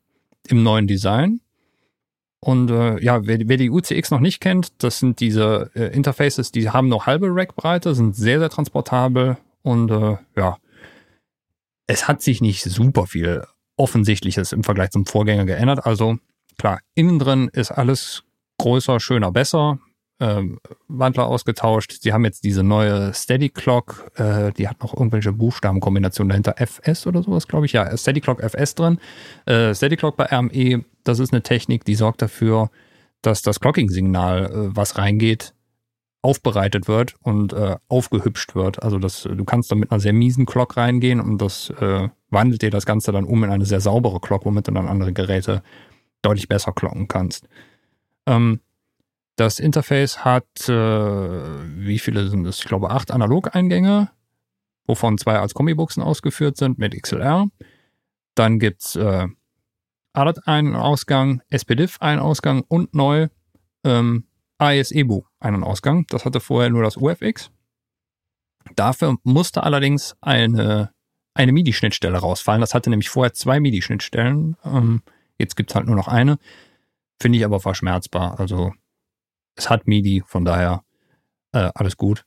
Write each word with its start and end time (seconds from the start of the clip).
im 0.47 0.63
neuen 0.63 0.87
Design. 0.87 1.41
Und 2.39 2.71
äh, 2.71 2.99
ja, 3.01 3.25
wer, 3.27 3.37
wer 3.47 3.57
die 3.57 3.69
UCX 3.69 4.09
noch 4.09 4.19
nicht 4.19 4.39
kennt, 4.39 4.83
das 4.83 4.99
sind 4.99 5.19
diese 5.19 5.69
äh, 5.75 5.95
Interfaces, 5.95 6.51
die 6.51 6.69
haben 6.71 6.87
noch 6.87 7.05
halbe 7.05 7.27
Rackbreite, 7.29 7.93
sind 7.93 8.15
sehr, 8.15 8.39
sehr 8.39 8.49
transportabel 8.49 9.37
und 9.61 9.91
äh, 9.91 10.17
ja, 10.35 10.57
es 11.85 12.07
hat 12.07 12.23
sich 12.23 12.41
nicht 12.41 12.63
super 12.63 13.05
viel 13.05 13.43
Offensichtliches 13.81 14.51
im 14.51 14.63
Vergleich 14.63 14.91
zum 14.91 15.07
Vorgänger 15.07 15.45
geändert. 15.45 15.85
Also 15.85 16.17
klar, 16.57 16.79
innen 16.93 17.17
drin 17.17 17.49
ist 17.51 17.71
alles 17.71 18.23
größer, 18.59 18.99
schöner, 18.99 19.31
besser. 19.31 19.79
Ähm, 20.19 20.59
Wandler 20.87 21.25
ausgetauscht. 21.25 21.97
Sie 21.99 22.13
haben 22.13 22.23
jetzt 22.25 22.43
diese 22.43 22.61
neue 22.61 23.11
Steady 23.11 23.49
Clock, 23.49 24.11
äh, 24.17 24.51
die 24.51 24.67
hat 24.67 24.79
noch 24.83 24.93
irgendwelche 24.93 25.33
Buchstabenkombinationen 25.33 26.29
dahinter. 26.29 26.53
FS 26.63 27.07
oder 27.07 27.23
sowas, 27.23 27.47
glaube 27.47 27.65
ich. 27.65 27.73
Ja, 27.73 27.97
Steady 27.97 28.21
Clock 28.21 28.39
FS 28.39 28.75
drin. 28.75 28.99
Äh, 29.47 29.73
Steady 29.73 29.97
Clock 29.97 30.17
bei 30.17 30.25
RME, 30.25 30.85
das 31.03 31.17
ist 31.17 31.33
eine 31.33 31.41
Technik, 31.41 31.85
die 31.85 31.95
sorgt 31.95 32.21
dafür, 32.21 32.69
dass 33.23 33.41
das 33.41 33.59
Clocking-Signal, 33.59 34.45
äh, 34.45 34.75
was 34.75 34.99
reingeht, 34.99 35.55
aufbereitet 36.21 36.87
wird 36.87 37.15
und 37.21 37.53
äh, 37.53 37.77
aufgehübscht 37.87 38.55
wird. 38.55 38.83
Also 38.83 38.99
das, 38.99 39.23
du 39.23 39.43
kannst 39.43 39.71
da 39.71 39.75
mit 39.75 39.91
einer 39.91 39.99
sehr 39.99 40.13
miesen 40.13 40.45
Clock 40.45 40.77
reingehen 40.77 41.19
und 41.19 41.39
das 41.39 41.71
äh, 41.71 42.09
wandelt 42.29 42.61
dir 42.61 42.69
das 42.69 42.85
Ganze 42.85 43.11
dann 43.11 43.25
um 43.25 43.43
in 43.43 43.49
eine 43.49 43.65
sehr 43.65 43.81
saubere 43.81 44.19
Clock, 44.19 44.45
womit 44.45 44.67
du 44.67 44.71
dann 44.71 44.87
andere 44.87 45.13
Geräte 45.13 45.63
deutlich 46.21 46.47
besser 46.47 46.73
clocken 46.73 47.07
kannst. 47.07 47.47
Ähm, 48.27 48.59
das 49.35 49.59
Interface 49.59 50.23
hat, 50.23 50.69
äh, 50.69 50.73
wie 50.73 51.97
viele 51.97 52.27
sind 52.27 52.45
es? 52.45 52.59
Ich 52.59 52.65
glaube, 52.65 52.91
acht 52.91 53.09
Analog-Eingänge, 53.09 54.11
wovon 54.85 55.17
zwei 55.17 55.39
als 55.39 55.55
Kombibuchsen 55.55 56.03
ausgeführt 56.03 56.57
sind 56.57 56.77
mit 56.77 56.93
XLR. 57.01 57.47
Dann 58.35 58.59
gibt's 58.59 58.95
äh, 58.95 59.27
ADAT 60.13 60.47
einen 60.47 60.75
Ausgang, 60.75 61.41
SPDIF 61.49 61.97
einen 62.01 62.19
Ausgang 62.19 62.63
und 62.67 62.93
neu 62.93 63.29
ähm, 63.83 64.25
AES-EBU 64.61 65.23
einen 65.39 65.63
Ausgang. 65.63 66.05
Das 66.09 66.23
hatte 66.23 66.39
vorher 66.39 66.69
nur 66.69 66.83
das 66.83 66.97
UFX. 66.97 67.51
Dafür 68.75 69.17
musste 69.23 69.63
allerdings 69.63 70.15
eine, 70.21 70.93
eine 71.33 71.51
MIDI-Schnittstelle 71.51 72.17
rausfallen. 72.17 72.61
Das 72.61 72.73
hatte 72.73 72.89
nämlich 72.89 73.09
vorher 73.09 73.33
zwei 73.33 73.59
MIDI-Schnittstellen. 73.59 74.55
Ähm, 74.63 75.01
jetzt 75.39 75.55
gibt's 75.55 75.73
halt 75.73 75.87
nur 75.87 75.95
noch 75.95 76.07
eine. 76.07 76.37
Finde 77.19 77.39
ich 77.39 77.45
aber 77.45 77.59
verschmerzbar. 77.59 78.39
Also 78.39 78.71
es 79.55 79.69
hat 79.69 79.87
MIDI, 79.87 80.23
von 80.25 80.45
daher 80.45 80.83
äh, 81.53 81.71
alles 81.73 81.97
gut. 81.97 82.25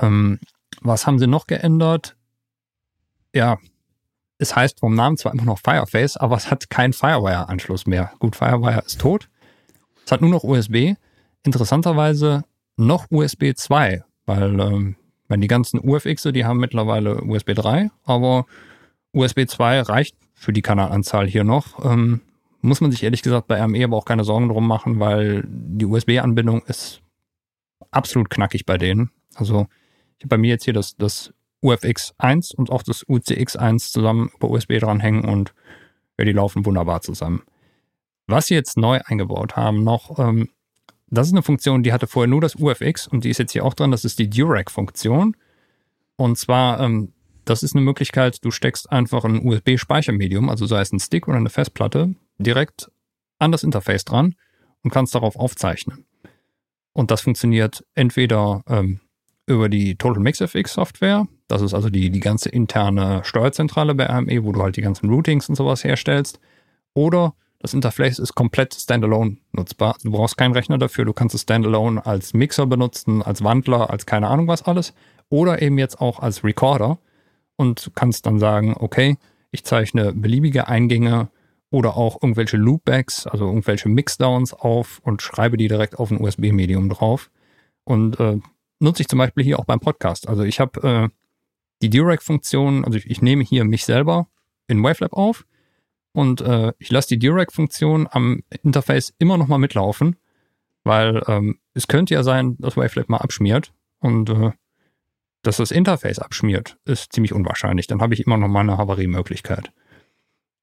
Ähm, 0.00 0.40
was 0.80 1.06
haben 1.06 1.20
sie 1.20 1.28
noch 1.28 1.46
geändert? 1.46 2.16
Ja, 3.32 3.58
es 4.38 4.56
heißt 4.56 4.80
vom 4.80 4.94
Namen 4.94 5.16
zwar 5.16 5.32
immer 5.32 5.44
noch 5.44 5.60
Fireface, 5.60 6.16
aber 6.16 6.36
es 6.36 6.50
hat 6.50 6.68
keinen 6.68 6.92
Firewire-Anschluss 6.92 7.86
mehr. 7.86 8.12
Gut, 8.18 8.34
Firewire 8.34 8.82
ist 8.84 9.00
tot. 9.00 9.28
Es 10.04 10.10
hat 10.10 10.20
nur 10.20 10.30
noch 10.30 10.42
USB. 10.42 10.96
Interessanterweise 11.44 12.44
noch 12.76 13.06
USB 13.10 13.52
2, 13.54 14.02
weil 14.26 14.60
ähm, 14.60 14.96
wenn 15.28 15.40
die 15.40 15.48
ganzen 15.48 15.80
UFXe, 15.80 16.32
die 16.32 16.44
haben 16.44 16.58
mittlerweile 16.58 17.22
USB 17.22 17.54
3, 17.54 17.90
aber 18.04 18.46
USB 19.12 19.46
2 19.46 19.82
reicht 19.82 20.16
für 20.34 20.52
die 20.52 20.62
Kanalanzahl 20.62 21.26
hier 21.26 21.44
noch. 21.44 21.84
Ähm, 21.84 22.20
muss 22.60 22.80
man 22.80 22.90
sich 22.90 23.02
ehrlich 23.02 23.22
gesagt 23.22 23.46
bei 23.46 23.62
RME 23.62 23.84
aber 23.84 23.96
auch 23.96 24.04
keine 24.06 24.24
Sorgen 24.24 24.48
drum 24.48 24.66
machen, 24.66 24.98
weil 24.98 25.44
die 25.46 25.84
USB-Anbindung 25.84 26.62
ist 26.62 27.02
absolut 27.90 28.30
knackig 28.30 28.64
bei 28.64 28.78
denen. 28.78 29.10
Also 29.34 29.66
ich 30.18 30.24
habe 30.24 30.30
bei 30.30 30.38
mir 30.38 30.50
jetzt 30.50 30.64
hier 30.64 30.72
das, 30.72 30.96
das 30.96 31.32
UFX 31.62 32.14
1 32.18 32.52
und 32.52 32.70
auch 32.70 32.82
das 32.82 33.04
UCX 33.08 33.56
1 33.56 33.92
zusammen 33.92 34.30
über 34.36 34.50
USB 34.50 34.78
dranhängen 34.78 35.24
und 35.24 35.54
ja, 36.18 36.24
die 36.24 36.32
laufen 36.32 36.64
wunderbar 36.64 37.00
zusammen. 37.02 37.42
Was 38.26 38.46
sie 38.46 38.54
jetzt 38.54 38.76
neu 38.76 39.00
eingebaut 39.04 39.56
haben 39.56 39.84
noch, 39.84 40.18
ähm, 40.18 40.48
das 41.14 41.28
ist 41.28 41.32
eine 41.32 41.42
Funktion, 41.42 41.82
die 41.82 41.92
hatte 41.92 42.06
vorher 42.06 42.28
nur 42.28 42.40
das 42.40 42.56
UFX 42.56 43.06
und 43.06 43.24
die 43.24 43.30
ist 43.30 43.38
jetzt 43.38 43.52
hier 43.52 43.64
auch 43.64 43.74
dran, 43.74 43.90
das 43.90 44.04
ist 44.04 44.18
die 44.18 44.28
Durac-Funktion. 44.28 45.36
Und 46.16 46.38
zwar, 46.38 46.80
ähm, 46.80 47.12
das 47.44 47.62
ist 47.62 47.74
eine 47.74 47.84
Möglichkeit, 47.84 48.44
du 48.44 48.50
steckst 48.50 48.90
einfach 48.90 49.24
ein 49.24 49.46
USB-Speichermedium, 49.46 50.48
also 50.48 50.66
sei 50.66 50.80
es 50.80 50.92
ein 50.92 51.00
Stick 51.00 51.28
oder 51.28 51.36
eine 51.36 51.50
Festplatte, 51.50 52.14
direkt 52.38 52.90
an 53.38 53.52
das 53.52 53.62
Interface 53.62 54.04
dran 54.04 54.34
und 54.82 54.90
kannst 54.90 55.14
darauf 55.14 55.36
aufzeichnen. 55.36 56.06
Und 56.92 57.10
das 57.10 57.22
funktioniert 57.22 57.84
entweder 57.94 58.62
ähm, 58.68 59.00
über 59.46 59.68
die 59.68 59.96
Total 59.96 60.22
Mix 60.22 60.40
FX 60.40 60.74
Software, 60.74 61.26
das 61.48 61.60
ist 61.60 61.74
also 61.74 61.90
die, 61.90 62.10
die 62.10 62.20
ganze 62.20 62.48
interne 62.48 63.22
Steuerzentrale 63.24 63.94
bei 63.94 64.08
AME, 64.08 64.44
wo 64.44 64.52
du 64.52 64.62
halt 64.62 64.76
die 64.76 64.82
ganzen 64.82 65.10
Routings 65.10 65.48
und 65.48 65.56
sowas 65.56 65.84
herstellst, 65.84 66.40
oder 66.94 67.34
das 67.64 67.72
Interface 67.72 68.18
ist 68.18 68.34
komplett 68.34 68.74
standalone 68.74 69.38
nutzbar. 69.52 69.96
Du 70.02 70.10
brauchst 70.10 70.36
keinen 70.36 70.52
Rechner 70.52 70.76
dafür, 70.76 71.06
du 71.06 71.14
kannst 71.14 71.34
es 71.34 71.40
standalone 71.40 72.04
als 72.04 72.34
Mixer 72.34 72.66
benutzen, 72.66 73.22
als 73.22 73.42
Wandler, 73.42 73.88
als 73.88 74.04
keine 74.04 74.28
Ahnung 74.28 74.48
was 74.48 74.64
alles, 74.64 74.92
oder 75.30 75.62
eben 75.62 75.78
jetzt 75.78 75.98
auch 75.98 76.20
als 76.20 76.44
Recorder 76.44 76.98
und 77.56 77.92
kannst 77.94 78.26
dann 78.26 78.38
sagen, 78.38 78.76
okay, 78.78 79.16
ich 79.50 79.64
zeichne 79.64 80.12
beliebige 80.12 80.68
Eingänge 80.68 81.30
oder 81.70 81.96
auch 81.96 82.22
irgendwelche 82.22 82.58
Loopbacks, 82.58 83.26
also 83.26 83.46
irgendwelche 83.46 83.88
Mixdowns 83.88 84.52
auf 84.52 85.00
und 85.02 85.22
schreibe 85.22 85.56
die 85.56 85.68
direkt 85.68 85.98
auf 85.98 86.10
ein 86.10 86.20
USB-Medium 86.20 86.90
drauf. 86.90 87.30
Und 87.84 88.20
äh, 88.20 88.40
nutze 88.78 89.00
ich 89.00 89.08
zum 89.08 89.20
Beispiel 89.20 89.42
hier 89.42 89.58
auch 89.58 89.64
beim 89.64 89.80
Podcast. 89.80 90.28
Also 90.28 90.42
ich 90.42 90.60
habe 90.60 90.86
äh, 90.86 91.08
die 91.80 91.88
Durac-Funktion, 91.88 92.84
also 92.84 92.98
ich, 92.98 93.06
ich, 93.08 93.22
nehme 93.22 93.42
hier 93.42 93.64
mich 93.64 93.86
selber 93.86 94.26
in 94.66 94.82
Wavelab 94.82 95.14
auf 95.14 95.46
und 96.14 96.40
äh, 96.40 96.72
ich 96.78 96.90
lasse 96.90 97.08
die 97.08 97.18
Durac-Funktion 97.18 98.08
am 98.10 98.42
Interface 98.62 99.12
immer 99.18 99.36
noch 99.36 99.48
mal 99.48 99.58
mitlaufen, 99.58 100.16
weil 100.84 101.22
ähm, 101.26 101.58
es 101.74 101.88
könnte 101.88 102.14
ja 102.14 102.22
sein, 102.22 102.56
dass 102.60 102.76
Wavelab 102.76 103.08
mal 103.08 103.18
abschmiert 103.18 103.72
und 103.98 104.30
äh, 104.30 104.52
dass 105.42 105.56
das 105.56 105.72
Interface 105.72 106.20
abschmiert, 106.20 106.78
ist 106.84 107.12
ziemlich 107.12 107.32
unwahrscheinlich. 107.32 107.88
Dann 107.88 108.00
habe 108.00 108.14
ich 108.14 108.24
immer 108.24 108.36
noch 108.36 108.48
mal 108.48 108.60
eine 108.60 108.78
Havariemöglichkeit. 108.78 109.72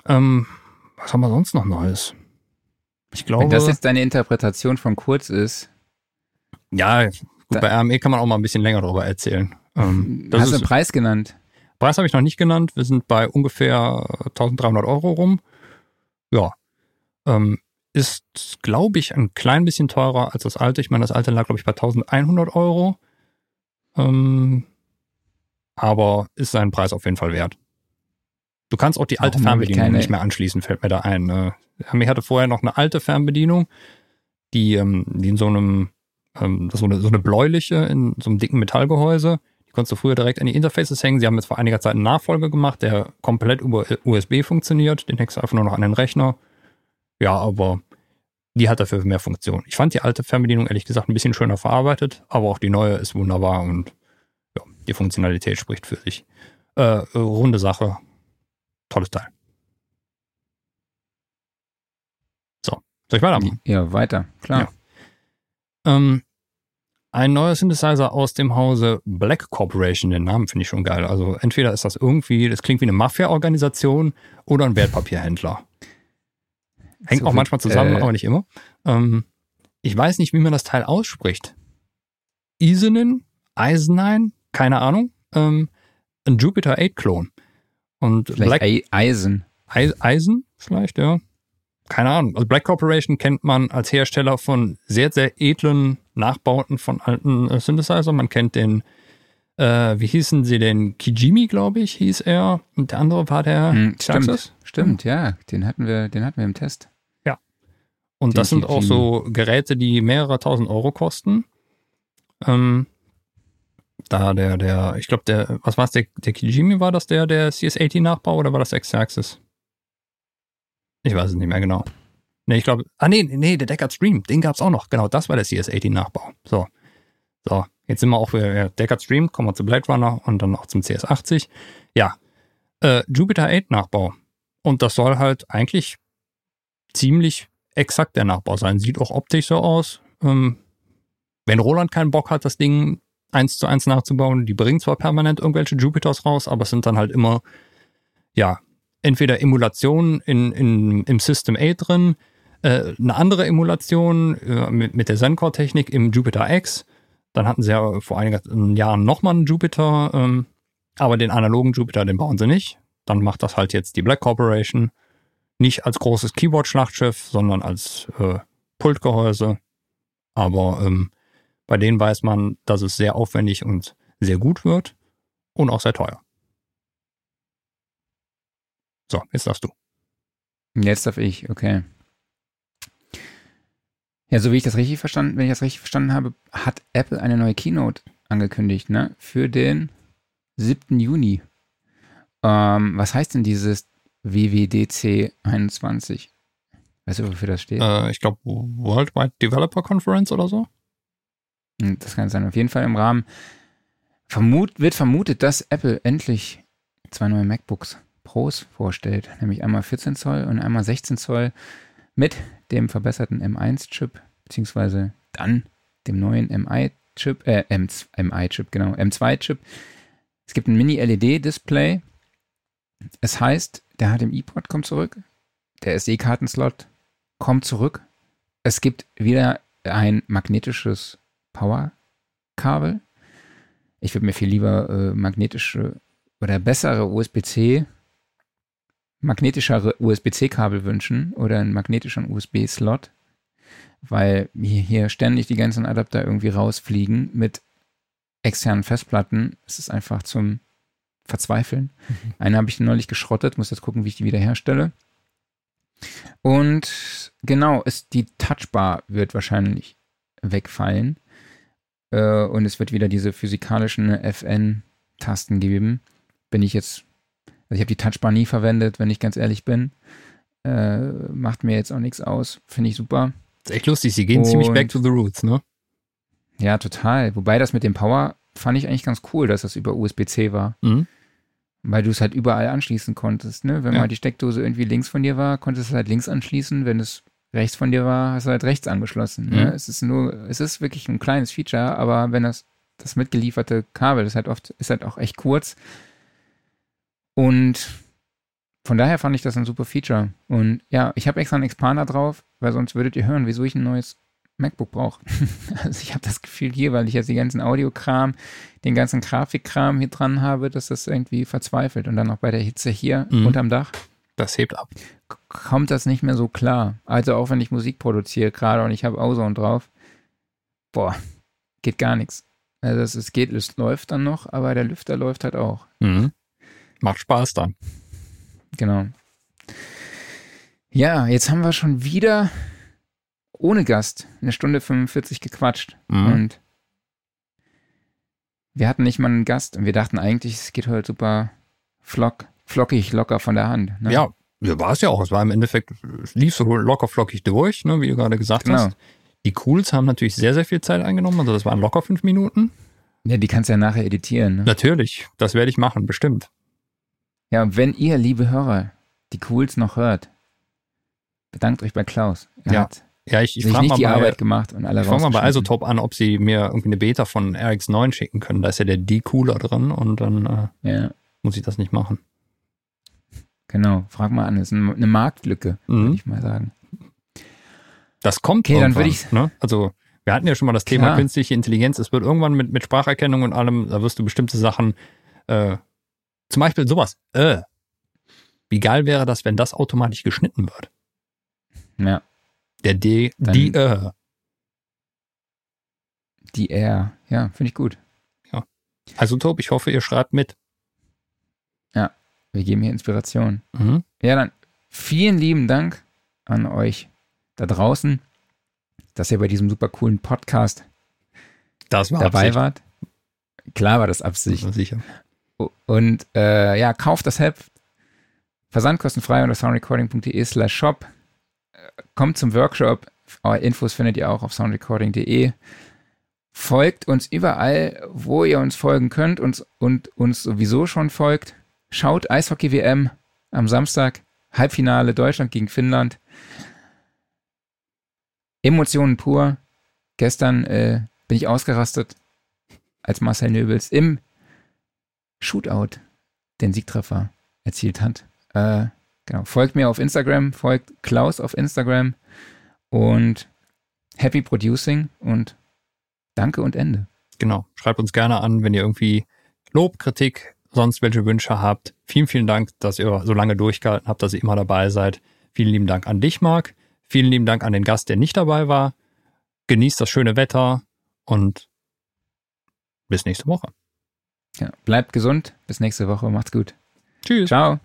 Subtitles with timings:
[0.06, 0.48] Ähm,
[0.96, 2.16] was haben wir sonst noch Neues?
[3.14, 3.44] Ich glaube.
[3.44, 5.70] Wenn das jetzt deine Interpretation von kurz ist.
[6.72, 7.20] Ja, gut,
[7.50, 9.54] bei RME kann man auch mal ein bisschen länger darüber erzählen.
[9.76, 11.36] Ähm, hast du einen Preis genannt?
[11.82, 12.76] Preis habe ich noch nicht genannt.
[12.76, 15.40] Wir sind bei ungefähr 1300 Euro rum.
[16.30, 16.54] Ja.
[17.26, 17.58] Ähm,
[17.92, 18.24] ist,
[18.62, 20.80] glaube ich, ein klein bisschen teurer als das alte.
[20.80, 22.98] Ich meine, das alte lag, glaube ich, bei 1100 Euro.
[23.98, 24.68] Ähm,
[25.76, 27.58] aber ist seinen Preis auf jeden Fall wert.
[28.70, 31.24] Du kannst auch die alte Warum Fernbedienung nicht mehr anschließen, fällt mir da ein.
[31.24, 31.56] Ne?
[31.80, 33.68] Ich hatte vorher noch eine alte Fernbedienung,
[34.54, 35.90] die, ähm, die in so einem,
[36.40, 39.40] ähm, so, eine, so eine bläuliche, in so einem dicken Metallgehäuse.
[39.72, 41.22] Die konntest du früher direkt an die Interfaces hängen.
[41.22, 45.08] Sie haben jetzt vor einiger Zeit einen Nachfolger gemacht, der komplett über USB funktioniert.
[45.08, 46.36] Den hängst du einfach nur noch an den Rechner.
[47.22, 47.80] Ja, aber
[48.54, 49.64] die hat dafür mehr Funktion.
[49.68, 52.96] Ich fand die alte Fernbedienung ehrlich gesagt ein bisschen schöner verarbeitet, aber auch die neue
[52.96, 53.94] ist wunderbar und
[54.58, 56.26] ja, die Funktionalität spricht für sich.
[56.76, 57.98] Äh, runde Sache,
[58.90, 59.28] tolles Teil.
[62.66, 62.74] So,
[63.10, 63.62] soll ich weitermachen?
[63.66, 64.74] Ja, weiter, klar.
[65.86, 65.96] Ja.
[65.96, 66.24] Ähm,
[67.12, 71.06] ein neuer Synthesizer aus dem Hause Black Corporation, den Namen finde ich schon geil.
[71.06, 74.14] Also entweder ist das irgendwie, das klingt wie eine Mafia-Organisation
[74.46, 75.64] oder ein Wertpapierhändler.
[77.06, 78.46] Hängt so auch manchmal zusammen, äh, aber nicht immer.
[78.86, 79.26] Ähm,
[79.82, 81.56] ich weiß nicht, wie man das Teil ausspricht.
[82.60, 83.24] Isenin,
[83.56, 85.12] Eisenine, keine Ahnung.
[85.34, 85.70] Ähm,
[86.26, 87.32] ein Jupiter 8 Klon.
[88.00, 89.46] Und vielleicht Black, Eisen.
[89.66, 91.20] Eisen vielleicht, ja.
[91.92, 92.36] Keine Ahnung.
[92.38, 97.60] Also Black Corporation kennt man als Hersteller von sehr, sehr edlen Nachbauten von alten äh,
[97.60, 98.14] Synthesizer.
[98.14, 98.82] Man kennt den,
[99.58, 100.98] äh, wie hießen sie denn?
[100.98, 102.62] Kijimi, glaube ich, hieß er.
[102.78, 105.34] Und der andere war der hm, Stimmt, stimmt, ja.
[105.52, 106.88] Den hatten wir, den hatten wir im Test.
[107.26, 107.40] Ja.
[108.20, 108.78] Und den das sind Kijimi.
[108.78, 111.44] auch so Geräte, die mehrere tausend Euro kosten.
[112.48, 112.88] Ähm,
[114.08, 117.28] da der, der, ich glaube, der, was war es, der, der Kijimi war das der,
[117.28, 119.42] der CS80-Nachbau oder war das X-Axis?
[121.04, 121.84] Ich weiß es nicht mehr genau.
[122.46, 124.90] Nee, ich glaube, ah nee, nee, der Deckard Stream, den gab es auch noch.
[124.90, 126.32] Genau, das war der CS80-Nachbau.
[126.46, 126.68] So.
[127.48, 130.56] So, jetzt sind wir auch ja, Deckard Stream, kommen wir zu Blade Runner und dann
[130.56, 131.48] auch zum CS80.
[131.96, 132.16] Ja,
[132.82, 134.14] äh, Jupiter 8 Nachbau.
[134.64, 135.98] Und das soll halt eigentlich
[136.94, 138.80] ziemlich exakt der Nachbau sein.
[138.80, 140.02] Sieht auch optisch so aus.
[140.22, 140.58] Ähm,
[141.46, 143.02] wenn Roland keinen Bock hat, das Ding
[143.32, 144.46] eins zu eins nachzubauen.
[144.46, 147.42] Die bringen zwar permanent irgendwelche Jupiters raus, aber es sind dann halt immer,
[148.36, 148.60] ja,
[149.02, 152.16] entweder Emulationen in, in, im System A drin,
[152.62, 156.86] äh, eine andere Emulation äh, mit, mit der Zencore-Technik im Jupiter X.
[157.34, 160.46] Dann hatten sie ja vor einigen Jahren nochmal einen Jupiter, ähm,
[160.98, 162.78] aber den analogen Jupiter, den bauen sie nicht.
[163.06, 164.92] Dann macht das halt jetzt die Black Corporation.
[165.58, 168.40] Nicht als großes Keyboard-Schlachtschiff, sondern als äh,
[168.78, 169.60] Pultgehäuse.
[170.34, 171.12] Aber ähm,
[171.68, 174.96] bei denen weiß man, dass es sehr aufwendig und sehr gut wird
[175.54, 176.22] und auch sehr teuer.
[179.12, 179.70] So, jetzt darfst du.
[180.74, 181.84] Jetzt darf ich, okay.
[184.30, 187.22] Ja, so wie ich das richtig verstanden, wenn ich das richtig verstanden habe, hat Apple
[187.22, 189.14] eine neue Keynote angekündigt, ne?
[189.20, 189.92] Für den
[190.56, 190.98] 7.
[190.98, 191.42] Juni.
[192.42, 193.90] Ähm, was heißt denn dieses
[194.24, 196.34] WWDC 21?
[197.06, 197.82] Weißt du, wofür das steht?
[197.82, 200.68] Äh, ich glaube Worldwide Developer Conference oder so.
[201.82, 202.48] Hm, das kann sein.
[202.48, 203.26] Auf jeden Fall im Rahmen
[204.30, 206.64] vermut, wird vermutet, dass Apple endlich
[207.10, 207.98] zwei neue MacBooks
[208.32, 211.52] Pros vorstellt, nämlich einmal 14 Zoll und einmal 16 Zoll
[212.16, 212.38] mit
[212.72, 215.66] dem verbesserten M1-Chip, beziehungsweise dann
[216.08, 219.60] dem neuen M2-Chip, äh, MI-Chip, genau, M2-Chip.
[220.48, 222.02] Es gibt ein Mini-LED-Display.
[223.20, 225.18] Es heißt, der HDMI-Port kommt zurück,
[225.84, 226.88] der SD-Kartenslot
[227.38, 228.02] kommt zurück.
[228.64, 231.18] Es gibt wieder ein magnetisches
[231.52, 233.02] Power-Kabel.
[234.00, 236.00] Ich würde mir viel lieber äh, magnetische
[236.40, 237.86] oder bessere USB-C,
[239.22, 243.12] magnetischere USB-C-Kabel wünschen oder einen magnetischen USB-Slot,
[244.02, 247.62] weil hier, hier ständig die ganzen Adapter irgendwie rausfliegen mit
[248.44, 249.58] externen Festplatten.
[249.66, 250.60] Es ist einfach zum
[251.26, 251.92] Verzweifeln.
[252.10, 252.34] Mhm.
[252.40, 254.92] Eine habe ich neulich geschrottet, muss jetzt gucken, wie ich die wieder herstelle.
[256.42, 259.96] Und genau, ist die Touchbar wird wahrscheinlich
[260.42, 261.18] wegfallen.
[262.12, 266.02] Äh, und es wird wieder diese physikalischen FN-Tasten geben.
[266.50, 267.04] Bin ich jetzt,
[267.72, 269.94] also ich habe die Touchbar nie verwendet, wenn ich ganz ehrlich bin.
[270.66, 270.98] Äh,
[271.32, 272.60] macht mir jetzt auch nichts aus.
[272.68, 273.32] Finde ich super.
[273.64, 275.62] ist echt lustig, sie gehen und, ziemlich back to the roots, ne?
[276.60, 277.34] Ja, total.
[277.38, 280.76] Wobei das mit dem Power fand ich eigentlich ganz cool, dass das über USB-C war.
[280.82, 281.08] Mhm.
[281.82, 283.86] Weil du es halt überall anschließen konntest, ne?
[283.86, 284.02] Wenn ja.
[284.02, 286.84] mal die Steckdose irgendwie links von dir war, konntest du es halt links anschließen.
[286.84, 287.24] Wenn es
[287.54, 289.46] rechts von dir war, hast du halt rechts angeschlossen.
[289.46, 289.56] Ne?
[289.56, 289.64] Mhm.
[289.64, 289.74] Ne?
[289.74, 292.66] Es ist nur, es ist wirklich ein kleines Feature, aber wenn das,
[292.98, 295.78] das mitgelieferte Kabel ist halt oft, ist halt auch echt kurz.
[297.36, 297.88] Und
[298.86, 300.30] von daher fand ich das ein super Feature.
[300.48, 303.76] Und ja, ich habe extra einen Expander drauf, weil sonst würdet ihr hören, wieso ich
[303.76, 304.18] ein neues
[304.58, 305.22] MacBook brauche.
[305.84, 308.34] also ich habe das Gefühl hier, weil ich jetzt die ganzen Audiokram,
[308.84, 312.08] den ganzen Grafikkram hier dran habe, dass das irgendwie verzweifelt.
[312.08, 313.48] Und dann auch bei der Hitze hier mhm.
[313.48, 313.92] unterm Dach.
[314.36, 314.90] Das hebt ab
[315.52, 316.96] kommt das nicht mehr so klar.
[317.06, 319.90] Also auch wenn ich Musik produziere gerade und ich habe Ozone drauf,
[320.92, 321.16] boah,
[321.82, 322.46] geht gar nichts.
[322.82, 325.88] Also es, es geht, es läuft dann noch, aber der Lüfter läuft halt auch.
[326.00, 326.32] Mhm.
[327.02, 327.76] Macht Spaß dann.
[328.78, 329.08] Genau.
[330.92, 332.50] Ja, jetzt haben wir schon wieder
[333.52, 335.98] ohne Gast eine Stunde 45 gequatscht.
[336.08, 336.32] Mhm.
[336.32, 336.62] Und
[338.74, 341.52] wir hatten nicht mal einen Gast und wir dachten eigentlich, es geht heute super
[342.00, 344.02] flock, flockig, locker von der Hand.
[344.02, 344.12] Ne?
[344.12, 344.30] Ja,
[344.62, 345.22] ja, war es ja auch.
[345.22, 345.92] Es war im Endeffekt,
[346.24, 348.78] es lief so locker flockig durch, ne, wie du gerade gesagt genau.
[348.78, 348.98] hast.
[349.44, 351.40] Die Cools haben natürlich sehr, sehr viel Zeit eingenommen.
[351.40, 352.72] Also das waren locker fünf Minuten.
[353.24, 354.58] Ja, die kannst du ja nachher editieren.
[354.58, 354.64] Ne?
[354.64, 356.50] Natürlich, das werde ich machen, bestimmt.
[357.52, 358.92] Ja, und wenn ihr, liebe Hörer,
[359.34, 360.30] die Cools noch hört,
[361.52, 362.50] bedankt euch bei Klaus.
[362.64, 362.80] Er ja.
[362.82, 365.30] hat ja, ich, ich frage mal die bei, Arbeit gemacht und alle Ich frage mal
[365.30, 368.62] bei Isotop an, ob sie mir irgendwie eine Beta von RX9 schicken können.
[368.62, 371.12] Da ist ja der D-Cooler drin und dann äh, ja.
[371.44, 372.20] muss ich das nicht machen.
[373.68, 374.56] Genau, frag mal an.
[374.56, 376.02] Das ist eine Marktlücke, mhm.
[376.02, 376.72] würde ich mal sagen.
[378.22, 379.32] Das kommt okay, dann würde ich.
[379.32, 379.52] Ne?
[379.60, 379.92] Also,
[380.26, 381.18] wir hatten ja schon mal das Thema Klar.
[381.18, 382.00] künstliche Intelligenz.
[382.00, 384.96] Es wird irgendwann mit, mit Spracherkennung und allem, da wirst du bestimmte Sachen,
[385.48, 385.78] äh,
[386.52, 387.18] zum Beispiel sowas.
[387.34, 387.62] Äh,
[388.70, 390.92] wie geil wäre das, wenn das automatisch geschnitten wird?
[391.98, 392.22] Ja.
[392.84, 394.12] Der D, dann die, äh.
[396.56, 397.98] Die R, ja, finde ich gut.
[398.52, 398.66] Ja.
[399.18, 400.58] Also, Tob, ich hoffe, ihr schreibt mit.
[401.94, 402.12] Ja,
[402.54, 403.62] wir geben hier Inspiration.
[403.74, 404.04] Mhm.
[404.22, 404.52] Ja, dann
[404.90, 406.04] vielen lieben Dank
[406.46, 407.10] an euch
[407.56, 408.22] da draußen,
[409.14, 410.84] dass ihr bei diesem super coolen Podcast
[411.90, 412.56] dabei Absicht.
[412.56, 412.82] wart.
[413.76, 414.74] Klar war das Absicht.
[414.74, 415.02] Sicher.
[415.92, 417.70] Und äh, ja, kauft das Heft.
[418.70, 421.06] Versandkostenfrei unter soundrecording.de slash shop.
[422.16, 423.12] Kommt zum Workshop.
[423.60, 425.52] Infos findet ihr auch auf soundrecording.de.
[426.54, 431.56] Folgt uns überall, wo ihr uns folgen könnt und, und uns sowieso schon folgt.
[431.90, 433.10] Schaut Eishockey-WM
[433.52, 434.22] am Samstag,
[434.54, 436.20] Halbfinale Deutschland gegen Finnland.
[438.64, 439.58] Emotionen pur.
[440.16, 442.16] Gestern äh, bin ich ausgerastet,
[443.04, 444.20] als Marcel Nöbels im
[445.42, 446.00] Shootout
[446.62, 447.30] den Siegtreffer
[447.64, 448.26] erzielt hat.
[448.54, 448.86] Äh,
[449.26, 449.44] genau.
[449.46, 452.16] Folgt mir auf Instagram, folgt Klaus auf Instagram
[452.90, 453.50] und
[454.18, 455.56] Happy Producing und
[456.36, 457.08] danke und Ende.
[457.40, 457.66] Genau.
[457.76, 459.26] Schreibt uns gerne an, wenn ihr irgendwie
[459.72, 461.94] Lob, Kritik, sonst welche Wünsche habt.
[462.06, 465.22] Vielen, vielen Dank, dass ihr so lange durchgehalten habt, dass ihr immer dabei seid.
[465.54, 466.76] Vielen lieben Dank an dich, Marc.
[467.08, 468.94] Vielen lieben Dank an den Gast, der nicht dabei war.
[469.68, 470.84] Genießt das schöne Wetter
[471.26, 471.68] und
[473.10, 473.68] bis nächste Woche.
[474.62, 475.54] Ja, bleibt gesund.
[475.66, 476.30] Bis nächste Woche.
[476.30, 476.76] Macht's gut.
[477.26, 477.48] Tschüss.
[477.48, 477.80] Ciao.